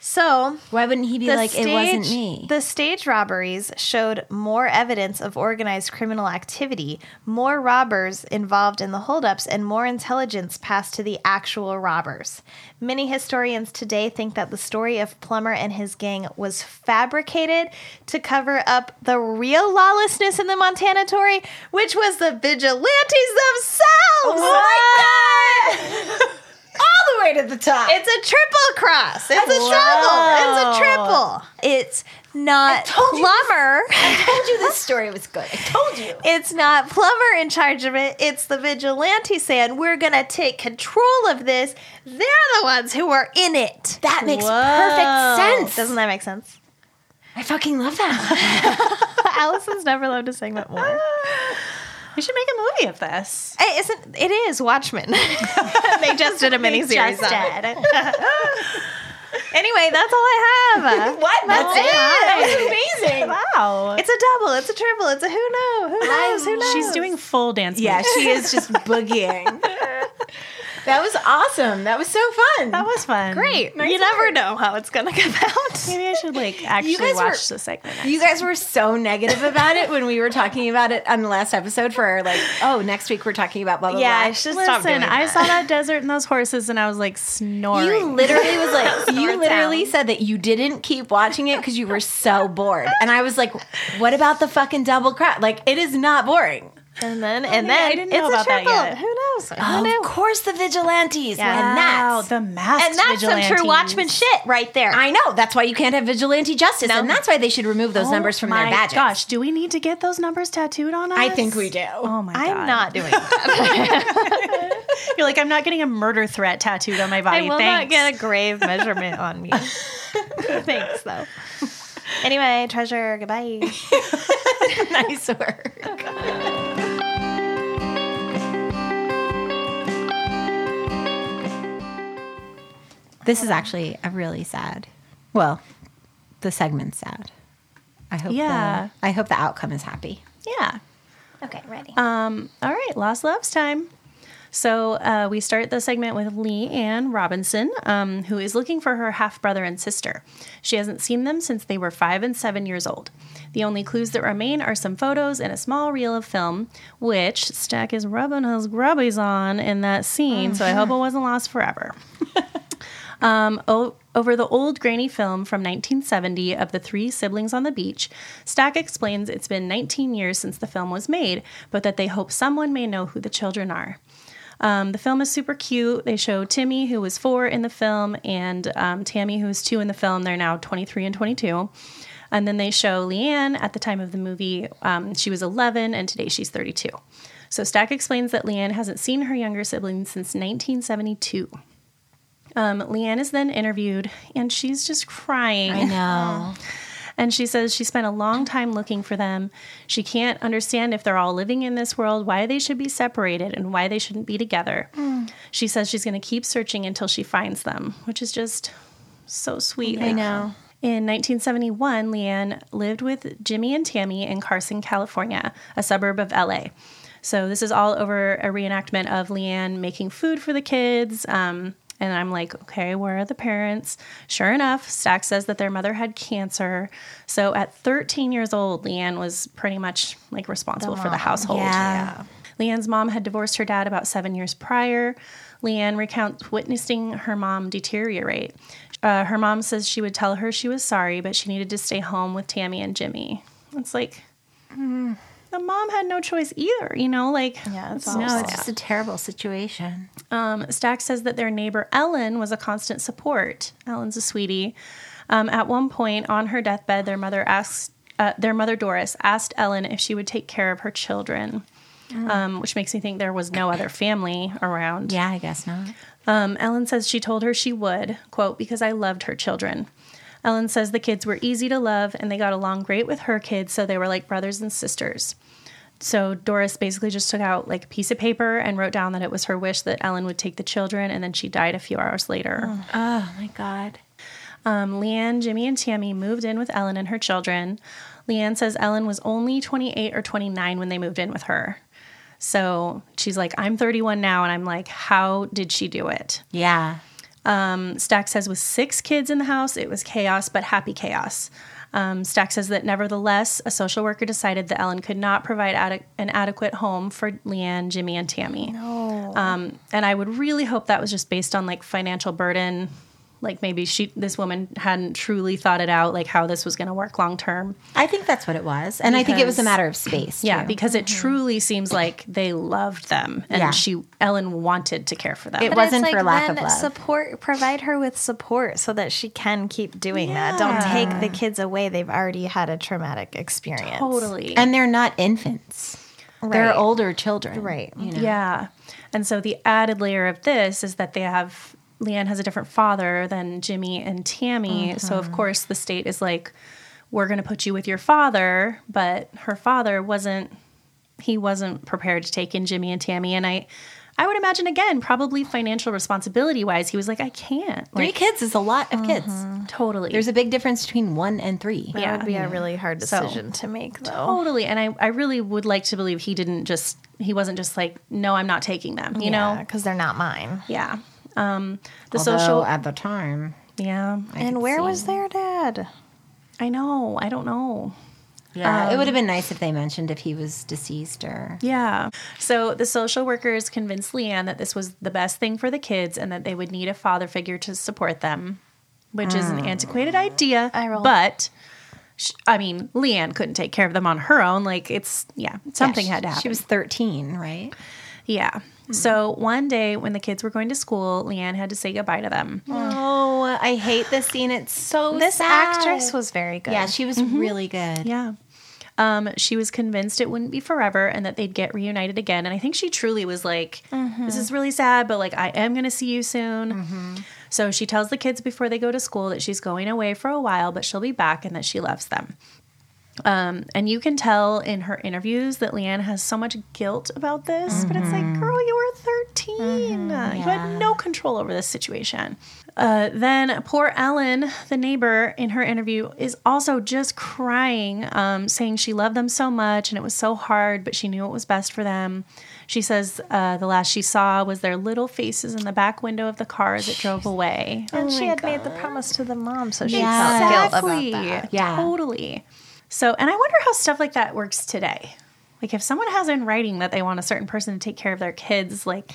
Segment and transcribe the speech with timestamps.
[0.00, 2.46] So Why wouldn't he be like, "It wasn't me"?
[2.48, 9.00] The stage robberies showed more evidence of organized criminal activity, more robbers involved in the
[9.00, 12.42] holdups, and more intelligence passed to the actual robbers.
[12.80, 17.70] Many historians today think that the story of Plummer and his gang was fabricated
[18.06, 23.80] to cover up the real lawlessness in the Montana Territory, which was the vigilantes themselves.
[24.24, 26.30] Oh my God!
[26.78, 27.88] All the way to the top.
[27.90, 29.30] It's a triple cross.
[29.30, 30.18] It's a triple.
[30.40, 31.42] It's a triple.
[31.62, 33.82] It's not Plummer.
[33.90, 35.44] I told you this story was good.
[35.44, 36.14] I told you.
[36.24, 38.16] It's not plumber in charge of it.
[38.20, 41.74] It's the vigilante saying, we're going to take control of this.
[42.04, 42.16] They're
[42.60, 43.98] the ones who are in it.
[44.02, 44.50] That makes Whoa.
[44.50, 45.76] perfect sense.
[45.76, 46.58] Doesn't that make sense?
[47.34, 49.34] I fucking love that.
[49.38, 51.00] Allison's never loved a segment more.
[52.18, 53.54] We should make a movie of this.
[53.60, 54.16] It isn't.
[54.18, 55.08] It is Watchmen.
[56.00, 57.76] they just did a miniseries on it.
[59.54, 61.16] anyway, that's all I have.
[61.16, 61.40] what?
[61.46, 61.92] That's it.
[61.92, 63.28] That was amazing.
[63.28, 63.94] Wow.
[63.96, 64.52] It's a double.
[64.54, 65.06] It's a triple.
[65.10, 65.90] It's a who knows?
[65.92, 66.44] Who knows?
[66.44, 66.72] Who knows?
[66.72, 68.08] She's doing full dance Yeah, moves.
[68.14, 69.62] she is just boogieing.
[70.88, 71.84] That was awesome.
[71.84, 72.20] That was so
[72.56, 72.70] fun.
[72.72, 73.34] That was fun.
[73.34, 73.76] great.
[73.76, 75.84] Nice you never know how it's gonna come out.
[75.86, 77.96] Maybe I should like actually guys were- watch the segment.
[77.96, 81.22] Next You guys were so negative about it when we were talking about it on
[81.22, 84.28] the last episode for like, oh, next week we're talking about blah blah Yeah, blah.
[84.28, 85.32] I should stop Listen, doing I that.
[85.32, 87.88] saw that desert and those horses, and I was like snoring.
[87.88, 89.92] You literally was like, you literally town.
[89.92, 92.88] said that you didn't keep watching it because you were so bored.
[93.00, 93.52] And I was like,
[93.98, 95.40] what about the fucking double crap?
[95.42, 96.70] Like, it is not boring.
[97.00, 98.72] And then Oh, and man, I then didn't it's know a about that triple.
[98.72, 98.98] yet.
[98.98, 99.50] Who knows?
[99.50, 99.58] knows?
[99.58, 99.98] Who knew?
[100.00, 101.38] Of course, the vigilantes.
[101.38, 101.68] Yeah.
[101.68, 103.66] And Wow, that's the masked and that's some true vigilantes.
[103.66, 104.90] Watchmen shit right there.
[104.92, 105.32] I know.
[105.34, 108.10] That's why you can't have vigilante justice, and that's why they should remove those Oh
[108.10, 108.94] numbers from my their badges.
[108.94, 111.18] Gosh, do we need to get those numbers tattooed on us?
[111.18, 111.84] I think we do.
[111.94, 112.42] Oh my god.
[112.48, 114.84] I'm not doing that.
[115.18, 117.46] You're like, I'm not getting a murder threat tattooed on my body.
[117.46, 117.82] I will Thanks.
[117.84, 119.50] not get a grave measurement on me.
[120.40, 121.24] Thanks, though.
[122.24, 123.60] Anyway, treasure, goodbye.
[124.90, 125.78] nice work.
[133.28, 134.86] This is actually a really sad.
[135.34, 135.60] Well,
[136.40, 137.30] the segment's sad.
[138.10, 138.32] I hope.
[138.32, 138.88] Yeah.
[139.02, 140.22] The, I hope the outcome is happy.
[140.46, 140.78] Yeah.
[141.42, 141.92] Okay, ready.
[141.98, 143.88] Um, all right, Lost Loves time.
[144.50, 148.96] So uh, we start the segment with Lee Ann Robinson, um, who is looking for
[148.96, 150.24] her half brother and sister.
[150.62, 153.10] She hasn't seen them since they were five and seven years old.
[153.52, 156.68] The only clues that remain are some photos and a small reel of film,
[156.98, 160.54] which Stack is rubbing his grubbies on in that scene.
[160.54, 161.94] So I hope it wasn't lost forever.
[163.20, 167.72] Um, o- over the old grainy film from 1970 of the three siblings on the
[167.72, 168.10] beach,
[168.44, 172.30] Stack explains it's been 19 years since the film was made, but that they hope
[172.32, 173.98] someone may know who the children are.
[174.60, 176.04] Um, the film is super cute.
[176.04, 179.80] They show Timmy, who was four in the film, and um, Tammy, who was two
[179.80, 180.22] in the film.
[180.22, 181.70] They're now 23 and 22.
[182.30, 184.68] And then they show Leanne at the time of the movie.
[184.82, 186.88] Um, she was 11, and today she's 32.
[187.48, 191.48] So Stack explains that Leanne hasn't seen her younger siblings since 1972.
[192.58, 195.72] Um, Leanne is then interviewed, and she's just crying.
[195.72, 196.54] I know.
[197.20, 199.50] And she says she spent a long time looking for them.
[199.88, 203.54] She can't understand if they're all living in this world, why they should be separated,
[203.56, 204.88] and why they shouldn't be together.
[205.50, 208.70] She says she's going to keep searching until she finds them, which is just
[209.26, 210.00] so sweet.
[210.00, 210.54] I know.
[210.80, 216.66] In 1971, Leanne lived with Jimmy and Tammy in Carson, California, a suburb of LA.
[217.20, 221.26] So this is all over a reenactment of Leanne making food for the kids.
[221.28, 223.96] Um, and I'm like, okay, where are the parents?
[224.26, 226.90] Sure enough, Stack says that their mother had cancer.
[227.26, 231.60] So at 13 years old, Leanne was pretty much like responsible for the household.
[231.60, 232.24] Yeah.
[232.58, 235.14] Leanne's mom had divorced her dad about seven years prior.
[235.62, 238.54] Leanne recounts witnessing her mom deteriorate.
[239.02, 241.78] Uh, her mom says she would tell her she was sorry, but she needed to
[241.78, 243.44] stay home with Tammy and Jimmy.
[243.76, 244.22] It's like,
[245.50, 247.30] the mom had no choice either, you know?
[247.32, 248.44] Like, Yeah, it's it's No, sad.
[248.44, 250.08] it's just a terrible situation.
[250.30, 253.72] um, Stack says that their neighbor Ellen was a constant support.
[253.86, 254.74] Ellen's a sweetie.
[255.30, 259.52] Um, at one point on her deathbed, their mother asked, uh, their mother Doris asked
[259.56, 261.64] Ellen if she would take care of her children,
[262.14, 265.12] um, which makes me think there was no other family around.
[265.12, 265.88] Yeah, I guess not.
[266.26, 269.86] Um, Ellen says she told her she would, quote, because I loved her children.
[270.44, 273.38] Ellen says the kids were easy to love and they got along great with her
[273.38, 275.34] kids, so they were like brothers and sisters.
[276.00, 279.22] So Doris basically just took out like a piece of paper and wrote down that
[279.22, 281.80] it was her wish that Ellen would take the children, and then she died a
[281.80, 282.60] few hours later.
[282.94, 283.98] Oh my god.
[284.64, 287.78] Um, Leanne, Jimmy, and Tammy moved in with Ellen and her children.
[288.28, 291.80] Leanne says Ellen was only 28 or 29 when they moved in with her.
[292.38, 296.42] So she's like, I'm 31 now, and I'm like, how did she do it?
[296.52, 296.98] Yeah.
[297.44, 301.50] Um, Stack says with six kids in the house, it was chaos, but happy chaos.
[301.94, 306.04] Um, Stack says that nevertheless, a social worker decided that Ellen could not provide ade-
[306.18, 308.72] an adequate home for Leanne, Jimmy, and Tammy.
[308.72, 309.32] No.
[309.34, 312.90] Um, and I would really hope that was just based on like financial burden.
[313.40, 316.88] Like maybe she, this woman hadn't truly thought it out, like how this was going
[316.88, 317.76] to work long term.
[317.94, 319.00] I think that's what it was.
[319.00, 320.42] And I think it was a matter of space.
[320.42, 320.66] Yeah, too.
[320.66, 321.20] because it mm-hmm.
[321.20, 323.70] truly seems like they loved them, and Yeah.
[323.70, 325.62] she Ellen wanted to care for them.
[325.62, 326.72] It But wasn't it's for lack then of love.
[326.72, 330.58] Support, provide her with support so that she can keep doing that.
[330.58, 331.88] Don't take the kids away.
[331.88, 333.98] They've already had a traumatic experience.
[333.98, 334.56] totally.
[334.56, 336.04] and they're not infants.
[336.42, 337.62] They're older children.
[337.62, 337.92] Right.
[337.96, 338.20] You know?
[338.20, 338.68] Yeah.
[339.12, 342.68] And so the added layer of this is that they have Leanne has a different
[342.68, 344.98] father than Jimmy and Tammy.
[344.98, 345.18] So Mm-hmm.
[345.18, 346.52] of course the state is like,
[347.10, 350.50] we're going to put you with your father, but her father wasn't
[351.20, 353.66] he wasn't prepared to take in Jimmy and Tammy and I
[354.20, 357.86] I would imagine again, probably financial responsibility wise, he was like, I can't.
[357.94, 359.32] Three kids is a lot of kids.
[359.68, 360.10] totally.
[360.10, 361.92] There's a big difference between one and three.
[361.94, 362.16] That Yeah.
[362.16, 364.10] would be a really hard So- decision to make, though.
[364.10, 364.64] Totally.
[364.64, 367.94] And I, I really would like to believe he didn't just, he wasn't just like,
[368.10, 369.56] no, I'm not taking them, you know?
[369.60, 370.64] because they're not mine.
[370.66, 370.98] Yeah.
[371.38, 371.78] Um,
[372.10, 372.64] the Although social.
[372.64, 373.54] at the time.
[373.76, 374.20] yeah.
[374.34, 375.86] and where was their dad?
[376.60, 377.18] I know.
[377.22, 377.92] I don't know.
[378.54, 378.88] Yeah.
[378.88, 382.10] it Um, would have been nice if they mentioned if he was deceased or Yeah.
[382.40, 386.18] So the social workers convinced Leanne that this was the best thing for the kids
[386.18, 388.58] and that they would need a father figure to support them,
[389.12, 390.70] which is an antiquated idea.
[391.04, 391.50] But,
[392.16, 394.64] sh- I mean, Leanne couldn't take care of them on her own.
[394.64, 396.42] Like, it's, yeah, something Yeah, had to happen.
[396.42, 397.72] She was 13, right?
[398.26, 398.58] Yeah.
[398.94, 402.22] So one day when the kids were going to school, Leanne had to say goodbye
[402.22, 402.62] to them.
[402.66, 402.92] Mm.
[402.94, 404.50] Oh, I hate this scene.
[404.50, 405.76] It's so This sad.
[405.76, 406.72] actress was very good.
[406.72, 407.38] Yeah, she was mm-hmm.
[407.38, 408.06] really good.
[408.06, 408.34] Yeah.
[408.96, 412.46] Um, she was convinced it wouldn't be forever and that they'd get reunited again.
[412.46, 414.24] And I think she truly was like, mm-hmm.
[414.26, 416.72] this is really sad, but like, I am going to see you soon.
[416.72, 417.16] Mm-hmm.
[417.48, 420.28] So she tells the kids before they go to school that she's going away for
[420.28, 422.36] a while, but she'll be back and that she loves them.
[423.24, 427.46] Um, and you can tell in her interviews that Leanne has so much guilt about
[427.46, 430.10] this, but it's like, girl, you were 13.
[430.10, 432.36] Uh, You had no control over this situation.
[432.76, 438.76] Uh, then poor Ellen, the neighbor, in her interview, is also just crying, um, saying
[438.76, 441.44] she loved them so much and it was so hard, but she knew it was
[441.44, 442.24] best for them.
[442.68, 446.28] She says uh, the last she saw was their little faces in the back window
[446.28, 447.86] of the car as it drove away.
[447.92, 450.48] And Oh she had made the promise to the mom, so she Exactly.
[450.70, 451.52] felt guilt about that.
[451.52, 451.76] Yeah.
[451.76, 452.44] Totally.
[452.88, 455.14] So, and I wonder how stuff like that works today.
[455.60, 458.12] Like, if someone has in writing that they want a certain person to take care
[458.12, 459.14] of their kids, like,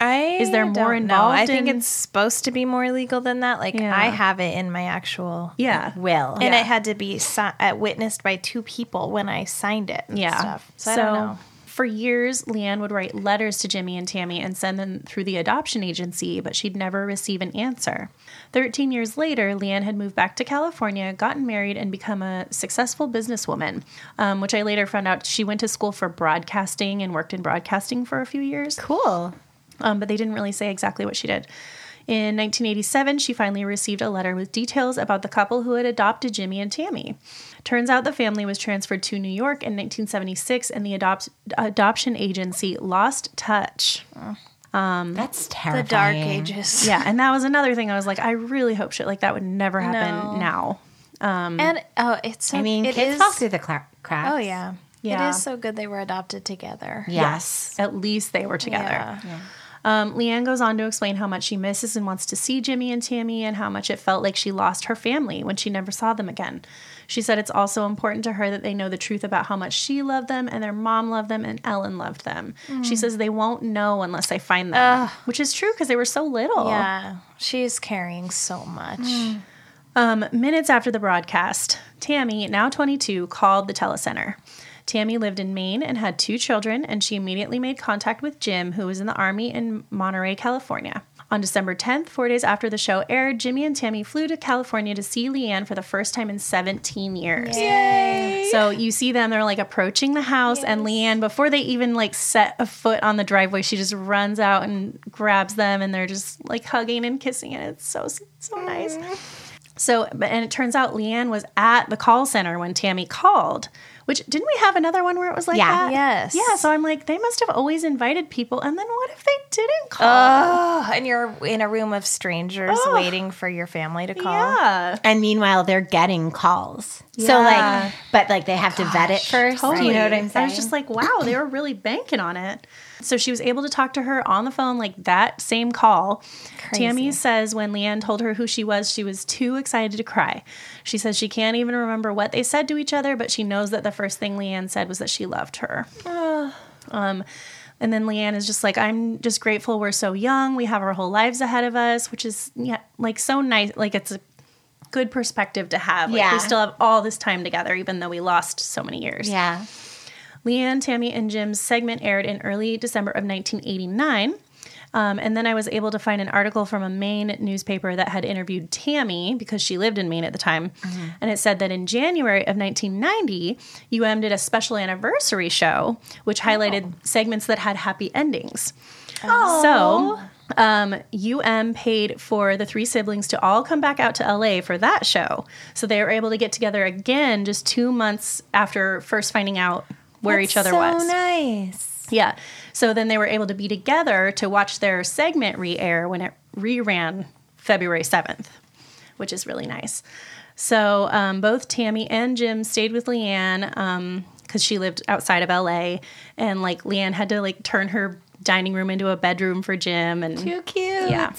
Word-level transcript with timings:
I 0.00 0.38
Is 0.40 0.50
there 0.50 0.64
more 0.64 0.94
don't 0.94 1.06
know. 1.06 1.28
I 1.28 1.44
think 1.46 1.68
in- 1.68 1.78
it's 1.78 1.86
supposed 1.86 2.44
to 2.44 2.50
be 2.52 2.64
more 2.64 2.90
legal 2.90 3.20
than 3.20 3.40
that. 3.40 3.58
Like 3.58 3.74
Yeah. 3.74 3.94
I 3.94 4.06
have 4.06 4.40
it 4.40 4.56
in 4.56 4.70
my 4.70 4.84
actual 4.84 5.52
yeah, 5.58 5.92
Will. 5.96 6.38
and 6.40 6.54
it 6.54 6.64
had 6.64 6.84
to 6.84 6.94
be 6.94 7.18
si- 7.18 7.42
uh, 7.42 7.74
witnessed 7.76 8.22
by 8.22 8.36
two 8.36 8.62
people 8.62 9.10
when 9.10 9.28
I 9.28 9.44
signed 9.44 9.90
it. 9.90 10.04
and 10.08 10.18
yeah. 10.18 10.38
stuff. 10.38 10.72
So, 10.76 10.92
I 10.92 10.96
don't 10.96 11.14
know. 11.14 11.38
for 11.66 11.84
years, 11.84 12.42
Leanne 12.44 12.80
would 12.80 12.92
write 12.92 13.14
letters 13.14 13.58
to 13.58 13.68
Jimmy 13.68 13.98
and 13.98 14.08
Tammy 14.08 14.40
and 14.40 14.56
send 14.56 14.78
them 14.78 15.00
through 15.06 15.24
the 15.24 15.36
adoption 15.36 15.82
agency, 15.82 16.40
but 16.40 16.56
she'd 16.56 16.76
never 16.76 17.04
receive 17.04 17.42
an 17.42 17.54
answer. 17.54 18.10
13 18.52 18.90
years 18.90 19.16
later, 19.16 19.54
Leanne 19.54 19.82
had 19.82 19.96
moved 19.96 20.16
back 20.16 20.34
to 20.36 20.44
California, 20.44 21.12
gotten 21.12 21.46
married, 21.46 21.76
and 21.76 21.90
become 21.92 22.22
a 22.22 22.46
successful 22.50 23.08
businesswoman, 23.08 23.82
um, 24.18 24.40
which 24.40 24.54
I 24.54 24.62
later 24.62 24.86
found 24.86 25.06
out 25.06 25.24
she 25.24 25.44
went 25.44 25.60
to 25.60 25.68
school 25.68 25.92
for 25.92 26.08
broadcasting 26.08 27.02
and 27.02 27.14
worked 27.14 27.32
in 27.32 27.42
broadcasting 27.42 28.04
for 28.04 28.20
a 28.20 28.26
few 28.26 28.40
years. 28.40 28.76
Cool. 28.76 29.34
um, 29.80 29.98
but 30.00 30.08
they 30.08 30.16
didn't 30.16 30.34
really 30.34 30.52
say 30.52 30.70
exactly 30.70 31.04
what 31.04 31.16
she 31.16 31.26
did. 31.26 31.46
In 32.06 32.36
1987, 32.36 33.18
she 33.18 33.32
finally 33.32 33.64
received 33.64 34.02
a 34.02 34.10
letter 34.10 34.34
with 34.34 34.50
details 34.50 34.98
about 34.98 35.22
the 35.22 35.28
couple 35.28 35.62
who 35.62 35.74
had 35.74 35.86
adopted 35.86 36.34
Jimmy 36.34 36.58
and 36.60 36.72
Tammy. 36.72 37.16
Turns 37.62 37.88
out 37.88 38.02
the 38.02 38.12
family 38.12 38.44
was 38.44 38.58
transferred 38.58 39.02
to 39.04 39.18
New 39.18 39.28
York 39.28 39.62
in 39.62 39.76
1976, 39.76 40.70
and 40.70 40.84
the 40.84 40.94
adopt- 40.94 41.28
adoption 41.56 42.16
agency 42.16 42.76
lost 42.78 43.36
touch. 43.36 44.04
Um, 44.72 45.14
That's 45.14 45.48
terrible. 45.50 45.82
The 45.82 45.88
dark 45.88 46.14
ages. 46.14 46.86
yeah, 46.86 47.02
and 47.04 47.18
that 47.18 47.32
was 47.32 47.44
another 47.44 47.74
thing. 47.74 47.90
I 47.90 47.96
was 47.96 48.06
like, 48.06 48.20
I 48.20 48.32
really 48.32 48.74
hope 48.74 48.92
shit 48.92 49.06
like 49.06 49.20
that 49.20 49.34
would 49.34 49.42
never 49.42 49.80
happen 49.80 50.14
No. 50.14 50.36
now. 50.38 50.78
Um, 51.20 51.58
And 51.60 51.82
oh, 51.96 52.18
it's 52.22 52.46
so, 52.46 52.58
I 52.58 52.62
mean, 52.62 52.86
it 52.86 52.94
kids 52.94 53.14
is- 53.14 53.18
fall 53.20 53.32
through 53.32 53.48
the 53.50 53.58
cla- 53.58 53.86
cracks. 54.02 54.30
Oh 54.32 54.36
yeah. 54.38 54.74
Yeah. 55.02 55.26
It 55.26 55.30
is 55.30 55.42
so 55.42 55.56
good 55.56 55.76
they 55.76 55.86
were 55.86 55.98
adopted 56.00 56.44
together. 56.44 57.04
Yes, 57.08 57.74
at 57.78 57.94
least 57.96 58.32
they 58.32 58.44
were 58.46 58.58
together. 58.58 59.18
Yeah. 59.24 59.40
Um, 59.82 60.12
Leanne 60.14 60.44
goes 60.44 60.60
on 60.60 60.76
to 60.76 60.86
explain 60.86 61.16
how 61.16 61.26
much 61.26 61.44
she 61.44 61.56
misses 61.56 61.96
and 61.96 62.04
wants 62.04 62.26
to 62.26 62.36
see 62.36 62.60
Jimmy 62.60 62.92
and 62.92 63.02
Tammy 63.02 63.44
and 63.44 63.56
how 63.56 63.70
much 63.70 63.88
it 63.88 63.98
felt 63.98 64.22
like 64.22 64.36
she 64.36 64.52
lost 64.52 64.84
her 64.84 64.94
family 64.94 65.42
when 65.42 65.56
she 65.56 65.70
never 65.70 65.90
saw 65.90 66.12
them 66.12 66.28
again. 66.28 66.62
She 67.10 67.22
said 67.22 67.40
it's 67.40 67.50
also 67.50 67.86
important 67.86 68.22
to 68.22 68.34
her 68.34 68.50
that 68.52 68.62
they 68.62 68.72
know 68.72 68.88
the 68.88 68.96
truth 68.96 69.24
about 69.24 69.46
how 69.46 69.56
much 69.56 69.72
she 69.72 70.00
loved 70.00 70.28
them 70.28 70.48
and 70.50 70.62
their 70.62 70.72
mom 70.72 71.10
loved 71.10 71.28
them 71.28 71.44
and 71.44 71.60
Ellen 71.64 71.98
loved 71.98 72.24
them. 72.24 72.54
She 72.68 72.94
Mm. 72.94 72.96
says 72.98 73.16
they 73.16 73.28
won't 73.28 73.62
know 73.62 74.02
unless 74.02 74.28
they 74.28 74.38
find 74.38 74.72
them, 74.72 75.08
which 75.24 75.40
is 75.40 75.52
true 75.52 75.72
because 75.72 75.88
they 75.88 75.96
were 75.96 76.04
so 76.04 76.22
little. 76.24 76.68
Yeah. 76.68 77.16
She's 77.36 77.80
carrying 77.80 78.30
so 78.30 78.64
much. 78.64 79.00
Um, 79.96 80.24
minutes 80.30 80.70
after 80.70 80.92
the 80.92 81.00
broadcast, 81.00 81.78
Tammy, 81.98 82.46
now 82.46 82.68
22, 82.68 83.26
called 83.26 83.66
the 83.66 83.74
telecenter. 83.74 84.36
Tammy 84.86 85.18
lived 85.18 85.40
in 85.40 85.52
Maine 85.52 85.82
and 85.82 85.98
had 85.98 86.16
two 86.18 86.38
children, 86.38 86.84
and 86.84 87.02
she 87.02 87.16
immediately 87.16 87.58
made 87.58 87.76
contact 87.76 88.22
with 88.22 88.38
Jim, 88.40 88.72
who 88.72 88.86
was 88.86 89.00
in 89.00 89.06
the 89.06 89.14
Army 89.14 89.52
in 89.52 89.82
Monterey, 89.90 90.36
California. 90.36 91.02
On 91.32 91.40
December 91.40 91.76
10th, 91.76 92.08
four 92.08 92.26
days 92.26 92.42
after 92.42 92.68
the 92.68 92.76
show 92.76 93.04
aired, 93.08 93.38
Jimmy 93.38 93.64
and 93.64 93.76
Tammy 93.76 94.02
flew 94.02 94.26
to 94.26 94.36
California 94.36 94.96
to 94.96 95.02
see 95.02 95.28
Leanne 95.28 95.64
for 95.64 95.76
the 95.76 95.82
first 95.82 96.12
time 96.12 96.28
in 96.28 96.40
17 96.40 97.14
years. 97.14 97.56
Yay. 97.56 98.48
So 98.50 98.70
you 98.70 98.90
see 98.90 99.12
them, 99.12 99.30
they're 99.30 99.44
like 99.44 99.60
approaching 99.60 100.14
the 100.14 100.22
house, 100.22 100.64
and 100.64 100.80
Leanne, 100.80 101.20
before 101.20 101.48
they 101.48 101.60
even 101.60 101.94
like 101.94 102.14
set 102.14 102.56
a 102.58 102.66
foot 102.66 103.00
on 103.04 103.16
the 103.16 103.22
driveway, 103.22 103.62
she 103.62 103.76
just 103.76 103.92
runs 103.92 104.40
out 104.40 104.64
and 104.64 104.98
grabs 105.08 105.54
them, 105.54 105.82
and 105.82 105.94
they're 105.94 106.08
just 106.08 106.44
like 106.48 106.64
hugging 106.64 107.04
and 107.04 107.20
kissing, 107.20 107.54
and 107.54 107.62
it's 107.62 107.86
so, 107.86 108.08
so 108.40 108.56
nice. 108.56 108.98
So, 109.76 110.04
and 110.06 110.44
it 110.44 110.50
turns 110.50 110.74
out 110.74 110.94
Leanne 110.94 111.30
was 111.30 111.44
at 111.56 111.88
the 111.90 111.96
call 111.96 112.26
center 112.26 112.58
when 112.58 112.74
Tammy 112.74 113.06
called. 113.06 113.68
Which 114.10 114.26
didn't 114.26 114.48
we 114.52 114.58
have 114.60 114.74
another 114.74 115.04
one 115.04 115.16
where 115.20 115.30
it 115.30 115.36
was 115.36 115.46
like 115.46 115.56
Yeah. 115.56 115.70
that? 115.70 115.92
Yes. 115.92 116.34
Yeah. 116.34 116.56
So 116.56 116.68
I'm 116.68 116.82
like, 116.82 117.06
they 117.06 117.16
must 117.18 117.38
have 117.46 117.50
always 117.50 117.84
invited 117.84 118.28
people, 118.28 118.60
and 118.60 118.76
then 118.76 118.86
what 118.88 119.10
if 119.10 119.22
they 119.22 119.32
didn't 119.52 119.90
call? 119.90 120.08
Oh, 120.08 120.90
and 120.92 121.06
you're 121.06 121.32
in 121.46 121.60
a 121.60 121.68
room 121.68 121.92
of 121.92 122.04
strangers 122.04 122.76
Ugh. 122.86 122.94
waiting 122.94 123.30
for 123.30 123.48
your 123.48 123.68
family 123.68 124.08
to 124.08 124.14
call. 124.14 124.32
yeah. 124.32 124.98
And 125.04 125.20
meanwhile, 125.20 125.62
they're 125.62 125.80
getting 125.80 126.32
calls. 126.32 127.04
So 127.18 127.40
like, 127.40 127.92
but 128.10 128.28
like 128.28 128.46
they 128.46 128.56
have 128.56 128.74
to 128.76 128.84
vet 128.86 129.10
it 129.12 129.20
first. 129.20 129.60
Do 129.62 129.84
you 129.84 129.92
know 129.92 130.02
what 130.02 130.12
I'm 130.12 130.28
saying? 130.28 130.44
I 130.44 130.48
was 130.48 130.56
just 130.56 130.72
like, 130.72 130.90
wow, 130.90 131.20
they 131.22 131.36
were 131.36 131.46
really 131.46 131.74
banking 131.74 132.18
on 132.18 132.36
it. 132.36 132.66
So 133.02 133.16
she 133.16 133.30
was 133.30 133.40
able 133.40 133.62
to 133.62 133.68
talk 133.68 133.92
to 133.94 134.02
her 134.02 134.26
on 134.28 134.44
the 134.44 134.50
phone 134.50 134.78
like 134.78 134.94
that 135.04 135.40
same 135.40 135.72
call. 135.72 136.22
Tammy 136.72 137.10
says 137.12 137.54
when 137.54 137.72
Leanne 137.72 138.00
told 138.00 138.20
her 138.20 138.34
who 138.34 138.46
she 138.46 138.62
was, 138.64 138.90
she 138.90 139.02
was 139.04 139.24
too 139.24 139.56
excited 139.56 139.96
to 139.96 140.04
cry. 140.04 140.42
She 140.84 140.98
says 140.98 141.16
she 141.16 141.28
can't 141.28 141.56
even 141.56 141.74
remember 141.74 142.12
what 142.12 142.32
they 142.32 142.42
said 142.42 142.68
to 142.68 142.76
each 142.76 142.92
other, 142.92 143.16
but 143.16 143.30
she 143.30 143.42
knows 143.44 143.70
that 143.70 143.82
the 143.82 143.90
first 143.92 144.18
thing 144.18 144.36
Leanne 144.36 144.68
said 144.70 144.88
was 144.88 144.98
that 144.98 145.10
she 145.10 145.26
loved 145.26 145.56
her. 145.56 145.86
Um, 146.90 147.24
and 147.82 147.92
then 147.92 148.04
Leanne 148.04 148.34
is 148.34 148.46
just 148.46 148.62
like, 148.62 148.76
I'm 148.76 149.20
just 149.20 149.40
grateful 149.40 149.80
we're 149.80 149.92
so 149.92 150.12
young. 150.12 150.54
We 150.56 150.66
have 150.66 150.82
our 150.82 150.92
whole 150.92 151.10
lives 151.10 151.40
ahead 151.40 151.64
of 151.64 151.74
us, 151.76 152.10
which 152.10 152.24
is 152.26 152.50
yeah, 152.54 152.80
like 152.98 153.18
so 153.18 153.40
nice. 153.40 153.72
Like 153.76 153.94
it's 153.94 154.12
a 154.12 154.20
good 154.90 155.10
perspective 155.10 155.70
to 155.70 155.78
have. 155.78 156.10
Like 156.10 156.18
Yeah. 156.18 156.32
we 156.34 156.40
still 156.40 156.58
have 156.58 156.74
all 156.80 157.00
this 157.00 157.16
time 157.16 157.44
together, 157.44 157.74
even 157.74 158.00
though 158.00 158.08
we 158.10 158.20
lost 158.20 158.60
so 158.60 158.82
many 158.82 159.02
years. 159.02 159.28
yeah. 159.28 159.64
Leanne, 160.44 160.80
Tammy, 160.80 161.12
and 161.12 161.30
Jim's 161.30 161.60
segment 161.60 162.02
aired 162.02 162.26
in 162.26 162.40
early 162.42 162.76
December 162.76 163.10
of 163.10 163.24
1989. 163.24 164.34
Um, 164.92 165.20
and 165.20 165.36
then 165.36 165.46
I 165.46 165.54
was 165.54 165.68
able 165.68 165.92
to 165.92 166.00
find 166.00 166.20
an 166.20 166.28
article 166.30 166.66
from 166.66 166.82
a 166.82 166.88
Maine 166.88 167.36
newspaper 167.38 167.94
that 167.94 168.08
had 168.08 168.24
interviewed 168.24 168.72
Tammy 168.72 169.36
because 169.36 169.62
she 169.62 169.78
lived 169.78 169.98
in 169.98 170.08
Maine 170.08 170.24
at 170.24 170.32
the 170.32 170.38
time. 170.38 170.72
And 171.20 171.30
it 171.30 171.38
said 171.38 171.60
that 171.60 171.70
in 171.70 171.86
January 171.86 172.44
of 172.46 172.56
1990, 172.56 173.56
UM 174.02 174.20
did 174.20 174.32
a 174.32 174.38
special 174.38 174.76
anniversary 174.76 175.48
show, 175.48 175.98
which 176.24 176.40
highlighted 176.40 176.92
segments 177.04 177.46
that 177.46 177.60
had 177.60 177.76
happy 177.76 178.12
endings. 178.16 178.72
So 179.62 180.18
um, 180.56 180.96
UM 181.14 181.74
paid 181.74 182.20
for 182.20 182.56
the 182.56 182.66
three 182.66 182.84
siblings 182.84 183.28
to 183.28 183.40
all 183.40 183.62
come 183.62 183.80
back 183.80 184.00
out 184.00 184.16
to 184.16 184.24
LA 184.24 184.60
for 184.60 184.76
that 184.76 185.06
show. 185.06 185.44
So 185.74 185.86
they 185.86 186.02
were 186.02 186.10
able 186.10 186.30
to 186.30 186.36
get 186.36 186.50
together 186.50 186.84
again 186.84 187.44
just 187.44 187.64
two 187.64 187.92
months 187.92 188.42
after 188.52 189.00
first 189.02 189.32
finding 189.32 189.56
out 189.56 189.84
where 190.20 190.38
That's 190.40 190.52
each 190.52 190.56
other 190.56 190.70
so 190.70 190.76
was. 190.76 191.06
nice. 191.06 192.06
Yeah. 192.10 192.36
So 192.72 192.92
then 192.92 193.08
they 193.08 193.18
were 193.18 193.26
able 193.26 193.46
to 193.46 193.54
be 193.54 193.68
together 193.68 194.32
to 194.32 194.48
watch 194.48 194.80
their 194.80 195.04
segment 195.04 195.58
re 195.58 195.78
air 195.78 196.08
when 196.08 196.20
it 196.20 196.32
reran 196.56 197.26
February 197.56 198.02
7th, 198.02 198.46
which 199.16 199.32
is 199.32 199.46
really 199.46 199.66
nice. 199.66 200.02
So 200.56 201.08
um, 201.10 201.40
both 201.40 201.68
Tammy 201.68 202.08
and 202.10 202.36
Jim 202.36 202.64
stayed 202.64 202.92
with 202.92 203.06
Leanne 203.06 204.24
because 204.42 204.62
she 204.62 204.78
lived 204.78 205.02
outside 205.08 205.42
of 205.42 205.48
LA. 205.48 205.98
And 206.36 206.62
like 206.62 206.82
Leanne 206.82 207.12
had 207.12 207.28
to 207.30 207.40
like 207.40 207.62
turn 207.62 207.88
her 207.88 208.20
dining 208.42 208.74
room 208.74 208.90
into 208.90 209.08
a 209.08 209.16
bedroom 209.16 209.62
for 209.62 209.76
Jim. 209.76 210.22
And 210.22 210.36
Too 210.38 210.62
cute. 210.62 211.10
Yeah. 211.10 211.32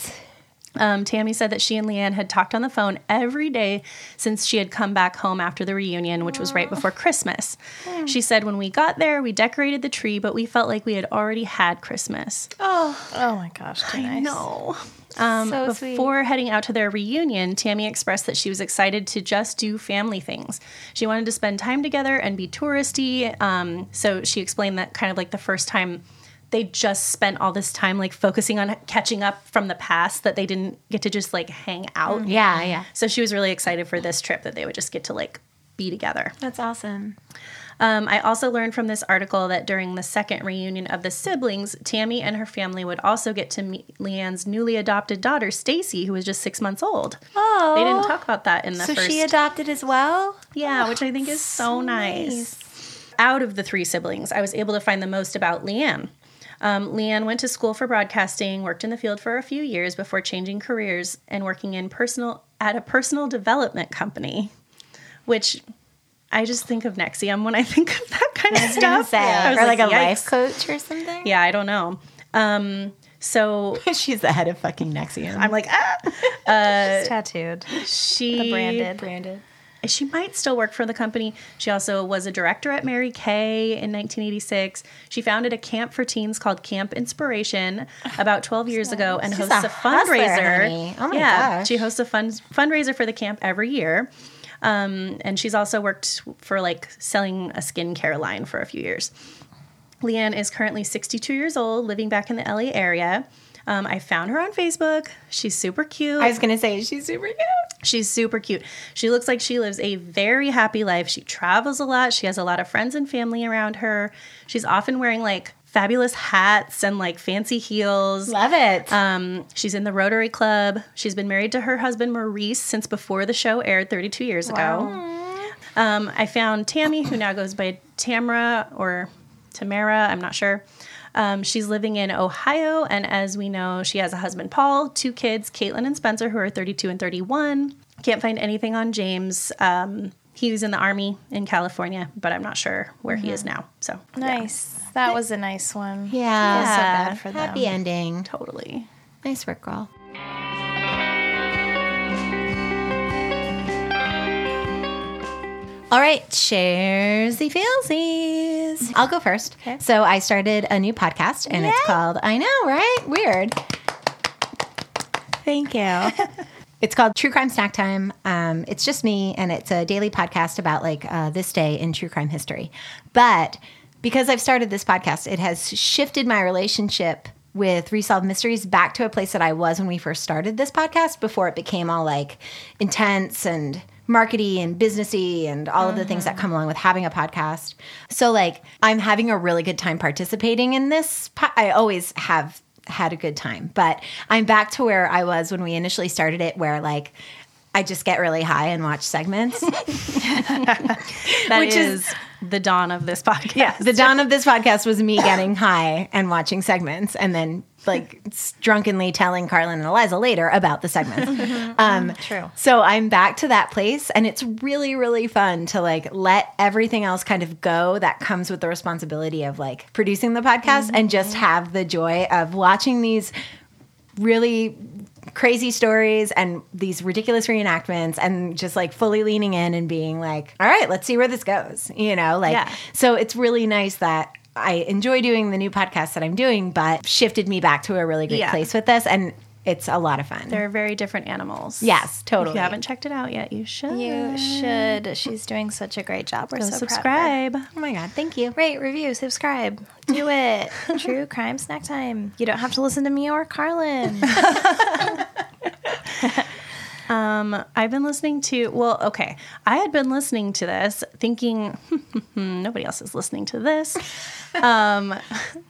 Um, 0.76 1.04
Tammy 1.04 1.34
said 1.34 1.50
that 1.50 1.62
she 1.62 1.76
and 1.76 1.86
Leanne 1.88 2.14
had 2.14 2.30
talked 2.30 2.56
on 2.56 2.62
the 2.62 2.70
phone 2.70 3.00
every 3.10 3.50
day 3.50 3.84
since 4.16 4.46
she 4.46 4.58
had 4.58 4.72
come 4.72 4.94
back 4.94 5.18
home 5.18 5.42
after 5.42 5.66
the 5.66 5.76
reunion, 5.76 6.24
which 6.24 6.40
was 6.40 6.54
right 6.54 6.70
before 6.70 6.92
Christmas. 6.92 7.58
She 8.06 8.22
said, 8.22 8.44
When 8.46 8.58
we 8.58 8.70
got 8.70 8.98
there, 8.98 9.22
we 9.22 9.32
decorated 9.34 9.82
the 9.82 9.90
tree, 9.90 10.18
but 10.20 10.34
we 10.34 10.46
felt 10.46 10.68
like 10.70 10.86
we 10.86 10.94
had 10.94 11.06
already 11.12 11.44
had 11.44 11.82
Christmas. 11.82 12.48
Oh, 12.60 12.98
oh 13.16 13.36
my 13.36 13.52
gosh, 13.54 13.82
too 13.92 14.02
nice. 14.02 14.24
know. 14.24 14.78
Um, 15.18 15.50
So 15.50 15.74
sweet. 15.74 15.92
before 15.92 16.24
heading 16.24 16.50
out 16.50 16.64
to 16.64 16.74
their 16.74 16.90
reunion, 16.90 17.56
Tammy 17.56 17.86
expressed 17.86 18.26
that 18.28 18.38
she 18.38 18.48
was 18.48 18.62
excited 18.62 19.06
to 19.08 19.20
just 19.22 19.58
do 19.58 19.78
family 19.78 20.22
things. 20.22 20.62
She 20.94 21.06
wanted 21.06 21.26
to 21.26 21.34
spend 21.34 21.60
time 21.60 21.84
together 21.84 22.16
and 22.16 22.38
be 22.38 22.48
touristy. 22.48 23.40
Um, 23.42 23.90
so 23.92 24.24
she 24.24 24.40
explained 24.40 24.78
that 24.78 24.94
kind 24.94 25.12
of 25.12 25.18
like 25.18 25.32
the 25.32 25.38
first 25.38 25.68
time 25.68 26.04
they 26.52 26.66
just 26.66 27.10
spent 27.10 27.40
all 27.42 27.52
this 27.52 27.74
time 27.74 27.98
like 27.98 28.14
focusing 28.14 28.60
on 28.60 28.76
catching 28.88 29.24
up 29.24 29.46
from 29.48 29.68
the 29.68 29.76
past 29.76 30.24
that 30.24 30.36
they 30.36 30.46
didn't 30.46 30.78
get 30.90 31.02
to 31.04 31.10
just 31.10 31.34
like 31.34 31.50
hang 31.50 31.88
out. 31.96 32.28
Yeah, 32.28 32.62
yeah. 32.64 32.84
So 32.94 33.08
she 33.08 33.22
was 33.22 33.34
really 33.34 33.52
excited 33.52 33.88
for 33.88 34.00
this 34.00 34.22
trip 34.22 34.44
that 34.44 34.54
they 34.56 34.66
would 34.66 34.76
just 34.76 34.92
get 34.92 35.06
to 35.06 35.14
like 35.14 35.40
be 35.78 35.90
together. 35.90 36.34
That's 36.40 36.60
awesome. 36.60 37.18
Um, 37.80 38.08
I 38.08 38.20
also 38.20 38.52
learned 38.52 38.76
from 38.76 38.86
this 38.86 39.02
article 39.10 39.48
that 39.48 39.66
during 39.66 39.96
the 39.96 40.04
second 40.04 40.46
reunion 40.46 40.86
of 40.86 41.02
the 41.02 41.10
siblings, 41.10 41.76
Tammy 41.84 42.22
and 42.22 42.36
her 42.36 42.46
family 42.46 42.86
would 42.86 43.00
also 43.00 43.34
get 43.34 43.50
to 43.52 43.64
meet 43.64 43.98
Leanne's 43.98 44.46
newly 44.46 44.76
adopted 44.76 45.20
daughter, 45.20 45.50
Stacy, 45.50 46.06
who 46.06 46.14
was 46.14 46.24
just 46.24 46.42
six 46.42 46.62
months 46.62 46.84
old. 46.84 47.18
Oh, 47.36 47.74
They 47.76 47.84
didn't 47.84 48.04
talk 48.04 48.24
about 48.24 48.44
that 48.44 48.66
in 48.66 48.74
the 48.74 48.84
so 48.86 48.94
first. 48.94 49.10
she 49.10 49.22
adopted 49.22 49.68
as 49.68 49.84
well. 49.84 50.38
Yeah, 50.54 50.88
which 50.90 51.02
I 51.02 51.12
think 51.12 51.28
is 51.28 51.42
so 51.42 51.82
nice. 51.82 52.60
Out 53.18 53.42
of 53.42 53.56
the 53.56 53.64
three 53.64 53.84
siblings, 53.86 54.32
I 54.32 54.42
was 54.42 54.54
able 54.54 54.76
to 54.76 54.80
find 54.80 55.02
the 55.02 55.08
most 55.08 55.36
about 55.36 55.66
Leanne. 55.66 56.10
Um, 56.62 56.90
Leanne 56.94 57.26
went 57.26 57.40
to 57.42 57.48
school 57.48 57.74
for 57.74 57.88
broadcasting, 57.88 58.62
worked 58.62 58.84
in 58.84 58.92
the 58.92 58.98
field 58.98 59.20
for 59.20 59.38
a 59.38 59.44
few 59.44 59.64
years 59.64 59.96
before 59.96 60.22
changing 60.22 60.60
careers 60.60 61.18
and 61.28 61.44
working 61.44 61.74
in 61.74 61.90
personal 61.90 62.44
at 62.62 62.76
a 62.76 62.82
personal 62.82 63.28
development 63.28 63.90
company, 63.92 64.50
which 65.26 65.62
I 66.32 66.46
just 66.46 66.66
think 66.66 66.86
of 66.86 66.94
NXIVM 66.96 67.44
when 67.44 67.56
I 67.56 67.64
think 67.74 67.90
of 68.00 68.08
that 68.10 68.32
kind 68.36 68.56
of 68.56 68.62
I 68.62 68.66
was 68.68 68.76
gonna 68.78 69.04
stuff. 69.04 69.10
say, 69.10 69.18
I 69.18 69.50
was 69.50 69.60
or 69.60 69.66
like 69.66 69.80
a 69.80 69.88
"Yikes." 69.88 69.92
life 69.92 70.26
coach 70.28 70.70
or 70.70 70.78
something. 70.80 71.26
Yeah, 71.26 71.42
I 71.42 71.50
don't 71.52 71.66
know. 71.66 72.00
Um, 72.34 72.94
so 73.20 73.78
she's 73.94 74.22
the 74.22 74.32
head 74.32 74.48
of 74.48 74.58
fucking 74.60 74.94
NXIVM. 74.94 75.36
I'm 75.38 75.52
like, 75.52 75.66
ah. 75.70 75.98
Uh, 76.48 77.04
tattooed. 77.06 77.66
She 77.86 78.38
The 78.38 78.52
branded. 78.52 78.98
branded. 78.98 79.42
She 79.86 80.06
might 80.06 80.36
still 80.36 80.56
work 80.56 80.74
for 80.74 80.86
the 80.86 80.94
company. 80.94 81.34
She 81.58 81.72
also 81.72 82.04
was 82.04 82.26
a 82.26 82.32
director 82.32 82.72
at 82.72 82.84
Mary 82.84 83.12
Kay 83.12 83.72
in 83.72 83.92
1986. 83.92 84.84
She 85.10 85.22
founded 85.22 85.54
a 85.54 85.58
camp 85.58 85.94
for 85.94 86.04
teens 86.04 86.38
called 86.38 86.62
Camp 86.62 86.94
Inspiration 86.94 87.88
about 88.18 88.44
12 88.44 88.70
years 88.70 88.92
ago 88.92 89.20
and 89.22 89.34
hosts 89.34 89.64
a 89.64 89.68
a, 89.68 89.70
fundraiser. 89.70 90.62
honey. 90.62 90.96
Oh 91.00 91.08
my 91.08 91.16
yeah, 91.16 91.60
gosh. 91.60 91.68
she 91.68 91.78
hosts 91.78 92.00
a 92.00 92.06
fund 92.06 92.42
fundraiser 92.54 92.94
for 92.96 93.06
the 93.06 93.14
camp 93.14 93.40
every 93.42 93.70
year. 93.70 94.10
Um, 94.62 95.18
and 95.22 95.40
she's 95.40 95.56
also 95.56 95.82
worked 95.82 96.22
for 96.38 96.62
like 96.62 96.90
selling 97.00 97.52
a 97.52 97.60
skincare 97.60 98.20
line 98.20 98.46
for 98.46 98.60
a 98.60 98.66
few 98.66 98.82
years. 98.82 99.12
Leanne 100.02 100.36
is 100.36 100.50
currently 100.50 100.84
62 100.84 101.34
years 101.34 101.56
old, 101.56 101.86
living 101.86 102.10
back 102.10 102.30
in 102.30 102.36
the 102.36 102.44
LA 102.44 102.72
area. 102.72 103.28
Um, 103.68 103.86
I 103.86 104.00
found 104.00 104.32
her 104.32 104.40
on 104.40 104.52
Facebook. 104.52 105.08
She's 105.30 105.56
super 105.56 105.84
cute. 105.84 106.22
I 106.22 106.28
was 106.28 106.40
gonna 106.40 106.58
say 106.58 106.82
she's 106.84 107.06
super 107.06 107.28
cute. 107.28 107.38
She's 107.84 108.10
super 108.10 108.40
cute. 108.40 108.64
She 108.94 109.10
looks 109.10 109.28
like 109.28 109.42
she 109.42 109.60
lives 109.60 109.80
a 109.80 109.96
very 109.96 110.50
happy 110.50 110.84
life. 110.84 111.08
She 111.08 111.22
travels 111.22 111.80
a 111.80 111.86
lot. 111.86 112.14
She 112.14 112.28
has 112.28 112.38
a 112.38 112.44
lot 112.44 112.60
of 112.60 112.68
friends 112.68 112.96
and 112.96 113.10
family 113.10 113.46
around 113.46 113.78
her. 113.78 114.12
She's 114.48 114.66
often 114.66 115.00
wearing 115.00 115.22
like 115.22 115.54
fabulous 115.66 116.14
hats 116.14 116.84
and 116.84 117.00
like 117.00 117.18
fancy 117.18 117.58
heels. 117.58 118.30
Love 118.30 118.52
it. 118.54 118.92
Um, 118.92 119.46
she's 119.54 119.74
in 119.74 119.84
the 119.84 119.94
Rotary 119.94 120.30
Club. 120.30 120.80
She's 120.96 121.16
been 121.16 121.28
married 121.28 121.54
to 121.54 121.62
her 121.62 121.78
husband 121.78 122.12
Maurice 122.14 122.60
since 122.60 122.88
before 122.88 123.26
the 123.26 123.34
show 123.34 123.62
aired 123.62 123.90
32 123.90 124.26
years 124.26 124.50
ago. 124.50 125.08
Um, 125.78 126.12
I 126.18 126.26
found 126.26 126.68
Tammy, 126.68 127.04
who 127.04 127.16
now 127.16 127.32
goes 127.32 127.54
by 127.54 127.80
Tamara 127.96 128.68
or 128.76 129.08
Tamara, 129.54 130.08
I'm 130.10 130.20
not 130.20 130.36
sure. 130.36 130.64
Um, 131.16 131.44
she's 131.44 131.68
living 131.68 131.96
in 131.98 132.12
Ohio, 132.12 132.86
and 132.86 133.06
as 133.06 133.38
we 133.38 133.50
know, 133.50 133.84
she 133.84 133.98
has 133.98 134.14
a 134.14 134.18
husband, 134.18 134.52
Paul, 134.52 134.90
two 134.90 135.12
kids, 135.12 135.50
Caitlin 135.50 135.86
and 135.86 135.96
Spencer, 135.96 136.30
who 136.30 136.38
are 136.38 136.50
32 136.50 136.90
and 136.90 137.00
31. 137.00 137.76
Can't 138.04 138.22
find 138.22 138.40
anything 138.40 138.76
on 138.76 138.94
James. 138.94 139.52
Um, 139.60 140.12
he 140.34 140.52
was 140.52 140.64
in 140.64 140.72
the 140.72 140.78
army 140.78 141.18
in 141.30 141.46
California, 141.46 142.10
but 142.16 142.32
I'm 142.32 142.42
not 142.42 142.58
sure 142.58 142.94
where 143.02 143.16
he 143.18 143.30
is 143.32 143.44
now. 143.44 143.66
So 143.80 144.00
Nice. 144.16 144.80
That 144.94 145.14
was 145.14 145.30
a 145.32 145.38
nice 145.38 145.76
one. 145.76 146.10
Yeah. 146.12 146.64
Feel 146.64 146.72
so 146.72 146.82
bad 146.82 147.20
for 147.20 147.32
them. 147.32 147.48
Happy 147.48 147.68
ending. 147.68 148.24
Totally. 148.24 148.88
Nice 149.24 149.46
work, 149.46 149.62
girl. 149.62 149.90
All 155.92 156.00
right, 156.00 156.28
sharesy 156.30 157.52
feelsies. 157.52 158.94
I'll 158.96 159.10
go 159.10 159.20
first. 159.20 159.58
So 159.80 160.04
I 160.04 160.20
started 160.20 160.66
a 160.72 160.80
new 160.80 160.94
podcast 160.94 161.48
and 161.52 161.66
it's 161.66 161.86
called 161.86 162.18
I 162.24 162.38
know, 162.38 162.48
right? 162.64 162.98
Weird. 163.08 163.54
Thank 165.44 165.74
you. 165.74 166.26
It's 166.82 166.96
called 166.96 167.16
True 167.16 167.30
Crime 167.30 167.50
Snack 167.50 167.74
Time. 167.74 168.12
Um, 168.26 168.66
it's 168.68 168.84
just 168.84 169.04
me, 169.04 169.36
and 169.38 169.52
it's 169.52 169.70
a 169.70 169.86
daily 169.86 170.10
podcast 170.10 170.58
about 170.58 170.82
like 170.82 171.06
uh, 171.08 171.30
this 171.30 171.54
day 171.54 171.80
in 171.80 171.94
true 171.94 172.10
crime 172.10 172.30
history. 172.30 172.72
But 173.14 173.60
because 174.02 174.30
I've 174.30 174.42
started 174.42 174.72
this 174.72 174.84
podcast, 174.84 175.32
it 175.32 175.38
has 175.38 175.70
shifted 175.80 176.26
my 176.26 176.42
relationship 176.42 177.30
with 177.54 177.92
Resolved 177.92 178.26
Mysteries 178.26 178.66
back 178.66 178.96
to 178.96 179.06
a 179.06 179.10
place 179.10 179.34
that 179.34 179.44
I 179.44 179.54
was 179.54 179.78
when 179.78 179.88
we 179.88 180.00
first 180.00 180.24
started 180.24 180.58
this 180.58 180.72
podcast 180.72 181.20
before 181.20 181.48
it 181.48 181.54
became 181.54 181.88
all 181.88 182.04
like 182.04 182.40
intense 182.80 183.46
and 183.46 183.80
markety 184.08 184.58
and 184.58 184.80
businessy 184.80 185.46
and 185.46 185.70
all 185.70 185.90
of 185.90 185.96
the 185.96 186.06
things 186.06 186.26
that 186.26 186.32
mm-hmm. 186.32 186.42
come 186.42 186.52
along 186.52 186.68
with 186.68 186.78
having 186.78 187.06
a 187.06 187.10
podcast. 187.10 187.76
So 188.10 188.32
like 188.32 188.64
I'm 188.84 189.00
having 189.00 189.30
a 189.30 189.38
really 189.38 189.64
good 189.64 189.78
time 189.78 189.98
participating 189.98 190.74
in 190.74 190.90
this. 190.90 191.30
Po- 191.30 191.48
I 191.56 191.72
always 191.72 192.14
have 192.18 192.62
had 192.88 193.14
a 193.14 193.16
good 193.16 193.38
time, 193.38 193.72
but 193.74 194.02
I'm 194.30 194.46
back 194.46 194.72
to 194.72 194.84
where 194.84 195.10
I 195.10 195.24
was 195.24 195.52
when 195.52 195.64
we 195.64 195.74
initially 195.74 196.08
started 196.08 196.42
it 196.42 196.58
where 196.58 196.82
like 196.82 197.14
I 197.74 197.84
just 197.84 198.04
get 198.04 198.20
really 198.20 198.42
high 198.42 198.68
and 198.68 198.84
watch 198.84 199.02
segments. 199.02 199.64
That 201.48 201.60
Which 201.60 201.76
is, 201.76 202.02
is- 202.08 202.16
the 202.42 202.60
dawn 202.60 202.92
of 202.92 203.06
this 203.06 203.22
podcast. 203.22 203.56
Yeah, 203.56 203.78
the 203.80 203.94
dawn 203.94 204.20
of 204.20 204.30
this 204.30 204.46
podcast 204.46 204.86
was 204.86 205.02
me 205.02 205.18
getting 205.18 205.56
high 205.56 206.10
and 206.12 206.30
watching 206.30 206.62
segments, 206.62 207.16
and 207.16 207.36
then 207.36 207.64
like 207.88 208.22
drunkenly 208.62 209.12
telling 209.12 209.48
Carlin 209.48 209.80
and 209.80 209.88
Eliza 209.88 210.18
later 210.18 210.50
about 210.50 210.82
the 210.82 210.88
segments. 210.90 211.32
Mm-hmm. 211.42 211.74
Um, 211.80 212.10
mm-hmm. 212.10 212.22
True. 212.22 212.52
So 212.56 212.82
I'm 212.82 213.10
back 213.10 213.38
to 213.38 213.48
that 213.48 213.72
place, 213.72 214.10
and 214.12 214.28
it's 214.28 214.44
really, 214.44 214.96
really 214.96 215.28
fun 215.28 215.66
to 215.68 215.82
like 215.82 216.14
let 216.14 216.54
everything 216.60 217.04
else 217.04 217.24
kind 217.24 217.42
of 217.42 217.62
go 217.62 217.98
that 218.00 218.20
comes 218.20 218.52
with 218.52 218.62
the 218.62 218.68
responsibility 218.68 219.44
of 219.44 219.58
like 219.58 219.92
producing 219.94 220.34
the 220.34 220.42
podcast, 220.42 220.92
and 220.94 221.10
just 221.10 221.32
mm-hmm. 221.32 221.40
have 221.40 221.74
the 221.74 221.84
joy 221.86 222.28
of 222.30 222.54
watching 222.54 223.02
these 223.02 223.32
really 224.20 224.78
crazy 225.34 225.72
stories 225.72 226.32
and 226.32 226.62
these 226.74 227.02
ridiculous 227.02 227.48
reenactments 227.48 228.18
and 228.22 228.58
just 228.58 228.76
like 228.76 228.92
fully 228.92 229.24
leaning 229.24 229.54
in 229.54 229.74
and 229.74 229.88
being 229.88 230.20
like 230.20 230.54
all 230.60 230.68
right 230.68 230.90
let's 230.90 231.06
see 231.08 231.16
where 231.16 231.28
this 231.28 231.44
goes 231.44 231.92
you 231.96 232.16
know 232.16 232.40
like 232.40 232.54
Yeah. 232.54 232.70
so 232.94 233.16
it's 233.16 233.36
really 233.36 233.68
nice 233.68 233.96
that 233.96 234.34
i 234.56 234.74
enjoy 234.74 235.22
doing 235.22 235.52
the 235.52 235.58
new 235.58 235.70
podcast 235.72 236.14
that 236.14 236.24
i'm 236.24 236.36
doing 236.36 236.72
but 236.72 237.08
shifted 237.08 237.48
me 237.48 237.60
back 237.62 237.84
to 237.84 237.96
a 237.98 238.06
really 238.06 238.28
great 238.28 238.40
Yeah. 238.40 238.52
place 238.52 238.74
with 238.74 238.86
this 238.86 239.06
and 239.08 239.34
it's 239.64 239.88
a 239.88 240.00
lot 240.00 240.20
of 240.20 240.26
fun 240.26 240.50
They're 240.50 240.70
very 240.70 240.96
different 240.96 241.28
animals. 241.28 241.84
Yes, 241.84 242.24
totally. 242.24 242.50
If 242.50 242.56
you 242.56 242.62
haven't 242.62 242.82
checked 242.82 243.06
it 243.06 243.12
out 243.12 243.32
yet, 243.32 243.54
you 243.54 243.64
should. 243.64 243.92
You 244.00 244.36
should. 244.36 245.16
She's 245.16 245.46
doing 245.46 245.70
such 245.70 246.00
a 246.00 246.02
great 246.04 246.26
job. 246.26 246.52
We're 246.52 246.58
Go 246.58 246.66
so 246.72 246.78
subscribe. 246.78 247.52
Proud 247.52 247.62
of 247.62 247.62
her. 247.68 247.78
oh 247.78 247.80
my 247.80 247.94
god 247.94 248.10
thank 248.12 248.38
you 248.38 248.50
Rate, 248.58 248.80
review, 248.82 249.14
subscribe. 249.14 249.86
Do 250.08 250.28
it. 250.32 250.72
True 250.98 251.28
crime 251.28 251.60
snack 251.60 251.84
time. 251.84 252.34
You 252.40 252.48
don't 252.48 252.58
have 252.58 252.72
to 252.74 252.82
listen 252.82 253.04
to 253.04 253.12
me 253.12 253.30
or 253.30 253.46
Carlin. 253.46 254.20
Um, 257.12 257.66
I've 257.76 257.92
been 257.92 258.04
listening 258.04 258.40
to, 258.44 258.70
well, 258.70 258.98
okay. 259.02 259.36
I 259.66 259.76
had 259.76 259.92
been 259.92 260.10
listening 260.10 260.54
to 260.54 260.66
this 260.66 261.04
thinking, 261.18 261.78
nobody 262.36 262.86
else 262.86 263.02
is 263.02 263.14
listening 263.14 263.46
to 263.46 263.60
this. 263.60 263.98
Um, 264.54 265.16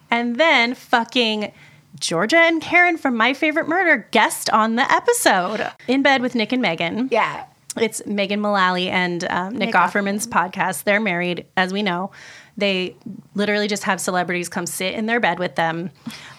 and 0.09 0.37
then 0.37 0.73
fucking 0.73 1.51
Georgia 1.99 2.37
and 2.37 2.59
Karen 2.63 2.97
from 2.97 3.15
My 3.15 3.35
Favorite 3.35 3.67
Murder 3.67 4.07
guest 4.09 4.49
on 4.49 4.75
the 4.75 4.91
episode 4.91 5.71
in 5.87 6.01
bed 6.01 6.23
with 6.23 6.33
Nick 6.33 6.51
and 6.51 6.63
Megan. 6.63 7.07
Yeah. 7.11 7.45
It's 7.79 8.03
Megan 8.07 8.41
Mullally 8.41 8.89
and 8.89 9.23
um, 9.29 9.53
Nick, 9.53 9.67
Nick 9.67 9.75
Offerman's 9.75 10.25
podcast. 10.25 10.83
They're 10.83 10.99
married, 10.99 11.45
as 11.55 11.71
we 11.71 11.83
know. 11.83 12.09
They 12.61 12.95
literally 13.35 13.67
just 13.67 13.83
have 13.83 13.99
celebrities 13.99 14.47
come 14.49 14.65
sit 14.65 14.93
in 14.93 15.05
their 15.07 15.19
bed 15.19 15.39
with 15.39 15.55
them. 15.55 15.89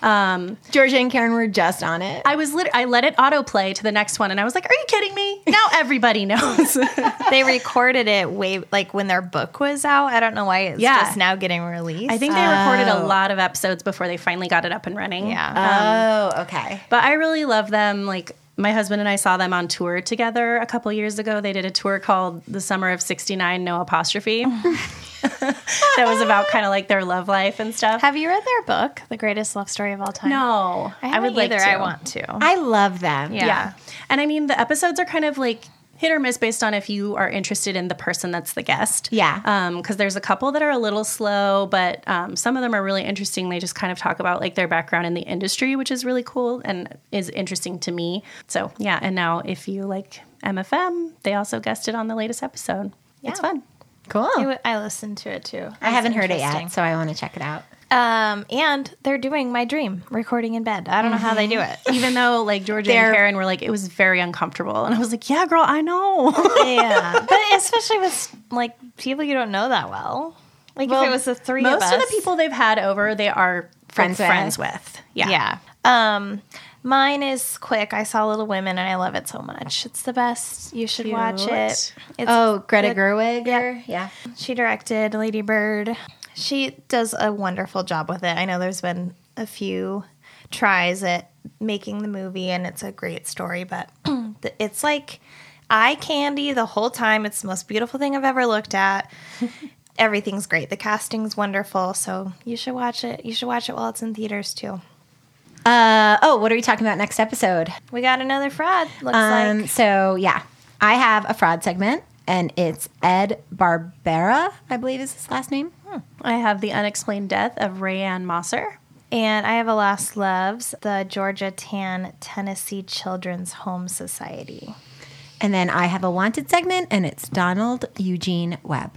Um, 0.02 0.56
georgia 0.72 0.98
and 0.98 1.12
karen 1.12 1.32
were 1.32 1.46
just 1.46 1.82
on 1.84 2.02
it 2.02 2.22
I 2.26 2.34
was 2.34 2.52
lit- 2.52 2.68
I 2.74 2.86
let 2.86 3.04
it 3.04 3.14
autoplay 3.16 3.72
to 3.74 3.82
the 3.84 3.92
next 3.92 4.18
one, 4.18 4.30
and 4.32 4.40
I 4.40 4.44
was 4.44 4.54
like, 4.54 4.66
"Are 4.66 4.72
you 4.74 4.84
kidding 4.88 5.14
me?" 5.14 5.42
Now 5.46 5.64
everybody 5.74 6.24
knows. 6.26 6.74
they 7.30 7.44
recorded 7.44 8.08
it 8.08 8.30
way 8.30 8.62
like 8.72 8.92
when 8.94 9.06
their 9.06 9.22
book 9.22 9.60
was 9.60 9.84
out. 9.84 10.06
I 10.06 10.18
don't 10.20 10.34
know 10.34 10.44
why 10.44 10.60
it's 10.60 10.80
Yeah. 10.80 11.00
just 11.02 11.16
now 11.16 11.36
getting 11.36 11.62
released. 11.62 12.10
I 12.12 12.18
think 12.18 12.34
they 12.34 12.46
recorded 12.46 12.88
a 12.88 13.02
Oh. 13.02 13.06
lot 13.06 13.30
of 13.30 13.38
episodes 13.38 13.82
before 13.82 14.06
they 14.08 14.16
finally 14.16 14.48
got 14.48 14.64
it 14.64 14.72
up 14.72 14.86
and 14.86 14.96
running. 14.96 15.28
Yeah. 15.30 16.30
oh 16.34 16.42
okay 16.42 16.80
But 16.88 17.04
I 17.04 17.12
really 17.14 17.44
love 17.44 17.70
them. 17.70 18.04
Like 18.06 18.36
my 18.62 18.72
husband 18.72 19.00
and 19.00 19.08
I 19.08 19.16
saw 19.16 19.36
them 19.36 19.52
on 19.52 19.68
tour 19.68 20.00
together 20.00 20.56
a 20.56 20.66
couple 20.66 20.92
years 20.92 21.18
ago. 21.18 21.40
They 21.40 21.52
did 21.52 21.64
a 21.64 21.70
tour 21.70 21.98
called 21.98 22.42
The 22.46 22.60
Summer 22.60 22.90
of 22.90 23.02
69 23.02 23.64
No 23.64 23.80
Apostrophe. 23.80 24.44
that 25.22 26.04
was 26.06 26.20
about 26.20 26.46
kind 26.48 26.64
of 26.64 26.70
like 26.70 26.88
their 26.88 27.04
love 27.04 27.28
life 27.28 27.60
and 27.60 27.74
stuff. 27.74 28.00
Have 28.00 28.16
you 28.16 28.28
read 28.28 28.42
their 28.44 28.62
book, 28.62 29.02
The 29.08 29.16
Greatest 29.16 29.54
Love 29.54 29.68
Story 29.68 29.92
of 29.92 30.00
All 30.00 30.12
Time? 30.12 30.30
No, 30.30 30.92
I, 31.02 31.20
would 31.20 31.34
like 31.34 31.50
either. 31.50 31.58
to. 31.58 31.70
I 31.70 31.76
want 31.76 32.06
to. 32.08 32.24
i 32.40 32.56
love 32.56 33.00
them 33.00 33.32
Yeah. 33.32 33.46
Yeah. 33.46 33.72
And 34.08 34.20
I 34.20 34.26
mean, 34.26 34.46
the 34.46 34.58
episodes 34.58 34.98
are 34.98 35.04
kind 35.04 35.24
of 35.24 35.38
like 35.38 35.64
hit 36.02 36.10
or 36.10 36.18
miss 36.18 36.36
based 36.36 36.64
on 36.64 36.74
if 36.74 36.90
you 36.90 37.14
are 37.14 37.30
interested 37.30 37.76
in 37.76 37.86
the 37.86 37.94
person 37.94 38.32
that's 38.32 38.54
the 38.54 38.62
guest. 38.62 39.08
Yeah. 39.12 39.70
Because 39.76 39.98
there's 39.98 40.16
a 40.16 40.20
couple 40.20 40.50
that 40.50 40.60
are 40.60 40.70
a 40.70 40.76
little 40.76 41.04
slow, 41.04 41.66
but 41.70 42.02
um, 42.08 42.34
some 42.34 42.56
of 42.56 42.62
them 42.62 42.74
are 42.74 42.82
really 42.82 43.04
interesting. 43.04 43.48
They 43.50 43.60
just 43.60 43.76
kind 43.76 43.92
of 43.92 43.98
talk 43.98 44.18
about 44.18 44.40
like 44.40 44.56
their 44.56 44.66
background 44.66 45.06
in 45.06 45.14
the 45.14 45.20
industry, 45.20 45.76
which 45.76 45.92
is 45.92 46.04
really 46.04 46.24
cool 46.24 46.60
and 46.64 46.98
is 47.12 47.28
interesting 47.30 47.78
to 47.78 47.92
me. 47.92 48.24
So 48.48 48.72
yeah. 48.78 48.98
And 49.00 49.14
now 49.14 49.42
if 49.44 49.68
you 49.68 49.84
like 49.84 50.20
MFM, 50.42 51.12
they 51.22 51.34
also 51.34 51.60
guested 51.60 51.94
on 51.94 52.08
the 52.08 52.16
latest 52.16 52.42
episode. 52.42 52.92
Yeah. 53.20 53.30
It's 53.30 53.38
fun. 53.38 53.62
Cool. 54.08 54.28
It 54.38 54.46
wa- 54.46 54.58
I 54.64 54.78
listened 54.80 55.18
to 55.18 55.30
it 55.30 55.44
too. 55.44 55.68
I 55.80 55.90
haven't 55.90 56.14
heard 56.14 56.32
it 56.32 56.40
yet, 56.40 56.72
so 56.72 56.82
I 56.82 56.96
want 56.96 57.10
to 57.10 57.14
check 57.16 57.36
it 57.36 57.42
out. 57.42 57.62
Um, 57.92 58.46
and 58.50 58.94
they're 59.02 59.18
doing 59.18 59.52
my 59.52 59.66
dream 59.66 60.02
recording 60.10 60.54
in 60.54 60.64
bed. 60.64 60.88
I 60.88 61.02
don't 61.02 61.10
know 61.10 61.18
how 61.18 61.34
they 61.34 61.46
do 61.46 61.60
it. 61.60 61.78
Even 61.92 62.14
though 62.14 62.42
like 62.42 62.64
Georgia 62.64 62.92
and 62.94 63.14
Karen 63.14 63.36
were 63.36 63.44
like, 63.44 63.60
it 63.60 63.70
was 63.70 63.88
very 63.88 64.18
uncomfortable. 64.18 64.86
And 64.86 64.94
I 64.94 64.98
was 64.98 65.10
like, 65.10 65.28
yeah, 65.28 65.44
girl, 65.46 65.62
I 65.64 65.82
know. 65.82 66.32
yeah, 66.64 67.24
but 67.28 67.40
especially 67.54 67.98
with 67.98 68.34
like 68.50 68.74
people 68.96 69.24
you 69.24 69.34
don't 69.34 69.50
know 69.50 69.68
that 69.68 69.90
well. 69.90 70.36
Like 70.74 70.88
if 70.90 71.06
it 71.06 71.10
was 71.10 71.26
the 71.26 71.34
three 71.34 71.60
most 71.62 71.84
of 71.84 72.00
of 72.00 72.00
the 72.00 72.06
people 72.14 72.36
they've 72.36 72.50
had 72.50 72.78
over, 72.78 73.14
they 73.14 73.28
are 73.28 73.68
Friends 73.88 74.16
friends 74.16 74.56
with. 74.56 74.68
friends 74.68 74.88
with. 74.96 75.02
Yeah. 75.12 75.28
Yeah. 75.28 75.58
Um, 75.84 76.40
mine 76.82 77.22
is 77.22 77.58
quick. 77.58 77.92
I 77.92 78.04
saw 78.04 78.26
Little 78.26 78.46
Women 78.46 78.78
and 78.78 78.88
I 78.88 78.94
love 78.94 79.14
it 79.14 79.28
so 79.28 79.40
much. 79.40 79.84
It's 79.84 80.00
the 80.02 80.14
best. 80.14 80.74
You 80.74 80.86
should 80.86 81.10
watch 81.12 81.42
it. 81.42 81.92
It's 82.18 82.26
oh, 82.26 82.64
Greta 82.66 82.88
good- 82.88 82.96
Gerwig? 82.96 83.46
Or, 83.48 83.82
yeah. 83.86 84.08
She 84.36 84.54
directed 84.54 85.12
Lady 85.12 85.42
Bird. 85.42 85.94
She 86.34 86.76
does 86.88 87.14
a 87.18 87.32
wonderful 87.32 87.82
job 87.82 88.08
with 88.08 88.22
it. 88.22 88.36
I 88.36 88.44
know 88.44 88.58
there's 88.58 88.80
been 88.80 89.14
a 89.36 89.46
few 89.46 90.04
tries 90.50 91.02
at 91.02 91.30
making 91.60 92.02
the 92.02 92.08
movie 92.08 92.50
and 92.50 92.66
it's 92.66 92.82
a 92.82 92.92
great 92.92 93.26
story, 93.26 93.64
but 93.64 93.90
it's 94.58 94.84
like 94.84 95.20
eye 95.70 95.96
candy 95.96 96.52
the 96.52 96.66
whole 96.66 96.90
time. 96.90 97.26
It's 97.26 97.42
the 97.42 97.48
most 97.48 97.68
beautiful 97.68 97.98
thing 97.98 98.14
I've 98.14 98.24
ever 98.24 98.46
looked 98.46 98.74
at. 98.74 99.10
Everything's 99.98 100.46
great. 100.46 100.70
The 100.70 100.76
casting's 100.76 101.36
wonderful. 101.36 101.94
So 101.94 102.32
you 102.44 102.56
should 102.56 102.74
watch 102.74 103.04
it. 103.04 103.24
You 103.24 103.34
should 103.34 103.46
watch 103.46 103.68
it 103.68 103.74
while 103.74 103.90
it's 103.90 104.02
in 104.02 104.14
theaters 104.14 104.54
too. 104.54 104.80
Uh, 105.64 106.18
oh, 106.22 106.38
what 106.38 106.50
are 106.50 106.54
we 106.54 106.62
talking 106.62 106.86
about 106.86 106.98
next 106.98 107.20
episode? 107.20 107.72
We 107.92 108.00
got 108.00 108.20
another 108.20 108.50
fraud. 108.50 108.88
Looks 109.00 109.16
um, 109.16 109.60
like. 109.60 109.70
So, 109.70 110.16
yeah, 110.16 110.42
I 110.80 110.94
have 110.94 111.28
a 111.28 111.34
fraud 111.34 111.62
segment, 111.62 112.02
and 112.26 112.52
it's 112.56 112.88
Ed 113.02 113.42
Barbera, 113.54 114.52
I 114.70 114.76
believe 114.76 115.00
is 115.00 115.12
his 115.14 115.30
last 115.30 115.50
name. 115.50 115.72
Hmm. 115.86 115.98
I 116.20 116.34
have 116.34 116.60
the 116.60 116.72
unexplained 116.72 117.28
death 117.28 117.54
of 117.58 117.78
Rayanne 117.78 118.24
Mosser. 118.24 118.76
And 119.10 119.46
I 119.46 119.54
have 119.54 119.68
a 119.68 119.74
Lost 119.74 120.16
Loves, 120.16 120.74
the 120.80 121.04
Georgia 121.06 121.50
Tann 121.50 122.14
Tennessee 122.20 122.82
Children's 122.82 123.52
Home 123.52 123.86
Society. 123.86 124.74
And 125.38 125.52
then 125.52 125.68
I 125.68 125.86
have 125.86 126.02
a 126.02 126.10
wanted 126.10 126.48
segment, 126.48 126.88
and 126.90 127.04
it's 127.04 127.28
Donald 127.28 127.84
Eugene 127.98 128.56
Webb. 128.62 128.92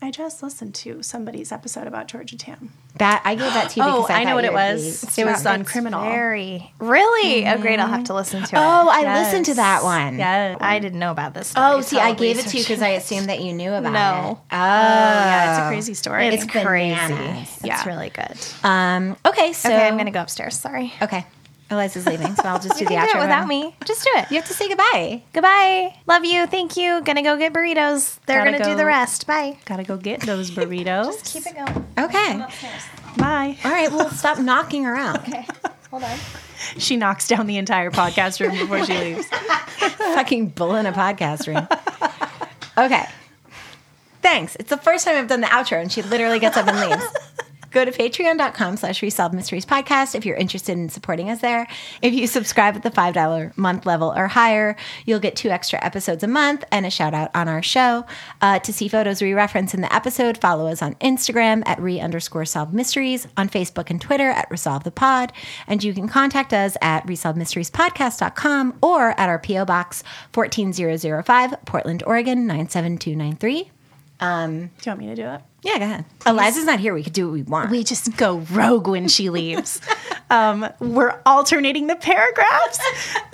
I 0.00 0.12
just 0.12 0.44
listened 0.44 0.76
to 0.76 1.02
somebody's 1.02 1.50
episode 1.50 1.88
about 1.88 2.06
Georgia 2.06 2.38
Tann. 2.38 2.70
That 2.98 3.20
I 3.24 3.34
gave 3.34 3.52
that 3.52 3.70
to 3.70 3.80
you 3.80 3.86
Oh, 3.88 4.02
because 4.02 4.10
I, 4.16 4.20
I 4.20 4.24
know 4.24 4.36
what 4.36 4.44
it 4.44 4.52
was. 4.52 5.04
be- 5.16 5.22
It 5.22 5.24
was 5.24 5.44
on 5.44 5.64
Criminal. 5.64 6.02
Very, 6.04 6.72
really? 6.78 7.44
Oh, 7.48 7.58
great. 7.58 7.80
I'll 7.80 7.88
have 7.88 8.04
to 8.04 8.14
listen 8.14 8.44
to 8.44 8.56
it. 8.56 8.58
Oh, 8.58 8.88
I 8.88 9.22
listened 9.22 9.46
to 9.46 9.54
that 9.54 9.82
one. 9.82 10.16
Yeah. 10.18 10.56
I 10.60 10.78
didn't 10.78 11.00
know 11.00 11.10
about 11.10 11.34
this. 11.34 11.48
Story, 11.48 11.66
Oh, 11.66 11.80
see, 11.80 11.96
so 11.96 12.02
I 12.02 12.14
gave 12.14 12.38
it 12.38 12.46
to 12.46 12.56
you 12.56 12.62
because 12.62 12.80
I 12.80 12.90
assumed 12.90 13.28
that 13.28 13.40
you 13.42 13.52
knew 13.52 13.72
about 13.74 13.92
No. 13.92 13.98
it. 13.98 14.22
No. 14.22 14.40
Oh, 14.52 14.56
yeah, 14.56 15.50
it's 15.58 15.66
a 15.66 15.68
crazy 15.68 15.94
story. 15.94 16.28
It's, 16.28 16.44
It's 16.44 16.52
crazy. 16.52 16.94
bananas. 16.94 17.58
It's 17.64 17.84
really 17.86 18.10
good. 18.10 18.36
Um, 18.62 19.16
okay, 19.26 19.52
so 19.52 19.68
okay, 19.68 19.86
I'm 19.88 19.94
going 19.94 20.06
to 20.06 20.12
go 20.12 20.22
upstairs. 20.22 20.56
Sorry. 20.58 20.92
Okay, 21.02 21.26
Eliza's 21.70 22.06
leaving, 22.06 22.34
so 22.34 22.42
I'll 22.44 22.58
just 22.58 22.78
do 22.78 22.84
the 22.86 22.94
outro 22.94 23.12
do 23.12 23.18
it 23.18 23.22
without 23.22 23.46
me. 23.46 23.74
Just 23.84 24.04
do 24.04 24.10
it. 24.14 24.30
You 24.30 24.36
have 24.36 24.46
to 24.46 24.54
say 24.54 24.68
goodbye. 24.68 25.22
Goodbye. 25.32 25.94
Love 26.06 26.24
you. 26.24 26.46
Thank 26.46 26.76
you. 26.76 27.00
Gonna 27.02 27.22
go 27.22 27.36
get 27.36 27.52
burritos. 27.52 28.18
They're 28.26 28.44
Gotta 28.44 28.58
gonna 28.58 28.64
do 28.64 28.76
the 28.76 28.86
rest. 28.86 29.26
Bye. 29.26 29.58
Gotta 29.66 29.84
go 29.84 29.96
get 29.96 30.20
those 30.22 30.50
burritos. 30.50 31.22
Keep 31.32 31.46
it 31.46 31.54
going. 31.54 31.86
Okay. 31.98 32.42
Bye. 33.18 33.58
All 33.64 33.70
right. 33.70 33.90
Well, 33.90 34.08
stop 34.10 34.38
knocking 34.40 34.86
around. 34.86 35.18
Okay. 35.18 35.46
Hold 35.90 36.04
on. 36.04 36.18
She 36.78 36.96
knocks 36.96 37.28
down 37.28 37.46
the 37.46 37.56
entire 37.56 37.90
podcast 37.90 38.40
room 38.40 38.58
before 38.58 38.84
she 38.84 38.96
leaves. 38.98 39.26
Fucking 39.98 40.48
bull 40.50 40.74
in 40.74 40.86
a 40.86 40.92
podcast 40.92 41.46
room. 41.46 41.66
Okay. 42.76 43.04
Thanks. 44.22 44.56
It's 44.56 44.68
the 44.70 44.76
first 44.76 45.04
time 45.06 45.16
I've 45.16 45.28
done 45.28 45.40
the 45.40 45.46
outro, 45.46 45.80
and 45.80 45.90
she 45.90 46.02
literally 46.02 46.38
gets 46.38 46.56
up 46.56 46.66
and 46.66 46.90
leaves. 46.90 47.04
Go 47.70 47.84
to 47.84 47.90
patreon.com 47.90 48.78
slash 48.78 49.02
resolve 49.02 49.34
mysteries 49.34 49.66
podcast 49.66 50.14
if 50.14 50.24
you're 50.24 50.36
interested 50.36 50.72
in 50.72 50.88
supporting 50.88 51.28
us 51.28 51.40
there. 51.40 51.66
If 52.00 52.14
you 52.14 52.26
subscribe 52.26 52.76
at 52.76 52.82
the 52.82 52.90
$5 52.90 53.56
month 53.58 53.84
level 53.84 54.12
or 54.16 54.26
higher, 54.28 54.74
you'll 55.04 55.18
get 55.20 55.36
two 55.36 55.50
extra 55.50 55.84
episodes 55.84 56.22
a 56.22 56.28
month 56.28 56.64
and 56.72 56.86
a 56.86 56.90
shout 56.90 57.12
out 57.12 57.30
on 57.34 57.46
our 57.46 57.62
show. 57.62 58.06
Uh, 58.40 58.58
to 58.60 58.72
see 58.72 58.88
photos 58.88 59.20
we 59.20 59.34
reference 59.34 59.74
in 59.74 59.82
the 59.82 59.94
episode, 59.94 60.38
follow 60.38 60.66
us 60.66 60.80
on 60.80 60.94
Instagram 60.96 61.62
at 61.66 61.80
re 61.80 62.00
underscore 62.00 62.46
solve 62.46 62.72
mysteries, 62.72 63.28
on 63.36 63.48
Facebook 63.48 63.90
and 63.90 64.00
Twitter 64.00 64.30
at 64.30 64.50
resolve 64.50 64.84
the 64.84 64.90
pod. 64.90 65.32
And 65.66 65.84
you 65.84 65.92
can 65.92 66.08
contact 66.08 66.52
us 66.54 66.76
at 66.80 67.06
resolvemysteriespodcast.com 67.06 68.78
or 68.82 69.10
at 69.20 69.28
our 69.28 69.38
P.O. 69.38 69.64
Box 69.66 70.02
14005, 70.32 71.54
Portland, 71.66 72.02
Oregon 72.06 72.46
97293. 72.46 73.70
Um, 74.20 74.58
Do 74.58 74.64
you 74.64 74.70
want 74.86 75.00
me 75.00 75.06
to 75.08 75.14
do 75.14 75.28
it? 75.28 75.40
Yeah, 75.62 75.78
go 75.78 75.84
ahead. 75.84 76.04
Eliza's 76.24 76.66
not 76.66 76.78
here. 76.78 76.94
We 76.94 77.02
could 77.02 77.12
do 77.12 77.26
what 77.26 77.32
we 77.32 77.42
want. 77.42 77.70
We 77.70 77.82
just 77.82 78.16
go 78.16 78.38
rogue 78.52 78.86
when 78.86 79.08
she 79.08 79.28
leaves. 79.28 79.80
um, 80.30 80.68
we're 80.78 81.20
alternating 81.26 81.88
the 81.88 81.96
paragraphs. 81.96 82.78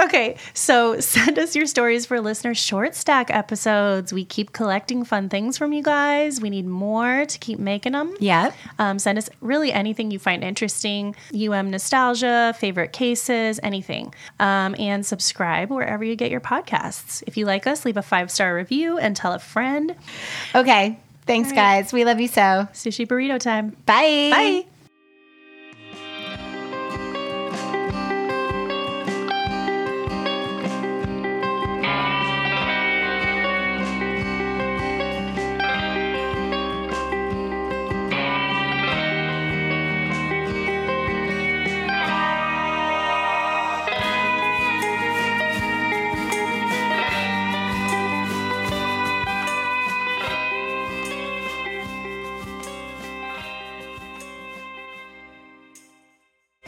Okay, 0.00 0.36
so 0.54 1.00
send 1.00 1.38
us 1.38 1.54
your 1.54 1.66
stories 1.66 2.06
for 2.06 2.22
listener 2.22 2.54
short 2.54 2.94
stack 2.94 3.30
episodes. 3.30 4.10
We 4.10 4.24
keep 4.24 4.52
collecting 4.52 5.04
fun 5.04 5.28
things 5.28 5.58
from 5.58 5.74
you 5.74 5.82
guys. 5.82 6.40
We 6.40 6.48
need 6.48 6.66
more 6.66 7.26
to 7.26 7.38
keep 7.38 7.58
making 7.58 7.92
them. 7.92 8.14
Yeah. 8.20 8.52
Um, 8.78 8.98
send 8.98 9.18
us 9.18 9.28
really 9.42 9.70
anything 9.70 10.10
you 10.10 10.18
find 10.18 10.42
interesting, 10.42 11.14
UM 11.34 11.70
nostalgia, 11.70 12.54
favorite 12.58 12.92
cases, 12.92 13.60
anything. 13.62 14.14
Um, 14.40 14.74
and 14.78 15.04
subscribe 15.04 15.70
wherever 15.70 16.02
you 16.02 16.16
get 16.16 16.30
your 16.30 16.40
podcasts. 16.40 17.22
If 17.26 17.36
you 17.36 17.44
like 17.44 17.66
us, 17.66 17.84
leave 17.84 17.98
a 17.98 18.02
five 18.02 18.30
star 18.30 18.54
review 18.54 18.96
and 18.96 19.14
tell 19.14 19.34
a 19.34 19.38
friend. 19.38 19.94
Okay. 20.54 20.98
Thanks, 21.26 21.52
guys. 21.52 21.92
We 21.92 22.04
love 22.04 22.20
you 22.20 22.28
so. 22.28 22.68
Sushi 22.72 23.06
burrito 23.06 23.40
time. 23.40 23.70
Bye. 23.86 24.30
Bye. 24.30 24.66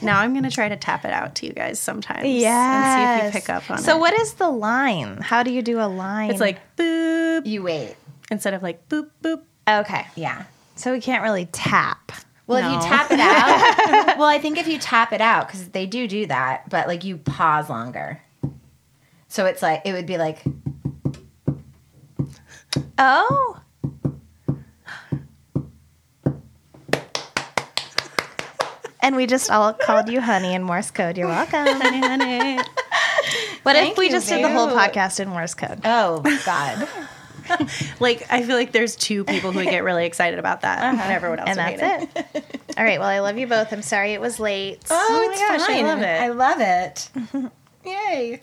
Now 0.06 0.20
I'm 0.20 0.32
gonna 0.34 0.50
try 0.50 0.68
to 0.68 0.76
tap 0.76 1.04
it 1.04 1.10
out 1.12 1.34
to 1.36 1.46
you 1.46 1.52
guys 1.52 1.78
sometimes. 1.78 2.26
Yeah. 2.26 2.52
And 2.52 3.20
see 3.22 3.26
if 3.28 3.34
you 3.34 3.40
pick 3.40 3.50
up 3.50 3.70
on 3.70 3.78
it. 3.78 3.82
So 3.82 3.98
what 3.98 4.14
is 4.14 4.34
the 4.34 4.48
line? 4.48 5.18
How 5.20 5.42
do 5.42 5.50
you 5.50 5.60
do 5.62 5.80
a 5.80 5.88
line? 5.88 6.30
It's 6.30 6.40
like 6.40 6.58
boop 6.76 7.44
You 7.46 7.62
wait. 7.62 7.96
instead 8.30 8.54
of 8.54 8.62
like 8.62 8.88
boop 8.88 9.10
boop. 9.22 9.42
okay. 9.68 10.06
Yeah. 10.14 10.44
So 10.76 10.92
we 10.92 11.00
can't 11.00 11.22
really 11.22 11.46
tap. 11.46 12.12
Well, 12.46 12.58
if 12.64 12.72
you 12.84 12.88
tap 12.88 13.10
it 13.10 13.18
out, 13.18 14.16
well, 14.18 14.28
I 14.28 14.38
think 14.38 14.56
if 14.56 14.68
you 14.68 14.78
tap 14.78 15.12
it 15.12 15.20
out, 15.20 15.48
because 15.48 15.68
they 15.70 15.84
do 15.86 16.06
do 16.06 16.26
that, 16.26 16.70
but 16.70 16.86
like 16.86 17.02
you 17.02 17.16
pause 17.18 17.68
longer. 17.68 18.22
So 19.26 19.46
it's 19.46 19.62
like, 19.62 19.82
it 19.84 19.92
would 19.92 20.06
be 20.06 20.16
like, 20.16 20.44
Oh. 22.98 23.60
And 29.06 29.14
we 29.14 29.26
just 29.26 29.52
all 29.52 29.72
called 29.72 30.08
you 30.08 30.20
honey 30.20 30.52
in 30.52 30.64
Morse 30.64 30.90
code. 30.90 31.16
You're 31.16 31.28
welcome. 31.28 31.64
honey, 31.80 32.00
honey. 32.00 32.58
What 33.62 33.76
if 33.76 33.96
we 33.96 34.08
just 34.08 34.28
did 34.28 34.42
the 34.42 34.50
whole 34.50 34.66
podcast 34.66 35.20
in 35.20 35.28
Morse 35.28 35.54
code? 35.54 35.80
oh, 35.84 36.22
God. 36.44 36.88
Like 38.00 38.26
I 38.28 38.42
feel 38.42 38.56
like 38.56 38.72
there's 38.72 38.96
two 38.96 39.22
people 39.22 39.52
who 39.52 39.60
would 39.60 39.68
get 39.68 39.84
really 39.84 40.04
excited 40.04 40.40
about 40.40 40.62
that, 40.62 40.82
uh-huh. 40.82 41.00
and 41.00 41.12
everyone 41.12 41.38
else 41.38 41.50
and 41.50 41.58
that's 41.60 42.10
it. 42.16 42.26
it. 42.34 42.60
All 42.76 42.82
right. 42.82 42.98
Well, 42.98 43.08
I 43.08 43.20
love 43.20 43.38
you 43.38 43.46
both. 43.46 43.72
I'm 43.72 43.82
sorry 43.82 44.14
it 44.14 44.20
was 44.20 44.40
late. 44.40 44.82
Oh, 44.90 45.06
oh 45.08 45.26
my 45.28 45.32
it's 45.32 45.40
gosh, 45.40 45.70
I 45.70 45.82
love 45.82 46.00
it. 46.00 46.20
I 46.20 46.28
love 46.30 46.60
it. 46.60 47.52
Yay. 47.84 48.40